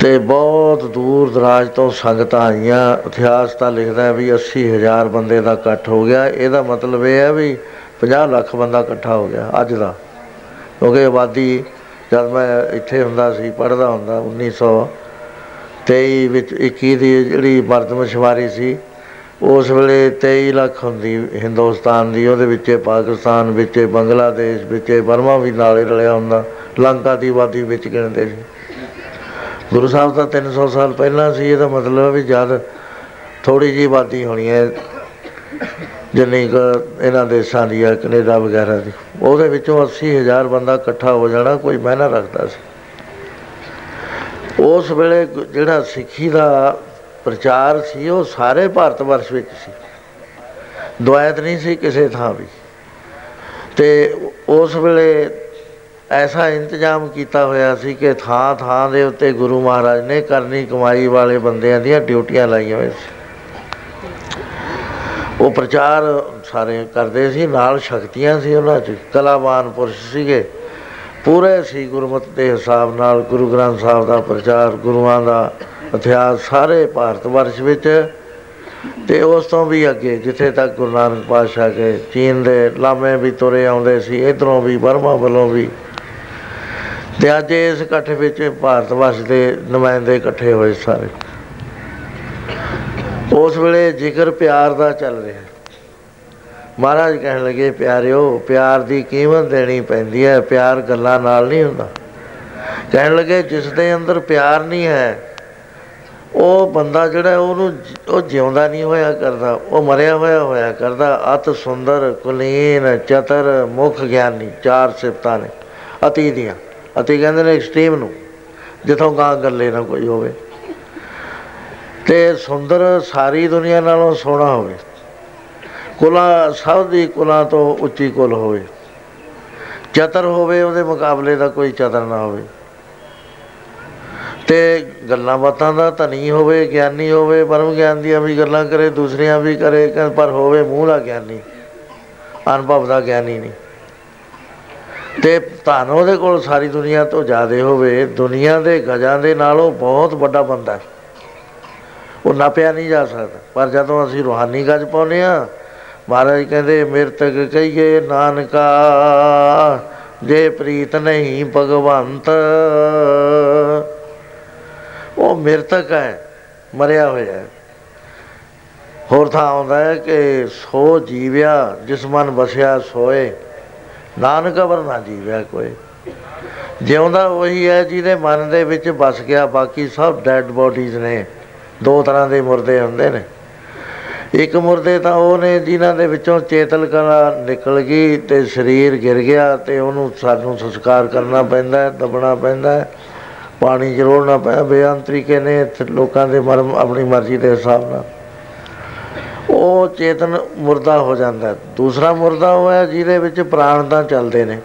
ਤੇ 0.00 0.18
ਬਹੁਤ 0.18 0.84
ਦੂਰ 0.84 1.30
ਦਰਾਜ 1.30 1.68
ਤੋਂ 1.68 1.90
ਸੰਗਤਾਂ 1.90 2.40
ਆਈਆਂ, 2.40 2.98
ਇਤਿਹਾਸ 3.06 3.54
ਤਾਂ 3.54 3.72
ਲਿਖਦਾ 3.72 4.02
ਹੈ 4.02 4.12
ਵੀ 4.12 4.30
80000 4.32 5.08
ਬੰਦੇ 5.08 5.40
ਦਾ 5.40 5.52
ਇਕੱਠ 5.52 5.88
ਹੋ 5.88 6.04
ਗਿਆ। 6.04 6.26
ਇਹਦਾ 6.28 6.62
ਮਤਲਬ 6.62 7.06
ਇਹ 7.06 7.18
ਹੈ 7.20 7.32
ਵੀ 7.32 7.56
50 8.00 8.28
ਲੱਖ 8.28 8.56
ਬੰਦਾ 8.56 8.80
ਇਕੱਠਾ 8.80 9.16
ਹੋ 9.16 9.28
ਗਿਆ, 9.28 9.50
ਅੱਜ 9.60 9.74
ਦਾ। 9.74 9.94
ਕਿਉਂਕਿ 10.80 11.04
ਆਬਾਦੀ 11.04 11.64
ਜਦ 12.12 12.32
ਮੈਂ 12.32 12.76
ਇੱਥੇ 12.76 13.02
ਹੁੰਦਾ 13.02 13.34
ਸੀ, 13.34 13.50
ਪੜ੍ਹਦਾ 13.50 13.90
ਹੁੰਦਾ 13.90 14.20
1923 14.20 16.28
ਵਿੱਚ 16.28 16.54
21 16.54 16.96
ਦੀ 16.96 17.24
ਜਿਹੜੀ 17.24 17.60
ਮਰਦਮਸ਼ੁਮਾਰੀ 17.60 18.48
ਸੀ, 18.48 18.76
ਉਸ 19.42 19.70
ਵੇਲੇ 19.70 20.10
23 20.10 20.52
ਲੱਖ 20.52 20.84
ਹੁੰਦੀ 20.84 21.28
ਹਿੰਦੁਸਤਾਨ 21.34 22.12
ਦੀ, 22.12 22.26
ਉਹਦੇ 22.26 22.46
ਵਿੱਚ 22.46 22.80
ਪਾਕਿਸਤਾਨ 22.84 23.50
ਵਿੱਚ 23.50 23.78
ਬੰਗਲਾਦੇਸ਼ 23.78 24.64
ਵਿੱਚ 24.64 25.02
ਬਰਮਾ 25.06 25.36
ਵੀ 25.36 25.50
ਨਾਲੇ 25.50 25.84
ਰਲਿਆ 25.84 26.12
ਹੁੰਦਾ, 26.12 26.44
ਲੰਕਾ 26.80 27.16
ਦੀ 27.16 27.28
ਆਬਾਦੀ 27.28 27.62
ਵਿੱਚ 27.62 27.88
ਗਿਣਦੇ 27.88 28.26
ਸੀ। 28.26 28.36
ਗੁਰੂ 29.72 29.88
ਸਾਹਿਬ 29.88 30.14
ਤਾਂ 30.14 30.26
300 30.26 30.68
ਸਾਲ 30.68 30.92
ਪਹਿਲਾਂ 30.92 31.34
ਸੀ, 31.34 31.50
ਇਹਦਾ 31.50 31.68
ਮਤਲਬ 31.68 32.12
ਵੀ 32.12 32.22
ਜਦ 32.22 32.60
ਥੋੜੀ 33.44 33.72
ਜਿਹੀ 33.72 33.84
ਆਬਾਦੀ 33.84 34.24
ਹੋਣੀ 34.24 34.48
ਹੈ 34.48 34.70
ਜਿੰਨੀ 36.14 36.48
ਕੁ 36.48 36.80
ਇਹਨਾਂ 37.02 37.26
ਦੇਸ਼ਾਂ 37.26 37.66
ਦੀ 37.66 37.84
ਹੈ 37.84 37.94
ਕੈਨੇਡਾ 37.94 38.38
ਵਗੈਰਾ 38.38 38.76
ਦੀ। 38.76 38.92
ਉਹਦੇ 39.22 39.48
ਵਿੱਚੋਂ 39.48 39.82
80000 39.82 40.48
ਬੰਦਾ 40.48 40.74
ਇਕੱਠਾ 40.74 41.12
ਹੋ 41.12 41.28
ਜਾਣਾ, 41.28 41.56
ਕੋਈ 41.56 41.76
ਮਹਿਨਾ 41.76 42.06
ਰੱਖਦਾ 42.06 42.46
ਸੀ। 42.46 42.58
ਉਸ 44.62 44.90
ਵੇਲੇ 44.90 45.26
ਜਿਹੜਾ 45.52 45.82
ਸਿੱਖੀ 45.82 46.28
ਦਾ 46.28 46.78
ਪ੍ਰਚਾਰ 47.24 47.80
ਸੀ, 47.80 48.08
ਉਹ 48.08 48.24
ਸਾਰੇ 48.24 48.68
ਭਾਰਤ 48.68 49.02
ਵਰਸ਼ 49.02 49.32
ਵਿੱਚ 49.32 49.48
ਸੀ। 49.64 49.72
ਦੁਆਇਤ 51.02 51.40
ਨਹੀਂ 51.40 51.58
ਸੀ 51.58 51.76
ਕਿਸੇ 51.76 52.08
ਥਾਂ 52.08 52.34
ਵੀ। 52.34 52.46
ਤੇ 53.76 54.16
ਉਸ 54.48 54.76
ਵੇਲੇ 54.76 55.30
ਐਸਾ 56.10 56.48
ਇੰਤਜ਼ਾਮ 56.48 57.08
ਕੀਤਾ 57.08 57.46
ਹੋਇਆ 57.46 57.76
ਸੀ 57.76 57.94
ਕਿ 57.94 58.14
ਥਾਂ 58.14 58.54
ਥਾਂ 58.54 58.90
ਦੇ 58.90 59.02
ਉੱਤੇ 59.02 59.32
ਗੁਰੂ 59.32 59.60
ਮਹਾਰਾਜ 59.60 60.04
ਨੇ 60.04 60.20
ਕਰਨੀ 60.20 60.66
ਕਮਾਈ 60.66 61.06
ਵਾਲੇ 61.06 61.38
ਬੰਦਿਆਂ 61.38 61.80
ਦੀਆਂ 61.80 62.00
ਡਿਊਟੀਆਂ 62.00 62.48
ਲਾਈਆਂ 62.48 62.76
ਹੋਈਆਂ 62.76 62.90
ਸੀ। 62.90 63.17
ਉਹ 65.40 65.50
ਪ੍ਰਚਾਰ 65.50 66.02
ਸਾਰੇ 66.44 66.86
ਕਰਦੇ 66.94 67.30
ਸੀ, 67.30 67.46
ਨਾਲ 67.46 67.78
ਸ਼ਕਤੀਆਂ 67.78 68.40
ਸੀ 68.40 68.54
ਉਹਨਾਂ 68.54 68.80
'ਚ, 68.80 68.96
ਕਲਾਵਾਨ 69.12 69.70
ਪੁਰਸ਼ 69.70 70.12
ਸੀਗੇ। 70.12 70.44
ਪੂਰੇ 71.24 71.62
ਸੀ 71.62 71.86
ਗੁਰਮਤਿ 71.86 72.30
ਦੇ 72.36 72.50
ਹਿਸਾਬ 72.52 72.96
ਨਾਲ 72.96 73.20
ਗੁਰੂ 73.20 73.48
ਗ੍ਰੰਥ 73.48 73.80
ਸਾਹਿਬ 73.80 74.06
ਦਾ 74.06 74.20
ਪ੍ਰਚਾਰ, 74.20 74.70
ਗੁਰੂਆਂ 74.70 75.22
ਦਾ 75.22 75.52
ਇਤਿਹਾਸ 75.94 76.40
ਸਾਰੇ 76.40 76.86
ਭਾਰਤ 76.86 77.26
ਵਰਸ਼ 77.26 77.60
ਵਿੱਚ। 77.60 78.08
ਤੇ 79.08 79.22
ਉਸ 79.22 79.46
ਤੋਂ 79.46 79.66
ਵੀ 79.66 79.90
ਅੱਗੇ, 79.90 80.16
ਜਿੱਥੇ 80.16 80.50
ਤੱਕ 80.50 80.76
ਗੁਰੂ 80.76 80.90
ਨਾਨਕ 80.90 81.24
ਪਾਤਸ਼ਾਹ 81.28 81.70
ਕੇ 81.70 81.98
ਚੀਨ 82.12 82.42
ਦੇ 82.42 82.70
ਲਾਮੇ 82.76 83.16
ਵੀ 83.16 83.30
ਤੁਰੇ 83.30 83.66
ਆਉਂਦੇ 83.66 84.00
ਸੀ, 84.00 84.28
ਇਧਰੋਂ 84.28 84.62
ਵੀ 84.62 84.76
ਬਰਮਾ 84.76 85.14
ਵੱਲੋਂ 85.14 85.48
ਵੀ। 85.48 85.68
ਤੇ 87.22 87.38
ਅੱਜ 87.38 87.52
ਇਸ 87.52 87.82
ਇਕੱਠ 87.82 88.10
ਵਿੱਚ 88.10 88.52
ਭਾਰਤ 88.62 88.92
ਵਰਸ਼ 88.92 89.20
ਦੇ 89.20 89.56
ਨੁਮਾਇੰਦੇ 89.70 90.16
ਇਕੱਠੇ 90.16 90.52
ਹੋਏ 90.52 90.72
ਸਾਰੇ। 90.74 91.08
ਉਸ 93.32 93.56
ਵੇਲੇ 93.56 93.90
ਜ਼ਿਕਰ 93.92 94.30
ਪਿਆਰ 94.30 94.72
ਦਾ 94.72 94.90
ਚੱਲ 94.92 95.22
ਰਿਹਾ। 95.24 95.40
ਮਹਾਰਾਜ 96.80 97.16
ਕਹਿਣ 97.16 97.44
ਲੱਗੇ, 97.44 97.70
ਪਿਆਰਿਓ, 97.70 98.38
ਪਿਆਰ 98.38 98.80
ਦੀ 98.80 99.02
ਕੀਮਤ 99.02 99.44
ਦੇਣੀ 99.44 99.80
ਪੈਂਦੀ 99.80 100.24
ਹੈ, 100.26 100.40
ਪਿਆਰ 100.40 100.80
ਗੱਲਾਂ 100.80 101.18
ਨਾਲ 101.20 101.48
ਨਹੀਂ 101.48 101.64
ਹੁੰਦਾ। 101.64 101.88
ਕਹਿਣ 102.92 103.16
ਲੱਗੇ, 103.16 103.42
ਜਿਸ 103.42 103.66
ਦੇ 103.66 103.94
ਅੰਦਰ 103.94 104.18
ਪਿਆਰ 104.18 104.64
ਨਹੀਂ 104.64 104.86
ਹੈ, 104.86 105.18
ਉਹ 106.34 106.70
ਬੰਦਾ 106.70 107.06
ਜਿਹੜਾ 107.08 107.38
ਉਹਨੂੰ 107.38 107.72
ਉਹ 108.08 108.20
ਜਿਉਂਦਾ 108.20 108.68
ਨਹੀਂ 108.68 108.82
ਹੋਇਆ 108.84 109.12
ਕਰਦਾ, 109.12 109.52
ਉਹ 109.52 109.82
ਮਰਿਆ 109.82 110.16
ਹੋਇਆ 110.16 110.42
ਹੋਇਆ 110.42 110.72
ਕਰਦਾ। 110.72 111.34
ਅਤ 111.34 111.56
ਸੁੰਦਰ, 111.56 112.14
ਕੁਲੀਨ, 112.22 112.98
ਚਤਰ, 112.98 113.66
ਮੁਖ 113.70 114.00
ਗਿਆਨੀ, 114.00 114.50
ਚਾਰ 114.64 114.92
ਸਿਫਤਾਂ 114.98 115.38
ਨੇ, 115.38 115.48
ਅਤੀ 116.06 116.30
ਦੀਆਂ। 116.30 116.54
ਅਤੀ 117.00 117.18
ਕਹਿੰਦੇ 117.18 117.42
ਨੇ 117.42 117.56
ਐਕਸਟ੍ਰੀਮ 117.56 117.96
ਨੂੰ, 117.96 118.12
ਜਿੱਥੋਂ 118.86 119.12
ਗਾਂ 119.12 119.34
ਗੱਲੇ 119.36 119.70
ਨਾ 119.70 119.82
ਕੋਈ 119.82 120.06
ਹੋਵੇ। 120.06 120.32
ਤੇ 122.08 122.36
ਸੁੰਦਰ 122.36 123.00
ਸਾਰੀ 123.00 123.48
ਦੁਨੀਆ 123.48 123.80
ਨਾਲੋਂ 123.80 124.14
ਸੋਹਣਾ 124.14 124.54
ਹੋਵੇ। 124.54 124.74
ਕੁਲਾ, 125.98 126.50
ਸਭ 126.50 126.86
ਦੀ 126.86 127.06
ਕੁਲਾ 127.06 127.44
ਤੋਂ 127.44 127.76
ਉੱਚੀ 127.76 128.10
ਕੁਲ 128.10 128.32
ਹੋਵੇ। 128.32 128.64
ਚਤਰ 129.94 130.24
ਹੋਵੇ, 130.24 130.62
ਉਹਦੇ 130.62 130.82
ਮੁਕਾਬਲੇ 130.82 131.36
ਦਾ 131.36 131.48
ਕੋਈ 131.48 131.72
ਚਤਰ 131.72 132.00
ਨਾ 132.00 132.18
ਹੋਵੇ। 132.18 132.42
ਤੇ 134.46 134.86
ਗੱਲਾਂ 135.10 135.38
ਬਾਤਾਂ 135.38 135.74
ਦਾ 135.74 135.90
ਧਨੀ 135.90 136.30
ਹੋਵੇ, 136.30 136.72
ਗਿਆਨੀ 136.72 137.10
ਹੋਵੇ, 137.10 137.44
ਪਰਮ 137.44 137.74
ਗਿਆਨ 137.74 138.02
ਦੀਆਂ 138.02 138.20
ਵੀ 138.20 138.38
ਗੱਲਾਂ 138.38 138.64
ਕਰੇ, 138.64 138.90
ਦੂਸਰੀਆਂ 138.90 139.40
ਵੀ 139.40 139.56
ਕਰੇ 139.56 139.94
ਪਰ 140.16 140.30
ਹੋਵੇ 140.30 140.62
ਮੂੰਹ 140.62 140.86
ਦਾ 140.86 140.98
ਗਿਆਨੀ। 140.98 141.38
ਅਨੁਭਵ 142.54 142.86
ਦਾ 142.86 143.00
ਗਿਆਨੀ 143.00 143.38
ਨਹੀਂ। 143.38 143.50
ਤੇ 145.22 145.38
ਧਨ 145.38 145.90
ਉਹਦੇ 145.90 146.16
ਕੋਲ 146.16 146.40
ਸਾਰੀ 146.40 146.68
ਦੁਨੀਆ 146.68 147.04
ਤੋਂ 147.04 147.22
ਜ਼ਿਆਦਾ 147.22 147.60
ਹੋਵੇ, 147.60 148.06
ਦੁਨੀਆ 148.06 148.60
ਦੇ 148.60 148.78
ਗਜਾਂ 148.78 149.18
ਦੇ 149.18 149.34
ਨਾਲੋਂ 149.34 149.72
ਬਹੁਤ 149.72 150.14
ਵੱਡਾ 150.14 150.42
ਬੰਦਾ 150.42 150.72
ਹੈ। 150.72 150.80
ਉਹ 152.26 152.34
ਨਾਪਿਆ 152.34 152.72
ਨਹੀਂ 152.72 152.88
ਜਾ 152.88 153.06
ਸਕਦਾ। 153.06 153.38
ਪਰ 153.54 153.68
ਜਦੋਂ 153.68 154.06
ਅਸੀਂ 154.06 154.24
ਰੂਹਾਨੀ 154.24 154.62
ਗਜ 154.62 154.84
ਪਾਉਨੇ 154.84 155.22
ਆ 155.22 155.46
ਮਹਾਰਾਜ 156.08 156.42
ਕਹਿੰਦੇ, 156.42 156.84
ਮਿਰਤਕ 156.84 157.48
ਕਹੀਏ, 157.52 158.00
ਨਾਨਕਾ, 158.00 158.68
ਜੇ 160.22 160.48
ਪ੍ਰੀਤ 160.48 160.96
ਨਹੀਂ 160.96 161.44
ਭਗਵੰਤ। 161.44 162.30
ਉਹ 165.18 165.36
ਮਿਰਤਕ 165.36 165.92
ਹੈ, 165.92 166.30
ਮਰਿਆ 166.74 167.10
ਹੋਇਆ 167.10 167.32
ਹੈ। 167.32 167.44
ਹੋਰ 169.12 169.28
ਥਾਂ 169.28 169.46
ਆਉਂਦਾ 169.46 169.84
ਹੈ 169.84 169.94
ਕਿ 169.94 170.46
ਸੋ 170.46 170.98
ਜੀਵਿਆ, 170.98 171.76
ਜਿਸ 171.84 172.06
ਮਨ 172.06 172.30
ਵਸਿਆ 172.30 172.78
ਸੋਏ। 172.78 173.32
ਨਾਨਕ 174.18 174.56
ਅਵਰ 174.56 174.78
ਨਾ 174.78 174.98
ਜੀਵਿਆ 174.98 175.42
ਕੋਈ। 175.42 175.74
ਜਿਉਂਦਾ 176.82 177.26
ਉਹੀ 177.26 177.68
ਹੈ, 177.68 177.82
ਜਿਹਦੇ 177.82 178.14
ਮਨ 178.14 178.50
ਦੇ 178.50 178.64
ਵਿੱਚ 178.64 178.88
ਵਸ 178.88 179.20
ਗਿਆ, 179.20 179.46
ਬਾਕੀ 179.46 179.88
ਸਭ 179.88 180.20
ਡੈਡ 180.20 180.44
ਬੋਡੀਜ਼ 180.44 180.96
ਨੇ। 180.96 181.24
ਦੋ 181.84 182.02
ਤਰ੍ਹਾਂ 182.02 182.28
ਦੇ 182.28 182.40
ਮੁਰਦੇ 182.40 182.80
ਹੁੰਦੇ 182.80 183.10
ਨੇ। 183.10 183.22
ਇੱਕ 184.34 184.56
ਮੁਰਦੇ 184.56 184.98
ਤਾਂ 184.98 185.14
ਉਹ 185.14 185.38
ਨੇ 185.38 185.58
ਜਿਨ੍ਹਾਂ 185.58 185.94
ਦੇ 185.94 186.06
ਵਿੱਚੋਂ 186.06 186.40
ਚੇਤਲ 186.40 186.86
ਕਲਾ 186.86 187.44
ਨਿਕਲ 187.46 187.80
ਗਈ 187.80 188.16
ਤੇ 188.16 188.44
ਸਰੀਰ 188.44 188.96
ਗਿਰ 188.96 189.18
ਗਿਆ 189.18 189.56
ਤੇ 189.56 189.78
ਉਹਨੂੰ 189.78 190.10
ਸਾਨੂੰ 190.20 190.58
ਸੰਸਕਾਰ 190.58 191.06
ਕਰਨਾ 191.06 191.42
ਪੈਂਦਾ 191.42 191.80
ਹੈ 191.80 191.90
ਦਬਣਾ 191.90 192.34
ਪੈਂਦਾ 192.34 192.72
ਹੈ 192.72 192.90
ਪਾਣੀ 193.60 193.94
ਜ਼ਰੂਰ 193.94 194.26
ਨਾ 194.26 194.38
ਪੈ 194.38 194.62
ਬੇਅੰਤ 194.62 195.06
ਤਰੀਕੇ 195.06 195.40
ਨੇ 195.40 195.66
ਲੋਕਾਂ 195.90 196.28
ਦੇ 196.28 196.40
ਮਰਮ, 196.40 196.74
ਆਪਣੀ 196.74 197.04
ਮਰਜ਼ੀ 197.04 197.36
ਦੇ 197.36 197.50
ਹਿਸਾਬ 197.50 197.90
ਨਾਲ। 197.90 198.04
ਉਹ 199.50 199.88
ਚੇਤਨ 199.88 200.38
ਮੁਰਦਾ 200.56 200.98
ਹੋ 200.98 201.16
ਜਾਂਦਾ। 201.16 201.56
ਦੂਸਰਾ 201.76 202.12
ਮੁਰਦਾ 202.12 202.52
ਉਹ 202.52 202.70
ਹੈ 202.70 202.84
ਜਿਹਦੇ 202.84 203.18
ਵਿੱਚ 203.18 203.40
ਪ੍ਰਾਣ 203.40 203.84
ਤਾਂ 203.84 204.02
ਚੱਲਦੇ 204.04 204.44
ਨੇ। 204.44 204.58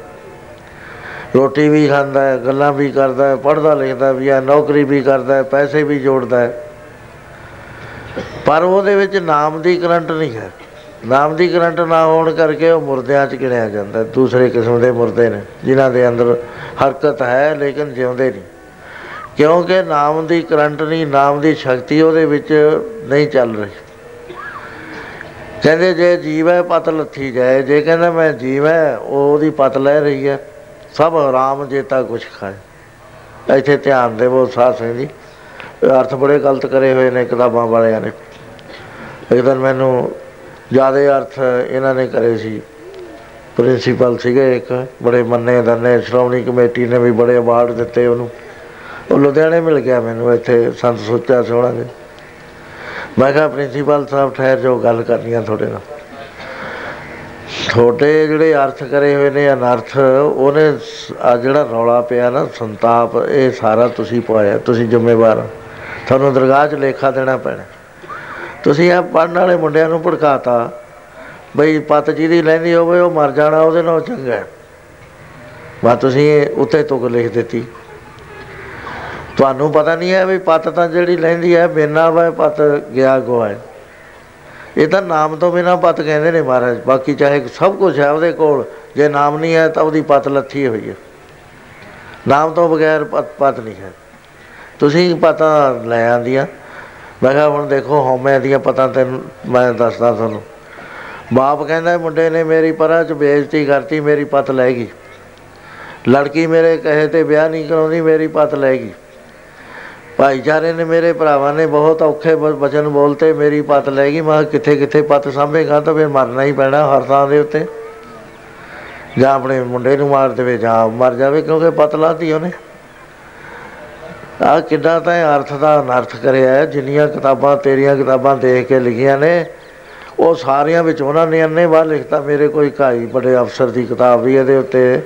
ਰੋਟੀ 1.35 1.69
ਵੀ 1.69 1.87
ਖਾਂਦਾ 1.87 2.21
ਹੈ, 2.21 2.37
ਗੱਲਾਂ 2.37 2.73
ਵੀ 2.73 2.91
ਕਰਦਾ 2.91 3.27
ਹੈ, 3.27 3.35
ਪੜ੍ਹਦਾ 3.35 3.73
ਲਿਖਦਾ 3.73 4.11
ਵੀ 4.11 4.29
ਹੈ, 4.29 4.41
ਨੌਕਰੀ 4.41 4.83
ਵੀ 4.83 5.01
ਕਰਦਾ 5.01 5.35
ਹੈ, 5.35 5.43
ਪੈਸੇ 5.43 5.83
ਵੀ 5.83 5.99
ਜੋੜਦਾ 5.99 6.39
ਹੈ। 6.39 6.63
ਪਰ 8.45 8.63
ਉਹਦੇ 8.63 8.95
ਵਿੱਚ 8.95 9.15
ਨਾਮ 9.15 9.61
ਦੀ 9.61 9.77
ਕਰੰਟ 9.77 10.11
ਨਹੀਂ 10.11 10.37
ਹੈ। 10.37 10.51
ਨਾਮ 11.07 11.35
ਦੀ 11.35 11.47
ਕਰੰਟ 11.47 11.79
ਨਾ 11.79 12.05
ਹੋਣ 12.05 12.33
ਕਰਕੇ 12.33 12.71
ਉਹ 12.71 12.81
ਮੁਰਦਿਆਂ 12.81 13.27
'ਚ 13.27 13.35
ਗਿਣਿਆ 13.35 13.69
ਜਾਂਦਾ 13.69 14.03
ਦੂਸਰੇ 14.03 14.49
ਕਿਸਮ 14.49 14.79
ਦੇ 14.79 14.91
ਮੁਰਦੇ 14.91 15.29
ਨੇ, 15.29 15.41
ਜਿਨ੍ਹਾਂ 15.65 15.91
ਦੇ 15.91 16.07
ਅੰਦਰ 16.07 16.37
ਹਰਕਤ 16.85 17.21
ਹੈ 17.21 17.55
ਲੇਕਿਨ 17.55 17.93
ਜਿਉਂਦੇ 17.93 18.31
ਨਹੀਂ। 18.31 18.41
ਕਿਉਂਕਿ 19.37 19.81
ਨਾਮ 19.81 20.27
ਦੀ 20.27 20.41
ਕਰੰਟ 20.41 20.81
ਨਹੀਂ, 20.81 21.07
ਨਾਮ 21.07 21.39
ਦੀ 21.39 21.55
ਸ਼ਕਤੀ 21.55 22.01
ਉਹਦੇ 22.01 22.25
ਵਿੱਚ 22.25 22.81
ਨਹੀਂ 23.03 23.27
ਚੱਲ 23.27 23.55
ਰਹੀ। 23.55 23.69
ਕਹਿੰਦੇ 25.63 25.93
ਜੇ 25.93 26.17
ਜੀਵ 26.17 26.49
ਹੈ 26.49 26.61
ਪਤ 26.61 26.89
ਲੱਥੀ 26.89 27.31
ਜਾਏ, 27.31 27.61
ਜੇ 27.61 27.81
ਕਹਿੰਦਾ 27.81 28.11
ਮੈਂ 28.11 28.33
ਜੀਵ 28.33 28.67
ਹੈ, 28.67 28.97
ਉਹ 28.97 29.33
ਉਹਦੀ 29.33 29.49
ਪਤ 29.49 29.77
ਲੈ 29.77 29.99
ਰਹੀ 29.99 30.27
ਹੈ। 30.27 30.39
ਸਭ 30.93 31.15
ਆਰਾਮ 31.15 31.65
ਜੇਤਾ 31.65 32.03
ਕੁਛ 32.03 32.25
ਖਾਏ। 32.39 32.53
ਇੱਥੇ 33.57 33.77
ਧਿਆਨ 33.77 34.17
ਦੇਵੋ 34.17 34.45
ਸਾਧ 34.45 34.75
ਸੰਗਤ 34.75 34.97
ਜੀ। 34.97 35.05
ਅਰਥ 35.99 36.15
ਬੜੇ 36.15 36.39
ਗਲਤ 36.39 36.65
ਕਰੇ 36.65 36.93
ਹੋਏ 36.93 37.09
ਨੇ 37.09 37.25
ਕਿਤਾਬਾਂ 37.25 37.67
ਵਾਲਿਆਂ 37.67 38.01
ਨੇ। 38.01 38.11
ਇੱਕ 39.33 39.41
ਦਿਨ 39.41 39.57
ਮੈਨੂੰ 39.57 40.11
ਜ਼ਿਆਦਾ 40.73 40.99
ਅਰਥ 41.17 41.39
ਇਹਨਾਂ 41.69 41.95
ਨੇ 41.95 42.07
ਕਰੇ 42.07 42.37
ਸੀ। 42.37 42.61
ਪ੍ਰਿੰਸੀਪਲ 43.57 44.17
ਸੀਗੇ 44.17 44.55
ਇੱਕ, 44.57 44.85
ਬੜੇ 45.03 45.23
ਮੰਨੇ 45.23 45.61
ਦੰਨੇ 45.61 46.01
ਸ਼੍ਰੋਮਣੀ 46.01 46.43
ਕਮੇਟੀ 46.43 46.85
ਨੇ 46.85 46.97
ਵੀ 46.97 47.11
ਬੜੇ 47.11 47.37
ਅਵਾਰਡ 47.37 47.71
ਦਿੱਤੇ 47.71 48.05
ਉਹਨੂੰ। 48.07 48.29
ਉਹ 49.11 49.19
ਲੁਧਿਆਣੇ 49.19 49.59
ਮਿਲ 49.59 49.79
ਗਿਆ 49.79 49.99
ਮੈਨੂੰ, 50.01 50.33
ਇੱਥੇ 50.33 50.71
ਸੰਤ 50.71 50.99
ਸੋਚਿਆ 50.99 51.41
ਸੋਹਣਾ 51.43 51.71
ਦੇ 51.71 51.85
ਮੈਂ 53.19 53.31
ਕਿਹਾ 53.33 53.47
ਪ੍ਰਿੰਸੀਪਲ 53.47 54.05
ਸਾਹਿਬ, 54.05 54.33
ਠਹਿਰ 54.33 54.59
ਜੋ 54.59 54.77
ਗੱਲ 54.79 55.01
ਕਰਨੀ 55.03 55.33
ਆ 55.33 55.41
ਤੁਹਾਡੇ 55.41 55.65
ਨਾਲ। 55.65 55.81
ਛੋਟੇ 57.69 58.27
ਜਿਹੜੇ 58.27 58.53
ਅਰਥ 58.55 58.83
ਕਰੇ 58.83 59.15
ਹੋਏ 59.15 59.29
ਨੇ, 59.29 59.53
ਅਨਰਥ, 59.53 59.97
ਉਹਨੇ 60.23 60.73
ਆ 61.21 61.35
ਜਿਹੜਾ 61.37 61.67
ਰੌਲਾ 61.71 62.01
ਪਿਆ 62.01 62.29
ਨਾ, 62.29 62.47
ਸੰਤਾਪ, 62.59 63.17
ਇਹ 63.29 63.51
ਸਾਰਾ 63.51 63.87
ਤੁਸੀਂ 63.87 64.21
ਪਾਇਆ 64.21 64.57
ਤੁਸੀਂ 64.57 64.87
ਜ਼ਿੰਮੇਵਾਰ 64.89 65.47
ਤੁਹਾਨੂੰ 66.07 66.33
ਦਰਗਾਹ 66.33 66.67
'ਚ 66.67 66.73
ਲੇਖਾ 66.73 67.11
ਦੇਣਾ 67.11 67.37
ਪੈਣਾ। 67.37 67.63
ਤੁਸੀਂ 68.63 68.91
ਆ 68.91 69.01
ਪੜਨ 69.01 69.37
ਵਾਲੇ 69.39 69.55
ਮੁੰਡਿਆਂ 69.55 69.89
ਨੂੰ 69.89 70.01
ਭੜਕਾਤਾ, 70.03 70.71
ਬਈ 71.57 71.79
ਪਤ 71.79 72.09
ਜਿਹਦੀ 72.11 72.41
ਲੈਂਦੀ 72.41 72.75
ਹੋਵੇ 72.75 72.99
ਉਹ 72.99 73.11
ਮਰ 73.11 73.31
ਜਾਣਾ, 73.31 73.61
ਉਹਦੇ 73.61 73.81
ਨਾਲ 73.81 74.01
ਚੰਗਾ 74.01 74.33
ਹੈ। 74.33 74.47
ਵਾ 75.85 75.95
ਤੁਸੀਂ 75.95 76.47
ਉੱਤੇ 76.55 76.83
ਤੁਕ 76.83 77.03
ਲਿਖ 77.05 77.33
ਦਿੱਤੀ। 77.33 77.63
ਤੁਹਾਨੂੰ 79.37 79.71
ਪਤਾ 79.71 79.95
ਨਹੀਂ 79.95 80.13
ਹੈ 80.13 80.25
ਵੀ 80.25 80.37
ਪਤ 80.37 80.69
ਤਾਂ 80.69 80.87
ਜਿਹੜੀ 80.87 81.17
ਲੈਂਦੀ 81.17 81.55
ਹੈ, 81.55 81.67
ਬਿਨਾ 81.67 82.09
ਵਾ 82.09 82.31
ਪਤ 82.31 82.61
ਗਿਆ 82.95 83.19
ਗੋਆ 83.19 83.55
ਇਹ 84.77 84.87
ਤਾਂ 84.87 85.01
ਨਾਮ 85.01 85.35
ਤੋਂ 85.35 85.51
ਬਿਨਾ 85.51 85.75
ਪਤ 85.75 86.01
ਕਹਿੰਦੇ 86.01 86.31
ਨੇ 86.31 86.41
ਮਹਾਰਾਜ, 86.41 86.81
ਬਾਕੀ 86.81 87.15
ਚਾਹੇ 87.15 87.47
ਸਭ 87.47 87.75
ਕੁਝ 87.75 87.99
ਹੈ 87.99 88.11
ਉਹਦੇ 88.11 88.31
ਕੋਲ, 88.31 88.63
ਜੇ 88.95 89.09
ਨਾਮ 89.09 89.37
ਨਹੀਂ 89.37 89.55
ਹੈ 89.55 89.67
ਤਾਂ 89.67 89.83
ਉਹਦੀ 89.83 90.01
ਪਤ 90.01 90.27
ਲੱਥੀ 90.27 90.67
ਹੋਈ 90.67 90.89
ਹੈ। 90.89 90.95
ਨਾਮ 92.27 92.51
ਤੋਂ 92.51 92.69
ਬਗੈਰ 92.69 93.03
ਪਤ 93.39 93.59
ਨਹੀਂ 93.59 93.75
ਹੈ। 93.75 93.91
ਤੁਸੀਂ 94.79 95.15
ਪਤਾ 95.15 95.81
ਲੈ 95.85 96.09
ਆਂਦੀਆਂ। 96.09 96.45
ਮੈਂ 97.23 97.33
ਕਿਹਾ, 97.33 97.49
ਹੁਣ 97.49 97.67
ਦੇਖੋ 97.67 98.01
ਹਉਮੈ 98.01 98.39
ਦੀਆਂ 98.39 98.59
ਪਤਾ 98.59 98.87
ਤੇ 98.87 99.05
ਮੈਂ 99.49 99.73
ਦੱਸਦਾ 99.73 100.11
ਤੁਹਾਨੂੰ। 100.11 100.41
ਬਾਪ 101.33 101.63
ਕਹਿੰਦਾ, 101.63 101.97
ਮੁੰਡੇ 101.97 102.29
ਨੇ 102.29 102.43
ਮੇਰੀ 102.43 102.71
ਪਰਾਂ 102.71 103.03
ਚ 103.03 103.13
ਬੇਇੱਜ਼ਤੀ 103.13 103.65
ਕਰਤੀ, 103.65 103.99
ਮੇਰੀ 103.99 104.23
ਪਤ 104.23 104.51
ਲੈ 104.51 104.71
ਗਈ। 104.71 104.87
ਲੜਕੀ 106.09 106.47
ਮੇਰੇ 106.47 106.77
ਕਹੇ 106.77 107.07
ਤੇ 107.07 107.23
ਵਿਆਹ 107.23 107.49
ਨਹੀਂ 107.49 107.67
ਕਰਾਉਂਦੀ, 107.69 108.01
ਮੇਰੀ 108.01 108.27
ਪਤ 108.27 108.55
ਲੈ 108.55 108.71
ਗਈ। 108.71 108.91
ਭਾਈਚਾਰੇ 110.17 110.73
ਨੇ 110.73 110.83
ਮੇਰੇ 110.83 111.13
ਭਰਾਵਾਂ 111.13 111.53
ਨੇ 111.53 111.65
ਬਹੁਤ 111.65 112.01
ਔਖੇ 112.01 112.35
ਬਚਨ 112.35 112.87
ਬੋਲਤੇ, 112.87 113.33
ਮੇਰੀ 113.33 113.61
ਪਤ 113.61 113.89
ਲੈ 113.89 114.09
ਗਈ। 114.11 114.21
ਮੈਂ 114.21 114.43
ਕਿੱਥੇ 114.43 114.75
ਕਿੱਥੇ 114.75 115.01
ਪਤ 115.01 115.33
ਸਾਂਭੇਗਾ 115.33 115.79
ਤਾਂ 115.79 115.93
ਫਿਰ 115.93 116.07
ਮਰਨਾ 116.07 116.43
ਹੀ 116.43 116.51
ਪੈਣਾ 116.51 116.97
ਹਰ 116.97 117.01
ਥਾਂ 117.01 117.27
ਦੇ 117.27 117.39
ਉੱਤੇ। 117.39 117.65
ਜਾਂ 119.19 119.33
ਆਪਣੇ 119.33 119.61
ਮੁੰਡੇ 119.61 119.97
ਨੂੰ 119.97 120.09
ਮਾਰ 120.09 120.29
ਦੇਵੇ, 120.29 120.57
ਜਾਂ 120.57 120.87
ਮਰ 120.87 121.13
ਜਾਵੇ, 121.13 121.41
ਕਿਉਂਕਿ 121.41 121.69
ਪਤ 121.69 121.95
ਲਾਤੀ 121.95 122.31
ਉਹਨੇ। 122.31 122.51
ਆ 124.41 124.59
ਕਿੱਦਾਂ 124.59 124.99
ਤਾਂ 125.01 125.13
ਅਰਥ 125.35 125.53
ਦਾ 125.53 125.79
ਅਨਰਥ 125.81 126.15
ਕਰਿਆ 126.15 126.65
ਜਿੰਨੀਆਂ 126.65 127.07
ਕਿਤਾਬਾਂ 127.07 127.55
ਤੇਰੀਆਂ 127.57 127.95
ਕਿਤਾਬਾਂ 127.95 128.35
ਦੇਖ 128.37 128.67
ਕੇ 128.67 128.79
ਲਿਖੀਆਂ 128.79 129.17
ਨੇ, 129.17 129.45
ਉਹ 130.19 130.35
ਸਾਰਿਆਂ 130.35 130.83
ਵਿੱਚ 130.83 131.01
ਉਹਨਾਂ 131.01 131.27
ਨੇ 131.27 131.43
ਅੰਨੇ 131.43 131.65
ਬਾਹਰ 131.67 131.85
ਲਿਖਤਾ, 131.85 132.19
ਮੇਰੇ 132.21 132.47
ਕੋਈ 132.47 132.69
ਕਾਈ 132.69 133.05
ਬੜੇ 133.05 133.35
ਅਫਸਰ 133.41 133.69
ਦੀ 133.69 133.85
ਕਿਤਾਬ 133.85 134.21
ਵੀ 134.21 134.35
ਇਹਦੇ 134.35 134.57
ਉੱਤੇ 134.57 135.01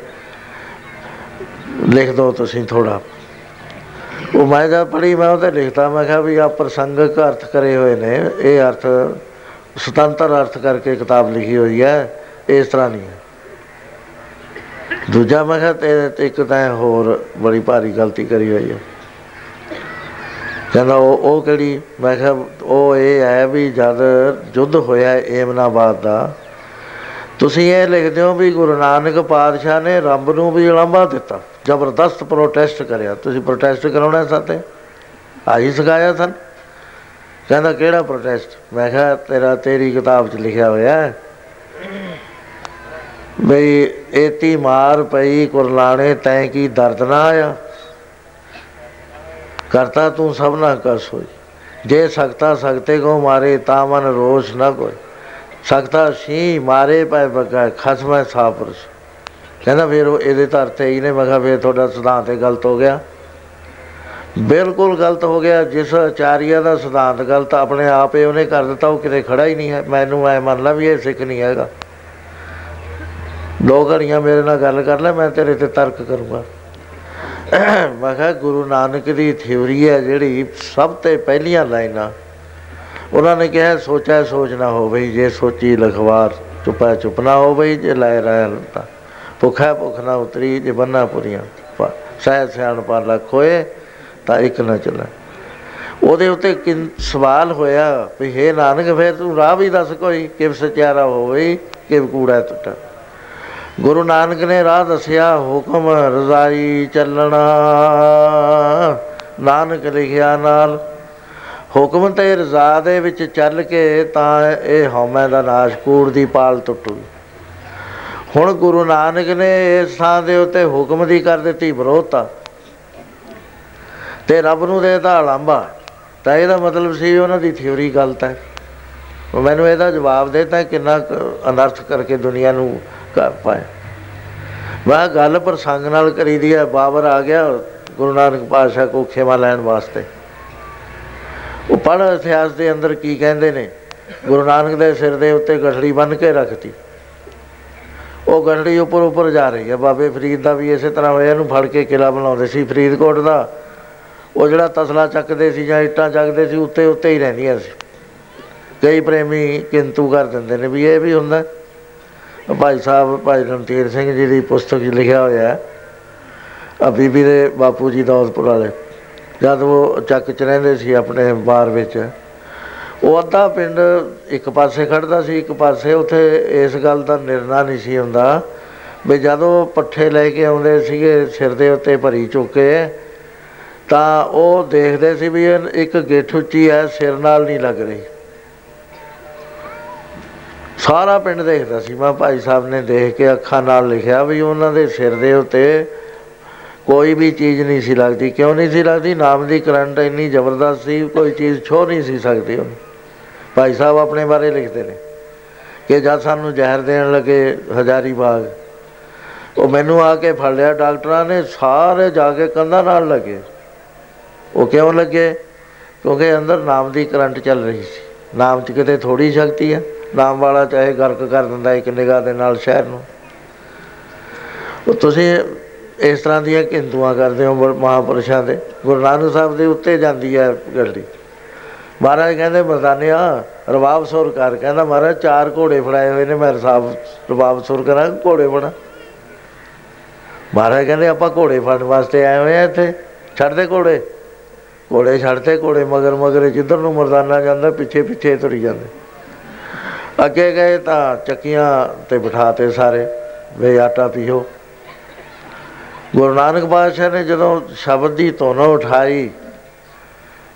ਲਿਖ 1.89 2.11
ਦੋ 2.11 2.31
ਤੁਸੀਂ 2.31 2.65
ਥੋੜਾ 2.65 2.99
ਉਹ 4.35 4.45
ਮੈਂ 4.47 4.67
ਜਦ 4.67 4.87
ਪੜ੍ਹੀ, 4.87 5.15
ਮੈਂ 5.15 5.29
ਉਹਤੇ 5.29 5.51
ਲਿਖਤਾ, 5.51 5.89
ਮੈਂ 5.89 6.05
ਕਿਹਾ 6.05 6.19
ਵੀ 6.21 6.35
ਆ 6.35 6.47
ਪ੍ਰਸੰਗਕ 6.47 7.19
ਅਰਥ 7.19 7.45
ਕਰੇ 7.45 7.75
ਹੋਏ 7.77 7.95
ਨੇ, 7.95 8.19
ਇਹ 8.41 8.61
ਅਰਥ 8.61 8.85
ਸੁਤੰਤਰ 9.77 10.41
ਅਰਥ 10.41 10.57
ਕਰਕੇ 10.57 10.95
ਕਿਤਾਬ 10.95 11.31
ਲਿਖੀ 11.33 11.57
ਹੋਈ 11.57 11.81
ਹੈ, 11.81 12.09
ਇਸ 12.49 12.67
ਤਰ੍ਹਾਂ 12.67 12.89
ਨਹੀਂ 12.89 13.01
ਹੈ। 13.01 13.17
ਦੂਜਾ 15.11 15.43
ਮੈਂ 15.43 15.59
ਕਿਹਾ 15.59 15.73
ਤੇ 15.73 16.11
ਇੱਕ 16.19 16.41
ਤਾਂ 16.41 16.75
ਹੋਰ 16.75 17.19
ਬੜੀ 17.37 17.59
ਭਾਰੀ 17.59 17.91
ਗਲਤੀ 17.91 18.25
ਕਰੀ 18.25 18.51
ਹੋਈ 18.51 18.71
ਹੈ। 18.71 18.77
ਕਹਿੰਦਾ 20.73 20.95
ਉਹ 20.95 21.17
ਉਹ 21.19 21.41
ਕਿਹੜੀ? 21.41 21.79
ਮੈਂ 22.01 22.15
ਕਿਹਾ 22.15 22.35
ਉਹ 22.63 22.95
ਇਹ 22.95 23.21
ਹੈ 23.21 23.47
ਵੀ 23.47 23.69
ਜਦ 23.71 24.01
ਜੁੱਧ 24.53 24.75
ਹੋਇਆ 24.77 25.15
ਏਮਨਾਬਾਦ 25.17 26.01
ਦਾ, 26.01 26.31
ਤੁਸੀਂ 27.39 27.71
ਇਹ 27.73 27.87
ਲਿਖਦੇ 27.87 28.21
ਹੋ 28.21 28.33
ਵੀ 28.35 28.51
ਗੁਰੂ 28.51 28.75
ਨਾਨਕ 28.77 29.19
ਪਾਤਸ਼ਾਹ 29.19 29.81
ਨੇ 29.81 29.99
ਰੱਬ 30.01 30.31
ਨੂੰ 30.31 30.51
ਵੀ 30.53 30.67
ਉਲੰਭਾ 30.69 31.05
ਦਿੱਤਾ, 31.05 31.39
ਜ਼ਬਰਦਸਤ 31.65 32.23
ਪ੍ਰੋਟੈਸਟ 32.23 32.83
ਕਰਿਆ। 32.83 33.13
ਤੁਸੀਂ 33.15 33.41
ਪ੍ਰੋਟੈਸਟ 33.41 33.87
ਕਰਾਉਣਾ 33.87 34.23
ਸਾਤੇ 34.25 34.59
ਆਹੀ 35.47 35.71
ਸਿਖਾਇਆ 35.71 36.13
ਸਨ। 36.13 36.31
ਕਹਿੰਦਾ 37.49 37.71
ਕਿਹੜਾ 37.73 38.01
ਪ੍ਰੋਟੈਸਟ 38.01 38.57
ਮੈਂ 38.73 38.89
ਕਿਹਾ 38.91 39.15
ਤੇਰਾ, 39.17 39.55
ਤੇਰੀ 39.55 39.91
ਕਿਤਾਬ 39.91 40.27
'ਚ 40.27 40.35
ਲਿਖਿਆ 40.35 40.69
ਹੋਇਆ 40.69 40.93
ਹੈ 40.93 41.13
ਬਈ 43.41 43.89
ਏਤੀ 44.15 44.55
ਮਾਰ 44.57 45.03
ਪਈ, 45.03 45.45
ਕੁਰਲਾਣੇ 45.45 46.13
ਤੈ 46.15 46.45
ਕੀ 46.47 46.67
ਦਰਦ 46.67 47.03
ਨਾ 47.03 47.21
ਆਇਆ। 47.23 47.55
ਕਰਤਾ 49.71 50.09
ਤੂੰ 50.09 50.33
ਸਭਨਾ 50.33 50.75
ਕਸ 50.85 51.13
ਹੋਈ। 51.13 51.25
ਜੇ 51.85 52.07
ਸਕਤਾ 52.07 52.55
ਸਕਤੇ 52.55 52.99
ਕੋ 52.99 53.19
ਮਾਰੇ 53.19 53.57
ਤਾਂ 53.57 53.87
ਮਨ 53.87 54.05
ਰੋਸ਼ 54.05 54.55
ਨਾ 54.55 54.71
ਕੋਈ। 54.71 54.91
ਸਕਤਾ 55.63 56.11
ਸੀ 56.11 56.59
ਮਾਰੇ 56.59 57.03
ਪੈ 57.05 57.27
ਬਗਾ 57.27 57.69
ਖਸਮੈ 57.69 58.23
ਸਾਪਰਸ 58.23 58.75
ਕਹਿੰਦਾ 59.65 59.87
ਫਿਰ 59.87 60.07
ਉਹ 60.07 60.19
ਇਹਦੇ 60.19 60.45
ਤਾਂ 60.45 60.63
ਅਰਥ 60.63 60.81
ਹੀ 60.81 61.01
ਨੇ, 61.01 61.11
ਮੈਂ 61.11 61.25
ਕਿਹਾ 61.25 61.39
ਫਿਰ 61.39 61.57
ਤੁਹਾਡਾ 61.57 61.87
ਸਿਧਾਂਤ 61.87 62.29
ਹੀ 62.29 62.35
ਗਲਤ 62.35 62.65
ਹੋ 62.65 62.77
ਗਿਆ। 62.77 62.99
ਬਿਲਕੁਲ 64.37 64.95
ਗਲਤ 64.97 65.23
ਹੋ 65.23 65.39
ਗਿਆ, 65.39 65.63
ਜਿਸ 65.63 65.93
ਆਚਾਰੀਆ 65.93 66.61
ਦਾ 66.61 66.75
ਸਿਧਾਂਤ 66.75 67.21
ਗਲਤ 67.21 67.53
ਆਪਣੇ 67.53 67.87
ਆਪ 67.87 68.15
ਹੀ 68.15 68.23
ਉਹਨੇ 68.23 68.45
ਕਰ 68.45 68.63
ਦਿੱਤਾ, 68.63 68.87
ਉਹ 68.87 68.99
ਕਿਤੇ 68.99 69.21
ਖੜਾ 69.21 69.45
ਹੀ 69.45 69.55
ਨਹੀਂ 69.55 69.71
ਹੈ। 69.71 69.81
ਮੈਨੂੰ 69.81 70.27
ਐ 70.27 70.39
ਮੰਨ 70.39 70.63
ਲਾ 70.63 70.73
ਵੀ 70.73 70.87
ਇਹ 70.87 70.97
ਸਿੱਖ 70.97 71.21
ਨਹੀਂ 71.21 71.41
ਹੈਗਾ। 71.41 71.67
ਦੋ 73.63 73.89
ਘੜੀਆਂ 73.91 74.21
ਮੇਰੇ 74.21 74.41
ਨਾਲ 74.41 74.57
ਗੱਲ 74.57 74.81
ਕਰ 74.81 74.99
ਲੈ, 74.99 75.11
ਮੈਂ 75.11 75.29
ਤੇਰੇ 75.29 75.53
ਤੇ 75.53 75.67
ਤਰਕ 75.67 76.01
ਕਰੂੰਗਾ। 76.01 76.43
ਮੈਂ 77.99 78.15
ਕਿਹਾ 78.15 78.31
ਗੁਰੂ 78.31 78.65
ਨਾਨਕ 78.65 79.03
ਦੀ 79.03 79.33
ਥਿਉਰੀ 79.33 79.89
ਹੈ 79.89 79.99
ਜਿਹੜੀ 80.01 80.45
ਸਭ 80.75 80.93
ਤੋਂ 80.93 81.17
ਪਹਿਲੀਆਂ 81.17 81.65
ਲਾਈਨਾਂ। 81.65 82.11
ਉਹਨਾਂ 83.13 83.37
ਨੇ 83.37 83.47
ਕਿਹਾ, 83.47 83.77
ਸੋਚਿਆ 83.77 84.23
ਸੋਚਣਾ 84.23 84.69
ਹੋਵੇ, 84.69 85.07
ਜੇ 85.07 85.29
ਸੋਚੀ 85.29 85.75
ਲਖਵਾਰ 85.75 86.35
ਚੁੱਪਾ 86.65 86.95
ਚੁੱਪਣਾ 86.95 87.37
ਹੋਵੇ, 87.37 87.75
ਜੇ 87.75 87.95
ਲੈ 87.95 88.21
ਰਹਿ 88.21 88.49
ਤਾਂ 88.73 88.83
ਭੁੱਖਾ 89.41 89.73
ਭੁੱਖ 89.73 89.99
ਨਾ 89.99 90.15
ਉਤਰੀ, 90.15 90.59
ਜੇ 90.59 90.71
ਬੰਨਾ 90.71 91.05
ਪੁਰੀਆਂ। 91.05 91.41
ਸਹਿ 92.19 92.47
ਸਿਆਣ 92.47 92.81
ਪਾ 92.81 92.99
ਲਖੋਏ 92.99 93.65
ਤਾਂ 94.25 94.39
ਇੱਕ 94.39 94.61
ਨਾ 94.61 94.77
ਚੱਲੇ। 94.77 95.05
ਉਹਦੇ 96.03 96.27
ਉੱਤੇ 96.27 96.53
ਕਿੰ 96.53 96.89
ਸਵਾਲ 96.97 97.51
ਹੋਇਆ 97.51 98.09
ਵੀ 98.21 98.33
हे 98.35 98.55
ਨਾਨਕ, 98.55 98.97
ਫੇਰ 98.97 99.13
ਤੂੰ 99.13 99.35
ਰਾਹ 99.35 99.55
ਵੀ 99.55 99.69
ਦੱਸ 99.69 99.91
ਕੋਈ, 99.91 100.27
ਕਿਵ 100.37 100.53
ਸਚਿਆਰਾ 100.53 101.05
ਹੋਵੇ, 101.05 101.57
ਕਿਵ 101.89 102.07
ਕੂੜਾ 102.07 102.39
ਟੁੱਟਾ 102.41 102.71
ਗੁਰੂ 103.81 104.03
ਨਾਨਕ 104.03 104.43
ਨੇ 104.43 104.63
ਰਾਹ 104.63 104.83
ਦੱਸਿਆ, 104.85 105.35
ਹੁਕਮ 105.37 105.89
ਰਜ਼ਾਈ 105.89 106.85
ਚੱਲਣਾ। 106.93 107.41
ਨਾਨਕ 109.41 109.85
ਲਿਖਿਆ 109.85 110.35
ਨਾਲ, 110.37 110.77
ਹੁਕਮ 111.75 112.09
ਤੇ 112.13 112.35
ਰਜ਼ਾ 112.35 112.79
ਦੇ 112.81 112.99
ਵਿੱਚ 112.99 113.23
ਚੱਲ 113.25 113.61
ਕੇ 113.63 114.03
ਤਾਂ 114.03 114.51
ਇਹ 114.51 114.89
ਹਉਮੈ 114.89 115.27
ਦਾ 115.27 115.41
ਨਾਸ਼, 115.41 115.75
ਕੂੜ 115.75 116.09
ਦੀ 116.09 116.25
ਪਾਲ 116.25 116.59
ਟੁੱਟੂ 116.59 116.97
ਹੁਣ 118.35 118.53
ਗੁਰੂ 118.53 118.83
ਨਾਨਕ 118.85 119.27
ਨੇ 119.29 119.79
ਇਸ 119.79 119.95
ਥਾਂ 119.97 120.21
ਦੇ 120.23 120.37
ਉੱਤੇ 120.37 120.63
ਹੁਕਮ 120.65 121.05
ਦੀ 121.05 121.19
ਕਰ 121.19 121.37
ਦਿੱਤੀ 121.37 121.71
ਵਿਰੋਧਤਾ 121.71 122.27
ਤੇ। 124.27 124.41
ਰੱਬ 124.41 124.63
ਨੂੰ 124.65 124.81
ਦੇਤਾ 124.81 125.21
ਲਾਂਬਾ 125.21 125.65
ਤਾਂ 126.23 126.35
ਇਹਦਾ 126.37 126.57
ਮਤਲਬ 126.57 126.93
ਸੀ 126.93 127.17
ਉਹਨਾਂ 127.17 127.39
ਦੀ 127.39 127.51
ਥਿਉਰੀ 127.51 127.89
ਗਲਤ 127.89 128.23
ਹੈ। 128.23 128.35
ਮੈਨੂੰ 129.35 129.67
ਇਹਦਾ 129.67 129.89
ਜਵਾਬ 129.91 130.31
ਦੇਤਾ 130.31 130.61
ਕਿੰਨਾ 130.63 130.97
ਅਨਰਥ 131.49 131.81
ਕਰਕੇ 131.81 132.17
ਦੁਨੀਆ 132.17 132.51
ਨੂੰ 132.51 132.79
ਕਰ 133.15 133.29
ਪਾਏ। 133.43 133.61
ਵਾਹ 134.87 135.07
ਗੱਲ 135.07 135.39
ਪ੍ਰਸੰਗ 135.39 135.85
ਨਾਲ 135.85 136.09
ਕਰੀਦੀ 136.09 136.53
ਹੈ 136.55 136.65
ਬਾਬਰ 136.65 137.03
ਆ 137.03 137.21
ਗਿਆ 137.21 137.47
ਗੁਰੂ 137.97 138.13
ਨਾਨਕ 138.13 138.43
ਪਾਤਸ਼ਾਹ 138.43 138.87
ਕੋ 138.87 139.03
ਖੇਮਾ 139.03 139.35
ਲੈਣ 139.35 139.61
ਵਾਸਤੇ। 139.61 140.03
ਉਹ 141.71 141.77
ਪੜ 141.77 142.01
ਇਤਿਹਾਸ 142.01 142.51
ਦੇ 142.51 142.71
ਅੰਦਰ 142.71 142.93
ਕੀ 142.93 143.15
ਕਹਿੰਦੇ 143.15 143.51
ਨੇ, 143.51 143.69
ਗੁਰੂ 144.27 144.43
ਨਾਨਕ 144.45 144.75
ਦੇ 144.75 144.93
ਸਿਰ 144.93 145.15
ਦੇ 145.15 145.31
ਉੱਤੇ 145.31 145.57
ਗਠੜੀ 145.57 145.91
ਬੰਨ 145.91 146.15
ਕੇ 146.15 146.31
ਰੱਖਤੀ। 146.33 146.71
ਉਹ 148.27 148.45
ਗਠੜੀ 148.45 148.77
ਉੱਪਰ 148.77 149.01
ਉੱਪਰ 149.01 149.29
ਜਾ 149.29 149.49
ਰਹੀ 149.49 149.69
ਹੈ 149.71 149.75
ਬਾਬੇ 149.75 150.09
ਫਰੀਦ 150.09 150.41
ਦਾ 150.41 150.53
ਵੀ 150.53 150.71
ਇਸੇ 150.73 150.89
ਤਰ੍ਹਾਂ 150.89 151.11
ਹੋਇਆ, 151.11 151.31
ਇਹਨੂੰ 151.31 151.47
ਫੜ 151.47 151.65
ਕੇ 151.65 151.83
ਕਿਲਾ 151.85 152.11
ਬਣਾਉਂਦੇ 152.11 152.47
ਸੀ 152.47 152.63
ਫਰੀਦਕੋਟ 152.63 153.19
ਦਾ। 153.19 153.49
ਉਹ 154.37 154.47
ਜਿਹੜਾ 154.47 154.67
ਤਸਲਾ 154.67 155.07
ਚੱਕਦੇ 155.07 155.51
ਸੀ 155.51 155.65
ਜਾਂ 155.65 155.81
ਇੱਟਾਂ 155.81 156.09
ਚੱਕਦੇ 156.09 156.47
ਸੀ, 156.47 156.55
ਉੱਤੇ 156.55 156.85
ਉੱਤੇ 156.85 157.09
ਹੀ 157.09 157.19
ਰਹਿੰਦੀਆਂ 157.19 157.59
ਸੀ। 157.59 157.71
ਕਈ 158.81 158.99
ਪ੍ਰੇਮੀ 158.99 159.59
ਕਿੰਤੂ 159.71 160.09
ਕਰ 160.09 160.25
ਦਿੰਦੇ 160.25 160.57
ਨੇ 160.57 160.67
ਵੀ 160.67 160.83
ਇਹ 160.85 160.99
ਵੀ 160.99 161.13
ਹੁੰਦਾ। 161.13 161.43
ਭਾਈ 162.49 162.79
ਸਾਹਿਬ, 162.79 163.17
ਭਾਈ 163.17 163.43
ਰਣਧੀਰ 163.43 163.87
ਸਿੰਘ 163.89 164.11
ਜੀ 164.15 164.25
ਦੀ 164.25 164.39
ਪੁਸਤਕ 164.41 164.79
'ਚ 164.79 164.93
ਲਿਖਿਆ 164.93 165.21
ਹੋਇਆ 165.21 165.47
ਹੈ। 165.47 165.59
ਆ 166.83 166.89
ਬੀਬੀ 166.89 167.23
ਦੇ 167.23 167.47
ਬਾਪੂ 167.57 167.89
ਜੀ 167.89 168.03
ਦੌਲਤਪੁਰ 168.03 168.45
ਵਾਲੇ। 168.45 168.69
ਜਦ 169.43 169.61
ਉਹ 169.61 169.99
ਚੱਕ 170.01 170.31
'ਚ 170.31 170.43
ਰਹਿੰਦੇ 170.43 170.75
ਸੀ 170.75 170.93
ਆਪਣੇ 170.93 171.31
ਬਾਰ 171.33 171.69
ਵਿੱਚ, 171.69 171.97
ਉਹ 173.03 173.19
ਅੱਧਾ 173.19 173.47
ਪਿੰਡ 173.47 173.79
ਇੱਕ 174.29 174.49
ਪਾਸੇ 174.49 174.85
ਖੜਦਾ 174.85 175.21
ਸੀ, 175.21 175.37
ਇੱਕ 175.39 175.51
ਪਾਸੇ 175.51 175.93
ਉੱਥੇ 175.93 176.45
ਇਸ 176.63 176.75
ਗੱਲ 176.75 177.03
ਦਾ 177.03 177.17
ਨਿਰਣਾ 177.17 177.61
ਨਹੀਂ 177.63 177.77
ਸੀ 177.79 177.97
ਹੁੰਦਾ 177.97 178.41
ਵੀ 179.07 179.17
ਜਦੋਂ 179.17 179.65
ਪੱਠੇ 179.65 180.09
ਲੈ 180.09 180.29
ਕੇ 180.29 180.45
ਆਉਂਦੇ 180.45 180.79
ਸੀਗੇ, 180.79 181.25
ਸਿਰ 181.27 181.53
ਦੇ 181.53 181.69
ਉੱਤੇ 181.69 181.95
ਭਰੀ 181.97 182.25
ਚੁੱਕੇ, 182.27 182.87
ਤਾਂ 183.89 184.25
ਉਹ 184.25 184.63
ਦੇਖਦੇ 184.63 185.15
ਸੀ 185.15 185.29
ਵੀ 185.29 185.45
ਇੱਕ 185.73 185.97
ਗਿੱਠ 185.99 186.35
ਉੱਚੀ 186.35 186.69
ਹੈ, 186.69 186.85
ਸਿਰ 186.87 187.17
ਨਾਲ 187.17 187.45
ਨਹੀਂ 187.45 187.59
ਲੱਗ 187.59 187.81
ਰਹੀ। 187.81 188.01
ਸਾਰਾ 190.77 191.17
ਪਿੰਡ 191.19 191.41
ਦੇਖਦਾ 191.41 191.79
ਸੀ। 191.79 191.93
ਮੈਂ 191.93 192.11
ਭਾਈ 192.13 192.39
ਸਾਹਿਬ 192.39 192.67
ਨੇ 192.67 192.81
ਦੇਖ 192.81 193.15
ਕੇ 193.15 193.31
ਅੱਖਾਂ 193.31 193.61
ਨਾਲ 193.63 193.87
ਲਿਖਿਆ 193.87 194.23
ਵੀ 194.23 194.41
ਉਹਨਾਂ 194.41 194.71
ਦੇ 194.73 194.85
ਸਿਰ 194.87 195.15
ਦੇ 195.15 195.33
ਉੱਤੇ 195.33 195.85
ਕੋਈ 196.85 197.13
ਵੀ 197.13 197.31
ਚੀਜ਼ 197.31 197.61
ਨਹੀਂ 197.61 197.81
ਸੀ 197.81 197.95
ਲੱਗਦੀ। 197.95 198.29
ਕਿਉਂ 198.31 198.53
ਨਹੀਂ 198.55 198.69
ਸੀ 198.71 198.83
ਲੱਗਦੀ? 198.83 199.13
ਨਾਮ 199.15 199.45
ਦੀ 199.47 199.59
ਕਰੰਟ 199.59 199.99
ਇੰਨੀ 199.99 200.29
ਜ਼ਬਰਦਸਤ 200.29 200.83
ਸੀ, 200.83 201.07
ਕੋਈ 201.07 201.31
ਚੀਜ਼ 201.31 201.63
ਛੋ 201.63 201.85
ਨਹੀਂ 201.85 202.03
ਸੀ 202.03 202.19
ਸਕਦੀ 202.19 202.55
ਉਹ 202.55 202.65
ਭਾਈ 203.55 203.73
ਸਾਹਿਬ 203.73 203.97
ਆਪਣੇ 203.97 204.25
ਬਾਰੇ 204.25 204.51
ਲਿਖਦੇ 204.51 204.83
ਨੇ 204.83 204.95
ਕਿ 205.87 205.99
ਜਦ 206.01 206.21
ਸਾਨੂੰ 206.21 206.53
ਜ਼ਹਿਰ 206.53 206.81
ਦੇਣ 206.81 207.11
ਲੱਗੇ 207.11 207.57
ਹਜ਼ਾਰੀ 207.79 208.13
ਬਾਗ, 208.13 208.45
ਉਹ 209.57 209.67
ਮੈਨੂੰ 209.69 210.03
ਆ 210.03 210.15
ਕੇ 210.15 210.31
ਫੜ 210.33 210.53
ਲਿਆ। 210.53 210.73
ਡਾਕਟਰਾਂ 210.73 211.25
ਨੇ 211.25 211.41
ਸਾਰੇ 211.51 212.09
ਜਾ 212.11 212.31
ਕੇ 212.31 212.47
ਕੰਧਾਂ 212.47 212.83
ਨਾਲ 212.83 213.07
ਲੱਗੇ। 213.07 213.39
ਉਹ 214.55 214.67
ਕਿਉਂ 214.67 214.93
ਲੱਗੇ? 214.93 215.33
ਕਿਉਂਕਿ 216.03 216.35
ਅੰਦਰ 216.37 216.57
ਨਾਮ 216.57 216.91
ਦੀ 216.91 217.05
ਕਰੰਟ 217.05 217.39
ਚੱਲ 217.39 217.63
ਰਹੀ 217.63 217.81
ਸੀ। 217.81 218.37
ਨਾਮ 218.37 218.61
'ਚ 218.61 218.71
ਕਿਤੇ 218.71 218.97
ਥੋੜੀ 218.97 219.31
ਸ਼ਕਤੀ 219.31 219.73
ਹੈ 219.73 219.81
ਨਾਮ 220.15 220.39
ਵਾਲਾ 220.39 220.65
ਚਾਹੇ 220.65 220.93
ਗਰਕ 220.93 221.23
ਕਰ 221.23 221.43
ਦਿੰਦਾ 221.43 221.73
ਇੱਕ 221.73 221.89
ਨਿਗਾਹ 221.89 222.21
ਦੇ 222.21 222.33
ਨਾਲ 222.33 222.57
ਸ਼ਹਿਰ 222.57 222.85
ਨੂੰ। 222.85 223.03
ਉਹ 224.87 224.93
ਤੁਸੀਂ 224.93 225.37
ਇਸ 225.99 226.21
ਤਰ੍ਹਾਂ 226.21 226.41
ਦੀਆਂ 226.41 226.63
ਕਿੰਤੂਆਂ 226.63 227.13
ਕਰਦੇ 227.15 227.45
ਹੋ 227.45 227.53
ਮਹਾਪੁਰਸ਼ਾਂ 227.53 228.43
ਦੇ। 228.43 228.57
ਗੁਰੂ 228.85 229.01
ਨਾਨਕ 229.01 229.31
ਸਾਹਿਬ 229.33 229.57
ਦੇ 229.57 229.65
ਉੱਤੇ 229.65 229.97
ਜਾਂਦੀ 229.97 230.37
ਹੈ 230.37 230.51
ਗੱਡੀ 230.75 231.03
ਮਹਾਰਾਜ 232.01 232.35
ਕਹਿੰਦੇ, 232.35 232.61
ਮਰਦਾਨਿਆ, 232.61 233.43
ਰਵਾਬ 233.69 234.05
ਸੁਰ 234.05 234.29
ਕਰ। 234.31 234.55
ਕਹਿੰਦਾ, 234.55 234.83
ਮਹਾਰਾਜ, 234.85 235.17
ਚਾਰ 235.17 235.51
ਘੋੜੇ 235.57 235.81
ਫੜਾਏ 235.81 236.09
ਹੋਏ 236.09 236.25
ਨੇ, 236.25 236.35
ਮੈਂ 236.35 236.53
ਰਸਾਬ 236.53 236.93
ਰਵਾਬ 237.31 237.63
ਸੁਰ 237.63 237.83
ਕਰਾਂ, 237.83 238.09
ਘੋੜੇ 238.25 238.47
ਬਣਾ 238.47 238.71
ਮਹਾਰਾਜ 240.55 240.85
ਕਹਿੰਦੇ, 240.85 241.07
ਆਪਾਂ 241.07 241.29
ਘੋੜੇ 241.37 241.59
ਫੜਨ 241.59 241.83
ਵਾਸਤੇ 241.83 242.25
ਆਏ 242.25 242.37
ਹੋਏ 242.37 242.57
ਆ 242.57 242.63
ਇੱਥੇ। 242.63 242.93
ਛੱਡ 243.37 243.53
ਦੇ 243.53 243.67
ਘੋੜੇ। 243.67 243.99
ਘੋੜੇ 244.93 245.17
ਛੱਡਤੇ 245.19 245.57
ਘੋੜੇ 245.57 245.85
ਮਗਰ 245.85 246.15
ਮਗਰ 246.15 246.47
ਜਿੱਧਰ 246.49 246.77
ਨੂੰ 246.77 246.93
ਮਰਦਾਨਾ 246.93 247.41
ਜਾਂਦਾ, 247.41 247.71
ਪਿੱਛੇ 247.71 248.01
ਪਿੱਛੇ 248.01 248.35
ਤੁਰੀ 248.35 248.59
ਜਾਂਦੇ। 248.59 248.85
ਅੱਗੇ 250.25 250.51
ਗਏ 250.51 250.77
ਤਾਂ 250.77 251.15
ਚੱਕੀਆਂ 251.17 251.87
ਤੇ 252.09 252.17
ਬਿਠਾਤੇ 252.17 252.71
ਸਾਰੇ, 252.71 253.07
ਵੇ 253.57 253.79
ਆਟਾ 253.79 254.07
ਪੀਓ। 254.07 254.45
ਗੁਰੂ 256.15 256.33
ਨਾਨਕ 256.33 256.65
ਪਾਤਸ਼ਾਹ 256.65 257.09
ਨੇ 257.11 257.23
ਜਦੋਂ 257.23 257.61
ਸ਼ਬਦ 257.75 258.11
ਦੀ 258.11 258.31
ਧੁਨ 258.31 258.59
ਉਠਾਈ, 258.59 259.29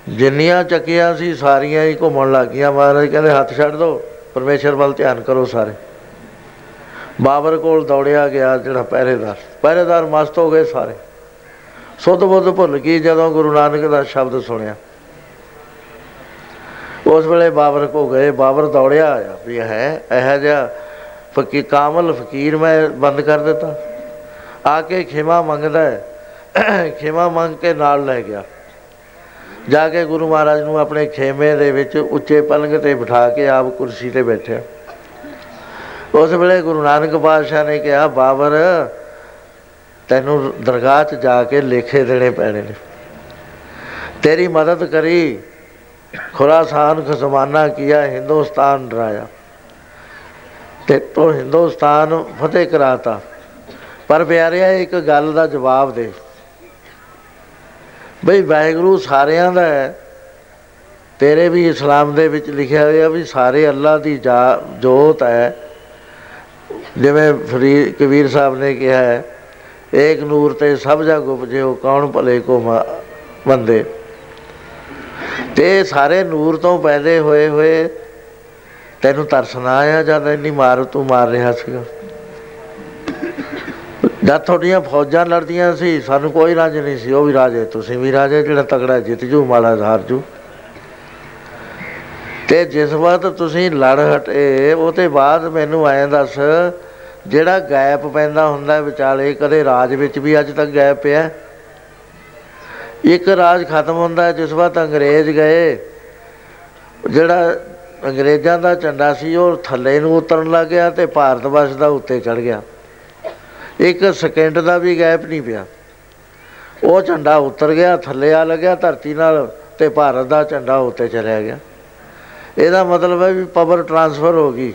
ਜਿੰਨੀਆਂ 0.10 0.64
ਚੱਕੀਆਂ 0.64 1.16
ਸੀ 1.16 1.34
ਸਾਰੀਆਂ 1.34 1.84
ਹੀ 1.84 1.98
ਘੁੰਮਣ 2.02 2.32
ਲੱਗੀਆਂ 2.32 2.72
ਮਹਾਰਾਜ 2.72 3.06
ਕਹਿੰਦੇ, 3.06 3.32
ਹੱਥ 3.32 3.54
ਛੱਡ 3.58 3.76
ਦੋ, 3.76 4.02
ਪਰਮੇਸ਼ਰ 4.34 4.76
ਵੱਲ 4.76 4.94
ਧਿਆਨ 4.94 5.22
ਕਰੋ 5.22 5.46
ਸਾਰੇ। 5.46 5.72
ਬਾਬਰ 7.22 7.58
ਕੋਲ 7.58 7.86
ਦੌੜਿਆ 7.86 8.28
ਗਿਆ 8.28 8.58
ਜਿਹੜਾ 8.58 8.84
ਪਹਿਰੇਦਾਰ। 8.84 9.36
ਪਹਿਰੇਦਾਰ 9.62 10.06
ਮਸਤ 10.06 10.38
ਹੋ 10.38 10.52
ਗਏ 10.52 10.64
ਸਾਰੇ। 10.64 10.94
ਸੁੱਧ 12.00 12.24
ਬੁੱਧ 12.24 12.50
ਭੁੱਲ 12.50 12.78
ਗਈ 12.78 13.00
ਜਦੋਂ 13.00 13.32
ਗੁਰੂ 13.32 13.54
ਨਾਨਕ 13.54 13.86
ਦਾ 13.86 14.04
ਸ਼ਬਦ 14.04 14.42
ਸੁਣਿਆ। 14.42 14.76
ਉਸ 17.08 17.26
ਵੇਲੇ 17.26 17.50
ਬਾਬਰ 17.50 17.86
ਕੋ 17.86 18.08
ਗਏ, 18.10 18.32
ਬਾਬਰ 18.32 18.66
ਦੌੜਿਆ 18.66 19.12
ਆਇਆ 19.12 19.38
ਵੀ 19.48 19.60
ਹੈ 19.60 20.02
ਇਹ 20.12 20.40
ਜਿਹਾ 20.40 20.70
ਫਕੀ 21.36 21.62
ਕਾਮਲ 21.62 22.14
ਫਕੀਰ 22.14 22.58
ਮੈਂ 22.58 22.90
ਬੰਦ 22.90 23.22
ਕਰ 23.22 23.40
ਦਿੱਤਾ। 23.40 23.76
ਆ 24.66 24.82
ਕੇ 24.82 25.04
ਖਿਮਾ 25.04 25.42
ਮੰਗਦਾ 25.42 25.80
ਹੈ, 25.80 26.02
ਖਿਮਾ 27.00 27.30
ਮੰਗ 27.30 27.56
ਕੇ 27.56 27.74
ਨਾਲ 27.74 28.06
ਲੈ 28.06 28.22
ਗਿਆ। 28.22 28.44
ਜਾ 29.70 29.88
ਕੇ 29.90 30.06
ਗੁਰੂ 30.06 30.28
ਮਹਾਰਾਜ 30.28 30.62
ਨੂੰ 30.62 30.80
ਆਪਣੇ 30.80 31.06
ਖੇਮੇ 31.06 31.56
ਦੇ 31.56 31.72
ਵਿੱਚ 31.72 31.98
ਉੱਚੇ 31.98 32.42
ਪਲੰਗ 32.42 32.80
ਤੇ 32.80 32.94
ਬਿਠਾ 32.94 33.30
ਕੇ 33.30 33.48
ਆਪ 33.48 33.70
ਕੁਰਸੀ 33.70 34.10
ਤੇ 34.10 34.24
ਬੈਠਿਆ। 34.24 34.62
ਉਸ 36.16 36.32
ਵੇਲੇ 36.32 36.62
ਗੁਰੂ 36.62 36.82
ਨਾਨਕ 36.84 37.16
ਪਾਤਸ਼ਾਹ 37.16 37.66
ਨੇ 37.66 37.80
ਕਿਹਾ, 37.80 38.08
ਬਾਬਰ, 38.08 38.52
ਤੈਨੂੰ 40.10 40.54
ਦਰਗਾਹ 40.62 41.04
'ਚ 41.04 41.16
ਜਾ 41.16 41.44
ਕੇ 41.44 41.62
ਲੇਖੇ 41.62 42.04
ਦੇਣੇ 42.04 42.30
ਪੈਣੇ 42.30 42.62
ਨੇ। 42.62 42.74
ਤੇਰੀ 44.24 44.48
ਮਦਦ 44.48 44.84
ਕਰੀ 44.84 45.40
ਖੁਰਾਸਾਨ 46.34 47.02
ਖਸਮਾਨਾ 47.02 47.68
ਕੀਆ, 47.68 48.02
ਹਿੰਦੁਸਤਾਨ 48.02 48.90
ਡਰਾਇਆ 48.90 49.28
ਤੇ 50.88 51.00
ਤੋ 51.00 51.32
ਹਿੰਦੁਸਤਾਨ 51.32 52.24
ਫਤਿਹ 52.42 52.68
ਕਰਾਤਾ। 52.68 53.22
ਪਰ 54.08 54.24
ਪਿਆਰਿਆ, 54.24 54.72
ਇੱਕ 54.72 54.96
ਗੱਲ 54.96 55.34
ਦਾ 55.34 55.48
ਜਵਾਬ 55.48 55.94
ਦੇ। 55.94 56.12
ਬਈ 58.26 58.42
ਵਾਹਿਗੁਰੂ 58.42 58.98
ਸਾਰਿਆਂ 58.98 59.52
ਦਾ 59.52 59.66
ਹੈ। 59.66 59.98
ਤੇਰੇ 61.20 61.50
ਵੀ 61.50 61.68
ਇਸਲਾਮ 61.70 62.14
ਦੇ 62.16 62.28
ਵਿੱਚ 62.28 62.50
ਲਿਖਿਆ 62.50 62.84
ਹੋਇਆ 62.86 63.10
ਵੀ 63.10 63.24
ਸਾਰੇ 63.24 63.70
ਅੱਲਾ 63.70 63.98
ਦੀ 63.98 64.18
ਜੋਤ 64.80 65.24
ਹੈ। 65.24 65.56
ਜਿਵੇਂ 66.98 67.34
ਫਰੀਦ 67.34 67.94
ਕਬੀਰ 67.96 68.28
ਸਾਹਿਬ 68.30 68.58
ਨੇ 68.58 68.74
ਕਿਹਾ 68.74 68.98
ਹੈ, 68.98 69.24
ਏਕ 69.96 70.20
ਨੂਰ 70.20 70.54
ਤੇ 70.54 70.76
ਸਭ 70.76 71.04
ਜਗ 71.04 71.28
ਉਪਜਿਓ, 71.28 71.74
ਕੌਣ 71.74 72.08
ਭਲੇ 72.08 72.40
ਕੋ 72.40 72.60
ਬੰਦੇ 73.48 73.84
ਤੇ 75.56 75.84
ਸਾਰੇ 75.84 76.24
ਨੂਰ 76.24 76.58
ਤੋਂ 76.58 76.78
ਪੈਦੇ 76.80 77.20
ਹੋਏ 77.20 77.48
ਹੋਏ 77.48 77.88
ਤੈਨੂੰ 79.02 79.26
ਤਰਸ 79.26 79.56
ਨਾ 79.56 79.78
ਆਇਆ 79.78 80.04
ਜਦ 80.04 80.28
ਇੰਨੀ 80.28 80.52
ਮਾਰ 80.52 80.84
ਤੂੰ 80.84 81.06
ਮਾਰ 81.06 81.28
ਰਿਹਾ 81.28 81.52
ਸੀਗਾ। 81.52 81.84
ਜਦ 84.24 84.38
ਤੁਹਾਡੀਆਂ 84.38 84.82
ਫੌਜਾਂ 84.82 85.26
ਲੜਦੀਆਂ 85.26 85.76
ਸੀ, 85.76 86.02
ਸਾਨੂੰ 86.02 86.32
ਕੋਈ 86.32 86.56
ਰਾਜ 86.56 86.78
ਨਹੀਂ 86.78 86.98
ਸੀ, 86.98 87.12
ਉਹ 87.12 87.26
ਵੀ 87.26 87.34
ਰਾਜੇ, 87.34 87.66
ਤੁਸੀਂ 87.66 87.98
ਵੀ 87.98 88.12
ਰਾਜੇ, 88.12 88.42
ਜਿਹੜਾ 88.44 88.64
ਤਗੜਾ 88.64 89.00
ਜਿੱਤ 89.00 89.26
ਜੂ, 89.26 89.44
ਮਾੜਾ 89.46 89.76
ਹਾਰ 89.76 90.00
ਜੂ। 90.00 90.22
ਤੇ 92.48 92.64
ਜਿਸ 92.66 92.94
ਵਕਤ 92.94 93.26
ਤੁਸੀਂ 93.26 93.70
ਲੜ 93.72 94.00
ਹਟੇ 94.00 94.74
ਉਹ 94.74 94.92
ਤੇ 94.92 95.08
ਬਾਅਦ 95.08 95.46
ਮੈਨੂੰ 95.46 95.88
ਐਂ 95.88 96.08
ਦੱਸ, 96.08 96.40
ਜਿਹੜਾ 97.28 97.60
ਗੈਪ 97.60 98.06
ਪੈਂਦਾ 98.08 98.48
ਹੁੰਦਾ 98.48 98.80
ਵਿਚਾਲੇ, 98.82 99.34
ਕਦੇ 99.34 99.64
ਰਾਜ 99.64 99.94
ਵਿੱਚ 99.96 100.20
ਵੀ 100.20 100.40
ਅੱਜ 100.40 100.52
ਤੱਕ 100.52 100.70
ਗੈਪ 100.70 101.02
ਪਿਆ? 101.02 101.30
ਇੱਕ 103.06 103.30
ਰਾਜ 103.30 103.68
ਖਤਮ 103.70 103.96
ਹੁੰਦਾ 103.96 104.32
ਜਿਸ 104.32 104.54
ਵਕਤ 104.54 104.78
ਅੰਗਰੇਜ਼ 104.78 105.30
ਗਏ, 105.30 105.78
ਜਿਹੜਾ 107.10 107.56
ਅੰਗਰੇਜ਼ਾਂ 108.06 108.60
ਦਾ 108.60 108.76
ਝੰਡਾ 108.76 109.14
ਸੀ, 109.14 109.36
ਉਹ 109.36 109.58
ਥੱਲੇ 109.64 110.00
ਨੂੰ 110.00 110.18
ਉਤਰਨ 110.18 110.52
ਲੱਗ 110.52 110.68
ਗਿਆ 110.68 110.90
ਤੇ 110.90 111.06
ਭਾਰਤ 111.06 111.46
ਵਰਸ਼ 111.46 111.74
ਦਾ 111.74 111.88
ਉੱਤੇ 111.88 112.20
ਚੜ 112.20 112.36
ਗਿਆ। 112.36 112.62
ਇੱਕ 113.80 114.14
ਸਕਿੰਟ 114.14 114.60
ਦਾ 114.60 114.78
ਵੀ 114.78 115.00
ਗੈਪ 115.00 115.26
ਨਹੀਂ 115.26 115.42
ਪਿਆ। 115.42 115.66
ਉਹ 116.84 117.02
ਝੰਡਾ 117.02 117.36
ਉਤਰ 117.38 117.74
ਗਿਆ, 117.74 117.98
ਥੱਲੇ 117.98 118.34
ਆ 118.34 118.44
ਲੱਗਿਆ 118.44 118.76
ਧਰਤੀ 118.76 119.14
ਨਾਲ 119.14 119.56
ਤੇ 119.80 119.90
ਭਾਰਤ 119.90 120.26
ਦਾ 120.26 120.44
ਝੰਡਾ 120.44 120.78
ਉੱਤੇ 120.78 121.08
ਚਲਿਆ 121.08 121.42
ਗਿਆ। 121.42 121.58
ਇਹਦਾ 122.58 122.84
ਮਤਲਬ 122.84 123.24
ਹੈ 123.24 123.32
ਵੀ 123.32 123.44
ਪਾਵਰ 123.46 123.84
ਟਰਾਂਸਫਰ 123.84 124.34
ਹੋ 124.34 124.52
ਗਈ। 124.52 124.74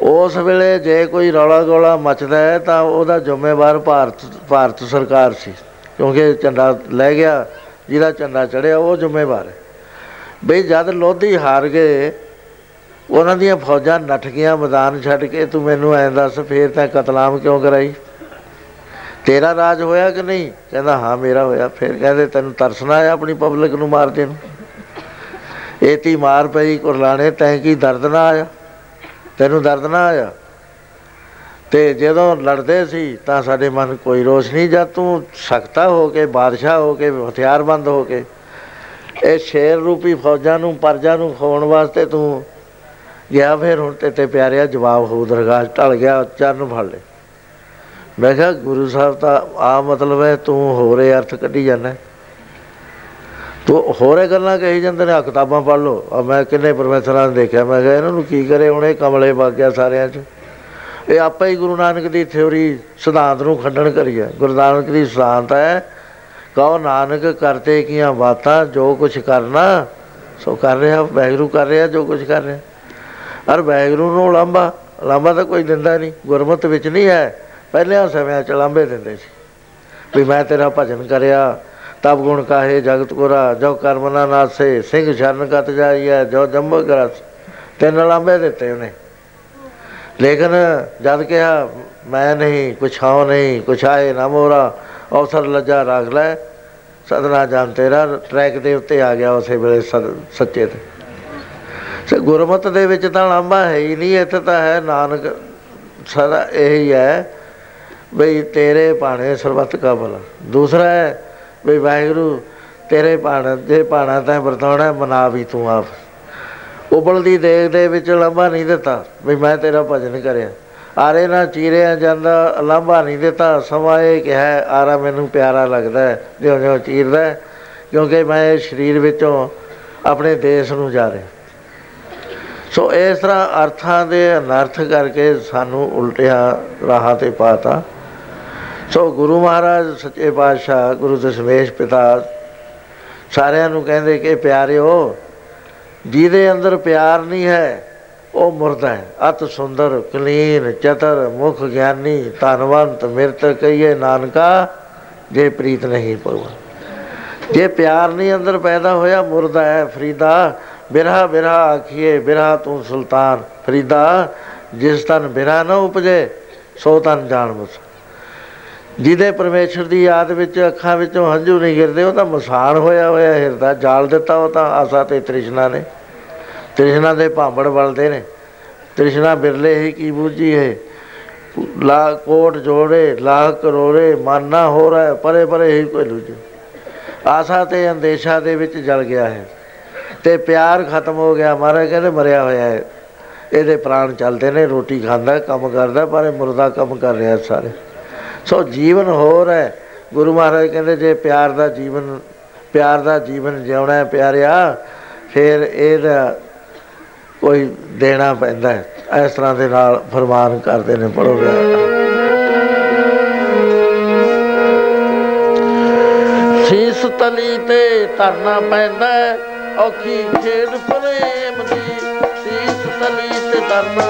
ਉਸ 0.00 0.36
ਵੇਲੇ 0.36 0.78
ਜੇ 0.78 1.06
ਕੋਈ 1.06 1.30
ਰੌਲਾ 1.30 1.62
ਗੋਲਾ 1.62 1.96
ਮਚਦਾ 1.96 2.38
ਹੈ, 2.38 2.58
ਤਾਂ 2.58 2.82
ਉਹਦਾ 2.82 3.18
ਜ਼ਿੰਮੇਵਾਰ 3.18 3.78
ਭਾਰਤ 3.78 4.14
ਭਾਰਤ 4.48 4.84
ਸਰਕਾਰ 4.84 5.32
ਸੀ। 5.32 5.52
ਕਿਉਂਕਿ 6.00 6.34
ਝੰਡਾ 6.34 6.78
ਲੈ 6.90 7.14
ਗਿਆ, 7.14 7.46
ਜਿਹਦਾ 7.88 8.12
ਝੰਡਾ 8.12 8.46
ਚੜਿਆ 8.46 8.76
ਉਹ 8.78 8.96
ਜ਼ਿੰਮੇਵਾਰ 8.96 9.48
ਹੈ। 9.48 9.54
ਬਈ 10.44 10.62
ਜਦ 10.62 10.88
ਲੋਧੀ 10.88 11.36
ਹਾਰ 11.36 11.68
ਗਏ, 11.68 12.12
ਉਹਨਾਂ 13.10 13.36
ਦੀਆਂ 13.36 13.56
ਫੌਜਾਂ 13.56 14.00
ਨੱਠ 14.00 14.26
ਗਈਆਂ, 14.26 14.56
ਮੈਦਾਨ 14.56 15.00
ਛੱਡ 15.00 15.24
ਕੇ, 15.24 15.46
ਤੂੰ 15.46 15.62
ਮੈਨੂੰ 15.62 15.94
ਐਂ 15.94 16.10
ਦੱਸ, 16.10 16.40
ਫੇਰ 16.40 16.70
ਤਾਂ 16.70 16.88
ਕਤਲਾਮ 16.88 17.38
ਕਿਉਂ 17.38 17.60
ਕਰਾਈ? 17.60 17.92
ਤੇਰਾ 19.26 19.54
ਰਾਜ 19.54 19.82
ਹੋਇਆ 19.82 20.10
ਕਿ 20.10 20.22
ਨਹੀਂ? 20.22 20.52
ਕਹਿੰਦਾ, 20.70 20.98
ਹਾਂ, 20.98 21.16
ਮੇਰਾ 21.16 21.44
ਹੋਇਆ। 21.44 21.68
ਫਿਰ 21.68 21.92
ਕਹਿੰਦੇ, 21.92 22.26
ਤੈਨੂੰ 22.26 22.52
ਤਰਸਣਾ 22.52 22.94
ਆਇਆ 22.94 23.12
ਆਪਣੀ 23.12 23.34
ਪਬਲਿਕ 23.34 23.74
ਨੂੰ 23.74 23.88
ਮਾਰ 23.88 24.08
ਦੇਣ 24.08 24.34
ਤੀ 26.04 26.16
ਮਾਰ 26.16 26.48
ਪਈ, 26.48 26.78
ਕੁਰਲਾਣੇ, 26.78 27.30
ਤੈਂ 27.30 27.58
ਕੀ 27.58 27.74
ਦਰਦ 27.74 28.06
ਨਾ 28.06 28.26
ਆਇਆ? 28.26 28.46
ਤੈਨੂੰ 29.38 29.62
ਦਰਦ 29.62 29.86
ਨਾ 29.86 30.06
ਆਇਆ? 30.06 30.32
ਤੇ 31.70 31.92
ਜਦੋਂ 31.94 32.36
ਲੜਦੇ 32.36 32.84
ਸੀ 32.86 33.16
ਤਾਂ 33.26 33.42
ਸਾਡੇ 33.42 33.68
ਮਨ 33.68 33.96
ਕੋਈ 34.04 34.22
ਰੋਸ਼ 34.22 34.52
ਨਹੀਂ, 34.54 34.68
ਜਦ 34.68 34.86
ਤੂੰ 34.86 35.22
ਸਖਤਾ 35.34 35.88
ਹੋ 35.88 36.08
ਕੇ, 36.08 36.26
ਬਾਦਸ਼ਾਹ 36.26 36.80
ਹੋ 36.80 36.94
ਕੇ, 36.94 37.10
ਹਥਿਆਰਬੰਦ 37.28 37.88
ਹੋ 37.88 38.02
ਕੇ, 38.04 38.24
ਇਹ 39.24 39.38
ਸ਼ੇਰ 39.38 39.78
ਰੂਪੀ 39.78 40.14
ਫੌਜਾਂ 40.14 40.58
ਨੂੰ, 40.58 40.74
ਪਰਜਾ 40.74 41.16
ਨੂੰ 41.16 41.34
ਖੋਣ 41.34 41.64
ਵਾਸਤੇ 41.64 42.04
ਤੂੰ 42.06 42.42
ਗਿਆ, 43.32 43.56
ਫਿਰ 43.56 43.78
ਹੁਣ 43.78 43.92
ਤੇ 43.92 44.10
ਤੇ 44.10 44.26
ਪਿਆਰਿਆ 44.26 44.66
ਜਵਾਬ 44.66 45.04
ਹੋ, 45.04 45.24
ਦਰਗਾਹ 45.24 45.64
ਢਲ 45.78 45.94
ਗਿਆ, 45.96 46.22
ਚਰਨ 46.38 46.68
ਫੜ 46.68 46.84
ਲੈ 46.84 46.98
ਮੈਂ 48.20 48.34
ਕਿਹਾ, 48.34 48.52
ਗੁਰੂ 48.52 48.88
ਸਾਹਿਬ 48.88 49.14
ਤਾਂ 49.14 49.40
ਆ 49.56 49.80
ਮਤਲਬ 49.80 50.22
ਹੈ, 50.22 50.36
ਤੂੰ 50.36 50.74
ਹੋਰੇ 50.74 51.12
ਅਰਥ 51.14 51.34
ਕੱਢੀ 51.34 51.64
ਜਾਂਦਾ। 51.64 51.94
ਤੂੰ 53.66 53.94
ਹੋਰੇ 54.00 54.26
ਗੱਲਾਂ 54.28 54.58
ਕਹੀ 54.58 54.80
ਜਾਂਦੇ 54.80 55.04
ਨੇ 55.04 55.12
ਕਿਤਾਬਾਂ 55.22 55.62
ਪੜ੍ਹ 55.62 55.82
ਲਓ। 55.82 56.04
ਆ 56.12 56.20
ਮੈਂ 56.22 56.44
ਕਿੰਨੇ 56.44 56.72
ਪਰਮੇਸ਼ਰਾਂ 56.72 57.28
ਨੇ 57.28 57.34
ਦੇਖਿਆ, 57.34 57.64
ਮੈਂ 57.64 57.80
ਕਿਹਾ, 57.82 57.94
ਇਹਨਾਂ 57.94 58.12
ਨੂੰ 58.12 58.24
ਕੀ 58.24 58.44
ਕਰੇ 58.44 58.68
ਹੁਣ, 58.68 58.84
ਇਹ 58.84 58.94
ਕਮਲੇ 58.94 59.32
ਵਗ 59.32 59.52
ਗਿਆ 59.52 59.70
ਸਾਰਿਆਂ 59.70 60.08
'ਚ। 60.08 60.18
ਇਹ 61.08 61.20
ਆਪੇ 61.20 61.46
ਹੀ 61.46 61.56
ਗੁਰੂ 61.56 61.76
ਨਾਨਕ 61.76 62.06
ਦੀ 62.06 62.24
ਥਿਉਰੀ 62.24 62.78
ਸਿਧਾਂਤ 62.98 63.42
ਨੂੰ 63.42 63.56
ਖੰਡਨ 63.58 63.90
ਕਰੀਆ 63.90 64.28
ਗੁਰੂ 64.38 64.54
ਨਾਨਕ 64.54 64.84
ਦੀ 64.84 65.04
ਸਿਧਾਂਤ 65.06 65.52
ਹੈ, 65.52 65.92
ਕਹੋ 66.56 66.78
ਨਾਨਕ 66.78 67.26
ਕਰਤੇ 67.26 67.82
ਕੀਆਂ 67.82 68.12
ਬਾਤਾਂ, 68.12 68.66
ਜੋ 68.66 68.94
ਕੁਝ 68.94 69.18
ਕਰਨਾ, 69.18 69.86
ਸੋ 70.40 70.54
ਕਰ 70.56 70.76
ਰਿਹਾ 70.76 71.02
ਵੈਗਰੂ 71.02 71.48
ਕਰ 71.48 71.66
ਰਿਹਾ, 71.66 71.86
ਜੋ 71.86 72.04
ਕੁਝ 72.04 72.22
ਕਰ 72.24 72.42
ਰਿਹਾ। 72.42 72.58
ਅਰ 73.54 73.60
ਵੈਗਰੂ 73.60 74.10
ਨੂੰ 74.12 74.32
ਲੰਬਾ 74.32 74.72
ਲੰਬਾ 75.04 75.32
ਤਾਂ 75.32 75.44
ਕੋਈ 75.44 75.62
ਦਿੰਦਾ 75.62 75.98
ਨਹੀਂ, 75.98 76.12
ਗੁਰਮਤ 76.26 76.66
ਵਿੱਚ 76.66 76.88
ਨਹੀਂ 76.88 77.06
ਹੈ, 77.06 77.40
ਪਹਿਲਿਆਂ 77.72 78.08
ਸਮਿਆਂ 78.08 78.42
ਚ 78.42 78.50
ਲੰਬੇ 78.50 78.84
ਦਿੰਦੇ 78.86 79.16
ਸੀ। 79.16 79.28
ਵੀ 80.16 80.24
ਮੈਂ 80.24 80.44
ਤੇਰਾ 80.44 80.68
ਭਜਨ 80.78 81.02
ਕਰਿਆ, 81.02 81.58
ਤਬ 82.02 82.18
ਗੁਣ 82.18 82.42
ਕਾਹੇ 82.42 82.80
ਜਗਤ 82.80 83.12
ਕੋਰਾ, 83.12 83.54
ਜੋ 83.54 83.74
ਕਰਮ 83.74 84.08
ਨਾ 84.08 84.26
ਨਾਸੇ, 84.26 84.82
ਸਿੰਘ 84.82 85.12
ਸ਼ਰਨ 85.12 85.46
ਕਤ 85.46 85.70
ਜਾਈਐ, 85.70 86.24
ਜੋ 86.24 86.46
ਜੰਮ 86.46 86.82
ਕਰਸ 86.82 87.22
ਤਿੰਨ 87.78 88.08
ਲੰਬੇ 88.08 88.38
ਦਿੱਤੇ 88.38 88.70
ਉਹਨੇ। 88.72 88.90
ਲੇਕਿਨ 90.20 90.52
ਜਦ 91.02 91.22
ਕਿਹਾ, 91.22 91.68
ਮੈਂ 92.06 92.36
ਨਹੀਂ, 92.36 92.74
ਕੁਛ 92.74 93.02
ਹਾਉ 93.02 93.24
ਨਹੀਂ, 93.26 93.60
ਕੁਛ 93.62 93.84
ਆਏ 93.84 94.12
ਨਾ 94.12 94.28
ਮੋਰਾ, 94.28 94.72
ਅਵਸਰ 95.12 95.46
ਲੱਜਾ 95.46 95.82
ਰੱਖ 95.82 96.08
ਲੈ, 96.08 96.34
ਸਦਨਾ 97.08 97.44
ਜਾਨ 97.46 97.72
ਤੇਰਾ, 97.72 98.06
ਟਰੈਕ 98.30 98.58
ਦੇ 98.58 98.74
ਉੱਤੇ 98.74 99.00
ਆ 99.02 99.14
ਗਿਆ 99.14 99.32
ਉਸੇ 99.32 99.56
ਵੇਲੇ 99.56 99.80
ਸੱਚੇ 99.80 100.66
ਤੇ। 100.66 100.78
ਸੇ 102.08 102.18
ਗੁਰਮਤ 102.18 102.66
ਦੇ 102.68 102.86
ਵਿੱਚ 102.86 103.06
ਤਾਂ 103.06 103.28
ਲਾਂਬਾ 103.28 103.64
ਹੈ 103.64 103.76
ਹੀ 103.76 103.96
ਨਹੀਂ, 103.96 104.18
ਇੱਥੇ 104.18 104.40
ਤਾਂ 104.40 104.60
ਹੈ 104.62 104.80
ਨਾਨਕ, 104.80 105.34
ਸਦਾ 106.06 106.42
ਇਹੀ 106.44 106.92
ਹੈ, 106.92 107.30
ਬਈ 108.14 108.42
ਤੇਰੇ 108.54 108.92
ਬਾਣੇ 108.92 109.34
ਸਰਬੱਤ 109.36 109.76
ਕਾ 109.76 109.94
ਭਲਾ 109.94 110.18
ਦੂਸਰਾ 110.52 110.84
ਹੈ, 110.84 111.22
ਬਈ 111.66 111.78
ਵਾਹਿਗੁਰੂ, 111.78 112.40
ਤੇਰੇ 112.90 113.16
ਬਾਣ 113.16 113.56
ਦੇ 113.58 113.82
ਬਾਣਾ 113.82 114.20
ਤਾਂ 114.20 114.40
ਵਰਤਾਉਣਾ 114.40 114.92
ਮਨਾ 114.92 115.28
ਵੀ 115.28 115.44
ਤੂੰ 115.44 115.68
ਆਪ। 115.70 115.84
ਉਬਲਦੀ 116.92 117.36
ਦੇਗ 117.38 117.70
ਦੇ 117.70 117.86
ਵਿੱਚ 117.88 118.10
ਲੰਬਾ 118.10 118.48
ਨਹੀਂ 118.48 118.64
ਦਿੱਤਾ 118.66 119.04
ਬਈ 119.24 119.34
ਮੈਂ 119.36 119.56
ਤੇਰਾ 119.56 119.82
ਭਜਨ 119.82 120.20
ਕਰਿਆ। 120.20 120.48
ਆਰੇ 120.98 121.26
ਨਾ 121.26 121.44
ਚੀਰਿਆ 121.46 121.94
ਜਾਂਦਾ, 121.96 122.56
ਲਾਂਭਾ 122.62 123.02
ਨਹੀਂ 123.02 123.18
ਦਿੱਤਾ। 123.18 123.60
ਸਮਾਂ 123.60 124.00
ਇਹ 124.02 124.22
ਕਿਹਾ, 124.22 124.58
ਆਰਾ 124.60 124.96
ਮੈਨੂੰ 124.98 125.28
ਪਿਆਰਾ 125.28 125.64
ਲੱਗਦਾ 125.66 126.16
ਜਿਉਂ 126.40 126.58
ਜਿਉਂ 126.58 126.78
ਚੀਰਦਾ 126.78 127.30
ਕਿਉਂਕਿ 127.90 128.22
ਮੈਂ 128.24 128.58
ਸਰੀਰ 128.58 128.98
ਵਿੱਚੋਂ 128.98 129.48
ਆਪਣੇ 130.06 130.34
ਦੇਸ਼ 130.34 130.72
ਨੂੰ 130.72 130.90
ਜਾ 130.90 131.10
ਰਿਹਾ। 131.10 131.26
ਸੋ 132.70 132.92
ਇਸ 132.92 133.18
ਤਰ੍ਹਾਂ 133.18 133.64
ਅਰਥਾਂ 133.64 134.06
ਦੇ 134.06 134.38
ਅਨਰਥ 134.38 134.80
ਕਰਕੇ 134.80 135.34
ਸਾਨੂੰ 135.50 135.90
ਉਲਟਿਆ 135.92 136.60
ਰਾਹਾਂ 136.86 137.14
ਤੇ 137.16 137.30
ਪਾਤਾ। 137.30 137.82
ਸੋ 138.90 139.10
ਗੁਰੂ 139.12 139.40
ਮਹਾਰਾਜ, 139.40 139.96
ਸੱਚੇ 139.98 140.30
ਪਾਤਸ਼ਾਹ, 140.30 140.94
ਗੁਰੂ 140.94 141.16
ਦਸ਼ਮੇਸ਼ 141.16 141.72
ਪਿਤਾ 141.72 142.28
ਸਾਰਿਆਂ 143.30 143.68
ਨੂੰ 143.70 143.82
ਕਹਿੰਦੇ 143.82 144.18
ਕਿ 144.18 144.34
ਪਿਆਰਿਓ 144.34 145.16
ਜਿਹਦੇ 146.06 146.52
ਅੰਦਰ 146.52 146.76
ਪਿਆਰ 146.76 147.20
ਨਹੀਂ 147.20 147.46
ਹੈ, 147.46 147.86
ਉਹ 148.34 148.52
ਮੁਰਦਾ 148.52 148.88
ਹੈ। 148.88 149.06
ਅਤ 149.28 149.44
ਸੁੰਦਰ, 149.44 150.02
ਕਲੀਨ, 150.12 150.72
ਚਤਰ, 150.72 151.30
ਮੁਖ 151.34 151.62
ਗਿਆਨੀ, 151.62 152.30
ਧਨਵੰਤ, 152.40 153.04
ਮਿਰਤ 153.04 153.46
ਕਹੀਏ 153.46 153.94
ਨਾਨਕਾ, 153.94 154.74
ਜੇ 155.32 155.48
ਪ੍ਰੀਤ 155.48 155.86
ਨਹੀਂ 155.86 156.16
ਪਵਾ 156.16 156.50
ਜੇ 157.50 157.68
ਪਿਆਰ 157.68 158.08
ਨਹੀਂ 158.08 158.34
ਅੰਦਰ 158.34 158.58
ਪੈਦਾ 158.58 158.94
ਹੋਇਆ, 158.94 159.22
ਮੁਰਦਾ 159.22 159.64
ਹੈ 159.64 159.84
ਫਰੀਦਾ। 159.84 160.58
ਬਿਰਹਾ 160.92 161.26
ਬਿਰਹਾ 161.26 161.64
ਆਖੀਏ, 161.74 162.18
ਬਿਰਹਾ 162.18 162.56
ਤੂੰ 162.56 162.84
ਸੁਲਤਾਨ। 162.84 163.42
ਫਰੀਦਾ, 163.66 164.28
ਜਿਸ 164.74 165.04
ਤਨ 165.04 165.28
ਬਿਰਹਾ 165.28 165.62
ਨਾ 165.62 165.74
ਉਪਜੇ, 165.74 166.30
ਸੋ 166.76 167.00
ਤਨ 167.00 167.28
ਜਾਣ 167.28 167.52
ਬਸ 167.52 167.78
ਜਿਹਦੇ 168.98 169.30
ਪਰਮੇਸ਼ਰ 169.30 169.84
ਦੀ 169.84 170.04
ਯਾਦ 170.04 170.32
ਵਿੱਚ, 170.32 170.64
ਅੱਖਾਂ 170.66 170.96
ਵਿੱਚੋਂ 170.96 171.34
ਹੰਝੂ 171.34 171.60
ਨਹੀਂ 171.60 171.76
ਗਿਰਦੇ, 171.76 172.02
ਉਹ 172.02 172.12
ਤਾਂ 172.12 172.24
ਮਸਾਨ 172.24 172.76
ਹੋਇਆ 172.76 173.10
ਹੋਇਆ 173.10 173.34
ਹਿਰਦਾ, 173.34 173.74
ਜਾਲ 173.74 174.08
ਦਿੱਤਾ 174.08 174.36
ਉਹ 174.36 174.48
ਤਾਂ 174.48 174.70
ਆਸਾ 174.70 175.04
ਤੇ 175.04 175.20
ਤ੍ਰਿਸ਼ਨਾ 175.20 175.68
ਨੇ। 175.68 175.82
ਤ੍ਰਿਸ਼ਨਾ 176.76 177.14
ਦੇ 177.14 177.28
ਭਾਂਬੜ 177.28 177.66
ਵਲਦੇ 177.66 178.08
ਨੇ। 178.08 178.22
ਤ੍ਰਿਸ਼ਨਾ 178.96 179.34
ਬਿਰਲੇ 179.34 179.74
ਹੀ 179.74 179.92
ਕੀ 179.92 180.10
ਬੂਝੀ 180.10 180.58
ਹੈ 180.58 180.76
ਲਾ 181.82 182.12
ਕੋਟ 182.12 182.56
ਜੋੜੇ, 182.56 183.16
ਲਾ 183.20 183.50
ਕਰੋੜੇ, 183.50 184.14
ਮਾਨਾ 184.14 184.68
ਹੋ 184.68 184.90
ਰਹਾ 184.90 185.14
ਪਰੇ 185.14 185.46
ਪਰੇ 185.46 185.80
ਹੀ 185.80 185.84
ਕੋਈ 185.84 186.04
ਲੁਜ। 186.04 186.22
ਆਸਾ 187.26 187.64
ਤੇ 187.64 187.90
ਅੰਦੇਸ਼ਾ 187.90 188.40
ਦੇ 188.40 188.56
ਵਿੱਚ 188.56 188.76
ਜਲ 188.76 189.02
ਗਿਆ 189.02 189.28
ਹੈ। 189.28 189.48
ਤੇ 190.24 190.36
ਪਿਆਰ 190.36 190.82
ਖਤਮ 190.82 191.14
ਹੋ 191.14 191.34
ਗਿਆ 191.34 191.56
ਮਾਰੇ 191.56 191.86
ਕਹਿੰਦੇ 191.86 192.10
ਮਰਿਆ 192.10 192.44
ਹੋਇਆ 192.44 192.64
ਹੈ। 192.64 192.84
ਇਹਦੇ 193.52 193.76
ਪ੍ਰਾਣ 193.76 194.12
ਚੱਲਦੇ 194.12 194.50
ਨੇ, 194.50 194.66
ਰੋਟੀ 194.66 195.00
ਖਾਂਦਾ, 195.00 195.38
ਕੰਮ 195.38 195.68
ਕਰਦਾ, 195.68 196.06
ਪਰ 196.06 196.24
ਇਹ 196.24 196.32
ਮੁਰਦਾ 196.32 196.68
ਕੰਮ 196.68 196.94
ਕਰ 196.94 197.14
ਰਿਹਾ 197.14 197.36
ਸਾਰੇ। 197.36 197.68
ਸੋ 198.50 198.62
ਜੀਵਨ 198.62 199.08
ਹੋਰ 199.08 199.48
ਹੈ। 199.48 199.76
ਗੁਰੂ 200.14 200.32
ਮਹਾਰਾਜ 200.32 200.66
ਕਹਿੰਦੇ, 200.66 200.96
ਜੇ 200.96 201.14
ਪਿਆਰ 201.14 201.50
ਦਾ 201.50 201.68
ਜੀਵਨ, 201.68 202.18
ਪਿਆਰ 202.72 202.98
ਦਾ 202.98 203.18
ਜੀਵਨ 203.18 203.64
ਜਿਉਣਾ 203.64 203.94
ਹੈ 203.94 204.04
ਪਿਆਰਿਆ, 204.04 204.76
ਫਿਰ 205.34 205.60
ਇਹਦਾ 205.62 206.40
ਕੋਈ 207.40 207.76
ਦੇਣਾ 207.90 208.32
ਪੈਂਦਾ 208.34 208.72
ਹੈ। 208.72 208.84
ਇਸ 209.24 209.32
ਤਰ੍ਹਾਂ 209.32 209.54
ਦੇ 209.54 209.68
ਨਾਲ 209.68 210.02
ਫਰਮਾਨ 210.12 210.58
ਕਰਦੇ 210.58 210.96
ਨੇ 210.96 211.08
ਪੜੋ 211.08 211.36
ਸੀਸ 216.68 217.06
ਤਲੀ 217.18 217.58
ਤੇ 217.68 218.08
ਧਰਨਾ 218.18 218.60
ਪੈਂਦਾ 218.60 219.08
ਔਖੀ 219.78 220.22
ਖੇਡ 220.42 220.68
ਪ੍ਰੇਮ 220.68 221.62
ਦੀ। 221.64 221.80
ਸੀਸ 222.44 222.86
ਤਲੀ 223.00 223.52
ਤੇ 223.52 223.60
ਧਰਨਾ 223.68 224.09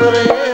ਦੀ 0.00 0.45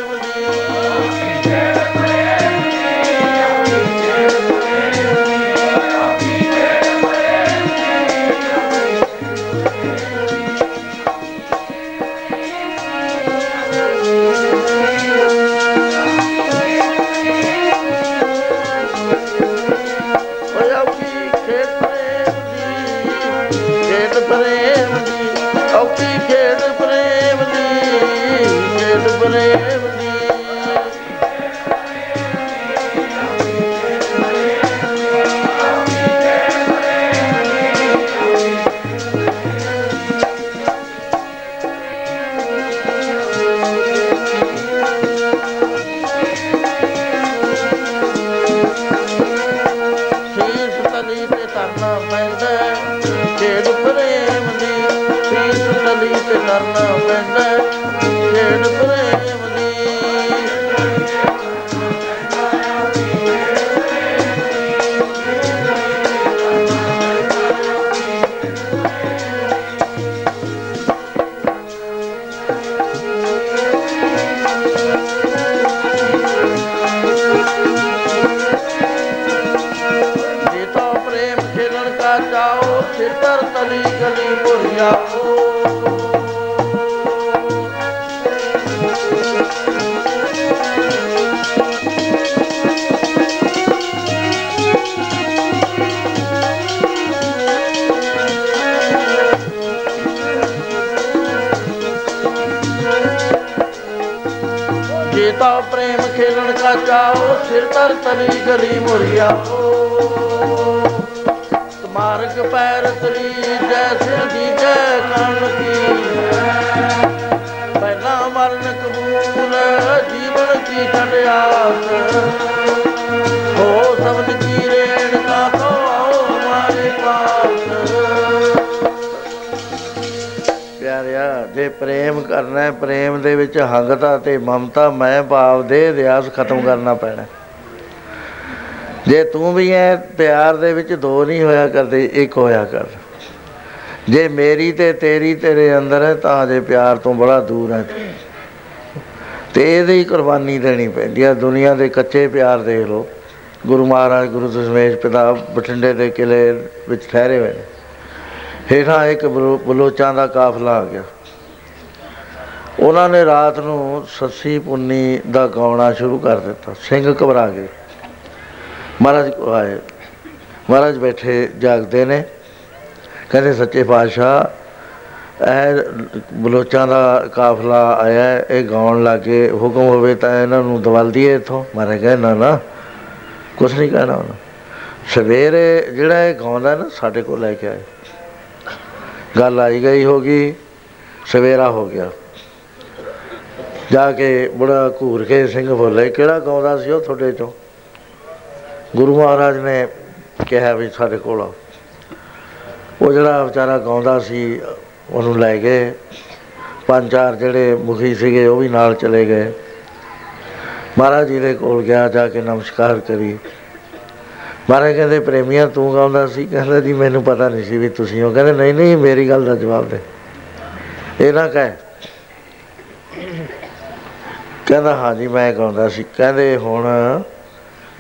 ਵਿੱਚ 133.53 133.63
ਹੰਗਤਾ 133.63 134.19
ਤੇ 134.19 134.39
ਮਮਤਾ, 134.39 134.91
ਮੈਂ 134.91 135.23
ਭਾਵ 135.23 135.67
ਦੇ 135.67 135.97
ਰਿਆਸ 135.97 136.25
ਖਤਮ 136.37 136.61
ਕਰਨਾ 136.61 136.95
ਪੈਣਾ। 136.95 137.25
ਜੇ 139.07 139.25
ਤੂੰ 139.25 139.55
ਵੀ 139.55 139.71
ਐ 139.71 139.97
ਪਿਆਰ 139.97 140.57
ਦੇ 140.57 140.73
ਵਿੱਚ 140.73 140.93
ਦੋ 140.93 141.25
ਨਹੀਂ 141.25 141.43
ਹੋਇਆ 141.43 141.69
ਕਰਦੇ, 141.69 142.11
ਇੱਕ 142.13 142.37
ਹੋਇਆ 142.37 142.65
ਕਰ। 142.65 142.85
ਜੇ 144.09 144.29
ਮੇਰੀ 144.29 144.73
ਤੇ 144.73 144.93
ਤੇਰੀ 144.93 145.35
ਤੇਰੇ 145.35 145.79
ਅੰਦਰ 145.79 146.03
ਹੈ, 146.03 146.15
ਤਾਂ 146.15 146.47
ਜੇ 146.47 146.61
ਪਿਆਰ 146.61 146.97
ਤੋਂ 146.97 147.15
ਬੜਾ 147.15 147.41
ਦੂਰ 147.41 147.73
ਹੈ। 147.73 147.85
ਤੇ 149.55 149.79
ਇਹਦੀ 149.79 149.99
ਹੀ 149.99 150.05
ਕੁਰਬਾਨੀ 150.05 150.59
ਦੇਣੀ 150.59 150.89
ਪੈਂਦੀ 150.89 151.25
ਹੈ 151.25 151.35
ਦੁਨੀਆ 151.35 151.75
ਦੇ 151.75 151.89
ਕੱਚੇ 151.89 152.29
ਪਿਆਰ 152.29 152.59
ਦੇਖ 152.59 152.87
ਲੋ 152.87 153.07
ਗੁਰੂ 153.67 153.87
ਮਹਾਰਾਜ, 153.87 154.29
ਗੁਰੂ 154.29 154.49
ਦਸ਼ਮੇਸ਼ 154.49 154.97
ਪਿਤਾ 154.97 155.33
ਬਠਿੰਡੇ 155.33 155.93
ਦੇ 155.93 156.11
ਕਿਲੇ 156.11 156.53
ਵਿੱਚ 156.89 157.03
ਠਹਿਰੇ 157.13 157.39
ਹੋਏ 157.39 157.53
ਨੇ। 157.53 157.63
ਹੇਠਾਂ 158.73 159.07
ਇੱਕ 159.07 159.27
ਬਲੋ- 159.27 159.69
ਬਲੋਚਾਂ 159.69 160.15
ਦਾ 160.15 160.27
ਕਾਫਲਾ 160.27 160.73
ਆ 160.73 160.85
ਗਿਆ। 160.85 161.03
ਉਹਨਾਂ 162.83 163.09
ਨੇ 163.09 163.25
ਰਾਤ 163.25 163.59
ਨੂੰ 163.59 164.07
ਸੱਸੀ 164.11 164.59
ਪੁੰਨੀ 164.59 165.21
ਦਾ 165.31 165.47
ਗਾਉਣਾ 165.47 165.93
ਸ਼ੁਰੂ 165.93 166.19
ਕਰ 166.19 166.39
ਦਿੱਤਾ। 166.39 166.75
ਸਿੰਘ 166.81 167.15
ਘਬਰਾ 167.15 167.49
ਗਏ। 167.49 167.69
ਮਹਾਰਾਜ 169.03 169.31
ਕੋਲ 169.31 169.55
ਆਏ। 169.55 169.79
ਮਹਾਰਾਜ 170.71 170.99
ਬੈਠੇ 170.99 171.49
ਜਾਗਦੇ 171.59 172.05
ਨੇ। 172.05 172.25
ਕਹਿੰਦੇ 173.31 173.53
ਸੱਚੇ 173.53 173.83
ਪਾਤਸ਼ਾਹ 173.83 174.63
ਇਹ 175.45 175.83
ਬਲੋਚਾਂ 176.33 176.87
ਦਾ 176.87 177.29
ਕਾਫਲਾ 177.33 177.95
ਆਇਆ 177.95 178.23
ਹੈ, 178.23 178.47
ਇਹ 178.51 178.65
ਗਾਉਣ 178.65 179.05
ਲੱਗੇ। 179.05 179.51
ਹੁਕਮ 179.51 179.81
ਹੋਵੇ 179.81 180.15
ਤਾਂ 180.15 180.43
ਇਹਨਾਂ 180.43 180.63
ਨੂੰ 180.63 180.83
ਦਵਲ 180.83 181.11
ਦਈਏ 181.11 181.35
ਇਥੋਂ। 181.35 181.65
ਮਹਾਰਾਜ 181.77 181.99
ਕਹਿੰਦੇ 181.99 182.17
ਨਾ 182.17 182.35
ਨਾ 182.35 182.59
ਕੁਛ 183.57 183.75
ਨਹੀਂ 183.75 183.91
ਕਹਿਣਾ 183.91 184.15
ਉਹਨਾਂ। 184.15 184.35
ਸਵੇਰੇ 185.15 185.89
ਜਿਹੜਾ 185.93 186.25
ਇਹ 186.25 186.35
ਗਾਉਂਦਾ 186.35 186.75
ਨਾ 186.77 186.89
ਸਾਡੇ 186.93 187.23
ਕੋਲ 187.23 187.41
ਲੈ 187.41 187.55
ਕੇ 187.55 187.69
ਆਏ 187.69 187.81
ਗੱਲ 189.41 189.61
ਆਈ 189.61 189.83
ਗਈ 189.83 190.05
ਹੋਗੀ 190.05 190.55
ਸਵੇਰਾ 191.27 191.71
ਹੋ 191.71 191.87
ਗਿਆ। 191.87 192.11
ਜਾ 193.93 194.13
ਕੇ 194.13 194.49
ਬੜਾ 194.49 194.93
ਘੂਰ 195.03 195.25
ਕੇ 195.25 195.47
ਸਿੰਘ 195.47 195.75
ਬੋਲੇ, 195.75 196.11
ਕਿਹੜਾ 196.11 196.39
ਗਾਉਂਦਾ 196.39 196.79
ਸੀ 196.79 196.91
ਉਹ 196.91 197.01
ਤੁਹਾਡੇ 197.01 197.33
ਚੋਂ? 197.33 197.53
ਗੁਰੂ 198.97 199.23
ਮਹਾਰਾਜ 199.23 199.59
ਨੇ 199.59 199.89
ਕਿਹਾ 200.47 200.73
ਵੀ 200.73 200.89
ਸਾਡੇ 200.89 201.17
ਕੋਲ 201.17 201.41
ਆਓ। 201.41 201.55
ਉਹ 203.03 203.13
ਜਿਹੜਾ 203.13 203.45
ਵਿਚਾਰਾ 203.45 203.79
ਗਾਉਂਦਾ 203.79 204.19
ਸੀ, 204.19 204.61
ਉਹਨੂੰ 205.11 205.39
ਲੈ 205.39 205.57
ਗਏ। 205.57 205.93
ਪੰਜ 206.87 207.13
ਚਾਰ 207.13 207.35
ਜਿਹੜੇ 207.35 207.75
ਮੁਖੀ 207.75 208.15
ਸੀਗੇ, 208.15 208.47
ਉਹ 208.47 208.57
ਵੀ 208.57 208.69
ਨਾਲ 208.69 208.95
ਚਲੇ 208.95 209.25
ਗਏ। 209.25 209.53
ਮਹਾਰਾਜ 210.99 211.29
ਜੀ 211.29 211.39
ਦੇ 211.39 211.55
ਕੋਲ 211.55 211.83
ਗਿਆ, 211.83 212.09
ਜਾ 212.09 212.29
ਕੇ 212.29 212.43
ਨਮਸਕਾਰ 212.43 213.01
ਕਰੀ। 213.01 213.39
ਮਹਾਰਾਜ 214.71 214.97
ਕਹਿੰਦੇ, 214.97 215.21
ਪ੍ਰੇਮੀਆਂ, 215.21 215.67
ਤੂੰ 215.67 215.95
ਗਾਉਂਦਾ 215.95 216.27
ਸੀ? 216.27 216.47
ਕਹਿੰਦਾ, 216.47 216.81
ਜੀ, 216.81 216.93
ਮੈਨੂੰ 216.93 217.23
ਪਤਾ 217.23 217.49
ਨਹੀਂ 217.49 217.65
ਸੀ 217.65 217.77
ਵੀ 217.77 217.89
ਤੁਸੀਂ 217.89 218.25
ਉਹ 218.25 218.33
ਕਹਿੰਦੇ, 218.33 218.53
ਨਹੀਂ 218.53 218.75
ਨਹੀਂ, 218.75 218.97
ਮੇਰੀ 218.97 219.29
ਗੱਲ 219.29 219.45
ਦਾ 219.45 219.57
ਜਵਾਬ 219.57 219.89
ਦੇ। 219.89 219.99
ਇਹ 221.21 221.33
ਨਾ 221.33 221.49
ਕਹਿ 221.49 221.73
ਕਹਿੰਦਾ 224.73 224.97
ਹਾਂ 224.97 225.15
ਜੀ 225.15 225.29
ਮੈਂ 225.29 225.53
ਗਾਉਂਦਾ 225.53 225.89
ਸੀ। 225.89 226.05
ਕਹਿੰਦੇ, 226.17 226.57
ਹੁਣ 226.57 226.87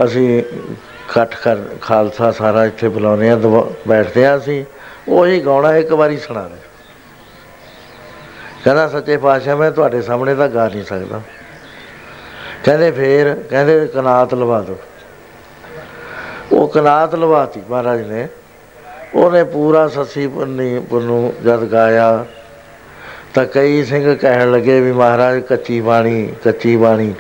ਅਸੀਂ 0.04 0.38
ਇਕੱਠ 0.38 1.36
ਕਰ, 1.36 1.56
ਖਾਲਸਾ 1.80 2.30
ਸਾਰਾ 2.30 2.64
ਇੱਥੇ 2.64 2.88
ਬੁਲਾਉਂਦੇ 2.88 3.30
ਆ 3.30 3.36
ਬੈਠਦੇ 3.88 4.26
ਆ 4.26 4.36
ਅਸੀਂ। 4.36 4.64
ਉਹੀ 5.08 5.40
ਗਾਉਣਾ, 5.40 5.76
ਇੱਕ 5.76 5.92
ਵਾਰੀ 5.92 6.16
ਸੁਣਾ 6.16 6.48
ਦੇ। 6.48 6.56
ਕਹਿੰਦਾ, 8.64 8.88
ਸੱਚੇ 8.88 9.16
ਪਾਤਸ਼ਾਹ, 9.16 9.56
ਮੈਂ 9.56 9.72
ਤੁਹਾਡੇ 9.72 10.02
ਸਾਹਮਣੇ 10.02 10.34
ਤਾਂ 10.34 10.48
ਗਾ 10.48 10.68
ਨਹੀਂ 10.68 10.84
ਸਕਦਾ। 10.84 11.20
ਕਹਿੰਦੇ, 12.64 12.90
ਫੇਰ? 12.90 13.34
ਕਹਿੰਦੇ, 13.34 13.86
ਕਨਾਤ 13.86 14.34
ਲਵਾ 14.34 14.60
ਦਿਓ। 14.60 14.78
ਉਹ 16.52 16.68
ਕਨਾਤ 16.68 17.14
ਲਵਾਤੀ 17.14 17.62
ਮਹਾਰਾਜ 17.70 18.00
ਨੇ। 18.00 18.28
ਉਹਨੇ 19.14 19.44
ਪੂਰਾ 19.44 19.88
ਸੱਸੀ 19.88 20.28
ਪੁੰਨੀ 20.28 20.80
ਪੁੰਨੂ 20.80 21.32
ਜਦ 21.44 21.64
ਗਾਇਆ 21.64 22.26
ਤਾਂ 23.34 23.44
ਕਈ 23.46 23.84
ਸਿੰਘ 23.84 24.14
ਕਹਿਣ 24.14 24.50
ਲੱਗੇ 24.52 24.80
ਵੀ 24.80 24.92
ਮਹਾਰਾਜ 24.92 25.40
ਕੱਚੀ 25.40 25.80
ਬਾਣੀ 25.80 26.32
ਕੱਚੀ 26.44 26.76
ਬਾਣੀ 26.76 27.14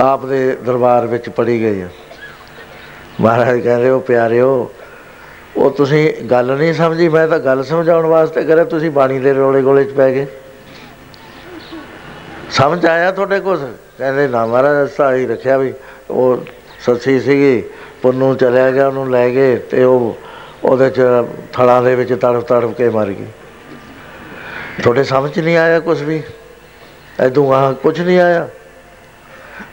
ਆਪ 0.00 0.26
ਦੇ 0.26 0.56
ਦਰਬਾਰ 0.56 1.06
ਵਿੱਚ 1.06 1.28
ਪੜੀ 1.28 1.60
ਗਈ 1.60 1.80
ਹੈ 1.80 1.88
ਮਹਾਰਾਜ 3.20 3.60
ਕਹਿੰਦੇ, 3.60 3.88
ਉਹ 3.90 4.00
ਪਿਆਰਿਓ, 4.00 4.70
ਉਹ 5.56 5.70
ਤੁਸੀਂ 5.70 6.12
ਗੱਲ 6.30 6.56
ਨਹੀਂ 6.56 6.72
ਸਮਝੀ, 6.74 7.08
ਮੈਂ 7.08 7.26
ਤਾਂ 7.28 7.38
ਗੱਲ 7.38 7.62
ਸਮਝਾਉਣ 7.64 8.06
ਵਾਸਤੇ 8.06 8.44
ਕਰਿਆ, 8.44 8.64
ਤੁਸੀਂ 8.64 8.90
ਬਾਣੀ 8.90 9.18
ਦੇ 9.18 9.32
ਰੋਲੇ 9.32 9.62
ਗੋਲੇ 9.62 9.84
'ਚ 9.84 9.92
ਪੈ 9.92 10.10
ਗਏ। 10.12 10.26
ਸਮਝ 12.50 12.86
ਆਇਆ 12.86 13.10
ਤੁਹਾਡੇ 13.10 13.40
ਕੁਛ 13.40 13.60
ਕਹਿੰਦੇ, 13.98 14.26
ਨਾ 14.28 14.46
ਮਹਾਰਾਜ 14.46 14.86
ਅਸਾਂ 14.86 15.12
ਹੀ 15.14 15.26
ਰੱਖਿਆ 15.26 15.56
ਵੀ 15.58 15.72
ਉਹ 16.10 16.44
ਸੱਸੀ 16.86 17.18
ਸੀਗੀ, 17.20 17.62
ਪੁੰਨੂ 18.02 18.34
ਚਲਿਆ 18.34 18.70
ਗਿਆ, 18.70 18.86
ਉਹਨੂੰ 18.86 19.10
ਲੈ 19.10 19.28
ਗਏ 19.30 19.56
ਤੇ 19.70 19.84
ਉਹ 19.84 20.16
ਉਹਦੇ 20.64 20.90
'ਚ 20.90 21.02
ਥਲਾਂ 21.52 21.82
ਦੇ 21.82 21.94
ਵਿੱਚ 21.94 22.12
ਤੜਫ 22.12 22.44
ਤੜਫ 22.44 22.74
ਕੇ 22.78 22.88
ਮਰ 22.88 23.10
ਗਈ। 23.10 23.26
ਤੁਹਾਡੇ 24.82 25.04
ਸਮਝ 25.04 25.40
ਨਹੀਂ 25.40 25.56
ਆਇਆ 25.56 25.80
ਕੁਝ 25.80 26.02
ਵੀ? 26.02 26.22
ਐਦੋਂ 27.20 27.54
ਆ 27.54 27.72
ਕੁਝ 27.72 28.00
ਨਹੀਂ 28.00 28.20
ਆਇਆ? 28.20 28.48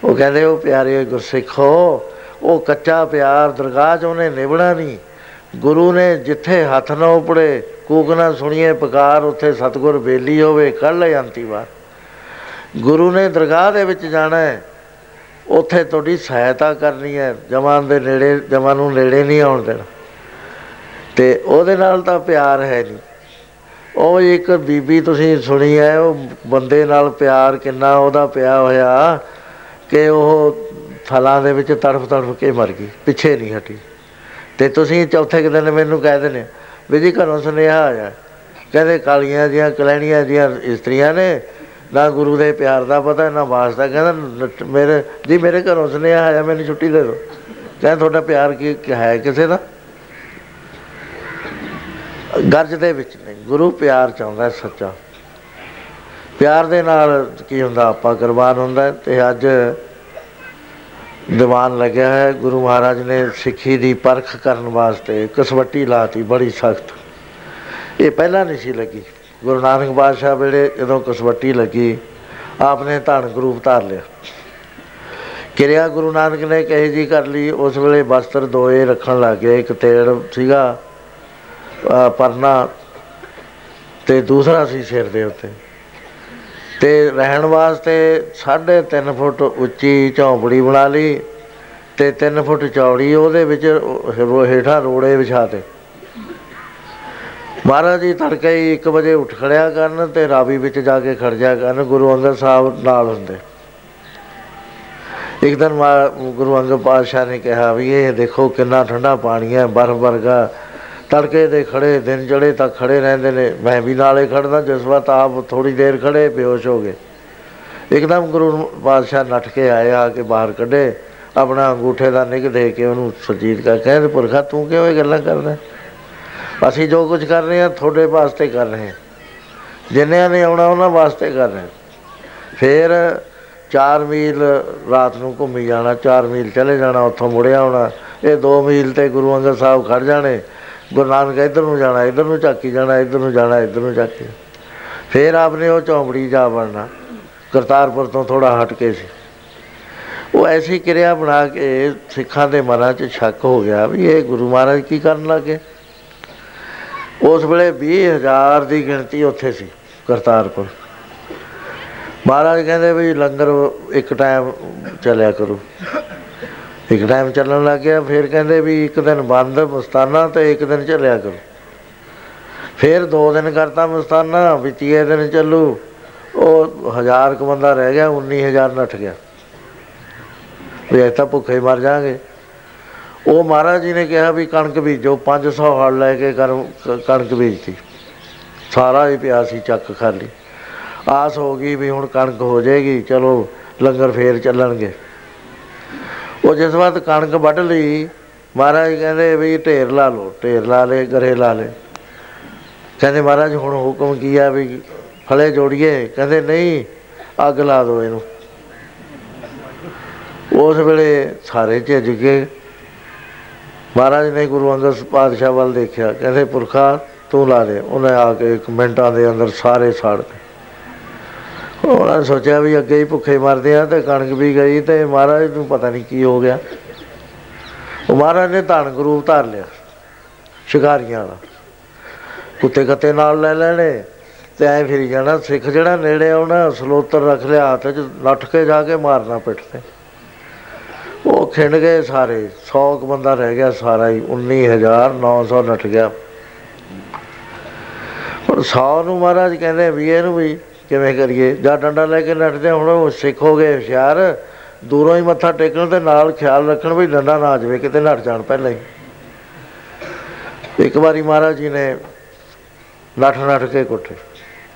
ਉਹ 0.03 0.15
ਕਹਿੰਦੇ, 0.15 0.43
ਉਹ 0.43 0.57
ਪਿਆਰੇ 0.57 1.05
ਗੁਰਸਿੱਖੋ, 1.05 2.03
ਉਹ 2.43 2.59
ਕੱਚਾ 2.59 3.05
ਪਿਆਰ 3.05 3.51
ਦਰਗਾਹ 3.51 3.97
'ਚ 3.97 4.03
ਉਹਨੇ 4.03 4.29
ਨਿਭਣਾ 4.29 4.73
ਨਹੀਂ। 4.73 4.97
ਗੁਰੂ 5.55 5.91
ਨੇ 5.91 6.17
ਜਿੱਥੇ 6.17 6.63
ਹੱਥ 6.63 6.91
ਨਾ 6.91 7.07
ਉਪੜੇ 7.07 7.63
ਕੂਕ 7.87 8.11
ਨਾ 8.11 8.33
ਸੁਣੀਏ, 8.33 8.73
ਪੁਕਾਰ 8.73 9.23
ਉੱਥੇ 9.23 9.53
ਸਤਗੁਰ 9.53 9.97
ਬੇਲੀ 9.97 10.41
ਹੋਵੇ, 10.41 10.71
ਕੱਢ 10.71 10.95
ਲੈ 10.95 11.19
ਅੰਤੀ 11.19 11.43
ਵਾਰ। 11.43 11.65
ਗੁਰੂ 12.77 13.11
ਨੇ 13.11 13.29
ਦਰਗਾਹ 13.29 13.71
ਦੇ 13.71 13.85
ਵਿੱਚ 13.85 14.05
ਜਾਣਾ 14.05 14.37
ਹੈ। 14.37 14.63
ਉੱਥੇ 15.47 15.83
ਤੁਹਾਡੀ 15.83 16.17
ਸਹਾਇਤਾ 16.17 16.73
ਕਰਨੀ 16.73 17.17
ਹੈ। 17.17 17.35
ਜਮਾਨ 17.51 17.87
ਦੇ 17.87 17.99
ਨੇੜੇ, 17.99 18.39
ਜਮਾਂ 18.39 18.75
ਨੂੰ 18.75 18.93
ਨੇੜੇ 18.93 19.23
ਨਹੀਂ 19.23 19.41
ਆਉਣ 19.41 19.63
ਦੇਣਾ। 19.63 19.83
ਤੇ 21.15 21.43
ਉਹਦੇ 21.45 21.75
ਨਾਲ 21.77 22.01
ਤਾਂ 22.01 22.19
ਪਿਆਰ 22.19 22.61
ਹੈ 22.61 22.83
ਨਹੀਂ। 22.83 22.97
ਉਹ 23.97 24.21
ਇੱਕ 24.21 24.51
ਬੀਬੀ 24.51 25.01
ਤੁਸੀਂ 25.01 25.41
ਸੁਣੀ 25.41 25.79
ਹੈ, 25.79 25.99
ਉਹ 25.99 26.27
ਬੰਦੇ 26.47 26.85
ਨਾਲ 26.85 27.09
ਪਿਆਰ 27.09 27.57
ਕਿੰਨਾ 27.57 27.97
ਉਹਦਾ 27.97 28.27
ਪਿਆ 28.27 28.61
ਹੋਇਆ 28.61 29.19
ਕਿ 29.89 30.07
ਉਹ 30.07 30.57
ਫਲਾਂ 31.05 31.41
ਦੇ 31.41 31.53
ਵਿੱਚ 31.53 31.67
ਤੜਫ 31.67 32.05
ਤੜਫ 32.05 32.25
ਕੇ 32.39 32.51
ਮਰ 32.51 32.67
ਗਈ, 32.67 32.87
ਪਿੱਛੇ 33.05 33.37
ਨਹੀਂ 33.37 33.55
ਹਟੀ। 33.55 33.77
ਤੇ 34.57 34.69
ਤੁਸੀਂ 34.69 35.07
ਚੌਥੇ 35.07 35.43
ਕੁ 35.43 35.49
ਦਿਨ 35.49 35.71
ਮੈਨੂੰ 35.71 36.01
ਕਹਿ 36.01 36.19
ਦਿੰਦੇ 36.19 36.45
ਵੀ 36.91 36.99
ਜੀ 36.99 37.11
ਘਰੋਂ 37.11 37.41
ਸੁਨੇਹਾ 37.41 37.83
ਆਇਆ 37.83 38.11
ਕਹਿੰਦੇ 38.73 38.99
ਕਾਲੀਆਂ 38.99 39.49
ਦੀਆਂ 39.49 39.71
ਕਲੈਣੀਆਂ 39.71 40.23
ਦੀਆਂ 40.23 40.49
ਇਸਤਰੀਆਂ 40.63 41.13
ਨੇ, 41.13 41.41
ਨਾ 41.93 42.09
ਗੁਰੂ 42.09 42.37
ਦੇ 42.37 42.51
ਪਿਆਰ 42.51 42.83
ਦਾ 42.83 43.01
ਪਤਾ, 43.01 43.29
ਨਾ 43.29 43.43
ਵਾਸਤਾ 43.43 43.87
ਕਹਿੰਦਾ 43.87 44.11
ਨੱਟ- 44.11 44.65
ਮੇਰੇ, 44.65 45.03
ਜੀ 45.27 45.37
ਮੇਰੇ 45.37 45.61
ਘਰੋਂ 45.61 45.87
ਸੁਨੇਹਾ 45.87 46.23
ਆਇਆ, 46.23 46.43
ਮੈਨੂੰ 46.43 46.65
ਛੁੱਟੀ 46.65 46.87
ਦੇ 46.87 47.03
ਦਿਓ। 47.03 47.15
ਕਹਿੰਦਾ, 47.81 47.95
ਤੁਹਾਡਾ 47.95 48.21
ਪਿਆਰ 48.21 48.53
ਕੀ 48.53 48.73
ਕੀ, 48.73 48.91
ਹੈ 48.91 49.17
ਕਿਸੇ 49.17 49.47
ਦਾ? 49.47 49.59
ਗਰਜ 52.41 52.75
ਦੇ 52.75 52.93
ਵਿੱਚ 52.93 53.17
ਨਹੀਂ। 53.25 53.35
ਗੁਰੂ 53.35 53.71
ਪਿਆਰ 53.71 54.11
ਚਾਹੁੰਦਾ 54.11 54.43
ਹੈ 54.43 54.49
ਸੱਚਾ। 54.49 54.93
ਪਿਆਰ 56.39 56.65
ਦੇ 56.65 56.81
ਨਾਲ 56.81 57.31
ਕੀ 57.49 57.61
ਹੁੰਦਾ? 57.61 57.85
ਆਪਾਂ 57.85 58.15
ਕੁਰਬਾਨ 58.15 58.57
ਹੁੰਦਾ 58.57 58.83
ਹੈ 58.83 58.91
ਤੇ 58.91 59.29
ਅੱਜ 59.29 59.47
ਦੀਵਾਨ 61.31 61.77
ਲੱਗਿਆ 61.77 62.13
ਹੈ। 62.13 62.31
ਗੁਰੂ 62.31 62.65
ਮਹਾਰਾਜ 62.65 63.01
ਨੇ 63.01 63.29
ਸਿੱਖੀ 63.35 63.77
ਦੀ 63.77 63.93
ਪਰਖ 63.93 64.37
ਕਰਨ 64.37 64.67
ਵਾਸਤੇ 64.67 65.27
ਕਸਵੱਟੀ 65.37 65.85
ਲਾਤੀ, 65.85 66.21
ਬੜੀ 66.21 66.49
ਸਖਤ। 66.49 66.93
ਇਹ 67.99 68.11
ਪਹਿਲਾਂ 68.11 68.45
ਨਹੀਂ 68.45 68.57
ਸੀ 68.57 68.73
ਲੱਗੀ। 68.73 69.01
ਗੁਰੂ 69.45 69.59
ਨਾਨਕ 69.59 69.87
ਬਾਦਸ਼ਾਹ 69.87 70.35
ਵੇਲੇ 70.35 70.71
ਜਦੋਂ 70.79 71.01
ਕਸਵੱਟੀ 71.01 71.53
ਲੱਗੀ, 71.53 71.97
ਆਪਨੇ 72.61 72.99
ਧਨ 72.99 73.29
ਗਰੂਪ 73.35 73.63
ਧਾਰ 73.63 73.83
ਲਿਆ। 73.83 74.01
ਕਿਰਿਆ 75.55 75.87
ਗੁਰੂ 75.87 76.11
ਨਾਨਕ 76.11 76.39
ਨੇ 76.39 76.63
ਕਹੇ 76.63 76.87
ਜੀ 76.87 77.05
ਕਰ 77.05 77.25
ਲਈ, 77.25 77.49
ਉਸ 77.49 77.77
ਵੇਲੇ 77.77 78.01
ਵਸਤਰ 78.01 78.45
ਦੋਏ 78.45 78.85
ਰੱਖਣ 78.85 79.19
ਲੱਗੇ 79.19 79.59
ਇੱਕ 79.59 79.73
ਤੇੜ 79.73 80.09
ਸੀਗਾ। 80.31 80.79
ਅਹ 80.81 80.86
ਪਰਨਾ 82.17 82.67
ਤੇ 84.07 84.21
ਦੂਸਰਾ 84.21 84.65
ਸੀ 84.65 84.83
ਸਿਰ 84.83 85.05
ਦੇ 85.05 85.23
ਉੱਤੇ। 85.23 85.47
ਤੇ 86.81 87.11
ਰਹਿਣ 87.11 87.45
ਵਾਸਤੇ 87.45 88.23
3.5 88.35 89.13
ਫੁੱਟ 89.13 89.41
ਉੱਚੀ 89.41 90.13
ਝੌਂਪੜੀ 90.17 90.61
ਬਣਾ 90.61 90.87
ਲਈ 90.87 91.19
ਤੇ 91.97 92.11
3 92.11 92.43
ਫੁੱਟ 92.43 92.65
ਚੌੜੀ 92.65 93.15
ਉਹਦੇ 93.15 93.45
ਵਿੱਚ 93.45 93.65
ਰੋ- 94.19 94.45
ਹੇਠਾਂ 94.45 94.81
ਰੋੜੇ 94.81 95.15
ਵਿਛਾਤੇ 95.15 95.61
ਮਹਾਰਾਜ 97.67 98.01
ਜੀ 98.01 98.13
ਤੜਕੇ 98.13 98.55
ਹੀ 98.57 98.73
1 98.73 98.87
ਵਜੇ 98.87 99.13
ਉੱਠ 99.13 99.35
ਖੜਿਆ 99.39 99.69
ਕਰਨ 99.69 100.07
ਤੇ 100.07 100.27
ਰਾਵੀ 100.27 100.57
ਵਿੱਚ 100.57 100.79
ਜਾ 100.79 100.99
ਕੇ 100.99 101.15
ਖੜ 101.15 101.33
ਜਾ 101.33 101.55
ਕਰਨ, 101.55 101.83
ਗੁਰੂ 101.83 102.15
ਅੰਗਦ 102.15 102.37
ਸਾਹਿਬ 102.37 102.83
ਨਾਲ 102.83 103.07
ਹੁੰਦੇ। 103.07 103.35
ਇੱਕ 105.43 105.59
ਦਿਨ 105.59 105.73
ਮਾ- 105.73 106.09
ਗੁਰੂ 106.09 106.57
ਅੰਗਦ 106.57 106.75
ਪਾਤਸ਼ਾਹ 106.75 107.25
ਨੇ 107.25 107.39
ਕਿਹਾ 107.39 107.73
ਵੀ 107.73 107.93
ਇਹ 107.93 108.13
ਦੇਖੋ 108.13 108.49
ਕਿੰਨਾ 108.49 108.83
ਠੰਡਾ 108.83 109.15
ਪਾਣੀ 109.15 109.55
ਹੈ, 109.55 109.65
ਬਰਫ਼ 109.65 109.91
ਵਰਗਾ 109.91 110.53
ਤੜਕੇ 111.09 111.47
ਦੇ 111.47 111.63
ਖੜੇ, 111.63 111.99
ਦਿਨ 111.99 112.25
ਜੜੇ 112.27 112.51
ਤੱਕ 112.51 112.75
ਖੜੇ 112.77 112.99
ਰਹਿੰਦੇ 113.01 113.31
ਨੇ। 113.31 113.51
ਮੈਂ 113.63 113.81
ਵੀ 113.81 113.93
ਨਾਲੇ 113.93 114.25
ਖੜਦਾ, 114.27 114.61
ਜਿਸ 114.61 114.81
ਵਕਤ 114.81 115.09
ਆਪ 115.09 115.43
ਥੋੜੀ 115.49 115.71
ਦੇਰ 115.71 115.97
ਖੜੇ, 115.97 116.29
ਬੇਹੋਸ਼ 116.29 116.67
ਹੋ 116.67 116.79
ਗਏ। 116.79 116.93
ਇੱਕਦਮ 117.91 118.25
ਗੁਰੂ 118.25 118.71
ਪਾਤਸ਼ਾਹ 118.83 119.23
ਨੱਠ 119.25 119.47
ਕੇ 119.49 119.69
ਆਏ, 119.69 119.91
ਆ 119.91 120.07
ਕੇ 120.09 120.21
ਬਾਹਰ 120.21 120.51
ਕੱਢੇ। 120.51 120.93
ਆਪਣਾ 121.37 121.71
ਅੰਗੂਠੇ 121.71 122.11
ਦਾ 122.11 122.25
ਨਿੱਘ 122.25 122.49
ਦੇ 122.49 122.69
ਕੇ 122.71 122.85
ਉਹਨੂੰ 122.85 123.11
ਸੁਰਜੀਤ 123.21 123.61
ਕਾ 123.61 123.77
ਕਹਿੰਦੇ 123.77 124.07
ਪੁਰਖਾ, 124.07 124.41
ਤੂੰ 124.41 124.67
ਕਿਉਂ 124.67 124.87
ਇਹ 124.87 124.97
ਗੱਲਾਂ 124.97 125.19
ਕਰਦਾ? 125.19 125.55
ਅਸੀਂ 126.67 126.87
ਜੋ 126.89 127.07
ਕੁਝ 127.07 127.23
ਕਰ 127.25 127.43
ਰਹੇ 127.43 127.61
ਹਾਂ, 127.61 127.69
ਤੁਹਾਡੇ 127.69 128.05
ਵਾਸਤੇ 128.05 128.47
ਕਰ 128.47 128.67
ਰਹੇ 128.67 128.87
ਹਾਂ। 128.87 128.93
ਜਿੰਨਿਆਂ 129.91 130.29
ਨੇ 130.29 130.43
ਆਉਣਾ, 130.43 130.67
ਉਹਨਾਂ 130.67 130.89
ਵਾਸਤੇ 130.89 131.31
ਕਰ 131.31 131.49
ਰਹੇ 131.49 131.61
ਹਾਂ। 131.61 131.67
ਫਿਰ 132.57 132.91
4 133.71 134.05
ਮੀਲ 134.05 134.41
ਰਾਤ 134.91 135.17
ਨੂੰ 135.17 135.35
ਘੁੰਮੀ 135.39 135.65
ਜਾਣਾ 135.65 135.93
4 135.93 136.23
ਮੀਲ 136.23 136.49
ਚਲੇ 136.49 136.77
ਜਾਣਾ, 136.77 137.01
ਉੱਥੋਂ 137.01 137.31
ਮੁੜਿਆ 137.31 137.59
ਆਉਣਾ। 137.59 137.89
ਇਹ 138.23 138.37
2 138.37 138.61
ਮੀਲ 138.61 138.91
ਤੇ 138.91 139.09
ਗੁਰੂ 139.09 139.35
ਅੰਗਦ 139.35 139.57
ਸਾਹਿਬ 139.57 139.87
ਖੜ 139.87 140.03
ਜਾਣੇ। 140.03 140.39
ਗੁਰੂ 140.93 141.09
ਨਾਨਕ 141.09 141.37
ਇੱਧਰ 141.37 141.61
ਨੂੰ 141.61 141.77
ਜਾਣਾ, 141.77 142.03
ਇੱਧਰ 142.03 142.23
ਨੂੰ 142.23 142.39
ਝਾਕੀ 142.39 142.71
ਜਾਣਾ, 142.71 142.97
ਇੱਧਰ 142.99 143.19
ਨੂੰ 143.19 143.31
ਜਾਣਾ, 143.33 143.59
ਇੱਧਰ 143.59 143.81
ਨੂੰ 143.81 143.93
ਝਾਕੀ 143.93 144.25
ਫਿਰ 145.11 145.33
ਆਪਨੇ 145.35 145.69
ਉਹ 145.69 145.81
ਚੌਂਪੜੀ 145.81 146.27
ਜਾ 146.29 146.47
ਬਣਨਾ, 146.49 146.87
ਕਰਤਾਰਪੁਰ 147.53 148.07
ਤੋਂ 148.07 148.23
ਥੋੜਾ 148.25 148.63
ਹਟ 148.63 148.73
ਕੇ 148.73 148.91
ਸੀ। 148.93 149.05
ਉਹ 150.35 150.47
ਐਸੀ 150.47 150.79
ਕਿਰਿਆ 150.79 151.13
ਬਣਾ 151.15 151.45
ਕੇ 151.47 151.91
ਸਿੱਖਾਂ 152.09 152.47
ਦੇ 152.47 152.61
ਮਨਾਂ 152.61 152.93
'ਚ 152.93 153.09
ਸ਼ੱਕ 153.11 153.45
ਹੋ 153.45 153.61
ਗਿਆ 153.61 153.85
ਵੀ 153.87 154.05
ਇਹ 154.07 154.21
ਗੁਰੂ 154.23 154.49
ਮਹਾਰਾਜ 154.49 154.81
ਕੀ 154.81 154.99
ਕਰਨ 154.99 155.25
ਲੱਗੇ। 155.27 155.59
ਉਸ 157.23 157.45
ਵੇਲੇ 157.45 157.71
20000 157.73 158.65
ਦੀ 158.65 158.85
ਗਿਣਤੀ 158.87 159.23
ਉੱਥੇ 159.23 159.51
ਸੀ, 159.51 159.67
ਕਰਤਾਰਪੁਰ। 160.07 160.65
ਮਹਾਰਾਜ 162.27 162.65
ਕਹਿੰਦੇ 162.65 162.91
ਵੀ 162.93 163.13
ਲੰਗਰ 163.13 163.49
ਇੱਕ 163.91 164.13
ਟਾਈਮ 164.13 164.51
ਚੱਲਿਆ 165.03 165.31
ਕਰੂ। 165.31 165.59
ਇੱਕ 166.91 167.07
ਟਾਈਮ 167.07 167.31
ਚੱਲਣ 167.31 167.63
ਲੱਗ 167.63 167.79
ਗਿਆ, 167.79 168.01
ਫਿਰ 168.01 168.27
ਕਹਿੰਦੇ 168.27 168.61
ਵੀ 168.61 168.85
ਇੱਕ 168.85 168.99
ਦਿਨ 168.99 169.21
ਬੰਦ 169.21 169.59
ਮਸਤਾਨਾ 169.59 170.27
ਤੇ 170.27 170.51
ਇੱਕ 170.51 170.63
ਦਿਨ 170.63 170.85
ਚੱਲਿਆ 170.85 171.17
ਕਰੂ। 171.17 171.33
ਫਿਰ 172.77 173.05
ਦੋ 173.05 173.33
ਦਿਨ 173.33 173.51
ਕਰਤਾ 173.51 173.87
ਮਸਤਾਨਾ 173.87 174.55
ਵੀ 174.55 174.71
ਤੀਏ 174.71 175.03
ਦਿਨ 175.03 175.27
ਚੱਲੂ। 175.27 175.79
ਉਹ 176.35 176.91
ਹਜ਼ਾਰ 176.91 177.35
ਕੁ 177.35 177.45
ਬੰਦਾ 177.45 177.73
ਰਹਿ 177.73 177.93
ਗਿਆ 177.93 178.09
19000 178.09 178.71
ਨੱਠ 178.71 178.95
ਗਿਆ। 178.95 179.13
ਵੀ 180.93 180.99
ਇਹ 180.99 181.11
ਤਾਂ 181.11 181.25
ਭੁੱਖੇ 181.25 181.53
ਹੀ 181.53 181.59
ਮਰ 181.59 181.79
ਜਾਾਂਗੇ। 181.79 182.19
ਉਹ 183.27 183.43
ਮਹਾਰਾਜ 183.43 183.81
ਜੀ 183.81 183.93
ਨੇ 183.93 184.05
ਕਿਹਾ 184.05 184.31
ਵੀ 184.31 184.45
ਕਣਕ 184.45 184.79
ਬੀਜੋ 184.79 185.15
500 185.15 185.79
ਹਲ 185.79 185.99
ਲੈ 185.99 186.15
ਕੇ 186.15 186.33
ਕਰ- 186.33 186.63
ਕ- 186.85 187.01
ਕਣਕ 187.07 187.33
ਬੀਜਤੀ। 187.33 187.75
ਸਾਰਾ 188.71 189.09
ਹੀ 189.09 189.17
ਪਿਆ 189.17 189.43
ਸੀ 189.43 189.59
ਚੱਕ 189.59 189.99
ਖਾਲੀ। 189.99 190.27
ਆਸ 191.09 191.37
ਹੋ 191.37 191.55
ਗਈ 191.55 191.75
ਵੀ 191.75 191.89
ਹੁਣ 191.89 192.05
ਕਣਕ 192.05 192.41
ਹੋ 192.41 192.61
ਜਾਏਗੀ, 192.61 193.01
ਚਲੋ 193.01 193.47
ਲੰਗਰ 193.81 194.11
ਫੇਰ 194.11 194.39
ਚੱਲਣਗੇ। 194.39 194.91
ਉਹ 196.47 196.55
ਜਿਸ 196.55 196.73
ਵਕਤ 196.73 196.97
ਕਣਕ 196.97 197.29
ਵੱਢ 197.29 197.59
ਲਈ, 197.59 198.09
ਮਹਾਰਾਜ 198.57 198.95
ਕਹਿੰਦੇ 198.95 199.35
ਵੀ 199.35 199.57
ਢੇਰ 199.57 199.91
ਲਾ 199.91 200.09
ਲਓ, 200.09 200.33
ਢੇਰ 200.43 200.65
ਲਾ 200.65 200.85
ਲੇ 200.85 201.05
ਗਰੇ 201.05 201.35
ਲਾ 201.35 201.53
ਲੇ 201.53 201.69
ਕਹਿੰਦੇ 202.99 203.21
ਮਹਾਰਾਜ 203.21 203.55
ਹੁਣ 203.55 203.73
ਹੁਕਮ 203.73 204.15
ਕੀ 204.15 204.37
ਆ 204.37 204.49
ਵੀ 204.49 204.81
ਫਲੇ 205.29 205.51
ਜੋੜੀਏ? 205.51 206.07
ਕਹਿੰਦੇ 206.07 206.41
ਨਹੀਂ, 206.41 206.85
ਅੱਗ 207.47 207.59
ਲਾ 207.59 207.83
ਦਿਓ 207.83 208.03
ਇਹਨੂੰ। 208.03 208.21
ਉਸ 210.59 210.77
ਵੇਲੇ 210.77 211.35
ਸਾਰੇ 211.43 211.79
ਝਿੱਜ 211.79 212.09
ਗਏ। 212.09 212.45
ਮਹਾਰਾਜ 213.97 214.29
ਨੇ 214.29 214.45
ਗੁਰੂ 214.45 214.73
ਅੰਗਦ 214.73 215.03
ਪਾਤਸ਼ਾਹ 215.03 215.51
ਵੱਲ 215.51 215.73
ਦੇਖਿਆ। 215.73 216.13
ਕਹਿੰਦੇ 216.13 216.45
ਪੁਰਖਾ 216.45 216.99
ਤੂੰ 217.29 217.47
ਲਾ 217.49 217.65
ਦੇ। 217.65 217.79
ਉਹਨੇ 217.79 218.13
ਆ 218.13 218.33
ਕੇ 218.33 218.55
ਇੱਕ 218.55 218.69
ਮਿੰਟਾਂ 218.69 219.11
ਦੇ 219.11 219.29
ਅੰਦਰ 219.29 219.47
ਸਾਰੇ 219.47 219.91
ਸਾੜ 219.91 220.21
ਤੇ 220.21 220.46
ਉਹਨਾਂ 221.87 222.17
ਨੇ 222.17 222.23
ਸੋਚਿਆ 222.25 222.59
ਵੀ 222.59 222.77
ਅੱਗੇ 222.77 222.97
ਹੀ 222.99 223.03
ਭੁੱਖੇ 223.03 223.37
ਮਰਦੇ 223.37 223.75
ਆ 223.75 223.85
ਤੇ 223.85 224.01
ਕਣਕ 224.01 224.31
ਵੀ 224.33 224.55
ਗਈ 224.55 224.79
ਤੇ 224.81 225.03
ਮਹਾਰਾਜ 225.05 225.51
ਨੂੰ 225.51 225.65
ਪਤਾ 225.67 225.89
ਨਹੀਂ 225.89 226.03
ਕੀ 226.03 226.23
ਹੋ 226.23 226.39
ਗਿਆ। 226.41 226.57
ਉਹ 228.09 228.15
ਮਹਾਰਾਜ 228.15 228.51
ਨੇ 228.51 228.61
ਧਨ 228.61 228.89
ਗਰੂਪ 228.89 229.25
ਧਾਰ 229.25 229.45
ਲਿਆ, 229.45 229.63
ਸ਼ਿਕਾਰੀਆਂ 230.67 231.19
ਵਾਲਾ 231.19 231.37
ਕੁੱਤੇ 232.61 232.85
ਕੱਤੇ 232.85 233.13
ਨਾਲ 233.13 233.41
ਲੈ 233.41 233.53
ਲੈਣੇ 233.53 234.03
ਤੇ 234.59 234.65
ਐ 234.65 234.83
ਫਿਰ 234.83 235.05
ਜਾਣਾ, 235.07 235.37
ਸਿੱਖ 235.37 235.67
ਜਿਹੜਾ 235.67 235.95
ਨੇੜੇ 235.95 236.29
ਆਉਣਾ, 236.31 236.69
ਸਲੋਤਰ 236.69 237.21
ਰੱਖ 237.21 237.45
ਲਿਆ 237.45 237.73
ਹੱਥ 237.73 237.87
'ਚ, 237.87 238.07
ਨੱਠ 238.23 238.45
ਕੇ 238.45 238.65
ਜਾ 238.65 238.81
ਕੇ 238.83 238.95
ਮਾਰਨਾ 238.97 239.37
ਪਿੱਠ 239.39 239.61
ਤੇ। 239.71 239.79
ਉਹ 241.25 241.45
ਖਿੰਡ 241.47 241.75
ਗਏ 241.75 242.01
ਸਾਰੇ 242.01 242.47
100 242.65 242.97
ਕੁ 242.97 243.07
ਬੰਦਾ 243.07 243.33
ਰਹਿ 243.33 243.55
ਗਿਆ 243.55 243.71
ਸਾਰਾ 243.71 244.09
ਹੀ 244.09 244.21
19900 244.29 245.61
ਨੱਠ 245.63 245.85
ਗਿਆ। 245.87 246.09
ਹੁਣ 248.49 248.61
100 248.63 249.03
ਨੂੰ 249.03 249.19
ਮਹਾਰਾਜ 249.19 249.55
ਕਹਿੰਦੇ 249.55 249.89
ਵੀ 249.91 250.09
ਇਹਨੂੰ 250.09 250.35
ਵੀ 250.35 250.57
ਕਿਵੇਂ 250.89 251.13
ਕਰੀਏ? 251.15 251.53
ਜਾਂ 251.55 251.77
ਡੰਡਾ 251.77 252.05
ਲੈ 252.05 252.21
ਕੇ 252.21 252.33
ਨੱਠਦੇ 252.35 252.71
ਹੁਣ 252.71 252.89
ਉਹ 252.89 253.09
ਸਿੱਖ 253.11 253.41
ਹੋ 253.41 253.55
ਗਏ 253.55 253.75
ਹੁਸ਼ਿਆਰ, 253.75 254.37
ਦੂਰੋਂ 254.85 255.15
ਹੀ 255.15 255.21
ਮੱਥਾ 255.21 255.51
ਟੇਕਣ 255.51 255.89
ਤੇ 255.89 255.99
ਨਾਲ 255.99 256.31
ਖਿਆਲ 256.31 256.69
ਰੱਖਣ 256.69 256.93
ਵੀ 256.93 257.05
ਡੰਡਾ 257.07 257.37
ਨਾ 257.37 257.47
ਆ 257.47 257.57
ਜਾਵੇ, 257.57 257.77
ਕਿਤੇ 257.79 257.99
ਨੱਠ 257.99 258.23
ਜਾਣ 258.23 258.41
ਪਹਿਲਾਂ 258.41 258.71
ਹੀ। 258.71 258.77
ਇੱਕ 260.79 260.97
ਵਾਰੀ 260.97 261.21
ਮਹਾਰਾਜ 261.21 261.57
ਜੀ 261.57 261.69
ਨੇ 261.69 261.95
ਨੱਠ 263.19 263.37
ਨੱਠ 263.37 263.63
ਕੇ 263.63 263.83
ਕੋਠੇ, 263.83 264.15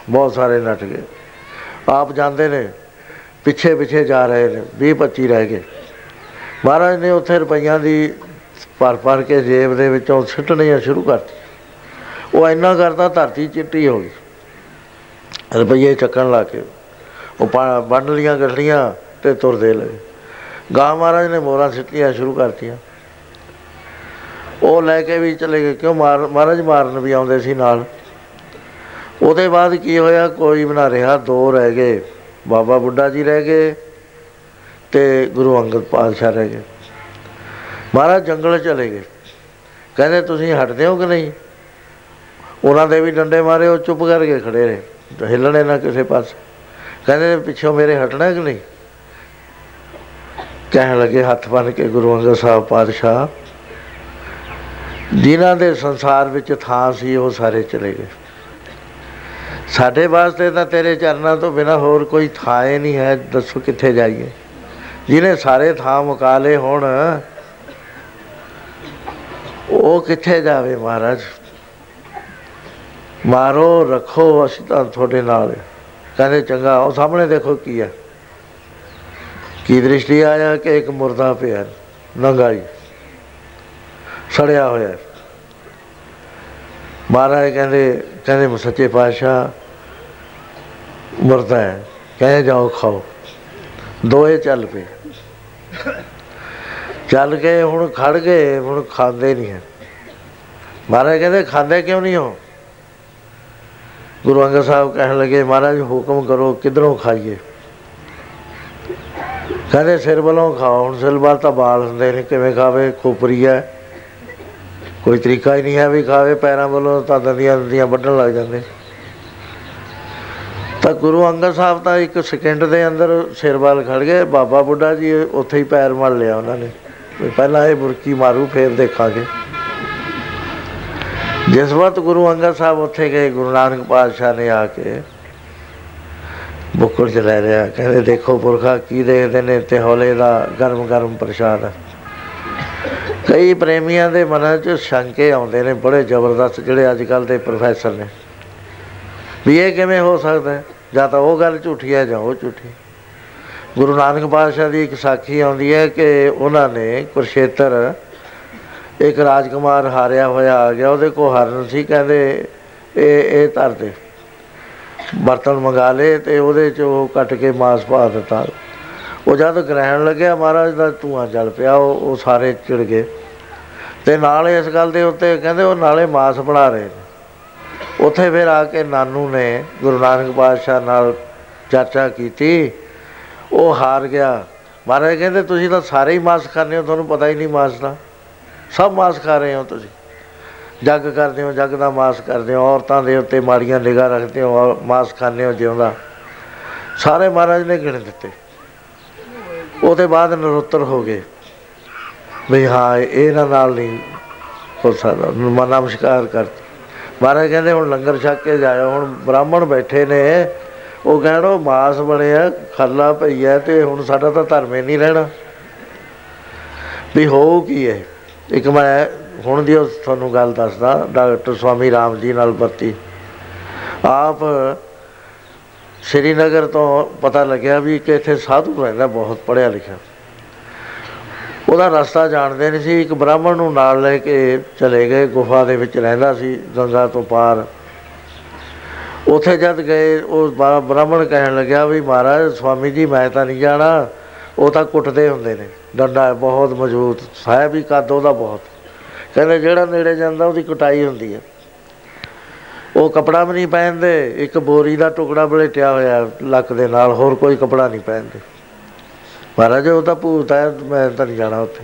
ਬਹੁਤ 0.09 0.33
ਸਾਰੇ 0.33 0.59
ਨੱਠ 0.59 0.83
ਗਏ। 0.83 1.01
ਆਪ 1.89 2.11
ਜਾਂਦੇ 2.13 2.47
ਨੇ, 2.49 2.67
ਪਿੱਛੇ 3.45 3.73
ਪਿੱਛੇ 3.75 4.03
ਜਾ 4.03 4.25
ਰਹੇ 4.25 4.47
ਨੇ 4.47 4.61
20 4.79 4.93
25 4.95 5.27
ਰਹਿ 5.27 5.45
ਗਏ। 5.45 5.61
ਮਹਾਰਾਜ 6.65 6.99
ਨੇ 6.99 7.09
ਉੱਥੇ 7.11 7.39
ਰੁਪਈਆਂ 7.39 7.79
ਦੀ 7.79 8.13
ਭਰ 8.79 8.95
ਭਰ 8.95 9.21
ਕੇ 9.21 9.41
ਜੇਬ 9.41 9.75
ਦੇ 9.75 9.89
ਵਿੱਚੋਂ 9.89 10.21
ਸਿੱਟਣੀਆਂ 10.25 10.79
ਸ਼ੁਰੂ 10.79 11.01
ਕਰਤੀ 11.01 12.37
ਉਹ 12.37 12.49
ਇੰਨਾ 12.49 12.73
ਕਰਦਾ 12.75 13.07
ਧਰਤੀ 13.09 13.47
ਚਿੱਟੀ 13.47 13.87
ਹੋ 13.87 13.99
ਗਈ। 13.99 14.09
ਰੁਪਈਏ 15.59 15.95
ਚੱਕਣ 15.95 16.31
ਲਾ 16.31 16.43
ਕੇ 16.43 16.61
ਉਹ 17.41 17.47
ਪਾ- 17.47 17.81
ਵੰਡ 17.81 18.09
ਲੀਆਂ 18.09 18.37
ਗੱਠੜੀਆਂ 18.37 18.93
ਤੇ 19.23 19.33
ਤੁਰਦੇ 19.33 19.73
ਲਏ 19.73 19.89
ਗਾਂ 20.77 20.95
ਮਹਾਰਾਜ 20.95 21.27
ਨੇ 21.27 21.39
ਮੋਹਰਾਂ 21.39 21.71
ਸਿੱਟੀਆਂ, 21.71 22.13
ਸ਼ੁਰੂ 22.13 22.33
ਕਰਤੀਆਂ। 22.33 22.77
ਉਹ 24.63 24.81
ਲੈ 24.81 25.01
ਕੇ 25.01 25.17
ਵੀ 25.17 25.35
ਚਲੇ 25.35 25.61
ਗਏ, 25.61 25.73
ਕਿਉਂ 25.73 25.95
ਮਾਰ, 25.95 26.19
ਮਹਾਰਾਜ 26.19 26.61
ਮਾਰਨ 26.61 26.99
ਵੀ 26.99 27.11
ਆਉਂਦੇ 27.11 27.39
ਸੀ 27.39 27.53
ਨਾਲ। 27.53 27.85
ਉਹਦੇ 29.21 29.47
ਬਾਅਦ 29.47 29.75
ਕੀ 29.75 29.99
ਹੋਇਆ, 29.99 30.27
ਕੋਈ 30.27 30.65
ਬਣਾ 30.65 30.89
ਰਿਹਾ, 30.89 31.17
ਦੋ 31.17 31.51
ਰਹਿ 31.51 31.71
ਗਏ। 31.71 32.01
ਬਾਬਾ 32.47 32.77
ਬੁੱਢਾ 32.77 33.09
ਜੀ 33.09 33.23
ਰਹਿ 33.23 33.43
ਗਏ 33.43 33.75
ਤੇ 34.91 35.25
ਗੁਰੂ 35.25 35.61
ਅੰਗਦ 35.61 35.79
ਪਾਤਸ਼ਾਹ 35.79 36.31
ਰਹਿ 36.31 36.49
ਗਏ। 36.49 36.61
ਮਹਾਰਾਜ 37.95 38.25
ਜੰਗਲ 38.25 38.59
ਚਲੇ 38.59 38.89
ਗਏ। 38.89 39.01
ਕਹਿੰਦੇ, 39.97 40.21
ਤੁਸੀਂ 40.21 40.53
ਹਟਦੇ 40.53 40.85
ਹੋ 40.85 40.95
ਕਿ 40.95 41.05
ਨਹੀਂ? 41.05 41.31
ਉਹਨਾਂ 42.65 42.87
ਦੇ 42.87 43.01
ਵੀ 43.01 43.11
ਡੰਡੇ 43.11 43.41
ਮਾਰੇ, 43.41 43.67
ਉਹ 43.67 43.77
ਚੁੱਪ 43.77 44.03
ਕਰਕੇ 44.03 44.39
ਖੜੇ 44.39 44.65
ਰਹੇ। 44.65 44.81
ਹਿੱਲਣੇ 45.23 45.63
ਨਾ 45.63 45.77
ਕਿਸੇ 45.77 46.03
ਪਾਸੇ। 46.03 46.35
ਕਹਿੰਦੇ 47.05 47.37
ਪਿੱਛੋਂ 47.37 47.73
ਮੇਰੇ 47.73 47.95
ਹਟਣਾ 48.03 48.31
ਕਿ 48.31 48.39
ਨਹੀਂ? 48.39 48.57
ਕਹਿਣ 50.71 50.99
ਲੱਗੇ, 50.99 51.23
ਹੱਥ 51.23 51.47
ਬੰਨ 51.49 51.71
ਕੇ 51.71 51.87
ਗੁਰੂ 51.87 52.13
ਅੰਗਦ 52.15 52.33
ਸਾਹਿਬ 52.33 52.63
ਪਾਤਸ਼ਾਹ, 52.63 53.27
ਜਿਨ੍ਹਾਂ 55.13 55.55
ਦੇ 55.55 55.73
ਸੰਸਾਰ 55.75 56.27
ਵਿੱਚ 56.27 56.53
ਥਾਂ 56.61 56.91
ਸੀ, 56.93 57.15
ਉਹ 57.15 57.29
ਸਾਰੇ 57.31 57.63
ਚਲੇ 57.63 57.91
ਗਏ। 57.93 58.05
ਸਾਡੇ 59.67 60.07
ਵਾਸਤੇ 60.07 60.49
ਤਾਂ 60.51 60.65
ਤੇਰੇ 60.65 60.95
ਚਰਨਾਂ 60.95 61.35
ਤੋਂ 61.37 61.51
ਬਿਨਾ 61.51 61.77
ਹੋਰ 61.77 62.03
ਕੋਈ 62.03 62.29
ਥਾਂ 62.35 62.65
ਹੀ 62.65 62.77
ਨਹੀਂ 62.79 62.97
ਹੈ, 62.97 63.15
ਦੱਸੋ 63.15 63.59
ਕਿੱਥੇ 63.59 63.93
ਜਾਈਏ? 63.93 64.29
ਜਿਹਨੇ 65.07 65.35
ਸਾਰੇ 65.35 65.73
ਥਾਂ 65.73 66.03
ਮੁਕਾ 66.03 66.37
ਲਏ 66.37 66.55
ਹੁਣ, 66.55 66.85
ਉਹ 69.69 70.01
ਕਿੱਥੇ 70.01 70.41
ਜਾਵੇ 70.41 70.75
ਮਹਾਰਾਜ? 70.75 71.21
ਮਾਰੋ, 73.25 73.91
ਰੱਖੋ, 73.91 74.45
ਅਸੀਂ 74.45 74.65
ਤਾਂ 74.65 74.85
ਤੁਹਾਡੇ 74.85 75.21
ਨਾਲ 75.21 75.49
ਹਾਂ। 75.49 75.63
ਕਹਿੰਦੇ, 76.17 76.41
ਚੰਗਾ, 76.41 76.79
ਉਹ 76.79 76.91
ਸਾਹਮਣੇ 76.91 77.27
ਦੇਖੋ 77.27 77.55
ਕੀ 77.55 77.81
ਹੈ। 77.81 77.91
ਕੀ 79.65 79.81
ਦ੍ਰਿਸ਼ਟੀ 79.81 80.21
ਆਇਆ 80.21 80.57
ਕਿ 80.57 80.77
ਇੱਕ 80.77 80.89
ਮੁਰਦਾ 80.89 81.33
ਪਿਆ 81.33 81.65
ਨੰਗਾਈ 82.17 82.61
ਸੜਿਆ 84.29 84.69
ਹੋਇਆ 84.69 84.97
ਮਹਾਰਾਜ 87.11 87.53
ਕਹਿੰਦੇ 87.53 88.03
ਕਹਿੰਦੇ 88.25 88.57
ਸੱਚੇ 88.57 88.87
ਪਾਤਸ਼ਾਹ, 88.87 89.47
ਮੁਰਦਾ 91.23 91.61
ਹੈ। 91.61 91.85
ਕਹਿੰਦੇ, 92.19 92.43
ਜਾਓ, 92.43 92.69
ਖਾਓ। 92.69 93.03
ਦੋਏ 94.05 94.37
ਚੱਲ 94.37 94.65
ਪਏ। 94.65 94.83
ਚੱਲ 97.09 97.35
ਕੇ 97.35 97.61
ਹੁਣ 97.61 97.87
ਖੜ 97.87 98.17
ਗਏ, 98.17 98.59
ਹੁਣ 98.59 98.81
ਖਾਂਦੇ 98.81 99.35
ਨਹੀਂ 99.35 99.51
ਹੈ। 99.51 99.61
ਮਹਾਰਾਜ 100.89 101.19
ਕਹਿੰਦੇ, 101.19 101.43
ਖਾਂਦੇ 101.43 101.81
ਕਿਉਂ 101.81 102.01
ਨਹੀਂ 102.01 102.15
ਹੋ? 102.15 102.37
ਗੁਰੂ 104.25 104.45
ਅੰਗਦ 104.45 104.61
ਸਾਹਿਬ 104.61 104.95
ਕਹਿਣ 104.95 105.19
ਲੱਗੇ, 105.19 105.43
ਮਹਾਰਾਜ, 105.43 105.81
ਹੁਕਮ 105.81 106.21
ਕਰੋ, 106.21 106.53
ਕਿਧਰੋਂ 106.53 106.95
ਖਾਈਏ? 106.95 107.37
ਕਹਿੰਦੇ, 109.71 109.97
ਸਿਰ 109.97 110.21
ਵੱਲੋਂ 110.21 110.55
ਖਾਓ। 110.55 110.83
ਹੁਣ 110.83 110.99
ਸਿਰ 110.99 111.11
ਵੱਲ 111.11 111.37
ਤਾਂ 111.37 111.51
ਬਾਲ 111.51 111.87
ਹੁੰਦੇ 111.87 112.11
ਨੇ, 112.11 112.23
ਕਿਵੇਂ 112.23 112.53
ਖਾਵੇ, 112.53 112.91
ਖੋਪਰੀ 113.03 113.45
ਹੈ। 113.45 113.73
ਕੋਈ 115.03 115.17
ਤਰੀਕਾ 115.17 115.55
ਹੀ 115.55 115.61
ਨਹੀਂ 115.61 115.77
ਹੈ 115.77 115.89
ਵੀ 115.89 116.03
ਖਾਵੇ, 116.03 116.35
ਪੈਰਾਂ 116.35 116.69
ਵੱਲੋਂ 116.69 117.01
ਤਾਂ 117.01 117.19
ਦੰਦੀਆਂ 117.19 117.57
ਦੰਦੀਆਂ 117.57 117.87
ਵੱਢਣ 117.87 118.17
ਲੱਗ 118.17 118.31
ਜਾਂਦੇ। 118.31 118.61
ਤਾਂ 120.81 120.93
ਗੁਰੂ 120.93 121.27
ਅੰਗਦ 121.29 121.53
ਸਾਹਿਬ 121.53 121.83
ਤਾਂ 121.83 121.97
ਇੱਕ 121.97 122.23
ਸਕਿੰਟ 122.23 122.63
ਦੇ 122.63 122.87
ਅੰਦਰ 122.87 123.25
ਸਿਰ 123.37 123.57
ਵੱਲ 123.57 123.83
ਖੜ 123.83 124.03
ਗਏ। 124.03 124.23
ਬਾਬਾ 124.23 124.61
ਬੁੱਢਾ 124.61 124.95
ਜੀ 124.95 125.13
ਉੱਥੇ 125.13 125.57
ਹੀ 125.57 125.63
ਪੈਰ 125.63 125.93
ਮੜ 125.93 126.11
ਲਿਆ 126.11 126.37
ਉਹਨਾਂ 126.37 126.57
ਨੇ। 126.57 126.69
ਵੀ 127.21 127.29
ਪਹਿਲਾਂ 127.29 127.67
ਇਹ 127.67 127.75
ਬੁਰਕੀ 127.75 128.13
ਮਾਰੂ, 128.13 128.47
ਫੇਰ 128.53 128.69
ਦੇਖਾਂਗੇ। 128.69 129.25
ਜਿਸ 131.49 131.71
ਵਕਤ 131.71 131.99
ਗੁਰੂ 131.99 132.31
ਅੰਗਦ 132.31 132.55
ਸਾਹਿਬ 132.55 132.79
ਉੱਥੇ 132.79 133.09
ਗਏ, 133.09 133.29
ਗੁਰੂ 133.29 133.51
ਨਾਨਕ 133.51 133.83
ਪਾਤਸ਼ਾਹ 133.83 134.33
ਨੇ 134.33 134.49
ਆ 134.49 134.65
ਕੇ 134.65 135.01
ਬੁੱਕੜ 136.77 137.09
ਚ 137.09 137.17
ਲੈ 137.17 137.41
ਰਿਹਾ 137.41 137.67
ਕਹਿੰਦੇ 137.67 138.01
ਦੇਖੋ 138.01 138.37
ਪੁਰਖਾ 138.37 138.77
ਕੀ 138.77 139.03
ਦੇਖਦੇ 139.03 139.41
ਨੇ, 139.41 139.59
ਤੇ 139.59 139.79
ਹੌਲੇ 139.79 140.13
ਦਾ 140.13 140.47
ਗਰਮ 140.59 140.85
ਗਰਮ 140.87 141.15
ਪ੍ਰਸ਼ਾਦ। 141.15 141.71
ਕਈ 143.27 143.53
ਪ੍ਰੇਮੀਆਂ 143.53 144.11
ਦੇ 144.11 144.23
ਮਨਾਂ 144.25 144.57
'ਚ 144.57 144.69
ਸ਼ੰਕੇ 144.69 145.31
ਆਉਂਦੇ 145.31 145.63
ਨੇ, 145.63 145.73
ਬੜੇ 145.73 146.03
ਜ਼ਬਰਦਸਤ 146.03 146.61
ਜਿਹੜੇ 146.61 146.91
ਅੱਜ 146.91 147.03
ਕੱਲ 147.03 147.25
ਦੇ 147.25 147.37
ਪ੍ਰੋਫੈਸਰ 147.37 147.91
ਨੇ। 147.91 148.05
ਵੀ 149.47 149.57
ਇਹ 149.59 149.73
ਕਿਵੇਂ 149.73 149.99
ਹੋ 150.01 150.17
ਸਕਦਾ 150.17 150.53
ਹੈ? 150.53 150.63
ਜਾਂ 150.93 151.09
ਤਾਂ 151.09 151.19
ਉਹ 151.19 151.39
ਗੱਲ 151.39 151.57
ਝੂਠੀ 151.57 151.93
ਹੈ, 151.93 152.05
ਜਾਂ 152.05 152.19
ਉਹ 152.19 152.35
ਝੂਠੀ 152.35 152.69
ਗੁਰੂ 153.77 153.95
ਨਾਨਕ 153.95 154.25
ਪਾਤਸ਼ਾਹ 154.25 154.69
ਦੀ 154.69 154.83
ਇੱਕ 154.83 154.95
ਸਾਖੀ 154.95 155.39
ਆਉਂਦੀ 155.39 155.73
ਹੈ 155.73 155.87
ਕਿ 155.87 156.29
ਉਹਨਾਂ 156.29 156.69
ਨੇ 156.69 157.05
ਕੁਰਸ਼ੇਤਰ 157.13 157.93
ਇੱਕ 159.01 159.19
ਰਾਜਕੁਮਾਰ 159.19 159.85
ਹਾਰਿਆ 159.87 160.27
ਹੋਇਆ 160.27 160.59
ਆ 160.59 160.73
ਗਿਆ, 160.73 160.89
ਉਹਦੇ 160.89 161.09
ਕੋ 161.09 161.29
ਹਰਨ 161.29 161.67
ਸੀ, 161.67 161.83
ਕਹਿੰਦੇ 161.83 162.45
ਇਹ 162.97 163.23
ਇਹ 163.23 163.49
ਧਰ 163.49 163.69
ਦੇ। 163.69 163.91
ਬਰਤਨ 165.15 165.53
ਮੰਗਾ 165.53 165.91
ਲਏ 165.91 166.17
ਤੇ 166.17 166.39
ਉਹਦੇ 166.39 166.69
ਚ 166.69 166.81
ਉਹ 166.81 167.07
ਕੱਟ 167.07 167.33
ਕੇ 167.33 167.51
ਮਾਸ 167.51 167.85
ਪਾ 167.85 168.07
ਦਿੱਤਾ। 168.07 168.47
ਉਹ 169.27 169.35
ਜਦ 169.35 169.61
ਗ੍ਰਹਿਣ 169.61 170.05
ਲੱਗਿਆ 170.05 170.35
ਮਹਾਰਾਜ 170.35 170.73
ਦਾ, 170.73 170.89
ਧੂਆਂ 170.89 171.27
ਜਲ 171.27 171.49
ਪਿਆ, 171.49 171.73
ਉਹ 171.73 171.95
ਉਹ 171.95 172.15
ਸਾਰੇ 172.15 172.53
ਚਿੜ 172.53 172.77
ਗਏ। 172.77 173.05
ਤੇ 174.05 174.17
ਨਾਲ 174.17 174.49
ਇਸ 174.49 174.67
ਗੱਲ 174.67 174.91
ਦੇ 174.91 175.03
ਉੱਤੇ 175.03 175.37
ਕਹਿੰਦੇ 175.37 175.63
ਉਹ 175.63 175.75
ਨਾਲੇ 175.75 176.05
ਮਾਸ 176.05 176.39
ਬਣਾ 176.39 176.69
ਰਹੇ 176.69 176.83
ਨੇ। 176.83 178.05
ਉੱਥੇ 178.05 178.29
ਫਿਰ 178.31 178.47
ਆ 178.47 178.63
ਕੇ 178.63 178.83
ਨਾਨੂ 178.83 179.29
ਨੇ, 179.29 179.63
ਗੁਰੂ 179.81 179.99
ਨਾਨਕ 179.99 180.35
ਪਾਤਸ਼ਾਹ 180.35 180.81
ਨਾਲ 180.81 181.13
ਚਰਚਾ 181.71 182.09
ਕੀਤੀ। 182.09 182.71
ਉਹ 183.53 183.75
ਹਾਰ 183.75 184.07
ਗਿਆ। 184.07 184.45
ਮਹਾਰਾਜ 184.87 185.15
ਕਹਿੰਦੇ, 185.15 185.41
ਤੁਸੀਂ 185.41 185.69
ਤਾਂ 185.69 185.81
ਸਾਰੇ 185.81 186.13
ਹੀ 186.13 186.19
ਮਾਸ 186.19 186.41
ਖਾਂਦੇ 186.53 186.77
ਹੋ, 186.77 186.81
ਤੁਹਾਨੂੰ 186.81 187.05
ਪਤਾ 187.05 187.27
ਹੀ 187.27 187.35
ਨਹੀਂ 187.35 187.47
ਮਾਸ 187.47 187.71
ਦਾ। 187.79 187.95
ਸਭ 188.71 188.91
ਮਾਸ 188.95 189.21
ਖਾ 189.21 189.37
ਰਹੇ 189.37 189.55
ਹੋ 189.55 189.63
ਤੁਸੀਂ। 189.63 189.89
ਜੱਗ 190.83 191.01
ਕਰਦੇ 191.01 191.43
ਹੋ, 191.43 191.51
ਜੱਗ 191.51 191.69
ਦਾ 191.69 191.89
ਮਾਸ 191.89 192.21
ਕਰਦੇ 192.21 192.55
ਹੋ, 192.55 192.75
ਔਰਤਾਂ 192.75 193.03
ਦੇ 193.03 193.17
ਉੱਤੇ 193.17 193.39
ਮਾੜੀਆਂ 193.39 193.79
ਨਿਗਾਹ 193.79 194.09
ਰੱਖਦੇ 194.09 194.41
ਹੋ, 194.41 194.57
ਔਰ 194.57 194.79
ਮਾਸ 194.83 195.15
ਖਾਂਦੇ 195.15 195.45
ਹੋ 195.45 195.53
ਜਿਉਂਦਾ। 195.53 195.95
ਸਾਰੇ 196.97 197.29
ਮਹਾਰਾਜ 197.29 197.63
ਨੇ 197.63 197.77
ਗਿਣ 197.77 197.99
ਦਿੱਤੇ। 197.99 198.29
ਉਹਦੇ 199.83 200.07
ਬਾਅਦ 200.07 200.33
ਨਰੋਤਰ 200.33 200.77
ਹੋ 200.77 201.03
ਗਏ। 201.03 201.21
ਵੀ 202.51 202.65
ਹਾਂ, 202.65 202.97
ਇਹਨਾਂ 202.97 203.47
ਨਾਲ 203.47 203.73
ਨਹੀਂ 203.73 203.99
ਹੋ 204.85 204.91
ਸਕਦਾ। 204.91 205.27
ਮ- 205.35 205.65
ਨਮਸਕਾਰ 205.65 206.25
ਕਰਤੀ। 206.25 206.63
ਮਹਾਰਾਜ 207.23 207.49
ਕਹਿੰਦੇ, 207.49 207.71
ਹੁਣ 207.71 207.89
ਲੰਗਰ 207.89 208.17
ਛਕ 208.17 208.43
ਕੇ 208.43 208.57
ਜਾਇਓ। 208.57 208.89
ਹੁਣ 208.89 209.05
ਬ੍ਰਾਹਮਣ 209.05 209.65
ਬੈਠੇ 209.65 210.05
ਨੇ। 210.05 210.49
ਉਹ 211.05 211.21
ਕਹਿਣੋ 211.21 211.57
ਮਾਸ 211.57 211.97
ਬਣਿਆ 211.97 212.51
ਖੱਲਾ 212.77 213.13
ਪਈਆ 213.13 213.59
ਤੇ 213.59 213.83
ਹੁਣ 213.83 214.03
ਸਾਡਾ 214.03 214.29
ਤਾਂ 214.29 214.43
ਧਰਮ 214.43 214.75
ਹੀ 214.75 214.81
ਨਹੀਂ 214.81 214.99
ਰਹਿਣਾ। 214.99 215.29
ਵੀ 217.15 217.27
ਹੋ 217.27 217.61
ਕੀ 217.61 217.89
ਹੈ 217.89 218.01
ਇੱਕ 218.51 218.67
ਮੈਂ 218.67 219.05
ਹੁਣ 219.45 219.63
ਦੀ 219.63 219.75
ਉਹ 219.75 219.85
ਤੁਹਾਨੂੰ 219.85 220.33
ਗੱਲ 220.33 220.53
ਦੱਸਦਾ, 220.53 221.07
ਡਾਕਟਰ 221.11 221.55
ਸਵਾਮੀ 221.55 221.91
ਰਾਮ 221.91 222.15
ਜੀ 222.15 222.33
ਨਾਲ 222.33 222.51
ਵਰਤੀ 222.51 222.93
ਆਪ 224.05 224.37
ਸ਼੍ਰੀਨਗਰ 226.03 226.67
ਤੋਂ 226.67 227.17
ਪਤਾ 227.21 227.43
ਲੱਗਿਆ 227.43 227.79
ਵੀ 227.79 227.99
ਕਿ 227.99 228.15
ਇੱਥੇ 228.15 228.35
ਸਾਧੂ 228.35 228.83
ਰਹਿੰਦਾ, 228.83 229.07
ਬਹੁਤ 229.07 229.37
ਪੜਿਆ 229.37 229.69
ਲਿਖਿਆ। 229.69 229.97
ਉਹਦਾ 231.69 231.87
ਰਸਤਾ 231.87 232.27
ਜਾਣਦੇ 232.27 232.71
ਨਹੀਂ 232.71 232.81
ਸੀ, 232.81 233.01
ਇੱਕ 233.01 233.13
ਬ੍ਰਾਹਮਣ 233.13 233.57
ਨੂੰ 233.57 233.73
ਨਾਲ 233.73 234.01
ਲੈ 234.01 234.17
ਕੇ 234.17 234.59
ਚਲੇ 234.79 235.09
ਗਏ, 235.09 235.27
ਗੁਫਾ 235.27 235.63
ਦੇ 235.63 235.75
ਵਿੱਚ 235.75 235.97
ਰਹਿੰਦਾ 235.97 236.33
ਸੀ, 236.33 236.59
ਗੰਗਾ 236.77 237.07
ਤੋਂ 237.07 237.23
ਪਾਰ। 237.23 237.65
ਉੱਥੇ 239.27 239.57
ਜਦ 239.57 239.81
ਗਏ, 239.81 240.21
ਉਹ 240.21 240.47
ਬਾ- 240.47 240.81
ਬ੍ਰਾਹਮਣ 240.81 241.25
ਕਹਿਣ 241.25 241.55
ਲੱਗਿਆ 241.55 241.85
ਵੀ 241.85 242.01
ਮਹਾਰਾਜ, 242.01 242.55
ਸਵਾਮੀ 242.55 242.91
ਜੀ 242.91 243.05
ਮੈਂ 243.05 243.29
ਤਾਂ 243.29 243.45
ਨਹੀਂ 243.45 243.59
ਜਾਣਾ, 243.59 244.07
ਉਹ 244.59 244.71
ਤਾਂ 244.71 244.85
ਕੁੱਟਦੇ 244.85 245.29
ਹੁੰਦੇ 245.29 245.53
ਨੇ। 245.55 245.69
ਡੰਡਾ 245.97 246.25
ਹੈ 246.25 246.33
ਬਹੁਤ 246.33 246.73
ਮਜ਼ਬੂਤ, 246.73 247.21
ਹੈ 247.49 247.67
ਵੀ 247.67 247.83
ਕੱਦ 247.83 248.11
ਉਹਦਾ 248.11 248.31
ਬਹੁਤ। 248.31 248.59
ਕਹਿੰਦੇ 249.35 249.59
ਜਿਹੜਾ 249.59 249.85
ਨੇੜੇ 249.85 250.15
ਜਾਂਦਾ 250.15 250.45
ਉਹਦੀ 250.45 250.63
ਕੁਟਾਈ 250.63 251.05
ਹੁੰਦੀ 251.05 251.33
ਹੈ 251.33 251.41
ਉਹ 252.97 253.09
ਕਪੜਾ 253.09 253.43
ਵੀ 253.43 253.53
ਨਹੀਂ 253.53 253.67
ਪਹਿਨਦੇ, 253.67 254.33
ਇੱਕ 254.37 254.57
ਬੋਰੀ 254.57 254.95
ਦਾ 254.95 255.09
ਟੁਕੜਾ 255.09 255.45
ਬਲੇਟਿਆ 255.45 255.91
ਹੋਇਆ 255.91 256.29
ਲੱਕ 256.43 256.73
ਦੇ 256.73 256.87
ਨਾਲ, 256.87 257.11
ਹੋਰ 257.11 257.35
ਕੋਈ 257.35 257.55
ਕਪੜਾ 257.55 257.87
ਨਹੀਂ 257.87 257.99
ਪਹਿਨਦੇ। 257.99 258.39
ਮਹਾਰਾਜ, 259.59 259.87
ਉਹ 259.87 260.01
ਤਾਂ 260.01 260.15
ਭੂਤ 260.15 260.51
ਹੈ 260.51 260.73
ਮੈਂ 260.83 261.09
ਤਾਂ 261.09 261.25
ਨਹੀਂ 261.25 261.37
ਜਾਣਾ 261.37 261.59
ਉੱਥੇ। 261.59 261.83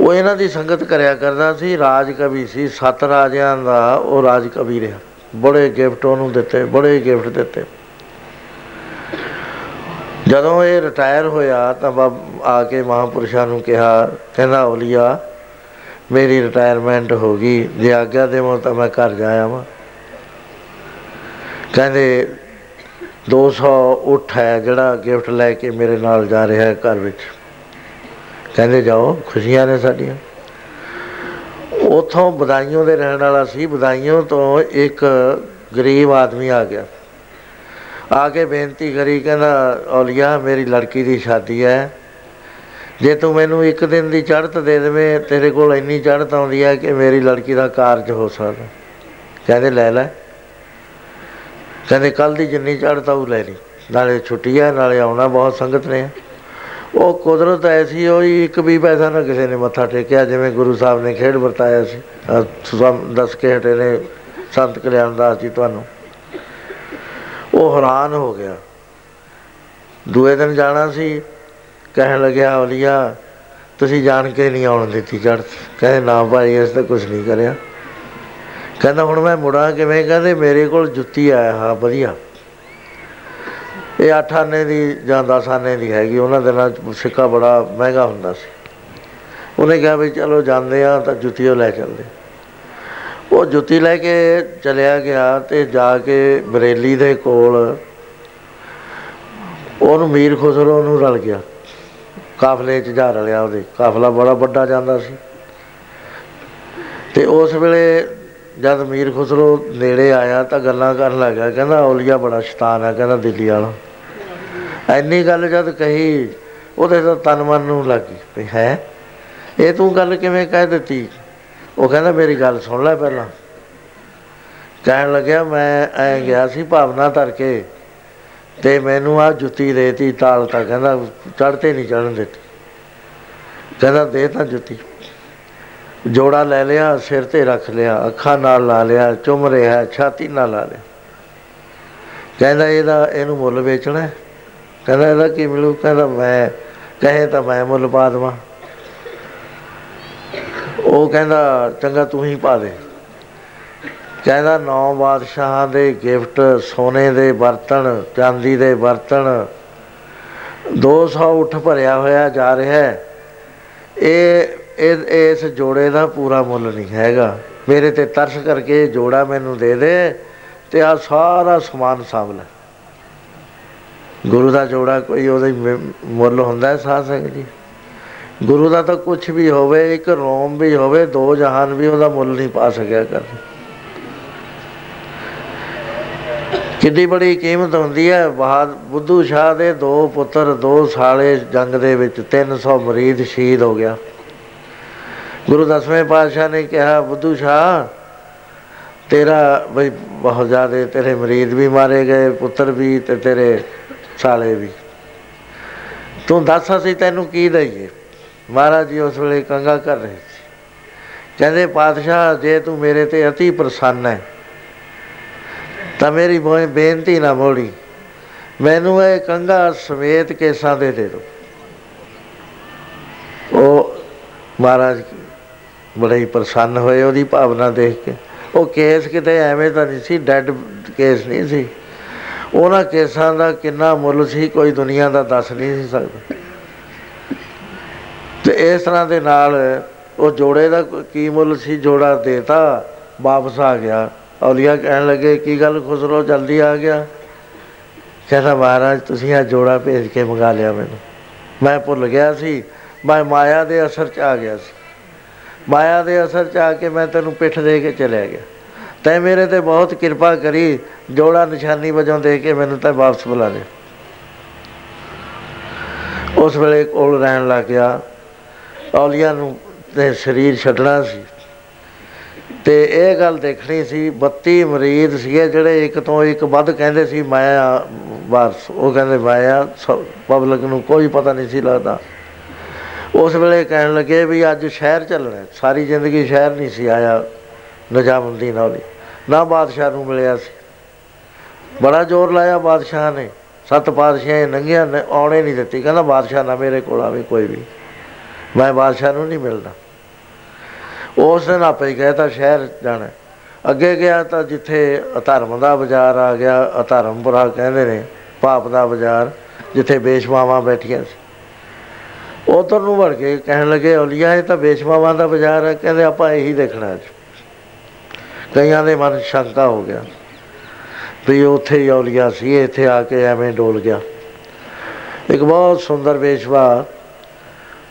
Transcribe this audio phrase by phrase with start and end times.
[0.00, 4.48] ਉਹ ਇਹਨਾਂ ਦੀ ਸੰਗਤ ਕਰਿਆ ਕਰਦਾ ਸੀ, ਰਾਜ ਕਵੀ ਸੀ, ਸੱਤ ਰਾਜਿਆਂ ਦਾ ਉਹ ਰਾਜ
[4.48, 4.98] ਕਵੀ ਰਿਹਾ।
[5.36, 7.64] ਬੜੇ ਗਿਫਟ ਉਹਨੂੰ ਦਿੱਤੇ, ਬੜੇ ਗਿਫਟ ਦਿੱਤੇ।
[10.28, 15.20] ਜਦੋਂ ਇਹ ਰਿਟਾਇਰ ਹੋਇਆ ਤਾਂ ਬਾਬ- ਆ ਕੇ ਮਹਾਪੁਰਸ਼ਾਂ ਨੂੰ ਕਿਹਾ, ਕਹਿੰਦਾ, ਔਲੀਆ,
[16.12, 19.64] ਮੇਰੀ ਰਿਟਾਇਰਮੈਂਟ ਹੋ ਗਈ, ਜੇ ਆਗਿਆ ਦੇਵੋ ਤਾਂ ਮੈਂ ਘਰ ਜਾਇਆ ਵਾਂ
[21.74, 22.32] ਕਹਿੰਦੇ
[23.30, 27.18] 200 ਉੱਠ ਹੈ ਜਿਹੜਾ ਗਿਫਟ ਲੈ ਕੇ ਮੇਰੇ ਨਾਲ ਜਾ ਰਿਹਾ ਹੈ ਘਰ ਵਿੱਚ।
[28.54, 30.14] ਕਹਿੰਦੇ, ਜਾਓ, ਖੁਸ਼ੀਆਂ ਨੇ ਸਾਡੀਆਂ।
[31.88, 35.04] ਉਥੋਂ ਬਦਾਈਆਂ ਦੇ ਰਹਿਣ ਵਾਲਾ ਸੀ ਬਦਾਈਆਂ ਤੋਂ ਇੱਕ
[35.76, 36.86] ਗਰੀਬ ਆਦਮੀ ਆ ਗਿਆ।
[38.12, 41.92] ਆ ਕੇ ਬੇਨਤੀ ਕਰੀ, ਕਹਿੰਦਾ, ਔਲੀਆ, ਮੇਰੀ ਲੜਕੀ ਦੀ ਸ਼ਾਦੀ ਹੈ।
[43.02, 46.76] ਜੇ ਤੂੰ ਮੈਨੂੰ ਇੱਕ ਦਿਨ ਦੀ ਚੜ੍ਹਤ ਦੇ ਦੇਵੇਂ, ਤੇਰੇ ਕੋਲ ਇੰਨੀ ਚੜ੍ਹਤ ਆਉਂਦੀ ਹੈ
[46.76, 48.64] ਕਿ ਮੇਰੀ ਲੜਕੀ ਦਾ ਕਾਰਜ ਹੋ ਸਕਦਾ।
[49.46, 50.04] ਕਹਿੰਦੇ, ਲੈ ਲੈ।
[51.88, 53.54] ਕਹਿੰਦੇ ਕੱਲ ਦੀ ਜਿੰਨੀ ਚੜ੍ਹਤ ਆਉ ਲੈ ਲਈ।
[53.92, 56.08] ਨਾਲੇ ਛੁੱਟੀ ਹੈ, ਨਾਲੇ ਆਉਣਾ, ਬਹੁਤ ਸੰਗਤ ਨੇ।
[56.98, 61.02] ਉਹ ਕੁਦਰਤ ਐਸੀ ਹੋਈ ਇੱਕ ਵੀ ਪੈਸਾ ਨਾ ਕਿਸੇ ਨੇ ਮੱਥਾ ਟੇਕਿਆ, ਜਿਵੇਂ ਗੁਰੂ ਸਾਹਿਬ
[61.02, 61.98] ਨੇ ਖੇਡ ਵਰਤਾਇਆ ਸੀ।
[62.30, 63.98] ਆਹ ਤੁਹਾਨੂੰ ਦੱਸ ਕੇ ਹਟੇ ਨੇ
[64.52, 65.84] ਸੰਤ ਕਲਿਆਣ ਦਾਸ ਜੀ ਤੁਹਾਨੂੰ।
[67.54, 68.56] ਉਹ ਹੈਰਾਨ ਹੋ ਗਿਆ।
[70.08, 71.22] ਦੂਏ ਦਿਨ ਜਾਣਾ ਸੀ,
[71.94, 73.16] ਕਹਿਣ ਲੱਗਿਆ ਔਲੀਆ
[73.78, 75.42] ਤੁਸੀਂ ਜਾਣ ਕੇ ਨਹੀਂ ਆਉਣ ਦਿੱਤੀ ਚੜ੍ਹ।
[75.80, 77.54] ਕਹਿੰਦੇ, ਨਾ ਭਾਈ ਇਸ ਤਾਂ ਕੁਝ ਨਹੀਂ ਕਰਿਆ।
[78.80, 80.04] ਕਹਿੰਦਾ, ਹੁਣ ਮੈਂ ਮੁੜਾਂ ਕਿਵੇਂ?
[80.04, 82.14] ਕਹਿੰਦੇ, ਮੇਰੇ ਕੋਲ ਜੁੱਤੀ ਆਇਆ, ਹਾਂ, ਵਧੀਆ।
[84.00, 88.06] ਇਹ ਅੱਠ ਆਨੇ ਦੀ ਜਾਂ 10 ਆਨੇ ਦੀ ਹੈਗੀ, ਉਹਨਾਂ ਦੇ ਨਾਲ ਸਿੱਕਾ ਬੜਾ ਮਹਿੰਗਾ
[88.06, 88.46] ਹੁੰਦਾ ਸੀ।
[89.58, 92.04] ਉਹਨੇ ਕਿਹਾ ਵੀ ਚਲੋ ਜਾਂਦੇ ਆ ਤਾਂ ਜੁੱਤੀ ਉਹ ਲੈ ਚੱਲਦੇ।
[93.32, 97.76] ਉਹ ਜੁੱਤੀ ਲੈ ਕੇ ਚਲਿਆ ਗਿਆ ਤੇ ਜਾ ਕੇ ਬਰੇਲੀ ਦੇ ਕੋਲ
[99.82, 101.40] ਉਹਨੂੰ ਮੀਰ ਖੁਸਰੋ ਨੂੰ ਰਲ ਗਿਆ।
[102.38, 105.14] ਕਾਫਲੇ 'ਚ ਜਾ ਰਲਿਆ ਉਹਦੇ। ਕਾਫਲਾ ਬੜਾ ਵੱਡਾ ਜਾਂਦਾ ਸੀ।
[107.14, 108.08] ਤੇ ਉਸ ਵੇਲੇ
[108.60, 113.16] ਜਦ ਮੀਰ ਖੁਸਰੋ ਨੇੜੇ ਆਇਆ ਤਾਂ ਗੱਲਾਂ ਕਰਨ ਲੱਗਾ ਕਹਿੰਦਾ ਔਲੀਆ ਬੜਾ ਸ਼ੈਤਾਨ ਹੈ ਕਹਿੰਦਾ
[113.16, 113.72] ਦਿੱਲੀ ਵਾਲਾ।
[114.88, 116.28] ਐਨੀ ਗੱਲ ਜਦ ਕਹੀ,
[116.78, 118.78] ਉਹਦੇ ਤਾਂ ਤਨ ਮਨ ਨੂੰ ਲੱਗੀ ਵੀ ਹੈ,
[119.60, 121.08] ਇਹ ਤੂੰ ਗੱਲ ਕਿਵੇਂ ਕਹਿ ਦਿੱਤੀ?
[121.78, 123.26] ਉਹ ਕਹਿੰਦਾ, ਮੇਰੀ ਗੱਲ ਸੁਣ ਲੈ ਪਹਿਲਾਂ।
[124.84, 127.64] ਕਹਿਣ ਲੱਗਿਆ, ਮੈਂ ਐ ਗਿਆ ਸੀ, ਭਾਵਨਾ ਧਰ ਕੇ
[128.62, 130.96] ਤੇ ਮੈਨੂੰ ਆ ਜੁੱਤੀ ਦੇਤੀ, ਤਾਲ ਤਾਂ ਕਹਿੰਦਾ,
[131.40, 132.40] ਚੜ੍ਹਤੇ ਨਹੀਂ ਚੜਨ ਦਿੱਤੀ।
[133.80, 134.78] ਕਹਿੰਦਾ, ਦੇ ਤਾਂ ਜੁੱਤੀ।
[136.06, 140.50] ਜੋੜਾ ਲੈ ਲਿਆ, ਸਿਰ ਤੇ ਰੱਖ ਲਿਆ, ਅੱਖਾਂ ਨਾਲ ਲਾ ਲਿਆ, ਚੁੰਮ ਰਿਹਾ, ਛਾਤੀ ਨਾਲ
[140.50, 140.78] ਲਾ ਲਿਆ।
[142.38, 144.12] ਕਹਿੰਦਾ, ਇਹਦਾ ਇਹਨੂੰ ਮੁੱਲ ਵੇਚਣਾ ਹੈ?
[144.88, 145.74] ਕਹਿੰਦਾ ਇਹਦਾ ਕੀ ਮਿਲੂ?
[145.74, 146.50] ਕਹਿੰਦਾ ਮੈਂ,
[147.00, 148.32] ਕਹੇ ਤਾਂ ਮੈਂ ਮੁੱਲ ਪਾ ਦੇਵਾਂ।
[150.84, 152.72] ਉਹ ਕਹਿੰਦਾ, ਚੰਗਾ ਤੂੰ ਹੀ ਪਾ ਦੇ।
[154.24, 159.46] ਕਹਿੰਦਾ, ਨੌ ਬਾਦਸ਼ਾਹਾਂ ਦੇ ਗਿਫਟ, ਸੋਨੇ ਦੇ ਬਰਤਨ, ਚਾਂਦੀ ਦੇ ਬਰਤਨ
[160.78, 163.04] 200 ਉੱਠ ਭਰਿਆ ਹੋਇਆ ਜਾ ਰਿਹਾ ਹੈ।
[163.98, 164.48] ਇਹ
[164.78, 164.96] ਇਹ,
[165.32, 167.38] ਇਸ ਜੋੜੇ ਦਾ ਪੂਰਾ ਮੁੱਲ ਨਹੀਂ ਹੈਗਾ।
[167.68, 170.14] ਮੇਰੇ ਤੇ ਤਰਸ ਕਰਕੇ ਇਹ ਜੋੜਾ ਮੈਨੂੰ ਦੇ ਦੇ
[170.70, 172.57] ਤੇ ਆ ਸਾਰਾ ਸਮਾਨ ਸਾਂਭ ਲੈ।
[174.26, 177.44] ਗੁਰੂ ਦਾ ਜੋੜਾ ਕੋਈ ਉਹਦਾ ਹੀ ਮ- ਮੁੱਲ ਹੁੰਦਾ ਹੈ ਸਾਧ ਸੰਗਤ ਜੀ।
[178.42, 182.28] ਗੁਰੂ ਦਾ ਤਾਂ ਕੁਝ ਵੀ ਹੋਵੇ, ਇੱਕ ਰੋਮ ਵੀ ਹੋਵੇ, ਦੋ ਜਹਾਨ ਵੀ ਉਹਦਾ ਮੁੱਲ
[182.28, 183.20] ਨਹੀਂ ਪਾ ਸਕਿਆ ਕਰ
[186.80, 191.96] ਕਿੰਨੀ ਬੜੀ ਕੀਮਤ ਹੁੰਦੀ ਹੈ, ਬਹਾਦ, ਬੁੱਧੂ ਸ਼ਾਹ ਦੇ ਦੋ ਪੁੱਤਰ, ਦੋ ਸਾਲੇ ਜੰਗ ਦੇ
[191.96, 193.96] ਵਿੱਚ 300 ਮਰੀਦ ਸ਼ਹੀਦ ਹੋ ਗਿਆ।
[195.50, 197.94] ਗੁਰੂ ਦਸਵੇਂ ਪਾਤਸ਼ਾਹ ਨੇ ਕਿਹਾ, ਬੁੱਧੂ ਸ਼ਾਹ,
[199.10, 203.60] ਤੇਰਾ ਬਈ ਬਹੁਤ ਜ਼ਿਆਦੇ ਤੇਰੇ ਮਰੀਦ ਵੀ ਮਾਰੇ ਗਏ, ਪੁੱਤਰ ਵੀ ਤੇ ਤੇਰੇ
[204.18, 204.68] ਸਾਲੇ ਵੀ।
[206.26, 207.88] ਤੂੰ ਦੱਸ ਅਸੀਂ ਤੈਨੂੰ ਕੀ ਦਈਏ?
[208.50, 210.40] ਮਹਾਰਾਜ ਜੀ ਉਸ ਵੇਲੇ ਕੰਗਾ ਕਰ ਰਹੇ ਸੀ।
[211.38, 214.20] ਕਹਿੰਦੇ, ਪਾਤਸ਼ਾਹ, ਜੇ ਤੂੰ ਮੇਰੇ ਤੇ ਅਤੀ ਪ੍ਰਸੰਨ ਹੈ
[215.98, 217.72] ਤਾਂ ਮੇਰੀ ਬੇਨਤੀ ਨਾ ਮੋੜੀ।
[218.60, 221.22] ਮੈਨੂੰ ਇਹ ਕੰਗਾ ਸਮੇਤ ਕੇਸਾਂ ਦੇ ਦੇ ਦੋ।
[223.52, 223.94] ਉਹ
[224.60, 225.02] ਮਹਾਰਾਜ
[225.98, 228.14] ਬੜੇ ਹੀ ਪ੍ਰਸੰਨ ਹੋਏ ਉਹਦੀ ਭਾਵਨਾ ਦੇਖ ਕੇ।
[228.54, 230.50] ਉਹ ਕੇਸ ਕਿਤੇ ਐਵੇਂ ਤਾਂ ਨਹੀਂ ਸੀ, ਡੈਡ
[230.96, 231.68] ਕੇਸ ਨਹੀਂ ਸੀ।
[232.54, 236.34] ਉਹਨਾਂ ਕੇਸਾਂ ਦਾ ਕਿੰਨਾ ਮੁੱਲ ਸੀ, ਕੋਈ ਦੁਨੀਆ ਦਾ ਦੱਸ ਨਹੀਂ ਸੀ ਸਕਦਾ।
[238.44, 239.82] ਤੇ ਇਸ ਤਰ੍ਹਾਂ ਦੇ ਨਾਲ
[240.18, 242.84] ਉਹ ਜੋੜੇ ਦਾ ਕੀ ਮੁੱਲ ਸੀ, ਜੋੜਾ ਦੇਤਾ,
[243.22, 244.10] ਵਾਪਸ ਆ ਗਿਆ।
[244.42, 247.06] ਔਲੀਆ ਕਹਿਣ ਲੱਗੇ, ਕੀ ਗੱਲ ਖੁਸਰੋ, ਜਲਦੀ ਆ ਗਿਆ?
[248.30, 250.98] ਕਹਿੰਦਾ, ਮਹਾਰਾਜ, ਤੁਸੀਂ ਆ ਜੋੜਾ ਭੇਜ ਕੇ ਮੰਗਾ ਲਿਆ ਮੈਨੂੰ।
[251.62, 252.62] ਮੈਂ ਭੁੱਲ ਗਿਆ ਸੀ,
[253.04, 254.72] ਮੈਂ ਮਾਇਆ ਦੇ ਅਸਰ 'ਚ ਆ ਗਿਆ ਸੀ।
[255.68, 258.40] ਮਾਇਆ ਦੇ ਅਸਰ 'ਚ ਆ ਕੇ ਮੈਂ ਤੈਨੂੰ ਪਿੱਠ ਦੇ ਕੇ ਚਲਿਆ ਗਿਆ।
[259.04, 260.78] ਤੈ ਮੇਰੇ ਤੇ ਬਹੁਤ ਕਿਰਪਾ ਕਰੀ,
[261.10, 263.64] ਜੋੜਾ ਨਿਸ਼ਾਨੀ ਵਜੋਂ ਦੇ ਕੇ ਮੈਨੂੰ ਤਾਂ ਵਾਪਸ ਬੁਲਾ ਲਿਆ
[266.38, 268.00] ਉਸ ਵੇਲੇ ਕੋਲ ਰਹਿਣ ਲੱਗ ਗਿਆ।
[268.94, 269.56] ਔਲੀਆ ਨੂੰ
[269.96, 271.22] ਤੇ ਸਰੀਰ ਛੱਡਣਾ ਸੀ।
[272.64, 277.22] ਤੇ ਇਹ ਗੱਲ ਦੇਖਣੀ ਸੀ 32 ਮਰੀਦ ਸੀਗੇ ਜਿਹੜੇ ਇੱਕ ਤੋਂ ਇੱਕ ਵੱਧ ਕਹਿੰਦੇ ਸੀ
[277.22, 277.86] ਮਾਇਆ
[278.28, 279.66] ਵਾਰਸ। ਉਹ ਕਹਿੰਦੇ ਮਾਇਆ
[280.28, 281.98] ਪਬਲਿਕ ਨੂੰ ਕੋਈ ਪਤਾ ਨਹੀਂ ਸੀ ਲੱਗਦਾ।
[283.14, 287.22] ਉਸ ਵੇਲੇ ਕਹਿਣ ਲੱਗੇ ਵੀ ਅੱਜ ਸ਼ਹਿਰ ਚੱਲਣਾ ਸਾਰੀ ਜ਼ਿੰਦਗੀ ਸ਼ਹਿਰ ਨਹੀਂ ਸੀ ਆਇਆ।
[287.94, 288.80] ਨਜਾਮੁਦੀਨ ਔਲੀ
[289.30, 290.50] ਨਾ ਬਾਦਸ਼ਾਹ ਨੂੰ ਮਿਲਿਆ ਸੀ।
[291.82, 293.30] ਬੜਾ ਜ਼ੋਰ ਲਾਇਆ ਬਾਦਸ਼ਾਹ ਨੇ।
[293.68, 297.64] ਸੱਤ ਪਾਦਸ਼ਾਹ ਨੰਗਿਆ ਆਉਣੇ ਨਹੀਂ ਦਿੱਤੀ। ਕਹਿੰਦਾ, ਬਾਦਸ਼ਾਹ ਨਾ ਮੇਰੇ ਕੋਲ ਆਵੇ, ਕੋਈ ਵੀ।
[298.56, 299.70] ਮੈਂ ਬਾਦਸ਼ਾਹ ਨੂੰ ਨਹੀਂ ਮਿਲਦਾ।
[301.18, 303.08] ਉਸ ਦਿਨ ਆਪੇ ਕਹਿਤਾ ਸ਼ਹਿਰ ਜਾਣਾ
[303.70, 308.04] ਅੱਗੇ ਗਿਆ ਤਾਂ ਜਿੱਥੇ ਅਧਰਮ ਦਾ ਬਾਜ਼ਾਰ ਆ ਗਿਆ, ਅਧਰਮਪੁਰਾ ਕਹਿੰਦੇ ਨੇ,
[308.40, 309.30] ਪਾਪ ਦਾ ਬਾਜ਼ਾਰ,
[309.74, 311.16] ਜਿੱਥੇ ਬੇਸ਼ਮਾਵਾਂ ਬੈਠੀਆਂ ਸੀ।
[312.52, 316.32] ਉਧਰ ਨੂੰ ਵੜ ਕੇ ਕਹਿਣ ਲੱਗੇ, ਔਲੀਆ, ਇਹ ਤਾਂ ਬੇਸ਼ਮਾਵਾਂ ਦਾ ਬਾਜ਼ਾਰ ਹੈ। ਕਹਿੰਦੇ, ਆਪਾਂ
[316.32, 316.96] ਇਹੀ ਦੇਖਣਾ ਹੈ
[318.54, 320.04] ਕਈਆਂ ਦੇ ਮਨ ਸ਼ੰਕਾ ਹੋ ਗਿਆ
[321.28, 324.00] ਵੀ ਉੱਥੇ ਹੀ ਔਲੀਆ ਸੀ, ਇੱਥੇ ਆ ਕੇ ਐਵੇਂ ਡੋਲ ਗਿਆ।
[325.30, 326.84] ਇੱਕ ਬਹੁਤ ਸੁੰਦਰ ਬੇਸ਼ਵਾ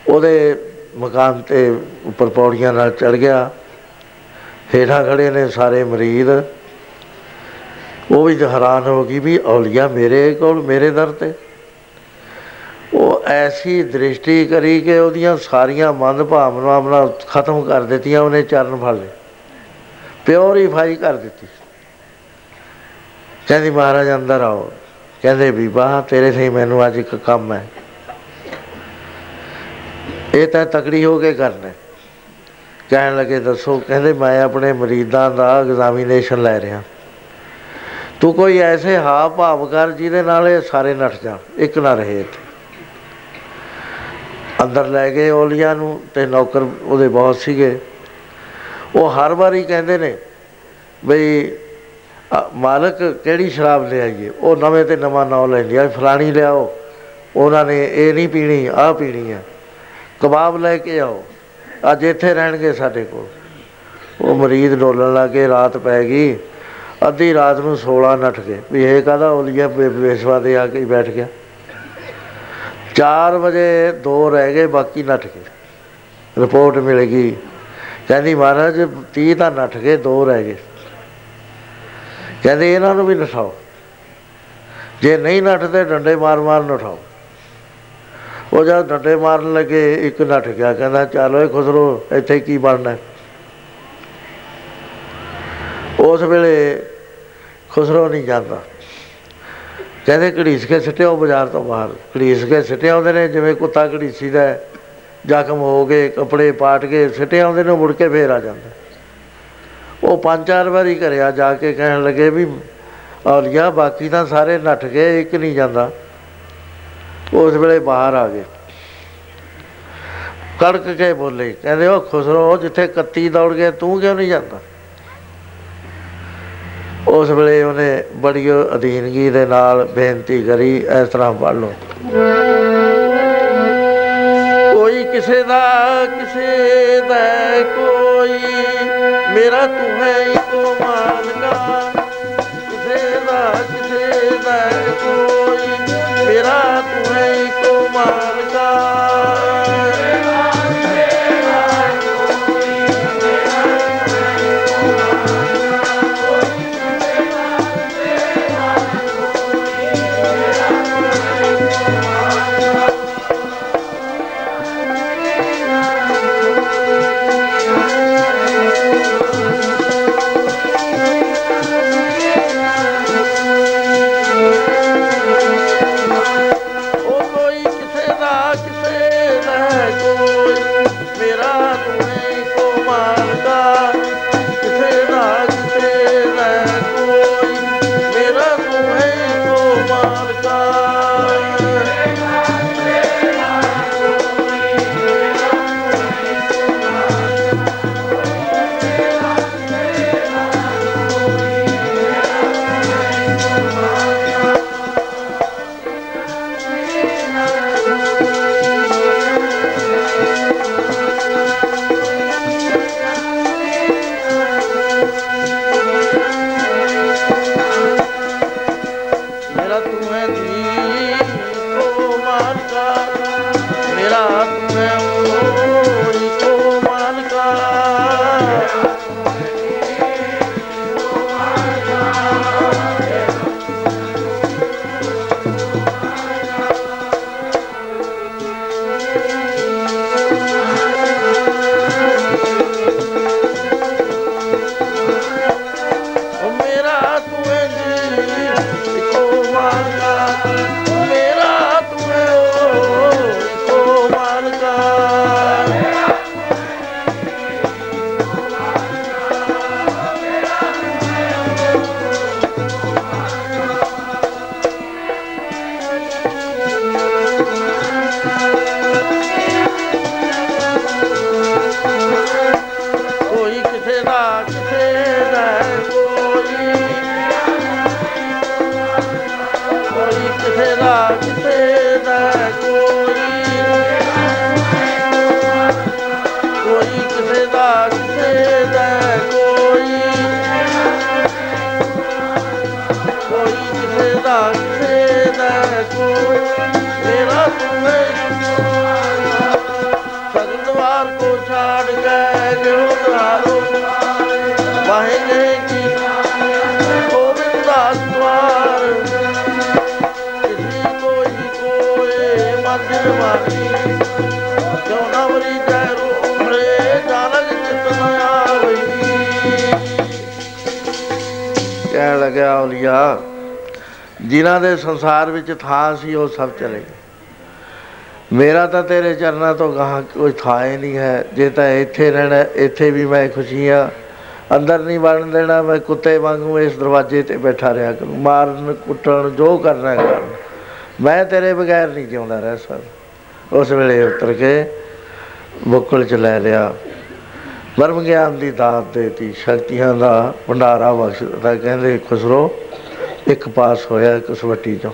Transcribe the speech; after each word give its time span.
ਉਹਦੇ 0.09 0.55
ਮਕਾਨ 0.95 1.41
ਤੇ 1.41 1.69
ਉੱਪਰ 2.05 2.27
ਪੌੜੀਆਂ 2.27 2.73
ਨਾਲ 2.73 2.91
ਚੜ 2.91 3.11
ਗਿਆ। 3.11 3.49
ਹੇਠਾਂ 4.75 5.03
ਖੜੇ 5.05 5.29
ਨੇ 5.31 5.47
ਸਾਰੇ 5.47 5.84
ਮਰੀਦ। 5.84 6.29
ਉਹ 8.11 8.23
ਵੀ 8.23 8.35
ਹੈਰਾਨ 8.43 8.84
ਹੋ 8.84 9.03
ਗਈ 9.03 9.19
ਵੀ 9.19 9.38
ਔਲੀਆ 9.45 9.88
ਮੇਰੇ 9.88 10.34
ਕੋਲ, 10.34 10.61
ਮੇਰੇ 10.61 10.89
ਦਰ 10.91 11.11
ਤੇ। 11.11 11.31
ਉਹ 12.93 13.23
ਐਸੀ 13.27 13.84
ਦ੍ਰਿਸ਼ਟੀ 13.84 14.45
ਕਰੀ 14.45 14.79
ਕਿ 14.81 14.99
ਉਹਦੀਆਂ 14.99 15.38
ਸਾਰੀਆਂ 15.38 15.93
ਮਨ 15.93 16.23
ਭਾਵਨਾਵਾਂ 16.23 17.07
ਖਤਮ 17.29 17.61
ਕਰ 17.61 17.81
ਦਿੱਤੀਆਂ, 17.84 18.21
ਉਹਨੇ 18.21 18.41
ਚਰਨ 18.41 18.75
ਫੜ 18.75 18.95
ਲਏ। 18.95 19.07
ਪਿਓਰੀਫਾਈ 20.27 20.95
ਕਰ 20.95 21.15
ਦਿੱਤੀ। 21.15 21.47
ਕਹਿੰਦੀ, 23.47 23.69
ਮਹਾਰਾਜ, 23.69 24.15
ਅੰਦਰ 24.15 24.41
ਆਓ। 24.41 24.71
ਕਹਿੰਦੇ, 25.21 25.51
ਬੀਬਾ, 25.51 26.01
ਤੇਰੇ 26.01 26.31
ਸੇ 26.31 26.49
ਮੈਨੂੰ 26.49 26.87
ਅੱਜ 26.87 26.97
ਇੱਕ 26.97 27.15
ਕੰਮ 27.15 27.53
ਹੈ। 27.53 27.67
ਇਹ 30.33 30.47
ਤਾਂ 30.47 30.65
ਤਕੜੀ 30.65 31.05
ਹੋ 31.05 31.19
ਕੇ 31.19 31.33
ਕਰਨਾ 31.33 31.69
ਕਹਿਣ 32.89 33.17
ਲੱਗੇ, 33.17 33.39
ਦੱਸੋ। 33.39 33.79
ਕਹਿੰਦੇ, 33.87 34.13
ਮੈਂ 34.13 34.43
ਆਪਣੇ 34.43 34.73
ਮਰੀਦਾਂ 34.73 35.31
ਦਾ 35.31 35.61
ਐਗਜ਼ਾਮੀਨੇਸ਼ਨ 35.61 36.41
ਲੈ 36.41 36.61
ਰਿਹਾ। 36.61 36.83
ਤੂੰ 38.21 38.33
ਕੋਈ 38.33 38.57
ਐਸੇ 38.57 38.97
ਹਾਵ 38.97 39.31
ਭਾਵ 39.31 39.65
ਕਰ 39.65 39.91
ਜਿਹਦੇ 39.91 40.23
ਨਾਲ 40.23 40.47
ਇਹ 40.47 40.61
ਸਾਰੇ 40.61 40.93
ਨੱਠ 40.93 41.13
ਜਾਣ 41.23 41.37
ਇੱਕ 41.57 41.77
ਨਾ 41.77 41.93
ਰਹੇ 41.93 42.19
ਇੱਥੇ। 42.19 42.39
ਅੰਦਰ 44.63 44.85
ਲੈ 44.85 45.09
ਗਏ 45.09 45.29
ਔਲੀਆ 45.29 45.73
ਨੂੰ 45.73 46.01
ਤੇ 46.13 46.25
ਨੌਕਰ 46.25 46.61
ਉਹਦੇ 46.61 47.07
ਬਹੁਤ 47.07 47.35
ਸੀਗੇ। 47.35 47.79
ਉਹ 48.97 49.09
ਹਰ 49.11 49.33
ਵਾਰੀ 49.33 49.63
ਕਹਿੰਦੇ 49.63 49.97
ਨੇ 49.97 50.15
ਬਈ 51.05 51.51
ਮਾਲਕ 52.55 53.01
ਕਿਹੜੀ 53.23 53.49
ਸ਼ਰਾਬ 53.49 53.87
ਲੈ 53.89 54.01
ਆਈਏ? 54.01 54.29
ਉਹ 54.29 54.55
ਨਵੇਂ 54.57 54.83
ਤੇ 54.85 54.95
ਨਵਾਂ 54.95 55.25
ਨਾਮ 55.25 55.51
ਲੈਂਦੀ 55.51 55.75
ਆ 55.75 55.87
ਫਲਾਣੀ 55.87 56.31
ਲਿਆਓ 56.31 56.75
ਉਹਨਾਂ 57.35 57.65
ਨੇ 57.65 57.77
ਇਹ 57.93 58.13
ਨਹੀਂ 58.13 58.29
ਪੀਣੀ, 58.29 58.65
ਆਹ 58.67 58.93
ਪੀਣੀ 58.93 59.31
ਆ। 59.31 59.39
ਕਬਾਬ 60.21 60.57
ਲੈ 60.57 60.77
ਕੇ 60.77 60.99
ਆਓ। 60.99 61.23
ਅੱਜ 61.91 62.03
ਇੱਥੇ 62.03 62.33
ਰਹਿਣਗੇ 62.33 62.73
ਸਾਡੇ 62.73 63.03
ਕੋਲ। 63.03 63.25
ਉਹ 64.21 64.35
ਮਰੀਦ 64.35 64.75
ਡੋਲਣ 64.75 65.13
ਲੱਗੇ, 65.13 65.47
ਰਾਤ 65.47 65.77
ਪੈ 65.77 66.01
ਗਈ। 66.03 66.37
ਅੱਧੀ 67.07 67.33
ਰਾਤ 67.33 67.59
ਨੂੰ 67.59 67.77
16 67.77 68.15
ਨੱਠ 68.17 68.39
ਗਏ। 68.39 68.61
ਵੀ 68.71 68.83
ਇਹ 68.83 69.01
ਕਾਹਦਾ 69.01 69.29
ਔਲੀਆ 69.31 69.67
ਬੇਸਵਾ 69.67 70.39
ਦੇ 70.39 70.57
ਆ 70.57 70.67
ਕੇ 70.67 70.85
ਬੈਠ 70.85 71.09
ਗਿਆ। 71.09 71.27
4 72.95 73.37
ਵਜੇ 73.37 73.91
ਦੋ 74.03 74.29
ਰਹਿ 74.29 74.53
ਗਏ, 74.53 74.65
ਬਾਕੀ 74.65 75.03
ਨੱਠ 75.03 75.25
ਗਏ। 75.25 75.43
ਰਿਪੋਰਟ 76.37 76.77
ਮਿਲ 76.77 77.05
ਗਈ। 77.05 77.35
ਕਹਿੰਦੀ 78.07 78.35
ਮਹਾਰਾਜ 78.35 78.81
30 79.13 79.34
ਤਾਂ 79.34 79.51
ਨੱਠ 79.51 79.77
ਗਏ, 79.77 79.97
ਦੋ 79.97 80.25
ਰਹਿ 80.25 80.43
ਗਏ। 80.43 80.55
ਕਹਿੰਦੇ 82.43 82.75
ਇਹਨਾਂ 82.75 82.95
ਨੂੰ 82.95 83.07
ਵੀ 83.07 83.15
ਨਠਾਓ। 83.15 83.55
ਜੇ 85.01 85.17
ਨਹੀਂ 85.17 85.41
ਨੱਠਦੇ, 85.41 85.84
ਡੰਡੇ 85.84 86.15
ਮਾਰ 86.15 86.39
ਮਾਰ 86.39 86.63
ਨਠਾਓ। 86.63 86.99
ਉਹ 88.53 88.65
ਜਦ 88.65 88.88
ਡੰਡੇ 88.88 89.15
ਮਾਰਨ 89.15 89.53
ਲੱਗੇ, 89.53 89.93
ਇੱਕ 90.07 90.21
ਨੱਠ 90.21 90.47
ਗਿਆ, 90.47 90.73
ਕਹਿੰਦਾ, 90.73 91.05
ਚੱਲ 91.05 91.35
ਓਏ 91.35 91.47
ਖੁਸਰੋ, 91.47 92.05
ਇੱਥੇ 92.11 92.39
ਕੀ 92.39 92.57
ਬਣਨਾ 92.57 92.95
ਉਸ 95.99 96.21
ਵੇਲੇ 96.21 96.84
ਖੁਸਰੋ 97.69 98.07
ਨਹੀਂ 98.09 98.23
ਜਾਂਦਾ। 98.23 98.61
ਕਹਿੰਦੇ 100.05 100.31
ਘੜੀਸ 100.31 100.65
ਕੇ 100.65 100.79
ਸਿੱਟਿਓ 100.79 101.15
ਬਾਜ਼ਾਰ 101.17 101.47
ਤੋਂ 101.47 101.63
ਬਾਹਰ। 101.63 101.89
ਘੜੀਸ 101.89 102.45
ਕੇ 102.45 102.61
ਸਿੱਟੇ 102.61 102.89
ਆਉਂਦੇ 102.89 103.13
ਨੇ, 103.13 103.27
ਜਿਵੇਂ 103.27 103.55
ਕੁੱਤਾ 103.55 103.88
ਘੜੀਸੀਦਾ 103.88 104.59
ਜ਼ਖਮ 105.26 105.60
ਹੋ 105.60 105.85
ਗਏ, 105.85 106.10
ਕੱਪੜੇ 106.10 106.52
ਪਾਟ 106.52 106.85
ਕੇ 106.85 107.10
ਸਿੱਟੇ 107.10 107.41
ਆਉਂਦੇ 107.41 107.64
ਨੇ 107.64 107.72
ਮੁੜ 107.72 107.91
ਕੇ 107.91 108.10
ਫੇਰ 108.10 108.30
ਆ 108.30 108.39
ਜਾਂਦਾ। 108.39 108.69
ਉਹ 110.03 110.18
ਪੰਜ 110.18 110.48
ਚਾਰ 110.48 110.69
ਵਾਰੀ 110.69 110.95
ਕਰਿਆ 110.95 111.31
ਜਾ 111.31 111.53
ਕੇ 111.53 111.73
ਕਹਿਣ 111.73 112.03
ਲੱਗੇ 112.03 112.30
ਵੀ 112.30 112.48
ਔਲੀਆ 113.26 113.69
ਬਾਕੀ 113.69 114.10
ਤਾਂ 114.10 114.26
ਸਾਰੇ 114.26 114.57
ਨੱਠ 114.57 114.85
ਗਏ, 114.85 115.22
ਇੱਕ 115.22 115.35
ਨਹੀਂ 115.35 115.56
ਜਾਂਦਾ। 115.56 115.91
ਉਸ 117.34 117.53
ਵੇਲੇ 117.53 117.80
ਬਾਹਰ 117.80 118.14
ਆ 118.14 118.27
ਗਏ। 118.27 118.44
ਕੜਕ 120.60 120.88
ਕੇ 120.98 121.14
ਬੋਲੇ, 121.14 121.56
ਕਹਿੰਦੇ 121.61 121.88
ਉਹ 121.88 122.02
ਖੁਸਰੋ 122.02 122.57
ਜਿੱਥੇ 122.57 122.88
ਕੱਤੀ 122.88 123.30
ਦੌੜ 123.30 123.53
ਗਏ, 123.53 123.72
ਤੂੰ 123.72 124.02
ਕਿਉਂ 124.02 124.15
ਨਹੀਂ 124.15 124.27
ਜਾਂਦਾ? 124.27 124.60
ਉਸ 127.07 127.30
ਵੇਲੇ 127.30 127.64
ਉਹਨੇ 127.64 128.03
ਬੜੀ 128.15 128.49
ਅਧੀਨਗੀ 128.76 129.30
ਦੇ 129.30 129.45
ਨਾਲ 129.45 129.85
ਬੇਨਤੀ 129.85 130.44
ਕਰੀ, 130.44 130.77
ਇਸ 130.77 131.10
ਤਰ੍ਹਾਂ 131.10 131.34
ਪੜ 131.34 131.53
ਲਓ। 131.53 131.73
ਕੋਈ 132.03 132.86
ਕਿਸੇ 135.18 135.44
ਦਾ 135.44 136.06
ਕਿਸੇ 136.06 137.02
ਦਾ 137.02 137.61
ਕੋਈ। 137.76 138.39
ਮੇਰਾ 139.34 139.68
ਤੂੰ 139.68 140.03
ਹੈ 140.03 140.26
ਕਹਿਣ 321.94 322.19
ਲੱਗਿਆ 322.19 322.60
ਔਲੀਆ 322.60 323.19
ਜਿਨ੍ਹਾਂ 324.22 324.61
ਦੇ 324.61 324.77
ਸੰਸਾਰ 324.77 325.31
ਵਿੱਚ 325.31 325.56
ਥਾਂ 325.60 325.95
ਸੀ, 325.95 326.15
ਉਹ 326.15 326.27
ਸਭ 326.27 326.49
ਚਲੇ 326.60 326.80
ਗਏ। 326.80 326.95
ਮੇਰਾ 328.34 328.68
ਤਾਂ 328.68 328.84
ਤੇਰੇ 328.84 329.14
ਚਰਨਾਂ 329.14 329.56
ਤੋਂ 329.56 329.73
ਗਾਹ 329.73 330.02
ਕੋਈ 330.02 330.31
ਥਾਂ 330.31 330.65
ਹੀ 330.65 330.77
ਨਹੀਂ 330.77 330.98
ਹੈ। 330.98 331.26
ਜੇ 331.34 331.49
ਤਾਂ 331.49 331.69
ਇੱਥੇ 331.69 332.11
ਰਹਿਣਾ, 332.11 332.45
ਇੱਥੇ 332.56 332.91
ਵੀ 332.91 333.06
ਮੈਂ 333.06 333.30
ਖੁਸ਼ੀ 333.30 333.68
ਆ 333.68 333.89
ਅੰਦਰ 334.56 334.80
ਨਹੀਂ 334.80 334.99
ਵੜਨ 334.99 335.31
ਦੇਣਾ, 335.31 335.61
ਮੈਂ 335.61 335.80
ਕੁੱਤੇ 335.80 336.18
ਵਾਂਗੂ 336.18 336.60
ਇਸ 336.60 336.77
ਦਰਵਾਜ਼ੇ 336.77 337.23
ਤੇ 337.23 337.38
ਬੈਠਾ 337.38 337.73
ਰਿਹਾ 337.73 337.91
ਕਰੂੰ। 337.91 338.18
ਮਾਰਨ, 338.18 338.73
ਕੁੱਟਣ, 338.73 339.30
ਜੋ 339.30 339.57
ਕਰਨਾ 339.57 339.95
ਕਰ। 339.95 340.22
ਮੈਂ 341.02 341.26
ਤੇਰੇ 341.26 341.53
ਬਗੈਰ 341.53 341.88
ਨਹੀਂ 341.88 342.07
ਜਿਉਂਦਾ 342.07 342.39
ਰਹਿ 342.39 342.57
ਸਕਦਾ। 342.57 342.96
ਉਸ 343.53 343.71
ਵੇਲੇ 343.71 344.03
ਉਤਰ 344.03 344.33
ਕੇ 344.33 344.65
ਬੁੱਕਲ 345.67 346.03
ਚ 346.03 346.13
ਲੈ 346.13 346.39
ਲਿਆ। 346.39 346.73
ਬਰਮ 347.79 348.03
ਗਿਆਨ 348.03 348.39
ਦੀ 348.39 348.51
ਦਾਤ 348.51 348.83
ਦੇਤੀ। 348.93 349.33
ਸ਼ਕਤੀਆਂ 349.33 349.93
ਦਾ 349.93 350.33
ਭੰਡਾਰਾ 350.47 350.93
ਬਖਸ਼ਦਾ 350.93 351.55
ਕਹਿੰਦੇ, 351.55 351.97
ਖੁਸਰੋ, 351.97 352.55
ਇੱਕ 353.27 353.49
ਪਾਸ 353.49 353.79
ਹੋਇਆ 353.91 354.19
ਕਸਵੱਟੀ 354.19 354.75
ਚੋਂ। 354.75 354.91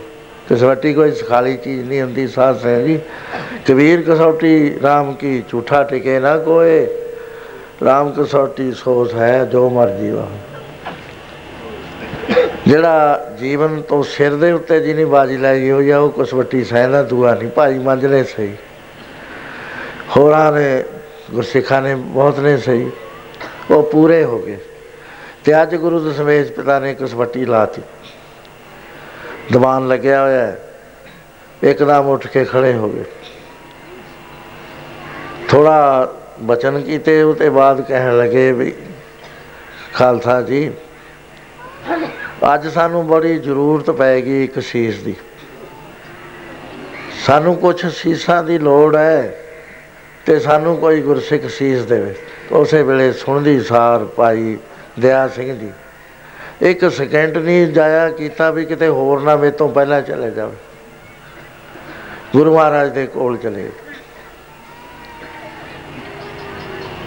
ਕਸਵੱਟੀ 0.52 0.94
ਕੋਈ 0.94 1.12
ਸਖਾਲੀ 1.12 1.58
ਚੀਜ਼ 1.58 1.90
ਨਹੀਂ 1.90 2.02
ਹੁੰਦੀ, 2.02 2.28
ਸਾਧ 2.28 2.66
ਹੈ 2.66 2.82
ਜੀ। 2.82 3.00
ਕਬੀਰ 3.68 4.02
ਕਸੌਟੀ 4.02 4.76
RAM 4.76 5.12
ਕੀ 5.12 5.44
ਝੂਠਾ 5.50 5.84
ਟਿਕੇ 5.84 6.20
ਨਾ 6.20 6.38
ਕੋਏ। 6.38 6.88
RAM 7.84 8.24
ਕਸੌਟੀ 8.24 8.72
ਸੋਚ 8.72 9.14
ਹੈ 9.14 9.46
ਜੋ 9.46 9.70
ਮਰਜ਼ੀ 9.70 10.10
ਵਾ 10.10 10.28
ਜਿਹੜਾ 12.68 13.23
ਜੀਵਨ 13.44 13.82
ਤੋਂ 13.82 14.04
ਸਿਰ 14.04 14.36
ਦੇ 14.36 14.52
ਉੱਤੇ 14.52 14.80
ਜਿਹਨੇ 14.80 15.06
ਬਾਜੀ 15.06 15.38
ਲਾਈ 15.38 15.72
ਹੋਈ 15.72 15.90
ਆ, 15.90 16.00
ਉਹ 16.00 16.12
ਕਸਵੱਟੀ 16.12 16.64
ਸਹਿਦਾ 16.64 17.04
ਦੂਆ 17.04 17.36
ਨਹੀਂ। 17.36 17.50
ਭਾਈ 17.50 17.80
ਮੰਜਲੇ 17.80 18.24
ਸਹੀ। 18.24 18.56
ਹੋਰਾਂ 20.18 20.52
ਨੇ 20.52 20.84
ਗੁਰਸਿੱਖਾਂ 21.32 21.82
ਨੇ 21.82 21.96
ਬਹੁਤ 21.96 22.40
ਨੇ 22.40 22.58
ਸਹੀ। 22.58 22.92
ਉਹ 23.72 23.84
ਪੂਰੇ 23.84 24.24
ਹੋ 24.24 24.40
ਗਏ। 24.40 24.58
ਤੇ 25.46 25.62
ਅੱਜ 25.62 25.76
ਗੁਰੂ 25.76 26.00
ਦਸ਼ਮੇਸ਼ 26.00 26.52
ਪਿਤਾ 26.52 26.80
ਨੇ 26.80 26.94
ਕਸਵੱਟੀ 26.94 27.46
ਲਾਤੀ। 27.46 27.82
ਦੀਵਾਨ 29.54 29.88
ਲੱਗਿਆ 29.88 30.24
ਹੋਇਆ 30.24 30.48
ਹੈ। 30.48 30.74
ਇੱਕਦਮ 31.64 32.08
ਉੱਠ 32.08 32.28
ਕੇ 32.28 32.46
ਖੜੇ 32.46 32.74
ਹੋ 32.74 32.90
ਗਏ। 32.90 33.04
ਥੋੜਾ 35.50 36.14
ਬਚਨ 36.42 36.82
ਕੀਤੇ 36.82 37.24
ਉਤੇ 37.24 37.50
ਬਾਅਦ 37.50 37.82
ਕਹਿਣ 37.82 38.18
ਲੱਗੇ 38.18 38.52
ਵੀ, 38.52 38.74
ਖਾਲਸਾ 39.94 40.42
ਜੀ 40.42 40.72
ਅੱਜ 42.44 42.68
ਸਾਨੂੰ 42.68 43.06
ਬੜੀ 43.08 43.38
ਜ਼ਰੂਰਤ 43.40 43.90
ਪੈਗੀ 43.92 44.44
ਇੱਕ 44.44 44.60
ਸੀਸ 44.60 44.98
ਦੀ। 45.04 45.16
ਸਾਨੂੰ 47.26 47.56
ਕੁਝ 47.56 47.86
ਸੀਸਾਂ 47.86 48.44
ਦੀ 48.44 48.58
ਲੋੜ 48.58 48.96
ਹੈ 48.96 49.36
ਤੇ 50.26 50.40
ਸਾਨੂੰ 50.40 50.78
ਕੋਈ 50.78 51.02
ਗੁਰਸਿੱਖ 51.02 51.48
ਸੀਸ 51.50 51.86
ਦੇਵੇ। 51.86 52.16
ਉਸੇ 52.52 52.82
ਵੇਲੇ 52.84 53.12
ਸੁਣਦੀ 53.14 53.60
ਸਾਰ 53.60 54.06
ਭਾਈ 54.06 54.58
ਦਇਆ 55.00 55.28
ਸਿੰਘ 55.28 55.54
ਜੀ 55.60 55.72
ਇੱਕ 56.62 56.90
ਸਕਿੰਟ 56.92 57.38
ਨਹੀਂ 57.38 57.68
ਜਾਇਆ 57.68 58.10
ਕੀਤਾ 58.10 58.50
ਵੀ 58.52 58.66
ਕਿਤੇ 58.66 58.88
ਹੋਰ 58.88 59.22
ਨਾ 59.22 59.36
ਮੇਰੇ 59.36 59.52
ਤੋਂ 59.52 59.70
ਪਹਿਲਾਂ 59.70 60.02
ਚਲੇ 60.02 60.32
ਜਾਵੇ। 60.32 60.56
ਗੁਰੂ 62.36 62.54
ਮਹਾਰਾਜ 62.56 62.92
ਦੇ 62.94 63.06
ਕੋਲ 63.08 63.38
ਚਲੇ 63.38 63.70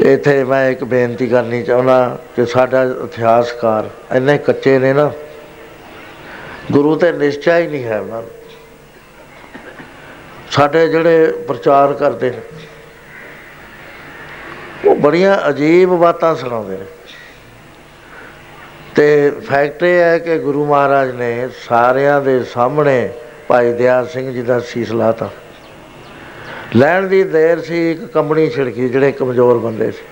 ਇੱਥੇ 0.03 0.43
ਮੈਂ 0.45 0.69
ਇੱਕ 0.71 0.83
ਬੇਨਤੀ 0.85 1.27
ਕਰਨੀ 1.27 1.63
ਚਾਹੁੰਦਾ 1.63 2.19
ਕਿ 2.37 2.47
ਸਾਡਾ 2.47 2.83
ਇਤਿਹਾਸਕਾਰ 3.05 3.89
ਇੰਨੇ 4.17 4.39
ਕੱਚੇ 4.39 4.79
ਨੇ 4.79 4.93
ਨਾ 4.93 5.11
ਗੁਰੂ 6.73 6.95
ਤੇ 6.97 7.13
ਨਿਸ਼ਚੈ 7.13 7.59
ਹੀ 7.61 7.67
ਨਹੀਂ 7.67 7.85
ਹੈ 7.85 8.01
ਉਹਨਾਂ 8.01 8.23
ਨੂੰ 8.23 8.31
ਸਾਡੇ 10.51 10.89
ਜਿਹੜੇ 10.89 11.27
ਪ੍ਰਚਾਰ 11.49 11.93
ਕਰਦੇ 11.93 12.31
ਨੇ, 12.31 12.41
ਉਹ 14.87 14.97
ਬੜੀਆਂ 14.97 15.37
ਅਜੀਬ 15.49 15.91
ਬਾਤਾਂ 15.91 16.35
ਸੁਣਾਉਂਦੇ 16.37 16.77
ਨੇ। 16.77 16.85
ਤੇ 18.95 19.31
ਫੈਕਟ 19.31 19.83
ਇਹ 19.83 20.01
ਹੈ 20.01 20.19
ਕਿ 20.19 20.39
ਗੁਰੂ 20.39 20.65
ਮਹਾਰਾਜ 20.67 21.11
ਨੇ 21.11 21.49
ਸਾਰਿਆਂ 21.69 22.21
ਦੇ 22.23 22.43
ਸਾਹਮਣੇ 22.45 23.11
ਭਾਈ 23.49 23.73
ਦਿਆਲ 23.73 24.07
ਸਿੰਘ 24.09 24.31
ਜੀ 24.33 24.43
ਦਾ 24.43 24.59
ਸੀਸ 24.61 24.93
ਲਾਤਾ। 24.93 25.31
ਲੈਣ 26.77 27.07
ਦੀ 27.07 27.23
ਦੇਰ 27.25 27.61
ਸੀ, 27.61 27.91
ਇੱਕ 27.91 28.05
ਕੰਬਣੀ 28.05 28.49
ਛਿੜਕੀ, 28.51 28.89
ਜਿਹੜੇ 28.89 29.13
ਕਮਜ਼ੋਰ 29.13 29.59
ਬੰਦੇ 29.59 29.91
ਸੀ। 29.91 30.05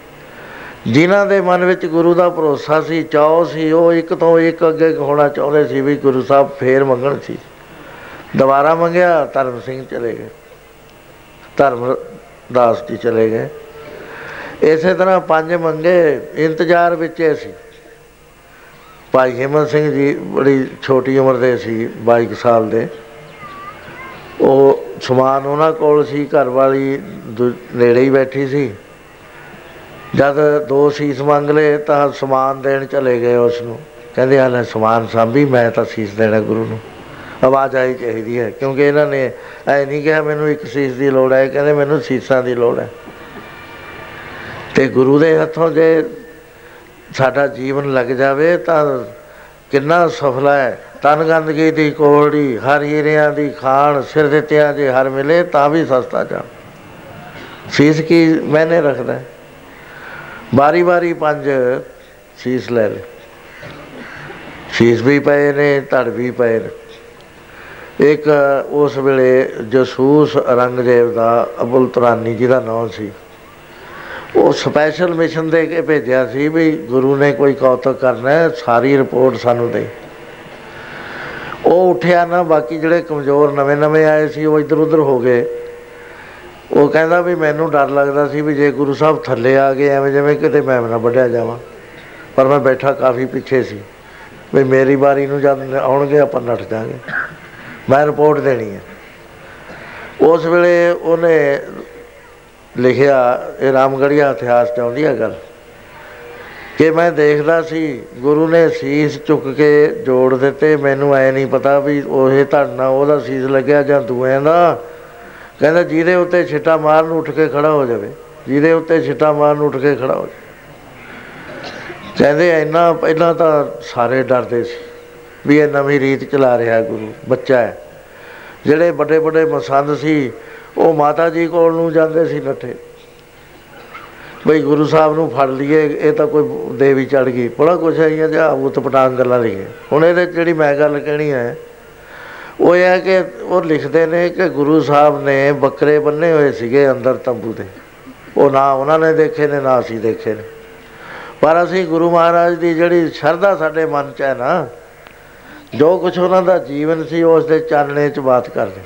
ਜਿਨ੍ਹਾਂ 0.89 1.27
ਦੇ 1.27 1.41
ਮਨ 1.41 1.65
ਵਿੱਚ 1.65 1.87
ਗੁਰੂ 1.87 2.15
ਦਾ 2.15 2.31
ਭਰੋਸਾ 2.31 2.81
ਸੀ, 2.81 3.03
ਚਾਅ 3.03 3.45
ਸੀ, 3.45 3.73
ਉਹ 3.73 3.93
ਇੱਕ 3.93 4.15
ਤੋਂ 4.15 4.39
ਇੱਕ 4.39 4.69
ਅੱਗੇ 4.69 4.95
ਹੋਣਾ 4.95 5.29
ਚਾਹੁੰਦੇ 5.29 5.65
ਸੀ 5.65 5.81
ਵੀ 5.81 5.97
ਗੁਰੂ 5.97 6.23
ਸਾਹਿਬ 6.23 6.49
ਫੇਰ 6.49 6.85
ਮੰਗਣ 6.85 7.19
ਸੀ। 7.19 7.39
ਦੁਬਾਰਾ 8.37 8.75
ਮੰਗਿਆ, 8.75 9.25
ਧਰਮ 9.25 9.61
ਸਿੰਘ 9.61 9.87
ਚਲੇ 9.91 10.13
ਗਏ। 10.13 10.29
ਧਰਮ 11.57 11.97
ਦਾਸ 12.53 12.89
ਜੀ 12.91 12.97
ਚਲੇ 12.97 13.31
ਗਏ। 13.31 13.49
ਇਸੇ 14.63 14.95
ਤਰ੍ਹਾਂ 14.95 15.21
ਪੰਜ 15.21 15.55
ਮੰਗੇ, 15.55 16.21
ਇੰਤਜ਼ਾਰ 16.35 16.95
ਵਿੱਚ 16.95 17.23
ਸੀ। 17.23 17.53
ਭਾਈ 19.13 19.33
ਹਿੰਮਤ 19.33 19.71
ਸਿੰਘ 19.71 19.93
ਜੀ 19.93 20.15
ਬੜੀ 20.15 20.67
ਛੋਟੀ 20.83 21.19
ਉਮਰ 21.19 21.35
ਦੇ 21.35 21.57
ਸੀ 21.57 21.87
22 21.87 22.35
ਸਾਲ 22.35 22.71
ਦੇ। 22.71 22.89
ਉਹ 24.41 24.85
ਸਮਾਨ 25.03 25.47
ਉਹਨਾਂ 25.47 25.73
ਕੋਲ 25.73 26.05
ਸੀ, 26.05 26.27
ਘਰ 26.27 26.49
ਵਾਲੀ 26.49 26.97
ਦੂ- 27.27 27.53
ਨੇੜੇ 27.75 28.01
ਹੀ 28.01 28.11
ਬੈਠੀ 28.11 28.47
ਸੀ। 28.47 28.75
ਜਦ 30.15 30.67
ਦੋ 30.69 30.91
ਸੀਸ 30.91 31.21
ਮੰਗ 31.21 31.51
ਲਏ 31.51 31.79
ਤਾਂ 31.79 32.13
ਸਮਾਨ 32.13 32.63
ਦੇਣ 32.63 32.85
ਚਲੇ 32.85 33.21
ਗਏ 33.21 33.37
ਉਸ 33.37 33.63
ਨੂੰ 33.63 33.79
ਕਹਿੰਦੇ 34.15 34.39
ਆ 34.39 34.49
ਲੈ 34.49 34.63
ਸਮਾਨ 34.63 35.07
ਸਾਂਭੀ, 35.07 35.45
ਮੈਂ 35.45 35.71
ਤਾਂ 35.71 35.85
ਸੀਸ 35.85 36.11
ਦੇਣਾ 36.11 36.41
ਗੁਰੂ 36.41 36.65
ਨੂੰ। 36.65 36.79
ਆਵਾਜ਼ 37.45 37.77
ਆਈ 37.77 37.95
ਚਾਹੀਦੀ 37.95 38.41
ਹੈ, 38.41 38.51
ਕਿਉਂਕਿ 38.51 38.83
ਇਹਨਾਂ 38.83 39.07
ਨੇ 39.07 39.31
ਐ 39.69 39.85
ਨਹੀਂ 39.85 40.03
ਕਿਹਾ, 40.03 40.23
ਮੈਨੂੰ 40.23 40.51
ਇੱਕ 40.51 40.67
ਸੀਸ 40.67 40.93
ਦੀ 40.93 41.11
ਲੋੜ 41.11 41.33
ਹੈ। 41.33 41.47
ਕਹਿੰਦੇ, 41.47 41.73
ਮੈਨੂੰ 41.73 42.01
ਸੀਸਾਂ 42.01 42.43
ਦੀ 42.43 42.55
ਲੋੜ 42.55 42.79
ਹੈ। 42.79 42.89
ਤੇ 44.75 44.89
ਗੁਰੂ 44.89 45.19
ਦੇ 45.19 45.39
ਹੱਥੋਂ 45.39 45.71
ਜੇ 45.71 46.05
ਸਾਡਾ 47.15 47.47
ਜੀਵਨ 47.47 47.93
ਲੱਗ 47.95 48.07
ਜਾਵੇ, 48.07 48.57
ਤਾਂ 48.57 49.05
ਕਿੰਨਾ 49.71 50.09
ਸਫਲਾ 50.09 50.57
ਹੈ। 50.57 50.85
ਤਨ 51.03 51.25
ਗੰਦਗੀ 51.25 51.71
ਦੀ 51.71 51.91
ਕੋੜੀ 51.91 52.59
ਹਰ 52.59 52.83
ਹੀਰਿਆਂ 52.83 53.31
ਦੀ 53.31 53.51
ਖਾਣ, 53.51 54.03
ਸਿਰ 54.03 54.29
ਦਿੱਤਿਆਂ 54.29 54.75
ਜੇ 54.75 54.91
ਹਰ 54.91 55.09
ਮਿਲੇ, 55.09 55.43
ਤਾਂ 55.43 55.71
ਵੀ 55.71 55.85
ਸਸਤਾ 55.85 56.25
ਜਾ 56.25 56.43
ਸੀਸ 57.73 58.01
ਕੀ 58.01 58.27
ਮੈਨੇ 58.27 58.81
ਰੱਖਦਾ 58.81 59.21
ਬਾਰੀ 60.55 60.83
ਬਾਰੀ 60.83 61.13
ਪੰਜ 61.13 61.49
ਸੀਸ 62.39 62.71
ਲੈ 62.71 62.89
ਲੈ 62.89 63.01
ਸੀਸ 64.73 65.03
ਵੀ 65.03 65.19
ਪਏ 65.19 65.53
ਨੇ, 65.53 65.81
ਧੜ 65.81 66.09
ਵੀ 66.09 66.31
ਪਏ 66.31 66.59
ਨੇ। 66.59 66.69
ਇੱਕ 68.13 68.25
ਉਸ 68.69 68.97
ਵੇਲੇ 68.99 69.49
ਜਸੂਸ 69.69 70.37
ਰੰਗਦੇਵ 70.37 71.13
ਦਾ 71.13 71.49
ਅਬੁਲ 71.63 71.89
ਤੁਰਾਨੀ 71.89 72.35
ਜਿਹਦਾ 72.35 72.61
ਨਾਮ 72.61 72.89
ਸੀ। 72.89 73.11
ਉਹ 74.37 74.53
ਸਪੈਸ਼ਲ 74.53 75.15
ਮਿਸ਼ਨ 75.15 75.51
ਦੇ 75.51 75.67
ਕੇ 75.67 75.81
ਭੇਜਿਆ 75.81 76.27
ਸੀ 76.27 76.49
ਵੀ 76.49 76.71
ਗੁਰੂ 76.73 77.17
ਨੇ 77.17 77.33
ਕੋਈ 77.33 77.53
ਕੌਤਕ 77.53 78.01
ਕਰਨਾ 78.01 78.31
ਹੈ, 78.31 78.49
ਸਾਰੀ 78.49 78.97
ਰਿਪੋਰਟ 78.97 79.37
ਸਾਨੂੰ 79.37 79.71
ਦੇ। 79.71 79.89
ਉਹ 81.67 81.91
ਉੱਠਿਆ 81.91 82.27
ਨਾ, 82.27 82.43
ਬਾਕੀ 82.43 82.79
ਜਿਹੜੇ 82.79 83.03
ਕਮਜ਼ੋਰ 83.03 83.53
ਨਵੇਂ 83.53 83.77
ਨਵੇਂ 83.77 84.07
ਆਏ 84.07 84.29
ਸੀ, 84.29 84.45
ਉਹ 84.45 84.61
ਇੱਧਰ 84.61 84.77
ਉੱਧਰ 84.77 84.99
ਹੋ 84.99 85.19
ਗਏ। 85.19 85.45
ਉਹ 86.73 86.89
ਕਹਿੰਦਾ 86.89 87.21
ਵੀ 87.21 87.35
ਮੈਨੂੰ 87.35 87.71
ਡਰ 87.71 87.89
ਲੱਗਦਾ 87.91 88.27
ਸੀ 88.29 88.41
ਵੀ 88.41 88.55
ਜੇ 88.55 88.71
ਗੁਰੂ 88.73 88.95
ਸਾਹਿਬ 88.95 89.23
ਥੱਲੇ 89.23 89.57
ਆ 89.57 89.73
ਗਏ, 89.75 89.89
ਐਵੇਂ 89.89 90.13
ਜਿਵੇਂ 90.13 90.37
ਕਿਤੇ 90.37 90.61
ਮੈਂ 90.61 90.81
ਨਾ 90.83 90.97
ਵੱਢਿਆ 90.97 91.29
ਜਾਵਾਂ। 91.29 91.59
ਪਰ 92.37 92.45
ਮੈਂ 92.45 92.59
ਬੈਠਾ 92.61 92.93
ਕਾਫੀ 92.93 93.25
ਪਿੱਛੇ 93.27 93.63
ਸੀ 93.63 93.79
ਵੀ 94.55 94.65
ਮੇਰੀ 94.65 94.95
ਵਾਰੀ 94.97 95.27
ਨੂੰ 95.27 95.41
ਜਦ 95.41 95.75
ਆਉਣਗੇ 95.75 96.19
ਆਪਾਂ 96.19 96.41
ਨੱਠ 96.41 96.63
ਜਾਾਂਗੇ 96.71 96.99
ਮੈਂ 97.91 98.05
ਰਿਪੋਰਟ 98.07 98.41
ਦੇਣੀ 98.41 98.71
ਹੈ। 98.71 98.81
ਉਸ 100.23 100.47
ਵੇਲੇ 100.47 100.91
ਉਹਨੇ 100.91 101.61
ਲਿਖਿਆ, 102.75 103.19
ਇਹ 103.61 103.73
ਰਾਮਗੜੀਆ 103.73 104.31
ਇਤਿਹਾਸ 104.31 104.75
ਚ 104.77 104.81
ਆਉਂਦੀ 104.81 105.05
ਹੈ 105.05 105.15
ਗੱਲ, 105.15 105.35
ਕਿ 106.79 106.91
ਮੈਂ 106.91 107.11
ਦੇਖਦਾ 107.13 107.61
ਸੀ 107.63 108.01
ਗੁਰੂ 108.19 108.49
ਨੇ 108.49 108.69
ਸੀਸ 108.71 109.19
ਚੁੱਕ 109.19 109.49
ਕੇ 109.49 109.87
ਜੋੜ 110.07 110.35
ਦਿੱਤੇ, 110.35 110.75
ਮੈਨੂੰ 110.77 111.15
ਐ 111.15 111.31
ਨਹੀਂ 111.31 111.47
ਪਤਾ 111.47 111.79
ਵੀ 111.81 112.01
ਉਹ 112.03 112.45
ਧੜਨਾ 112.45 112.89
ਉਹਦਾ 112.89 113.19
ਸੀਸ 113.19 113.45
ਲੱਗਿਆ 113.45 113.83
ਜਾਂ 113.83 114.01
ਦੂਆਂ 114.03 114.41
ਦਾ। 114.41 114.79
ਕਹਿੰਦਾ 115.61 115.83
ਜਿਹਦੇ 115.83 116.15
ਉੱਤੇ 116.15 116.45
ਛਿੱਟਾ 116.45 116.77
ਮਾਰਨ 116.77 117.11
ਉੱਠ 117.11 117.31
ਕੇ 117.31 117.47
ਖੜਾ 117.49 117.71
ਹੋ 117.71 117.85
ਜਾਵੇ, 117.87 118.11
ਜਿਹਦੇ 118.49 118.73
ਉੱਤੇ 118.73 119.01
ਛਿੱਟਾ 119.03 119.33
ਮਾਰਨ 119.33 119.61
ਉੱਠ 119.61 119.77
ਕੇ 119.77 119.95
ਖੜਾ 119.97 120.15
ਹੋ 120.15 120.27
ਜਾਵੇ। 120.27 120.43
ਕਹਿੰਦੇ 122.19 122.49
ਇੰਨਾ 122.63 122.93
ਪਹਿਲਾਂ 122.93 123.35
ਤਾਂ 123.35 123.65
ਸਾਰੇ 123.85 124.23
ਡਰਦੇ 124.23 124.63
ਸੀ 124.65 124.77
ਵੀ 125.47 125.59
ਇਹ 125.59 125.69
ਨਵੀਂ 125.69 126.01
ਰੀਤ 126.01 126.25
ਚਲਾ 126.25 126.57
ਰਿਹਾ 126.59 126.81
ਗੁਰੂ, 126.81 127.13
ਬੱਚਾ 127.29 127.59
ਹੈ। 127.59 127.79
ਜਿਹੜੇ 128.67 128.91
ਵੱਡੇ 128.91 129.19
ਵੱਡੇ 129.19 129.45
ਮਸੰਦ 129.45 129.97
ਸੀ, 129.97 130.31
ਉਹ 130.79 130.95
ਮਾਤਾ 130.95 131.29
ਜੀ 131.31 131.47
ਕੋਲ 131.47 131.73
ਨੂੰ 131.73 131.93
ਜਾਂਦੇ 131.93 132.25
ਸੀ 132.27 132.41
ਨੱਠੇ। 132.41 132.75
ਬਈ 134.47 134.63
ਗੁਰੂ 134.63 134.85
ਸਾਹਿਬ 134.85 135.15
ਨੂੰ 135.15 135.29
ਫੜ 135.31 135.49
ਲਈਏ, 135.49 135.85
ਇਹ 135.89 136.13
ਤਾਂ 136.13 136.27
ਕੋਈ 136.27 136.77
ਦੇਵੀ 136.79 137.05
ਚੜ 137.07 137.25
ਗਈ, 137.25 137.49
ਬੜਾ 137.59 137.77
ਕੁਛ 137.77 137.99
ਆਈਆਂ 137.99 138.29
ਜਾਂ 138.29 138.51
ਉਤ 138.51 138.79
ਪਟਾਂਗ 138.79 139.13
ਗੱਲਾਂ 139.13 139.39
ਲਿਖੇ 139.41 139.65
ਹੁਣ 139.93 140.05
ਇਹਦੇ 140.05 140.27
ਜਿਹੜੀ 140.27 140.53
ਮੈਂ 140.53 140.75
ਗੱਲ 140.75 140.99
ਕਹਿਣੀ 140.99 141.31
ਹੈ 141.33 141.57
ਉਹ 142.65 142.77
ਇਹ 142.77 142.85
ਹੈ 142.85 142.99
ਕਿ 142.99 143.25
ਉਹ 143.43 143.63
ਲਿਖਦੇ 143.63 144.07
ਨੇ 144.07 144.29
ਕਿ 144.29 144.49
ਗੁਰੂ 144.49 144.81
ਸਾਹਿਬ 144.81 145.25
ਨੇ 145.25 145.53
ਬੱਕਰੇ 145.53 145.99
ਬੰਨੇ 145.99 146.33
ਹੋਏ 146.33 146.53
ਸੀਗੇ 146.53 146.91
ਅੰਦਰ 146.91 147.15
ਤੰਬੂ 147.15 147.53
ਦੇ 147.53 147.65
ਉਹ 148.37 148.51
ਨਾ 148.51 148.73
ਉਹਨਾਂ 148.73 148.99
ਨੇ 148.99 149.13
ਦੇਖੇ 149.13 149.47
ਨੇ, 149.47 149.61
ਨਾ 149.61 149.81
ਅਸੀਂ 149.81 150.01
ਦੇਖੇ 150.01 150.35
ਨੇ। 150.35 150.43
ਪਰ 151.41 151.65
ਅਸੀਂ 151.65 151.87
ਗੁਰੂ 151.87 152.11
ਮਹਾਰਾਜ 152.11 152.55
ਦੀ 152.55 152.75
ਜਿਹੜੀ 152.75 153.09
ਸ਼ਰਧਾ 153.09 153.57
ਸਾਡੇ 153.57 153.87
ਮਨ 153.87 154.13
'ਚ 154.19 154.23
ਹੈ 154.23 154.35
ਨਾ, 154.35 154.67
ਜੋ 155.75 155.99
ਕੁਝ 155.99 156.19
ਉਹਨਾਂ 156.19 156.43
ਦਾ 156.43 156.59
ਜੀਵਨ 156.59 157.05
ਸੀ, 157.05 157.23
ਉਸ 157.23 157.47
ਦੇ 157.47 157.59
ਚਾਨਣੇ 157.61 158.09
'ਚ 158.11 158.19
ਬਾਤ 158.19 158.51
ਕਰਦੇ। 158.51 158.81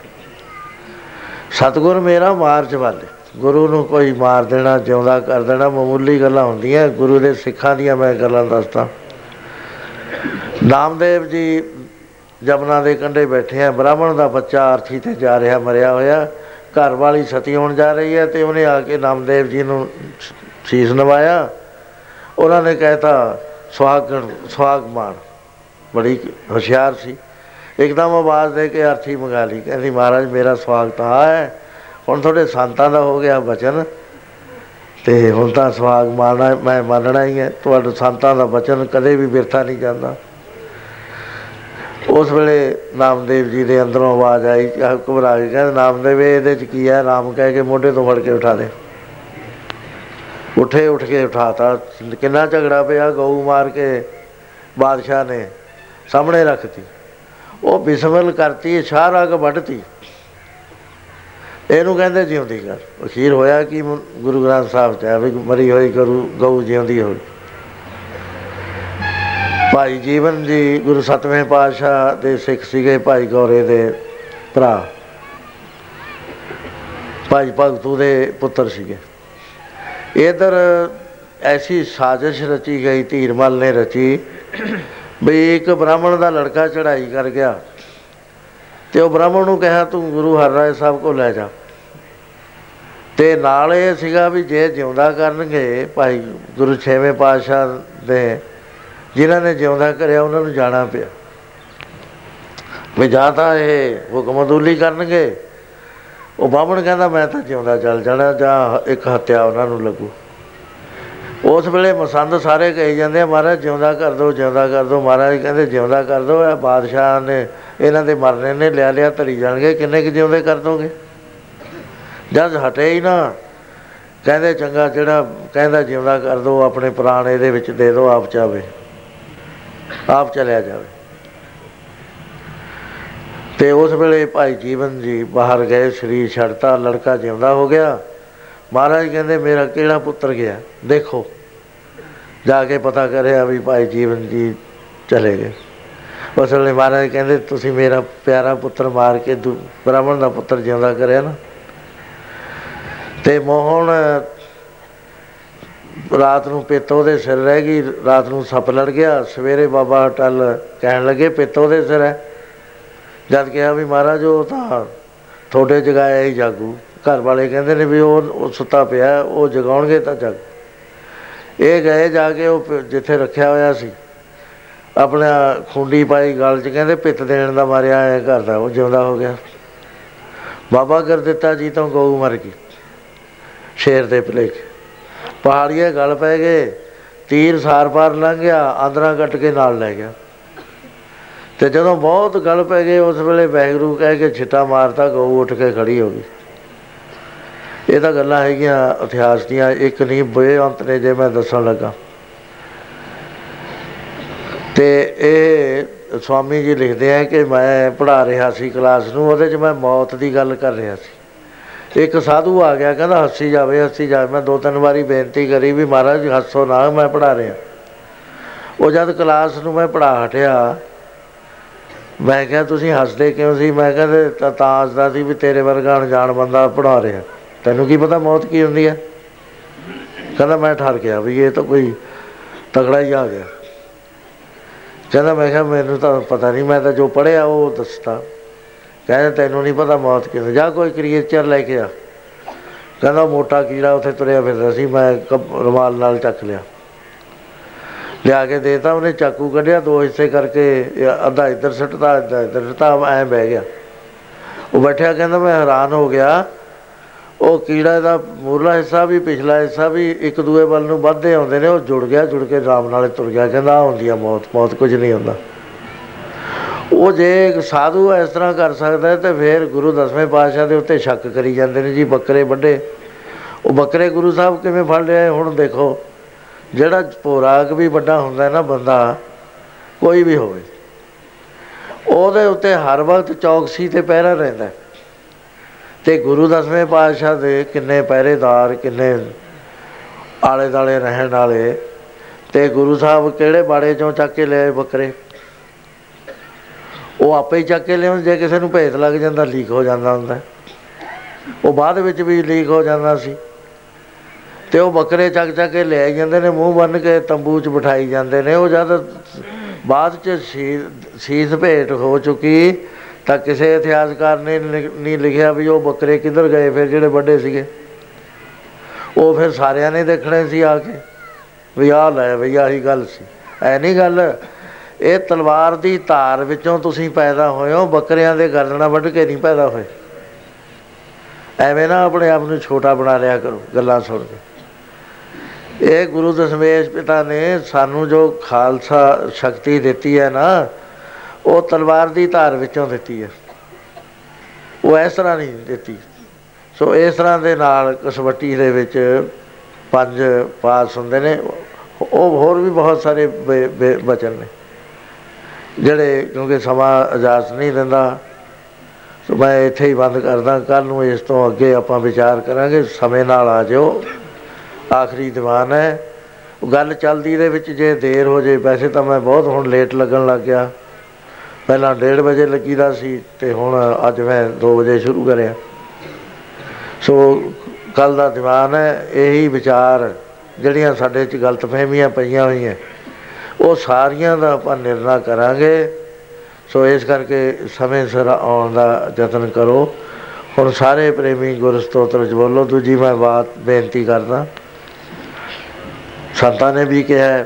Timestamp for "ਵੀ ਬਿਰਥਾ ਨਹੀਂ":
39.16-39.78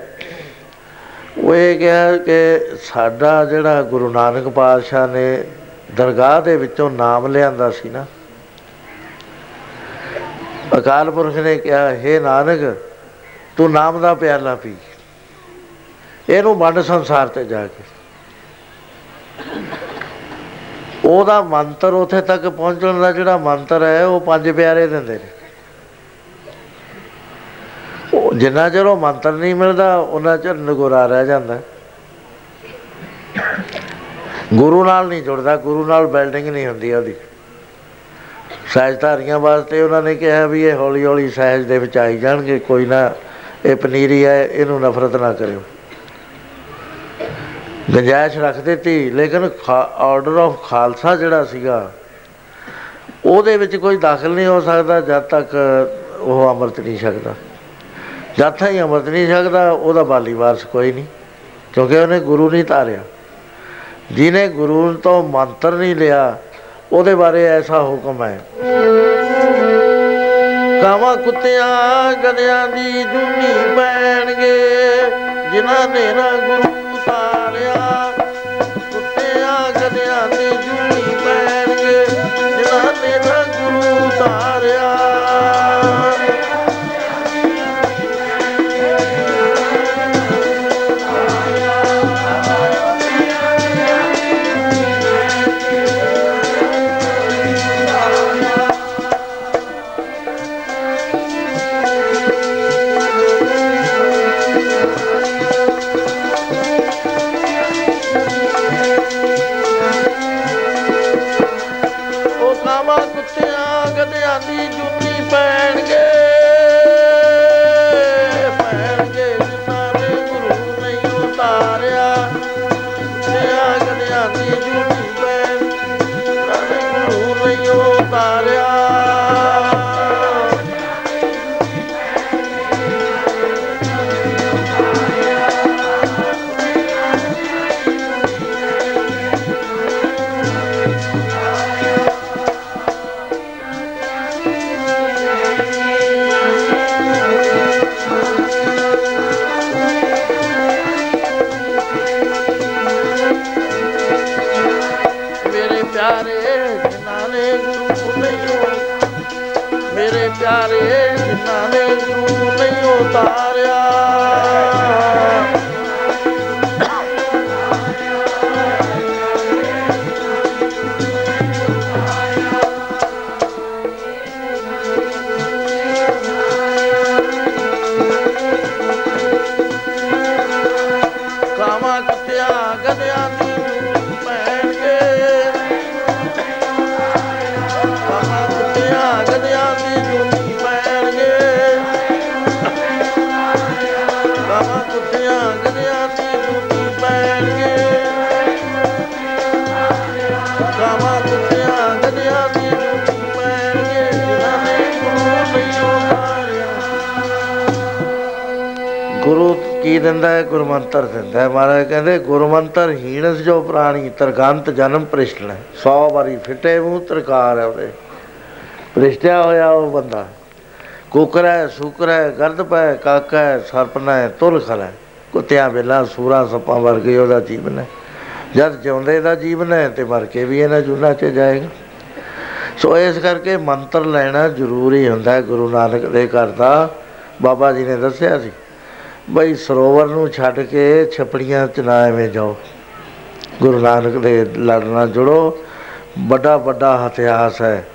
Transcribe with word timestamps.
ਉਹ 1.39 1.55
ਇਹ 1.55 1.79
ਕਿਹਾ 1.79 2.17
ਕਿ 2.17 2.77
ਸਾਡਾ 2.85 3.45
ਜਿਹੜਾ 3.45 3.83
ਗੁਰੂ 3.83 4.11
ਨਾਨਕ 4.11 4.49
ਪਾਤਸ਼ਾਹ 4.49 5.07
ਨੇ 5.09 5.45
ਦਰਗਾਹ 5.97 6.41
ਦੇ 6.43 6.57
ਵਿੱਚੋਂ 6.57 6.91
ਨਾਮ 6.91 7.27
ਲਿਆਂਦਾ 7.27 7.71
ਸੀ 7.71 7.89
ਨਾ, 7.89 8.05
ਅਕਾਲ 10.79 11.11
ਪੁਰਖ 11.11 11.37
ਨੇ 11.37 11.57
ਕਿਹਾ 11.57 11.91
हे 11.95 12.21
ਨਾਨਕ, 12.23 12.77
ਤੂੰ 13.57 13.71
ਨਾਮ 13.71 14.01
ਦਾ 14.01 14.15
ਪਿਆਲਾ 14.15 14.55
ਪੀ। 14.55 14.75
ਇਹਨੂੰ 16.29 16.59
ਵੰਡ 16.59 16.81
ਸੰਸਾਰ 16.81 17.29
ਤੇ 17.29 17.45
ਜਾ 17.45 17.67
ਕੇ। 17.67 17.83
ਉਹਦਾ 21.05 21.43
ਮੰਤਰ 21.43 21.93
ਉਥੇ 21.93 22.21
ਤੱਕ 22.21 22.49
ਪਹੁੰਚਣ 22.49 23.01
ਦਾ 23.01 23.13
ਜਿਹੜਾ 23.13 23.37
ਮੰਤਰ 23.37 23.83
ਹੈ, 23.83 24.05
ਉਹ 24.05 24.21
ਪੰਜ 24.21 24.51
ਪਿਆਰੇ 24.51 24.87
ਦਿੰਦੇ 24.87 25.13
ਨੇ। 25.13 25.31
ਉਹ 28.15 28.35
ਜਿੰਨਾ 28.35 28.69
ਚਿਰ 28.69 28.87
ਉਹ 28.87 28.97
ਮੰਤਰ 28.97 29.33
ਨਹੀਂ 29.33 29.55
ਮਿਲਦਾ, 29.55 29.97
ਉਹਨਾਂ 29.97 30.39
ਚਿਰ 30.39 30.55
ਨਗੋਰਾ 30.55 31.07
ਰਹਿ 31.07 31.27
ਜਾਂਦਾ। 31.27 31.59
ਗੁਰੂ 34.55 34.85
ਨਾਲ 34.85 35.09
ਨਹੀਂ 35.09 35.23
ਜੁੜਦਾ, 35.23 35.57
ਗੁਰੂ 35.57 35.87
ਨਾਲ 35.87 36.07
ਬਿਲਡਿੰਗ 36.07 36.49
ਨਹੀਂ 36.49 36.67
ਹੁੰਦੀ 36.67 36.93
ਉਹਦੀ। 36.93 37.15
ਸਹਿਜਧਾਰੀਆਂ 38.75 39.39
ਵਾਸਤੇ 39.39 39.83
ਉਹਨਾਂ 39.83 40.03
ਨੇ 40.03 40.15
ਕਿਹਾ 40.15 40.47
ਵੀ 40.47 40.65
ਇਹ 40.65 40.75
ਹੌਲੀ 40.75 41.05
ਹੌਲੀ 41.05 41.29
ਸਹਿਜ 41.29 41.67
ਦੇ 41.67 41.79
ਵਿੱਚ 41.79 41.99
ਆਈ 41.99 42.19
ਜਾਣਗੇ, 42.19 42.59
ਕੋਈ 42.59 42.87
ਨਾ, 42.87 43.13
ਇਹ 43.65 43.77
ਪਨੀਰੀ 43.77 44.25
ਹੈ, 44.25 44.45
ਇਹਨੂੰ 44.47 44.81
ਨਫ਼ਰਤ 44.81 45.17
ਨਾ 45.17 45.33
ਕਰਿਓ। 45.33 45.63
ਗੰਜਾਇਸ਼ 47.95 48.37
ਰੱਖ 48.39 48.59
ਦਿੱਤੀ। 48.65 49.11
ਲੇਕਿਨ 49.11 49.49
ਆਰਡਰ 49.69 50.37
ਆਫ 50.41 50.63
ਖਾਲਸਾ 50.69 51.15
ਜਿਹੜਾ 51.17 51.45
ਸੀਗਾ, 51.45 51.91
ਉਹਦੇ 53.25 53.57
ਵਿੱਚ 53.57 53.77
ਕੋਈ 53.77 53.97
ਦਾਖਲ 53.97 54.31
ਨਹੀਂ 54.31 54.47
ਹੋ 54.47 54.61
ਸਕਦਾ, 54.61 55.01
ਜਦ 55.01 55.23
ਤੱਕ 55.31 55.55
ਉਹ 56.21 56.51
ਅਮਰਤ 56.53 56.81
ਨਹੀਂ 56.81 56.99
ਸਕਦਾ 56.99 57.35
ਜਦ 58.39 58.53
ਤੱਕ 58.53 58.81
ਅਮਰਤ 58.83 59.09
ਨਹੀਂ 59.09 59.27
ਸਕਦਾ 59.27 59.71
ਉਹਦਾ 59.71 60.03
ਬਾਲੀ 60.05 60.33
ਵਾਰਸ 60.35 60.65
ਕੋਈ 60.65 60.93
ਨਹੀਂ, 60.93 61.05
ਕਿਉਂਕਿ 61.75 61.99
ਉਹਨੇ 61.99 62.21
ਗੁਰੂ 62.21 62.51
ਨਹੀਂ 62.51 62.65
ਤਾਰਿਆ 62.65 63.03
ਜਿਨੇ 64.13 64.47
ਗੁਰੂ 64.49 64.93
ਤੋਂ 64.95 65.23
ਮੰਤਰ 65.29 65.73
ਨਹੀਂ 65.73 65.95
ਲਿਆ, 65.97 66.39
ਉਹਦੇ 66.93 67.15
ਬਾਰੇ 67.15 67.45
ਐਸਾ 67.47 67.83
ਹੁਕਮ 67.83 68.23
ਹੈ। 68.23 68.41
ਕਾਵਾ 70.83 71.15
ਕੁੱਤਿਆਂ 71.17 72.13
ਗਧਿਆਂ 72.23 72.67
ਦੀ 72.69 73.03
ਜੁਨੀ 73.03 73.53
ਪੈਣਗੇ, 73.77 74.57
ਜਿਨ੍ਹਾਂ 75.53 75.89
ਨੇ 75.89 76.13
ਨਾ 76.15 76.31
ਗੁਰੂ 76.39 76.82
ਕੀ 209.83 209.99
ਦਿੰਦਾ 209.99 210.31
ਹੈ? 210.31 210.43
ਗੁਰਮੰਤਰ 210.43 211.03
ਦਿੰਦਾ 211.03 211.41
ਹੈ। 211.41 211.49
ਮਹਾਰਾਜ 211.49 211.89
ਕਹਿੰਦੇ, 211.89 212.19
ਗੁਰਮੰਤਰ 212.19 212.91
ਹੀਣਸ 212.91 213.39
ਜੋ 213.39 213.61
ਪ੍ਰਾਣੀ, 213.61 214.11
ਤਰਗੰਤ 214.19 214.71
ਜਨਮ 214.71 215.05
ਪ੍ਰਿਸ਼ਟਣ 215.05 215.51
100 215.51 216.11
ਵਾਰੀ 216.13 216.37
ਫਿੱਟੇ 216.37 216.81
ਮੂੰਹ, 216.81 217.01
ਤਰਕਾਰ 217.01 217.59
ਹੈ 217.59 217.65
ਉਹਦੇ। 217.65 217.89
ਪ੍ਰਿਸ਼ਟਿਆ 218.95 219.43
ਹੋਇਆ 219.43 219.71
ਉਹ 219.71 219.91
ਬੰਦਾ। 219.91 220.27
ਕੁਕਰ 221.11 221.45
ਹੈ, 221.45 221.67
ਸੁਕਰ 221.67 222.09
ਹੈ, 222.09 222.35
ਗਰਦ 222.39 222.63
ਪੈ, 222.63 222.95
ਕਾਕਾ 222.95 223.39
ਹੈ 223.39 223.59
ਸਰਪਨਾ 223.59 224.15
ਹੈ 224.15 224.29
ਤੁਲ 224.29 224.61
ਖਲਾ 224.61 224.85
ਹੈ। 224.85 224.93
ਕੁੱਤਿਆਂ 225.33 225.71
ਵੇਲਾ 225.71 226.05
ਸੂਰਾ 226.05 226.47
ਸੱਪਾਂ 226.47 226.81
ਵਰਗੇ 226.81 227.19
ਉਹਦਾ 227.19 227.41
ਜੀਵਨ 227.41 227.79
ਹੈ। 227.79 227.87
ਜਦ 228.57 228.81
ਜਿਉਂਦੇ 228.81 229.21
ਦਾ 229.21 229.35
ਜੀਵਨ 229.35 229.73
ਹੈ 229.73 229.89
ਤੇ 229.89 230.05
ਮਰ 230.05 230.25
ਕੇ 230.25 230.45
ਵੀ 230.45 230.61
ਇਹਨਾਂ 230.61 230.81
ਜੁਨਾ 230.81 231.13
'ਚ 231.13 231.25
ਜਾਏਗਾ। 231.25 231.67
ਸੋ 232.79 232.99
ਇਸ 232.99 233.19
ਕਰਕੇ 233.19 233.57
ਮੰਤਰ 233.57 234.05
ਲੈਣਾ 234.05 234.49
ਜ਼ਰੂਰੀ 234.49 235.09
ਹੁੰਦਾ 235.09 235.33
ਹੈ। 235.33 235.43
ਗੁਰੂ 235.43 235.69
ਨਾਨਕ 235.69 236.07
ਦੇ 236.07 236.27
ਘਰ 236.27 236.47
ਦਾ 236.47 236.91
ਬਾਬਾ 237.43 237.73
ਜੀ 237.73 237.85
ਨੇ 237.85 237.97
ਦੱਸਿਆ 237.97 238.39
ਸੀ। 238.39 238.51
ਬਈ 239.31 239.55
ਸਰੋਵਰ 239.55 240.07
ਨੂੰ 240.07 240.29
ਛੱਡ 240.29 240.61
ਕੇ 240.61 241.05
ਛਪੜੀਆਂ 241.05 241.67
ਚ 241.67 241.81
ਨਾ 241.81 242.03
ਐਵੇਂ 242.03 242.29
ਜਾਓ। 242.29 242.57
ਗੁਰੂ 243.61 243.79
ਨਾਨਕ 243.79 244.19
ਦੇ 244.19 244.45
ਲੜ 244.45 244.85
ਨਾਲ 244.85 245.09
ਜੁੜੋ। 245.09 245.59
ਵੱਡਾ 246.19 246.57
ਵੱਡਾ 246.57 247.11
ਇਤਿਹਾਸ 247.13 247.63
ਹੈ। 247.63 247.87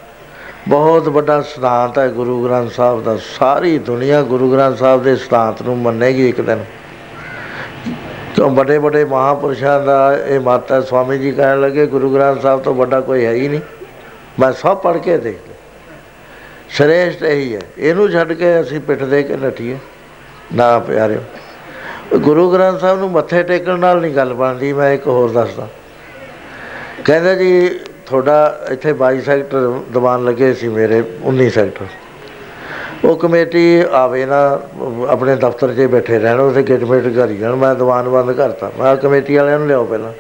ਬਹੁਤ 0.68 1.10
ਵੱਡਾ 1.10 1.42
ਸਿਧਾਂਤ 1.42 2.00
ਹੈ 2.00 2.08
ਗੁਰੂ 2.08 2.46
ਗ੍ਰੰਥ 2.46 2.72
ਸਾਹਿਬ 2.72 3.04
ਦਾ। 3.04 3.18
ਸਾਰੀ 3.18 3.78
ਦੁਨੀਆ 3.78 4.22
ਗੁਰੂ 4.22 4.54
ਗ੍ਰੰਥ 4.54 4.78
ਸਾਹਿਬ 4.78 5.04
ਦੇ 5.04 5.16
ਸਿਧਾਂਤ 5.16 5.62
ਨੂੰ 5.62 5.78
ਮੰਨੇਗੀ 5.78 6.30
ਇੱਕ 6.30 6.42
ਦਿਨ। 6.42 6.66
ਕਿਉਂ 8.36 8.52
ਵੱਡੇ 8.52 8.78
ਵੱਡੇ 8.78 9.06
ਮਹਾਪੁਰਸ਼ਾਂ 9.06 9.84
ਦਾ 9.84 10.18
ਇਹ 10.28 10.40
ਮਤ 10.40 10.72
ਹੈ, 10.72 10.82
ਸਵਾਮੀ 10.82 11.18
ਜੀ 11.18 11.32
ਕਹਿਣ 11.32 11.62
ਲੱਗੇ, 11.62 11.86
ਗੁਰੂ 11.86 12.14
ਗ੍ਰੰਥ 12.14 12.42
ਸਾਹਿਬ 12.42 12.62
ਤੋਂ 12.62 12.74
ਵੱਡਾ 12.74 13.02
ਕੋਈ 13.02 13.26
ਹੈ 13.26 13.32
ਹੀ 13.32 13.48
ਨਹੀਂ। 13.48 13.62
ਮੈਂ 14.40 14.54
ਸਭ 14.54 14.78
ਪੜ੍ਹ 14.78 14.98
ਕੇ 14.98 15.18
ਦੇਖ 15.18 15.38
ਲਿਆ। 15.48 15.58
ਸ਼੍ਰੇਸ਼ਟ 16.70 17.24
ਇਹੀ 17.24 17.56
ਹੈ। 17.56 17.62
ਇਹਨੂੰ 17.78 18.12
ਛੱਡ 18.12 18.34
ਕੇ 18.34 18.62
ਅਸੀਂ 18.62 18.80
ਪਿੱਠ 18.80 19.04
ਦੇ 19.04 19.24
ਕੇ 19.24 19.38
ਨੱਠੀਏ। 19.38 19.78
ਨਾ 20.56 20.80
ਪਿਆਰਿਓ। 20.80 21.22
ਗੁਰੂ 22.18 22.54
ਗ੍ਰੰਥ 22.54 22.80
ਸਾਹਿਬ 22.80 23.00
ਨੂੰ 23.00 23.12
ਮੱਥੇ 23.12 23.44
ਟੇਕਣ 23.44 23.80
ਨਾਲ 23.80 24.02
ਨਹੀਂ 24.02 24.16
ਗੱਲ 24.16 24.34
ਬਣਦੀ, 24.34 24.74
ਮੈਂ 24.74 24.94
ਇੱਕ 24.94 25.08
ਹੋਰ 25.08 25.30
ਦੱਸਦਾ। 25.30 25.68
ਕਹਿੰਦਾ 27.06 27.36
ਜੀ, 27.36 27.80
ਤੁਹਾਡਾ 28.06 28.60
ਇੱਥੇ 28.72 28.94
22 28.94 29.22
ਸੈਕਟਰ 29.22 29.80
ਦੀਵਾਨ 29.94 30.26
ਲੱਗੇ 30.26 30.54
ਸੀ 30.54 30.68
ਮੇਰੇ 30.68 31.04
19 31.24 31.50
ਸੈਕਟਰ। 31.50 31.86
ਉਹ 33.06 33.18
ਕਮੇਟੀ 33.18 33.84
ਆਵੇ 33.92 34.26
ਨਾ, 34.26 34.62
ਆਪਣੇ 35.10 35.36
ਦਫ਼ਤਰ 35.36 35.74
'ਚ 35.74 35.80
ਬੈਠੇ 35.80 36.20
ਰਹਿਣ 36.20 36.40
ਉਹਦੇ 36.40 36.64
ਗਿਟਮਿਟ 36.64 37.16
ਕਰੀ 37.16 37.38
ਜਾਣ, 37.38 37.56
ਮੈਂ 37.56 37.76
ਦੀਵਾਨ 37.76 38.10
ਬੰਦ 38.10 38.32
ਕਰਤਾ। 38.32 38.66
ਮੈਂ 38.66 38.74
ਕਿਹਾ 38.78 38.96
ਕਮੇਟੀ 38.96 39.38
ਵਾਲਿਆਂ 39.38 39.60
ਨੂੰ 39.60 39.68
ਲਿਆਓ 39.68 39.86
ਪਹਿਲਾਂ। 39.86 40.14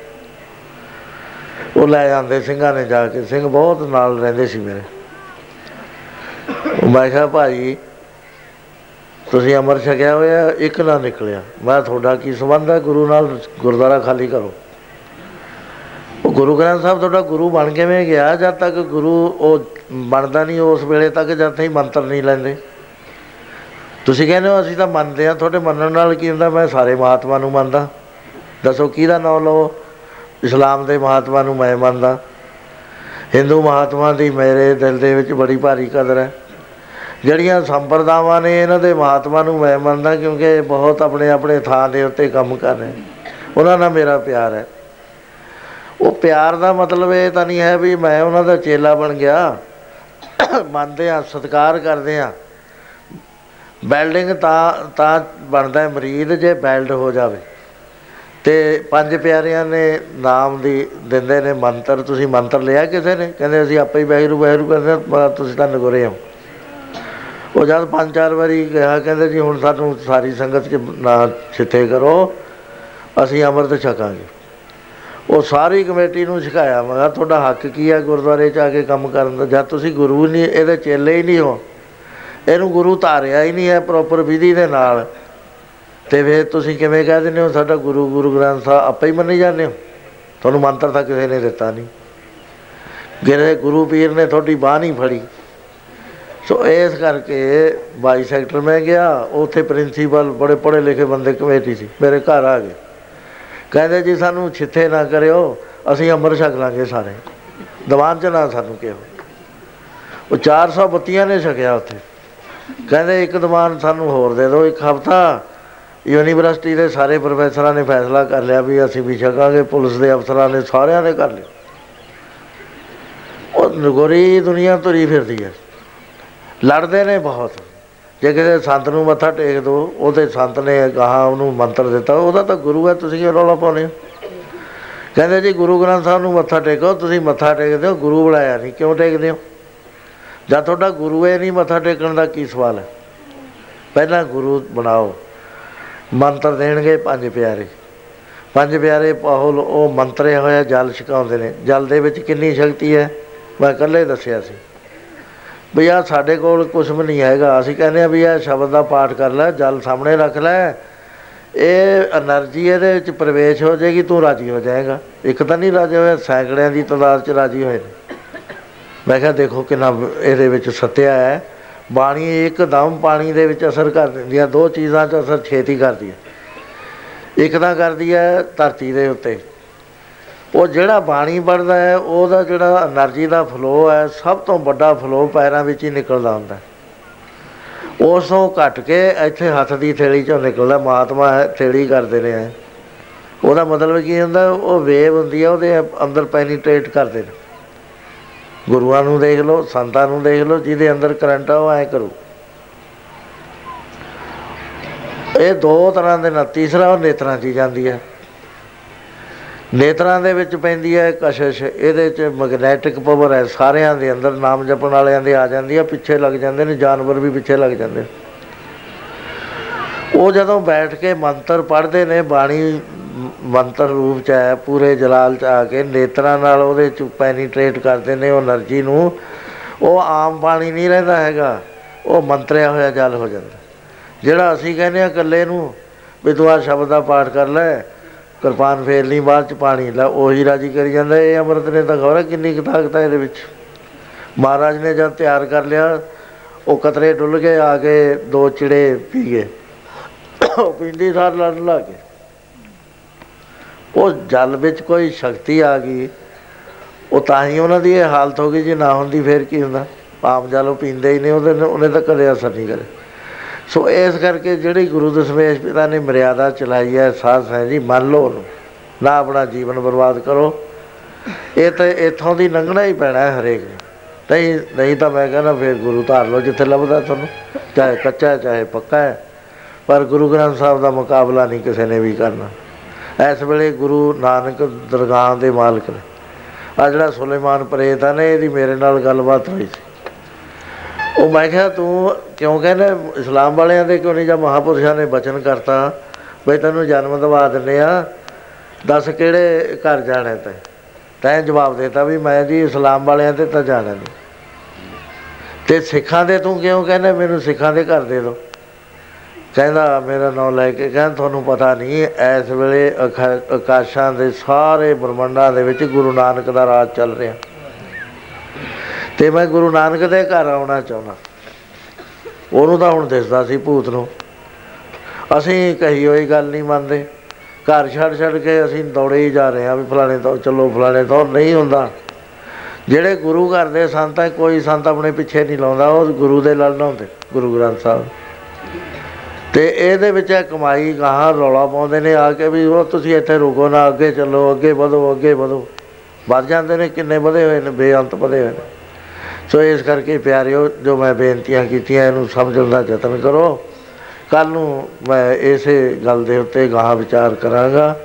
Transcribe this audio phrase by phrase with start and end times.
[1.77, 4.81] ਉਹ ਲੈ ਜਾਂਦੇ ਸਿੰਘਾਂ ਨੇ ਜਾ ਕੇ। ਸਿੰਘ ਬਹੁਤ ਨਾਲ ਰਹਿੰਦੇ ਸੀ ਮੇਰੇ।
[6.88, 7.77] ਮੈਂ ਕਿਹਾ ਭਾਈ
[9.31, 12.80] ਤੁਸੀਂ ਅਮਰ ਛਕਿਆ ਹੋਇਆ, ਇੱਕ ਨਾ ਨਿਕਲਿਆ। ਮੈਂ ਤੁਹਾਡਾ ਕੀ ਸੰਬੰਧ ਹੈ?
[12.80, 14.53] ਗੁਰੂ ਨਾਲ ਗੁਰਦੁਆਰਾ ਖਾਲੀ ਕਰੋ।
[16.25, 18.35] ਉਹ ਗੁਰੂ ਗ੍ਰੰਥ ਸਾਹਿਬ ਤੁਹਾਡਾ ਗੁਰੂ ਬਣ ਕਿਵੇਂ ਗਿਆ?
[18.35, 19.59] ਜਦ ਤੱਕ ਗੁਰੂ ਉਹ
[19.91, 22.57] ਬਣਦਾ ਨਹੀਂ, ਉਸ ਵੇਲੇ ਤੱਕ ਜਦ ਤਾਈਂ ਮੰਤਰ ਨਹੀਂ ਲੈਂਦੇ।
[24.06, 26.49] ਤੁਸੀਂ ਕਹਿੰਦੇ ਹੋ, ਅਸੀਂ ਤਾਂ ਮੰਨਦੇ ਆ ਤੁਹਾਡੇ ਮੰਨਣ ਨਾਲ ਕੀ ਹੁੰਦਾ?
[26.49, 27.88] ਮੈਂ ਸਾਰੇ ਮਹਾਤਮਾ ਨੂੰ ਮੰਨਦਾ।
[28.64, 29.75] ਦੱਸੋ, ਕਿਹਦਾ ਨਾਮ ਲਓ
[30.43, 32.17] ਇਸਲਾਮ ਦੇ ਮਹਾਤਮਾ ਨੂੰ ਮੈਂ ਮੰਨਦਾ।
[33.35, 36.33] ਹਿੰਦੂ ਮਹਾਤਮਾ ਦੀ ਮੇਰੇ ਦਿਲ ਦੇ ਵਿੱਚ ਬੜੀ ਭਾਰੀ ਕਦਰ ਹੈ।
[37.26, 41.88] ਜਿਹੜੀਆਂ ਸੰਪਰਦਾਵਾਂ ਨੇ ਇਹਨਾਂ ਦੇ ਮਹਾਤਮਾ ਨੂੰ ਮੈਂ ਮੰਨਦਾ ਕਿਉਂਕਿ ਇਹ ਬਹੁਤ ਆਪਣੇ ਆਪਣੇ ਥਾਂ
[41.90, 42.92] ਦੇ ਉੱਤੇ ਕੰਮ ਕਰ ਰਹੇ
[43.58, 44.66] ਉਹਨਾਂ ਨਾਲ ਮੇਰਾ ਪਿਆਰ ਹੈ।
[46.02, 49.58] ਉਹ ਪਿਆਰ ਦਾ ਮਤਲਬ ਇਹ ਤਾਂ ਨਹੀਂ ਹੈ ਵੀ ਮੈਂ ਉਹਨਾਂ ਦਾ ਚੇਲਾ ਬਣ ਗਿਆ।
[50.72, 52.32] ਮੰਨਦੇ ਆ ਸਤਿਕਾਰ ਕਰਦੇ ਆ
[53.86, 57.38] ਬਿਲਡਿੰਗ ਤਾਂ ਤਾਂ ਬਣਦਾ ਹੈ ਮਰੀਦ ਜੇ ਬਿਲਡ ਹੋ ਜਾਵੇ।
[58.44, 63.32] ਤੇ ਪੰਜ ਪਿਆਰਿਆਂ ਨੇ ਨਾਮ ਦੀ ਦਿੰਦੇ ਨੇ ਮੰਤਰ। ਤੁਸੀਂ ਮੰਤਰ ਲਿਆ ਕਿਸੇ ਨੇ?
[63.38, 66.16] ਕਹਿੰਦੇ ਅਸੀਂ ਆਪੇ ਹੀ ਵੈਰੂ ਵੈਰੂ ਕਰਦੇ ਹਾਂ, ਪਰ ਤੁਸੀਂ ਤਾਂ ਨਗੋਰੇ ਹੋ।
[67.58, 71.88] ਉਹ ਜਦ ਪੰਜ ਚਾਰ ਵਾਰੀ ਕਿਹਾ, ਕਹਿੰਦੇ ਜੀ ਹੁਣ ਸਾਨੂੰ ਸਾਰੀ ਸੰਗਤ ਚ ਨਾ ਛਿੱਥੇ
[71.88, 72.34] ਕਰੋ,
[73.24, 74.24] ਅਸੀਂ ਅੰਮ੍ਰਿਤ ਛਕਾਂਗੇ।
[75.30, 78.82] ਉਹ ਸਾਰੀ ਕਮੇਟੀ ਨੂੰ ਸਿਖਾਇਆ ਮੈਂ ਕਿਹਾ ਤੁਹਾਡਾ ਹੱਕ ਕੀ ਹੈ ਗੁਰਦੁਆਰੇ ਚ ਆ ਕੇ
[78.82, 79.45] ਕੰਮ ਕਰਨ ਦਾ?
[79.45, 81.61] ਜਦ ਤੁਸੀਂ ਗੁਰੂ ਨਹੀਂ, ਇਹਦੇ ਚੇਲੇ ਹੀ ਨਹੀਂ ਹੋ।
[82.48, 85.06] ਇਹਨੂੰ ਗੁਰੂ ਧਾਰਿਆ ਹੀ ਨਹੀਂ ਹੈ ਪ੍ਰੋਪਰ ਵਿਧੀ ਦੇ ਨਾਲ।
[86.10, 89.38] ਤੇ ਫਿਰ ਤੁਸੀਂ ਕਿਵੇਂ ਕਹਿ ਦਿੰਦੇ ਹੋ, ਸਾਡਾ ਗੁਰੂ ਗੁਰੂ ਗ੍ਰੰਥ ਸਾਹਿਬ ਆਪੇ ਹੀ ਮੰਨੀ
[89.38, 89.72] ਜਾਂਦੇ ਹੋ?
[90.42, 91.86] ਤੁਹਾਨੂੰ ਮੰਤਰ ਤਾਂ ਕਿਸੇ ਨੇ ਦਿੱਤਾ ਨਹੀਂ।
[93.24, 95.22] ਜਿਹੜੇ ਗੁਰੂ ਪੀਰ ਨੇ ਤੁਹਾਡੀ ਬਾਹ ਨਹੀਂ ਫੜੀ।
[96.48, 101.90] ਸੋ ਇਸ ਕਰਕੇ 22 ਸੈਕਟਰ ਮੈਂ ਗਿਆ, ਉੱਥੇ ਪ੍ਰਿੰਸੀਪਲ ਬੜੇ ਪੜ੍ਹੇ ਲਿਖੇ ਬੰਦੇ ਕਮੇਟੀ ਸੀ,
[102.01, 102.74] ਮੇਰੇ ਘਰ ਆ ਗਏ।
[103.72, 105.58] ਕਹਿੰਦੇ ਜੀ ਸਾਨੂੰ ਛਿੱਥੇ ਨਾ ਕਰਿਓ,
[105.93, 107.14] ਅਸੀਂ ਅੰਮ੍ਰਿਤ ਛਕ ਲਾਂਗੇ ਸਾਰੇ।
[107.90, 108.95] ਦੀਵਾਨ ਚ ਨਾ ਸਾਨੂੰ ਕਿਹੋ।
[110.32, 111.98] ਉਹ 400 ਬੱਤੀਆਂ ਨੇ ਛਕਿਆ ਉੱਥੇ।
[112.90, 115.43] ਕਹਿੰਦੇ ਇੱਕ ਦੀਵਾਨ ਸਾਨੂੰ ਹੋਰ ਦੇ ਦਿਓ, ਇੱਕ ਹਫਤਾ।
[116.08, 120.50] ਯੂਨੀਵਰਸਿਟੀ ਦੇ ਸਾਰੇ ਪ੍ਰੋਫੈਸਰਾਂ ਨੇ ਫੈਸਲਾ ਕਰ ਲਿਆ ਵੀ ਅਸੀਂ ਵੀ ਛਕਾਂਗੇ, ਪੁਲਿਸ ਦੇ ਅਫਸਰਾਂ
[120.50, 121.45] ਨੇ ਸਾਰਿਆਂ ਨੇ ਕਰ ਲਿਆ।
[123.56, 125.51] ਉਹ ਨਗੋਰੀ ਦੁਨੀਆ ਤੁਰੀ ਫਿਰਦੀ ਹੈ।
[126.66, 127.52] ਲੜਦੇ ਨੇ ਬਹੁਤ।
[128.22, 132.44] ਜੇ ਕਿਸੇ ਸੰਤ ਨੂੰ ਮੱਥਾ ਟੇਕ ਦੋ ਉਹਦੇ ਸੰਤ ਨੇ ਕਹਾ ਉਹਨੂੰ ਮੰਤਰ ਦਿੱਤਾ, ਉਹਦਾ
[132.44, 133.90] ਤਾਂ ਗੁਰੂ ਹੈ, ਤੁਸੀਂ ਕਿਉਂ ਰੌਲਾ ਪਾਉਂਦੇ ਹੋ?
[135.16, 138.74] ਕਹਿੰਦੇ ਜੀ, ਗੁਰੂ ਗ੍ਰੰਥ ਸਾਹਿਬ ਨੂੰ ਮੱਥਾ ਟੇਕੋ, ਤੁਸੀਂ ਮੱਥਾ ਟੇਕਦੇ ਹੋ, ਗੁਰੂ ਬੁਲਾਇਆ ਨਹੀਂ,
[138.74, 139.38] ਕਿਉਂ ਟੇਕਦੇ ਹੋ?
[140.50, 142.88] ਜਦ ਤੁਹਾਡਾ ਗੁਰੂ ਹੈ, ਨਹੀਂ ਮੱਥਾ ਟੇਕਣ ਦਾ ਕੀ ਸਵਾਲ ਹੈ?
[143.94, 145.16] ਪਹਿਲਾਂ ਗੁਰੂ ਬਣਾਓ।
[146.14, 147.66] ਮੰਤਰ ਦੇਣਗੇ ਪੰਜ ਪਿਆਰੇ।
[148.53, 153.11] ਪੰਜ ਪਿਆਰੇ ਪਾਹੁਲ, ਉਹ ਮੰਤਰੇ ਹੋਇਆ ਜਲ ਛਕਾਉਂਦੇ ਨੇ। ਜਲ ਦੇ ਵਿੱਚ ਕਿੰਨੀ ਸ਼ਕਤੀ ਹੈ?
[153.61, 154.53] ਮੈਂ ਇਕੱਲੇ ਦੱਸਿਆ ਸੀ।
[155.77, 158.81] ਵੀ ਆ ਸਾਡੇ ਕੋਲ ਕੁਝ ਵੀ ਨਹੀਂ ਹੈਗਾ। ਅਸੀਂ ਕਹਿੰਦੇ ਆ ਵੀ ਇਹ ਸ਼ਬਦ ਦਾ
[158.81, 160.73] ਪਾਠ ਕਰ ਲੈ, ਜਲ ਸਾਹਮਣੇ ਰੱਖ ਲੈ।
[161.56, 165.95] ਇਹ એનર્ਜੀ ਇਹਦੇ ਵਿੱਚ ਪ੍ਰਵੇਸ਼ ਹੋ ਜਾਏਗੀ, ਤੂੰ ਰਾਜੀ ਹੋ ਜਾਏਗਾ। ਇੱਕ ਤਾਂ ਨਹੀਂ ਰਾਜੀ
[165.95, 167.80] ਹੋਇਆ, ਸੈਂਕੜਿਆਂ ਦੀ ਤਦਾਦ ਚ ਰਾਜੀ ਹੋਏ
[169.07, 171.43] ਮੈਂ ਕਿਹਾ ਦੇਖੋ ਕਿੰਨਾ ਇਹਦੇ ਵਿੱਚ ਸਤਿਆ ਹੈ।
[171.91, 176.09] ਬਾਣੀ ਇੱਕਦਮ ਪਾਣੀ ਦੇ ਵਿੱਚ ਅਸਰ ਕਰ ਦਿੰਦੀ ਹੈ। ਦੋ ਚੀਜ਼ਾਂ 'ਚ ਅਸਰ ਛੇਤੀ ਕਰਦੀ
[176.09, 176.15] ਹੈ।
[177.38, 179.39] ਇੱਕ ਤਾਂ ਕਰਦੀ ਹੈ ਧਰਤੀ ਦੇ ਉੱਤੇ।
[180.58, 185.27] ਉਹ ਜਿਹੜਾ ਬਾਣੀ ਪੜਦਾ ਹੈ, ਉਹਦਾ ਜਿਹੜਾ એનર્ਜੀ ਦਾ ਫਲੋ ਹੈ, ਸਭ ਤੋਂ ਵੱਡਾ ਫਲੋ
[185.27, 186.61] ਪੈਰਾਂ ਵਿੱਚ ਹੀ ਨਿਕਲਦਾ ਹੁੰਦਾ ਹੈ।
[188.02, 192.52] ਉਸ ਤੋਂ ਘਟ ਕੇ ਇੱਥੇ ਹੱਥ ਦੀ ਥੇਲੀ ਚੋਂ ਨਿਕਲਦਾ ਮਾਤਮਾ ਥੇਲੀ ਕਰਦੇ ਨੇ
[193.44, 197.32] ਉਹਦਾ ਮਤਲਬ ਕੀ ਹੁੰਦਾ, ਉਹ ਵੇਵ ਹੁੰਦੀ ਹੈ, ਉਹਦੇ ਅੰਦਰ ਪੈਨੀਟ੍ਰੇਟ ਕਰਦੇ ਨੇ।
[198.69, 202.11] ਗੁਰੂਆਂ ਨੂੰ ਦੇਖ ਲਓ, ਸੰਤਾਂ ਨੂੰ ਦੇਖ ਲਓ, ਜਿਹਦੇ ਅੰਦਰ ਕਰੰਟ ਆ, ਉਹ ਐ ਕਰੂ।
[205.40, 208.00] ਇਹ ਦੋ ਤਰ੍ਹਾਂ ਦੇ ਨਾਲ, ਤੀਸਰਾ ਉਹ ਨੇਤਰਾਂ 'ਚ ਜਾਂਦੀ ਹੈ।
[209.74, 214.66] ਨੇਤਰਾਂ ਦੇ ਵਿੱਚ ਪੈਂਦੀ ਹੈ ਕਸ਼ਿਸ਼, ਇਹਦੇ 'ਚ ਮੈਗਨੈਟਿਕ ਪਾਵਰ ਹੈ, ਸਾਰਿਆਂ ਦੇ ਅੰਦਰ ਨਾਮ
[214.66, 218.04] ਜਪਣ ਵਾਲਿਆਂ ਦੇ ਆ ਜਾਂਦੀ ਹੈ, ਪਿੱਛੇ ਲੱਗ ਜਾਂਦੇ ਨੇ, ਜਾਨਵਰ ਵੀ ਪਿੱਛੇ ਲੱਗ ਜਾਂਦੇ
[220.16, 222.80] ਉਹ ਜਦੋਂ ਬੈਠ ਕੇ ਮੰਤਰ ਪੜ੍ਹਦੇ ਨੇ, ਬਾਣੀ
[223.44, 228.16] ਮੰਤਰ ਰੂਪ ਚ ਹੈ, ਪੂਰੇ ਜਲਾਲ ਚ ਆ ਕੇ ਨੇਤਰਾਂ ਨਾਲ ਉਹਦੇ ਚ ਪੈਨੀਟ੍ਰੇਟ ਕਰਦੇ
[228.16, 229.12] ਨੇ, ਉਹ એનર્ਜੀ ਨੂੰ,
[229.82, 231.62] ਉਹ ਆਮ ਪਾਣੀ ਨਹੀਂ ਰਹਿੰਦਾ ਹੈਗਾ,
[232.06, 233.58] ਉਹ ਮੰਤਰਿਆ ਹੋਇਆ ਜਲ ਹੋ ਜਾਂਦਾ।
[234.24, 235.74] ਜਿਹੜਾ ਅਸੀਂ ਕਹਿੰਦੇ ਆ ਇਕੱਲੇ ਨੂੰ,
[236.26, 237.84] ਵੀ ਤੂੰ ਆ ਸ਼ਬਦ ਦਾ ਪਾਠ ਕਰ ਲੈ
[238.41, 241.98] ਕਿਰਪਾਨ ਫੇਰ ਲਈ, ਬਾਅਦ ਚ ਪਾਣੀ ਲੈ, ਉਹੀ ਰਾਜੀ ਕਰੀ ਜਾਂਦਾ। ਇਹ ਅੰਮ੍ਰਿਤ ਨੇ ਤਾਂ
[241.98, 243.35] ਖਬਰ ਕਿੰਨੀ ਕੁ ਤਾਕਤ ਹੈ ਇਹਦੇ ਵਿੱਚ।
[244.40, 245.99] ਮਹਾਰਾਜ ਨੇ ਜਦ ਤਿਆਰ ਕਰ ਲਿਆ,
[246.67, 249.48] ਉਹ ਕਤਰੇ ਡੁੱਲ ਗਏ ਆ ਕੇ ਦੋ ਚਿੜੇ ਪੀ ਗਏ।
[250.59, 251.93] ਉਹ ਪਿੰਡੀ ਸਾਰ ਲੜ ਲਾ ਕੇ।
[253.95, 256.09] ਉਹ ਜਲ ਵਿੱਚ ਕੋਈ ਸ਼ਕਤੀ ਆ ਗਈ,
[257.11, 259.85] ਉਹ ਤਾਂ ਹੀ ਉਹਨਾਂ ਦੀ ਇਹ ਹਾਲਤ ਹੋ ਗਈ, ਜੇ ਨਾ ਹੁੰਦੀ ਫੇਰ ਕੀ ਹੁੰਦਾ?
[260.25, 262.83] ਆਮ ਜਲ ਉਹ ਪੀਂਦੇ ਹੀ ਨਹੀਂ, ਉਹਦੇ ਨਾਲ- ਉਹਨੇ ਤਾਂ ਕਦੇ ਅਸਰ ਨਹੀਂ ਕਰੇ
[263.68, 268.10] ਸੋ ਇਸ ਕਰਕੇ ਜਿਹੜੀ ਗੁਰੂ ਦਸ਼ਮੇਸ਼ ਪਿਤਾ ਨੇ ਮਰਿਆਦਾ ਚਲਾਈ ਹੈ ਸਾਧ ਹੈ ਜੀ ਮੰਨ
[268.10, 268.44] ਲਓ ਉਹਨੂੰ।
[269.04, 270.60] ਨਾ ਆਪਣਾ ਜੀਵਨ ਬਰਬਾਦ ਕਰੋ।
[271.58, 273.78] ਇਹ ਤਾਂ ਇੱਥੋਂ ਦੀ ਲੰਘਣਾ ਹੀ ਪੈਣਾ ਹੈ ਹਰੇਕ ਨੂੰ।
[274.32, 277.28] ਨਹੀਂ ਨਹੀਂ ਤਾਂ ਮੈਂ ਕਹਿੰਦਾ ਫਿਰ ਗੁਰੂ ਧਾਰ ਲਓ ਜਿੱਥੇ ਲੱਭਦਾ ਤੁਹਾਨੂੰ
[277.76, 279.26] ਚਾਹੇ ਕੱਚਾ ਹੈ, ਚਾਹੇ ਪੱਕਾ ਹੈ।
[279.88, 282.50] ਪਰ ਗੁਰੂ ਗ੍ਰੰਥ ਸਾਹਿਬ ਦਾ ਮੁਕਾਬਲਾ ਨਹੀਂ ਕਿਸੇ ਨੇ ਵੀ ਕਰਨਾ।
[283.32, 286.00] ਇਸ ਵੇਲੇ ਗੁਰੂ ਨਾਨਕ ਦਰਗਾਹ ਦੇ ਮਾਲਕ ਨੇ।
[286.80, 289.86] ਆ ਜਿਹੜਾ ਸੁਲੇਮਾਨ ਪ੍ਰੇਤ ਆ ਨੇ ਇਹਦੀ ਮੇਰੇ ਨਾਲ ਗੱਲਬਾਤ ਹੋਈ ਸੀ।
[291.20, 292.86] ਉਹ ਮੈਂ ਕਿਹਾ, ਤੂੰ ਕਿਉਂ ਕਹਿੰਦਾ,
[293.18, 296.00] ਇਸਲਾਮ ਵਾਲਿਆਂ ਦੇ ਕਿਉਂ ਨਹੀਂ ਜਾਂ ਮਹਾਪੁਰਸ਼ਾਂ ਨੇ ਬਚਨ ਕਰਤਾ?
[296.48, 298.06] ਬਈ ਤੈਨੂੰ ਜਨਮ ਦਵਾ ਦਿੰਦੇ ਆ,
[298.88, 300.54] ਦੱਸ ਕਿਹੜੇ ਘਰ ਜਾਣਾ ਤੈਂ?
[301.22, 304.14] ਤੈਂ ਜਵਾਬ ਦਿੱਤਾ ਵੀ ਮੈਂ ਜੀ ਇਸਲਾਮ ਵਾਲਿਆਂ ਤੇ ਤਾਂ ਜਾਣਾ ਨਹੀਂ।
[305.68, 308.38] ਤੇ ਸਿੱਖਾਂ ਦੇ ਤੂੰ ਕਿਉਂ ਕਹਿੰਦਾ, ਮੈਨੂੰ ਸਿੱਖਾਂ ਦੇ ਘਰ ਦੇ ਦਿਓ
[309.56, 314.94] ਕਹਿੰਦਾ, ਮੇਰਾ ਨਾਮ ਲੈ ਕੇ, ਕਹਿੰਦਾ, ਤੁਹਾਨੂੰ ਪਤਾ ਨਹੀਂ, ਇਸ ਵੇਲੇ ਅਖ- ਆਕਾਸ਼ਾਂ ਦੇ ਸਾਰੇ
[314.94, 317.34] ਬ੍ਰਹਮੰਡਾਂ ਦੇ ਵਿੱਚ ਗੁਰੂ ਨਾਨਕ ਦਾ ਰਾਜ ਚੱਲ ਰਿਹਾ।
[319.18, 321.16] ਤੇ ਮੈਂ ਗੁਰੂ ਨਾਨਕ ਦੇ ਘਰ ਆਉਣਾ ਚਾਹੁੰਦਾ।
[322.54, 324.08] ਉਹਨੂੰ ਤਾਂ ਹੁਣ ਦਿਸਦਾ ਸੀ ਭੂਤ ਨੂੰ।
[325.38, 327.06] ਅਸੀਂ ਕਹੀ ਹੋਈ ਗੱਲ ਨਹੀਂ ਮੰਨਦੇ।
[327.64, 331.04] ਘਰ ਛੱਡ ਛੱਡ ਕੇ ਅਸੀਂ ਦੌੜੇ ਹੀ ਜਾ ਰਹੇ ਹਾਂ ਵੀ ਫਲਾਣੇ ਤੋਂ ਚਲੋ, ਫਲਾਣੇ
[331.04, 331.90] ਤੋਂ ਨਹੀਂ ਹੁੰਦਾ।
[332.90, 336.56] ਜਿਹੜੇ ਗੁਰੂ ਘਰ ਦੇ ਸੰਤ ਹੈ, ਕੋਈ ਸੰਤ ਆਪਣੇ ਪਿੱਛੇ ਨਹੀਂ ਲਾਉਂਦਾ, ਉਹ ਗੁਰੂ ਦੇ
[336.56, 338.06] ਲੜ ਲਾਉਂਦੇ ਗੁਰੂ ਗ੍ਰੰਥ ਸਾਹਿਬ।
[339.54, 343.38] ਤੇ ਇਹਦੇ ਵਿੱਚ ਇਹ ਕਮਾਈ ਗਾਹਾਂ ਰੌਲਾ ਪਾਉਂਦੇ ਨੇ, ਆ ਕੇ ਵੀ ਉਹ ਤੁਸੀਂ ਇੱਥੇ
[343.38, 345.68] ਰੁਕੋ ਨਾ, ਅੱਗੇ ਚੱਲੋ, ਅੱਗੇ ਵਧੋ ਅੱਗੇ ਵਧੋ।
[346.30, 348.76] ਵੱਧ ਜਾਂਦੇ ਨੇ, ਕਿੰਨੇ ਵਧੇ ਹੋਏ ਨੇ, ਬੇਅੰਤ ਵਧੇ ਹੋਏ ਨੇ।
[349.51, 353.64] ਸੋ ਇਸ ਕਰਕੇ ਪਿਆਰਿਓ, ਜੋ ਮੈਂ ਬੇਨਤੀਆਂ ਕੀਤੀਆਂ, ਇਹਨੂੰ ਸਮਝਣ ਦਾ ਯਤਨ ਕਰੋ।
[354.32, 358.00] ਕੱਲ ਨੂੰ ਮੈਂ ਇਸੇ ਗੱਲ ਦੇ ਉੱਤੇ ਗਾਹਾਂ ਵਿਚਾਰ ਕਰਾਂਗਾ।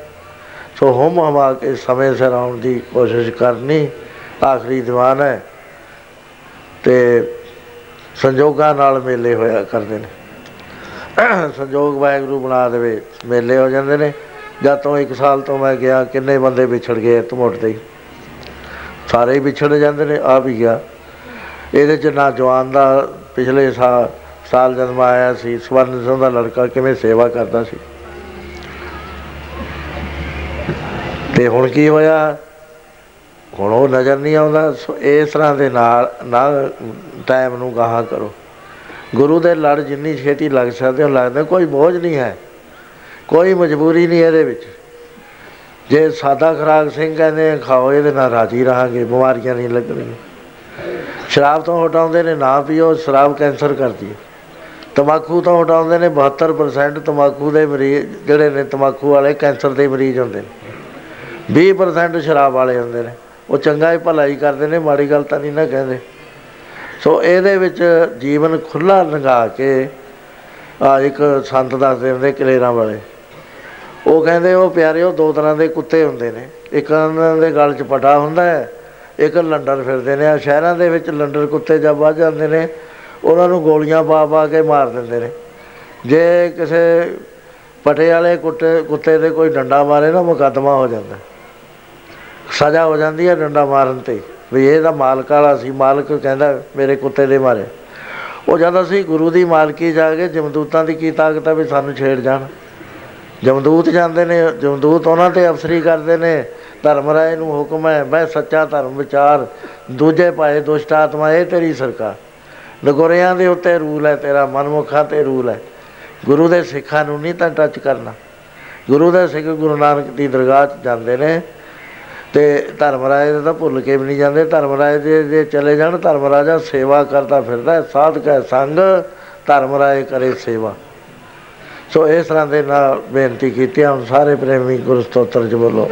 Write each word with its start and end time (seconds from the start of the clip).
ਸੋ 0.76 0.92
ਹਮ 0.92 1.20
ਹਮਾ 1.20 1.52
ਕੇ 1.52 1.74
ਸਮੇਂ 1.76 2.14
ਸਿਰ 2.14 2.32
ਆਉਣ 2.32 2.56
ਦੀ 2.58 2.80
ਕੋਸ਼ਿਸ਼ 2.92 3.30
ਕਰਨੀ 3.30 3.88
ਆਖਰੀ 4.44 4.80
ਦੀਵਾਨ 4.80 5.20
ਹੈ। 5.20 5.42
ਤੇ 6.84 6.94
ਸੰਜੋਗਾਂ 8.16 8.74
ਨਾਲ 8.74 9.00
ਮੇਲੇ 9.00 9.34
ਹੋਇਆ 9.34 9.62
ਕਰਦੇ 9.62 9.98
ਨੇ। 9.98 10.08
ਸੰਜੋਗ 11.56 11.96
ਵਾਹਿਗੁਰੂ 11.98 12.38
ਬਣਾ 12.40 12.68
ਦੇਵੇ, 12.68 13.00
ਮੇਲੇ 13.26 13.56
ਹੋ 13.56 13.68
ਜਾਂਦੇ 13.70 13.96
ਨੇ। 13.96 14.12
ਜਦ 14.62 14.78
ਤੋਂ 14.78 14.98
ਇੱਕ 14.98 15.12
ਸਾਲ 15.14 15.40
ਤੋਂ 15.40 15.58
ਮੈਂ 15.58 15.74
ਗਿਆ, 15.76 16.04
ਕਿੰਨੇ 16.04 16.38
ਬੰਦੇ 16.38 16.66
ਵਿਛੜ 16.66 16.94
ਗਏ 16.94 17.20
ਧਮੁੱਟ 17.20 17.64
ਹੀ 17.64 17.78
ਸਾਰੇ 19.08 19.34
ਹੀ 19.34 19.38
ਵਿਛੜ 19.38 19.74
ਜਾਂਦੇ 19.74 20.04
ਨੇ, 20.04 20.18
ਆ 20.22 20.38
ਵੀ 20.38 20.58
ਗਿਆ। 20.58 20.80
ਇਹਦੇ 21.74 21.96
ਚ 21.96 22.06
ਨਾ 22.06 22.30
ਜਵਾਨ 22.30 22.70
ਦਾ 22.70 23.08
ਪਿਛਲੇ 23.36 23.72
ਸਾਲ 23.72 24.08
ਸਾਲ 24.50 24.74
ਜਨਮ 24.74 25.00
ਆਇਆ 25.00 25.34
ਸੀ 25.34 25.58
ਸਵਰਨ 25.58 26.04
ਸਿੰਘ 26.04 26.16
ਦਾ 26.16 26.28
ਲੜਕਾ 26.28 26.66
ਕਿਵੇਂ 26.66 26.94
ਸੇਵਾ 26.94 27.28
ਕਰਦਾ 27.28 27.64
ਸੀ? 27.64 27.76
ਤੇ 31.36 31.48
ਹੁਣ 31.48 31.68
ਕੀ 31.68 31.88
ਹੋਇਆ? 31.88 32.36
ਹੁਣ 33.58 33.72
ਉਹ 33.72 33.88
ਨਜ਼ਰ 33.88 34.18
ਨਹੀਂ 34.18 34.36
ਆਉਂਦਾ 34.36 34.72
ਸੋ 34.72 34.96
ਇਸ 34.96 35.28
ਤਰ੍ਹਾਂ 35.30 35.54
ਦੇ 35.54 35.70
ਨਾਲ 35.70 36.14
ਨਾ 36.24 36.68
ਟਾਈਮ 37.26 37.56
ਨੂੰ 37.56 37.76
ਗਾਹਾਂ 37.76 38.02
ਕਰੋ। 38.02 38.34
ਗੁਰੂ 39.14 39.40
ਦੇ 39.40 39.54
ਲੜ 39.54 39.80
ਜਿੰਨੀ 39.80 40.16
ਛੇਤੀ 40.16 40.48
ਲੱਗ 40.48 40.68
ਸਕਦੇ 40.68 41.02
ਹੋ 41.02 41.08
ਲੱਗਦਾ 41.08 41.42
ਕੋਈ 41.42 41.66
ਬੋਝ 41.66 41.96
ਨਹੀਂ 41.96 42.16
ਹੈ। 42.16 42.36
ਕੋਈ 43.28 43.54
ਮਜਬੂਰੀ 43.54 44.06
ਨਹੀਂ 44.06 44.24
ਇਹਦੇ 44.24 44.44
ਵਿੱਚ। 44.44 44.62
ਜੇ 45.90 46.10
ਸਾਦਾ 46.10 46.54
ਖਰਾਕ 46.54 46.90
ਸਿੰਘ 46.90 47.16
ਕਹਿੰਦੇ 47.16 47.50
ਆ, 47.50 47.56
ਖਾਓ 47.56 47.92
ਇਹਦੇ 47.92 48.12
ਨਾਲ 48.12 48.30
ਰਾਜੀ 48.30 48.64
ਰਹਾਂਗੇ 48.64 49.04
ਬਿਮਾਰੀਆਂ 49.04 49.54
ਨਹੀਂ 49.54 49.68
ਲੱਗਣਗੀਆਂ। 49.68 50.31
ਸ਼ਰਾਬ 51.32 51.62
ਤੋਂ 51.62 51.86
ਹਟਾਉਂਦੇ 51.86 52.22
ਨੇ, 52.22 52.34
ਨਾ 52.34 52.60
ਪੀਓ, 52.60 52.94
ਸ਼ਰਾਬ 52.94 53.36
ਕੈਂਸਰ 53.36 53.72
ਕਰਦੀ 53.72 54.10
ਹੈ। 54.10 54.14
ਤਮਾਕੂ 54.94 55.40
ਤੋਂ 55.40 55.64
ਹਟਾਉਂਦੇ 55.64 55.98
ਨੇ 55.98 56.08
72% 56.08 56.98
ਤਮਾਕੂ 56.98 57.50
ਦੇ 57.50 57.66
ਮਰੀਜ਼, 57.66 58.06
ਜਿਹੜੇ 58.26 58.50
ਨੇ 58.50 58.64
ਤਮਾਕੂ 58.64 59.10
ਵਾਲੇ, 59.10 59.34
ਕੈਂਸਰ 59.34 59.70
ਦੇ 59.70 59.88
ਮਰੀਜ਼ 59.88 60.18
ਹੁੰਦੇ 60.18 60.40
ਨੇ। 60.40 60.72
20% 61.50 62.20
ਸ਼ਰਾਬ 62.20 62.52
ਵਾਲੇ 62.52 62.78
ਹੁੰਦੇ 62.78 63.02
ਨੇ। 63.02 63.12
ਉਹ 63.50 63.58
ਚੰਗਾ 63.58 63.92
ਹੀ 63.92 63.98
ਭਲਾਈ 63.98 64.36
ਕਰਦੇ 64.36 64.66
ਨੇ, 64.66 64.78
ਮਾੜੀ 64.78 65.10
ਗੱਲ 65.10 65.22
ਤਾਂ 65.22 65.40
ਨਹੀਂ 65.40 65.52
ਨਾ 65.52 65.66
ਕਹਿੰਦੇ। 65.66 65.98
ਸੋ 67.04 67.22
ਇਹਦੇ 67.22 67.56
ਵਿੱਚ 67.56 68.08
ਜੀਵਨ 68.20 68.58
ਖੁੱਲਾ 68.58 69.02
ਲੰਘਾ 69.02 69.46
ਕੇ, 69.46 69.88
ਆ 70.82 71.00
ਇੱਕ 71.00 71.42
ਸੰਤ 71.44 71.74
ਦੱਸਦੇ 71.74 72.10
ਹੁੰਦੇ 72.10 72.32
ਕਲੇਰਾਂ 72.32 72.72
ਵਾਲੇ। 72.72 72.98
ਉਹ 74.06 74.24
ਕਹਿੰਦੇ, 74.24 74.54
ਉਹ 74.54 74.70
ਪਿਆਰੇ, 74.70 75.02
ਉਹ 75.02 75.12
ਦੋ 75.12 75.32
ਤਰ੍ਹਾਂ 75.32 75.56
ਦੇ 75.56 75.68
ਕੁੱਤੇ 75.68 76.04
ਹੁੰਦੇ 76.04 76.30
ਨੇ। 76.30 76.48
ਇੱਕ 76.72 76.90
ਉਹਨਾਂ 76.90 77.36
ਦੇ 77.36 77.50
ਗਲ 77.50 77.74
'ਚ 77.74 77.82
ਪਟਾ 77.82 78.18
ਹੁੰਦਾ 78.18 78.42
ਹੈ 78.42 78.72
ਇੱਕ 79.22 79.36
ਲੰਡਰ 79.36 79.82
ਫਿਰਦੇ 79.82 80.16
ਨੇ, 80.16 80.26
ਆ 80.26 80.36
ਸ਼ਹਿਰਾਂ 80.36 80.74
ਦੇ 80.74 80.88
ਵਿੱਚ 80.88 81.10
ਲੰਡਰ 81.10 81.46
ਕੁੱਤੇ 81.46 81.78
ਜਦ 81.78 81.96
ਵੱਜ 81.96 82.16
ਜਾਂਦੇ 82.16 82.48
ਨੇ, 82.48 82.68
ਉਹਨਾਂ 83.24 83.48
ਨੂੰ 83.48 83.62
ਗੋਲੀਆਂ 83.62 84.04
ਪਾ 84.04 84.26
ਪਾ 84.26 84.46
ਕੇ 84.46 84.62
ਮਾਰ 84.62 84.88
ਦਿੰਦੇ 84.88 85.20
ਨੇ। 85.20 85.30
ਜੇ 86.06 86.52
ਕਿਸੇ 86.56 87.10
ਪਟੇ 87.84 88.08
ਵਾਲੇ 88.10 88.36
ਕੁੱਤੇ 88.36 88.82
ਕੁੱਤੇ 88.82 89.18
ਦੇ 89.18 89.30
ਕੋਈ 89.30 89.48
ਡੰਡਾ 89.48 89.84
ਮਾਰੇ 89.84 90.12
ਨਾ, 90.12 90.22
ਮੁਕੱਦਮਾ 90.22 90.74
ਹੋ 90.74 90.86
ਜਾਂਦਾ। 90.88 91.16
ਸਜ਼ਾ 92.50 92.84
ਹੋ 92.86 92.96
ਜਾਂਦੀ 92.96 93.28
ਹੈ 93.28 93.34
ਡੰਡਾ 93.34 93.64
ਮਾਰਨ 93.64 93.98
ਤੇ, 93.98 94.20
ਵੀ 94.52 94.66
ਇਹ 94.68 94.82
ਤਾਂ 94.82 94.92
ਮਾਲਕ 94.92 95.30
ਵਾਲਾ 95.30 95.56
ਸੀ, 95.56 95.70
ਮਾਲਕ 95.70 96.12
ਕਹਿੰਦਾ 96.12 96.62
ਮੇਰੇ 96.76 96.96
ਕੁੱਤੇ 96.96 97.26
ਦੇ 97.26 97.38
ਮਾਰੇ। 97.38 97.64
ਉਹ 98.48 98.58
ਜਦ 98.58 98.82
ਅਸੀਂ 98.82 99.04
ਗੁਰੂ 99.04 99.30
ਦੀ 99.30 99.44
ਮਾਲਕੀ 99.44 99.92
ਜਾ 99.92 100.14
ਕੇ 100.14 100.28
ਜਮਦੂਤਾਂ 100.28 100.84
ਦੀ 100.84 100.94
ਕੀ 100.94 101.10
ਤਾਕਤ 101.10 101.48
ਹੈ 101.48 101.54
ਵੀ 101.54 101.64
ਸਾਨੂੰ 101.64 101.94
ਛੇੜ 101.94 102.18
ਜਾਣ। 102.20 102.46
ਜਮਦੂਤ 103.44 103.88
ਜਾਂਦੇ 103.88 104.24
ਨੇ, 104.24 104.52
ਜਮਦੂਤ 104.62 105.06
ਉਹਨਾਂ 105.06 105.30
ਤੇ 105.30 105.48
ਅਫਸਰੀ 105.48 105.80
ਕਰਦੇ 105.80 106.16
ਨੇ 106.16 106.44
ਧਰਮ 106.82 107.10
ਰਾਏ 107.10 107.36
ਨੂੰ 107.36 107.50
ਹੁਕਮ 107.50 107.86
ਹੈ 107.88 108.02
ਮੈਂ 108.04 108.26
ਸੱਚਾ 108.26 108.64
ਧਰਮ 108.66 108.96
ਵਿਚਾਰ 108.96 109.46
ਦੂਜੇ 109.90 110.30
ਪਾਏ 110.30 110.60
ਦੁਸ਼ਟ 110.60 110.92
ਆਤਮਾ 110.92 111.32
ਇਹ 111.32 111.44
ਤੇਰੀ 111.46 111.72
ਸਰਕਾਰ। 111.74 112.14
ਨਗੋਰਿਆਂ 112.84 113.34
ਦੇ 113.36 113.46
ਉੱਤੇ 113.46 113.78
ਰੂਲ 113.78 114.06
ਹੈ 114.06 114.14
ਤੇਰਾ 114.16 114.46
ਮਨਮੁਖਾਂ 114.46 115.04
ਤੇ 115.04 115.22
ਰੂਲ 115.24 115.48
ਹੈ। 115.48 115.58
ਗੁਰੂ 116.26 116.48
ਦੇ 116.48 116.62
ਸਿੱਖਾਂ 116.62 117.04
ਨੂੰ 117.04 117.20
ਨਹੀਂ 117.20 117.34
ਤਾਂ 117.34 117.50
ਟੱਚ 117.50 117.78
ਕਰਨਾ। 117.78 118.12
ਗੁਰੂ 118.90 119.10
ਦੇ 119.10 119.26
ਸਿੱਖ 119.28 119.46
ਗੁਰੂ 119.46 119.76
ਨਾਨਕ 119.76 120.06
ਦੀ 120.06 120.26
ਦਰਗਾਹ 120.28 120.66
'ਚ 120.66 120.82
ਜਾਂਦੇ 120.84 121.16
ਨੇ 121.16 121.40
ਤੇ 122.34 122.44
ਧਰਮ 122.78 123.06
ਰਾਏ 123.06 123.32
ਦੇ 123.32 123.40
ਤਾਂ 123.40 123.52
ਭੁੱਲ 123.54 123.80
ਕੇ 123.80 123.96
ਵੀ 123.96 124.06
ਨਹੀਂ 124.06 124.16
ਜਾਂਦੇ। 124.18 124.44
ਧਰਮ 124.44 124.76
ਰਾਏ 124.78 124.98
ਦੇ 124.98 125.22
ਜੇ 125.22 125.44
ਚਲੇ 125.44 125.76
ਜਾਣ 125.76 125.96
ਧਰਮ 125.98 126.26
ਰਾਜਾ 126.26 126.58
ਸੇਵਾ 126.70 127.02
ਕਰਦਾ 127.04 127.40
ਫਿਰਦਾ 127.40 127.74
ਹੈ, 127.74 127.82
ਸਾਧਕ 127.92 128.28
ਹੈ 128.28 128.40
ਸੰਗ 128.40 128.78
ਧਰਮ 129.46 129.76
ਰਾਏ 129.76 130.02
ਕਰੇ 130.02 130.32
ਸੇਵਾ। 130.34 130.74
ਸੋ 131.92 132.06
ਇਸ 132.08 132.26
ਤਰ੍ਹਾਂ 132.26 132.46
ਦੇ 132.46 132.62
ਨਾਲ 132.62 133.00
ਬੇਨਤੀ 133.12 133.50
ਕੀਤੀ 133.50 133.82
ਹੈ। 133.82 133.90
ਹੁਣ 133.90 134.04
ਸਾਰੇ 134.04 134.34
ਪ੍ਰੇਮੀ 134.36 134.78
ਗੁਰੂ 134.78 135.02
ਸਤੋਤਰ 135.02 135.48
ਚ 135.48 135.54
ਬੋਲੋ 135.54 135.88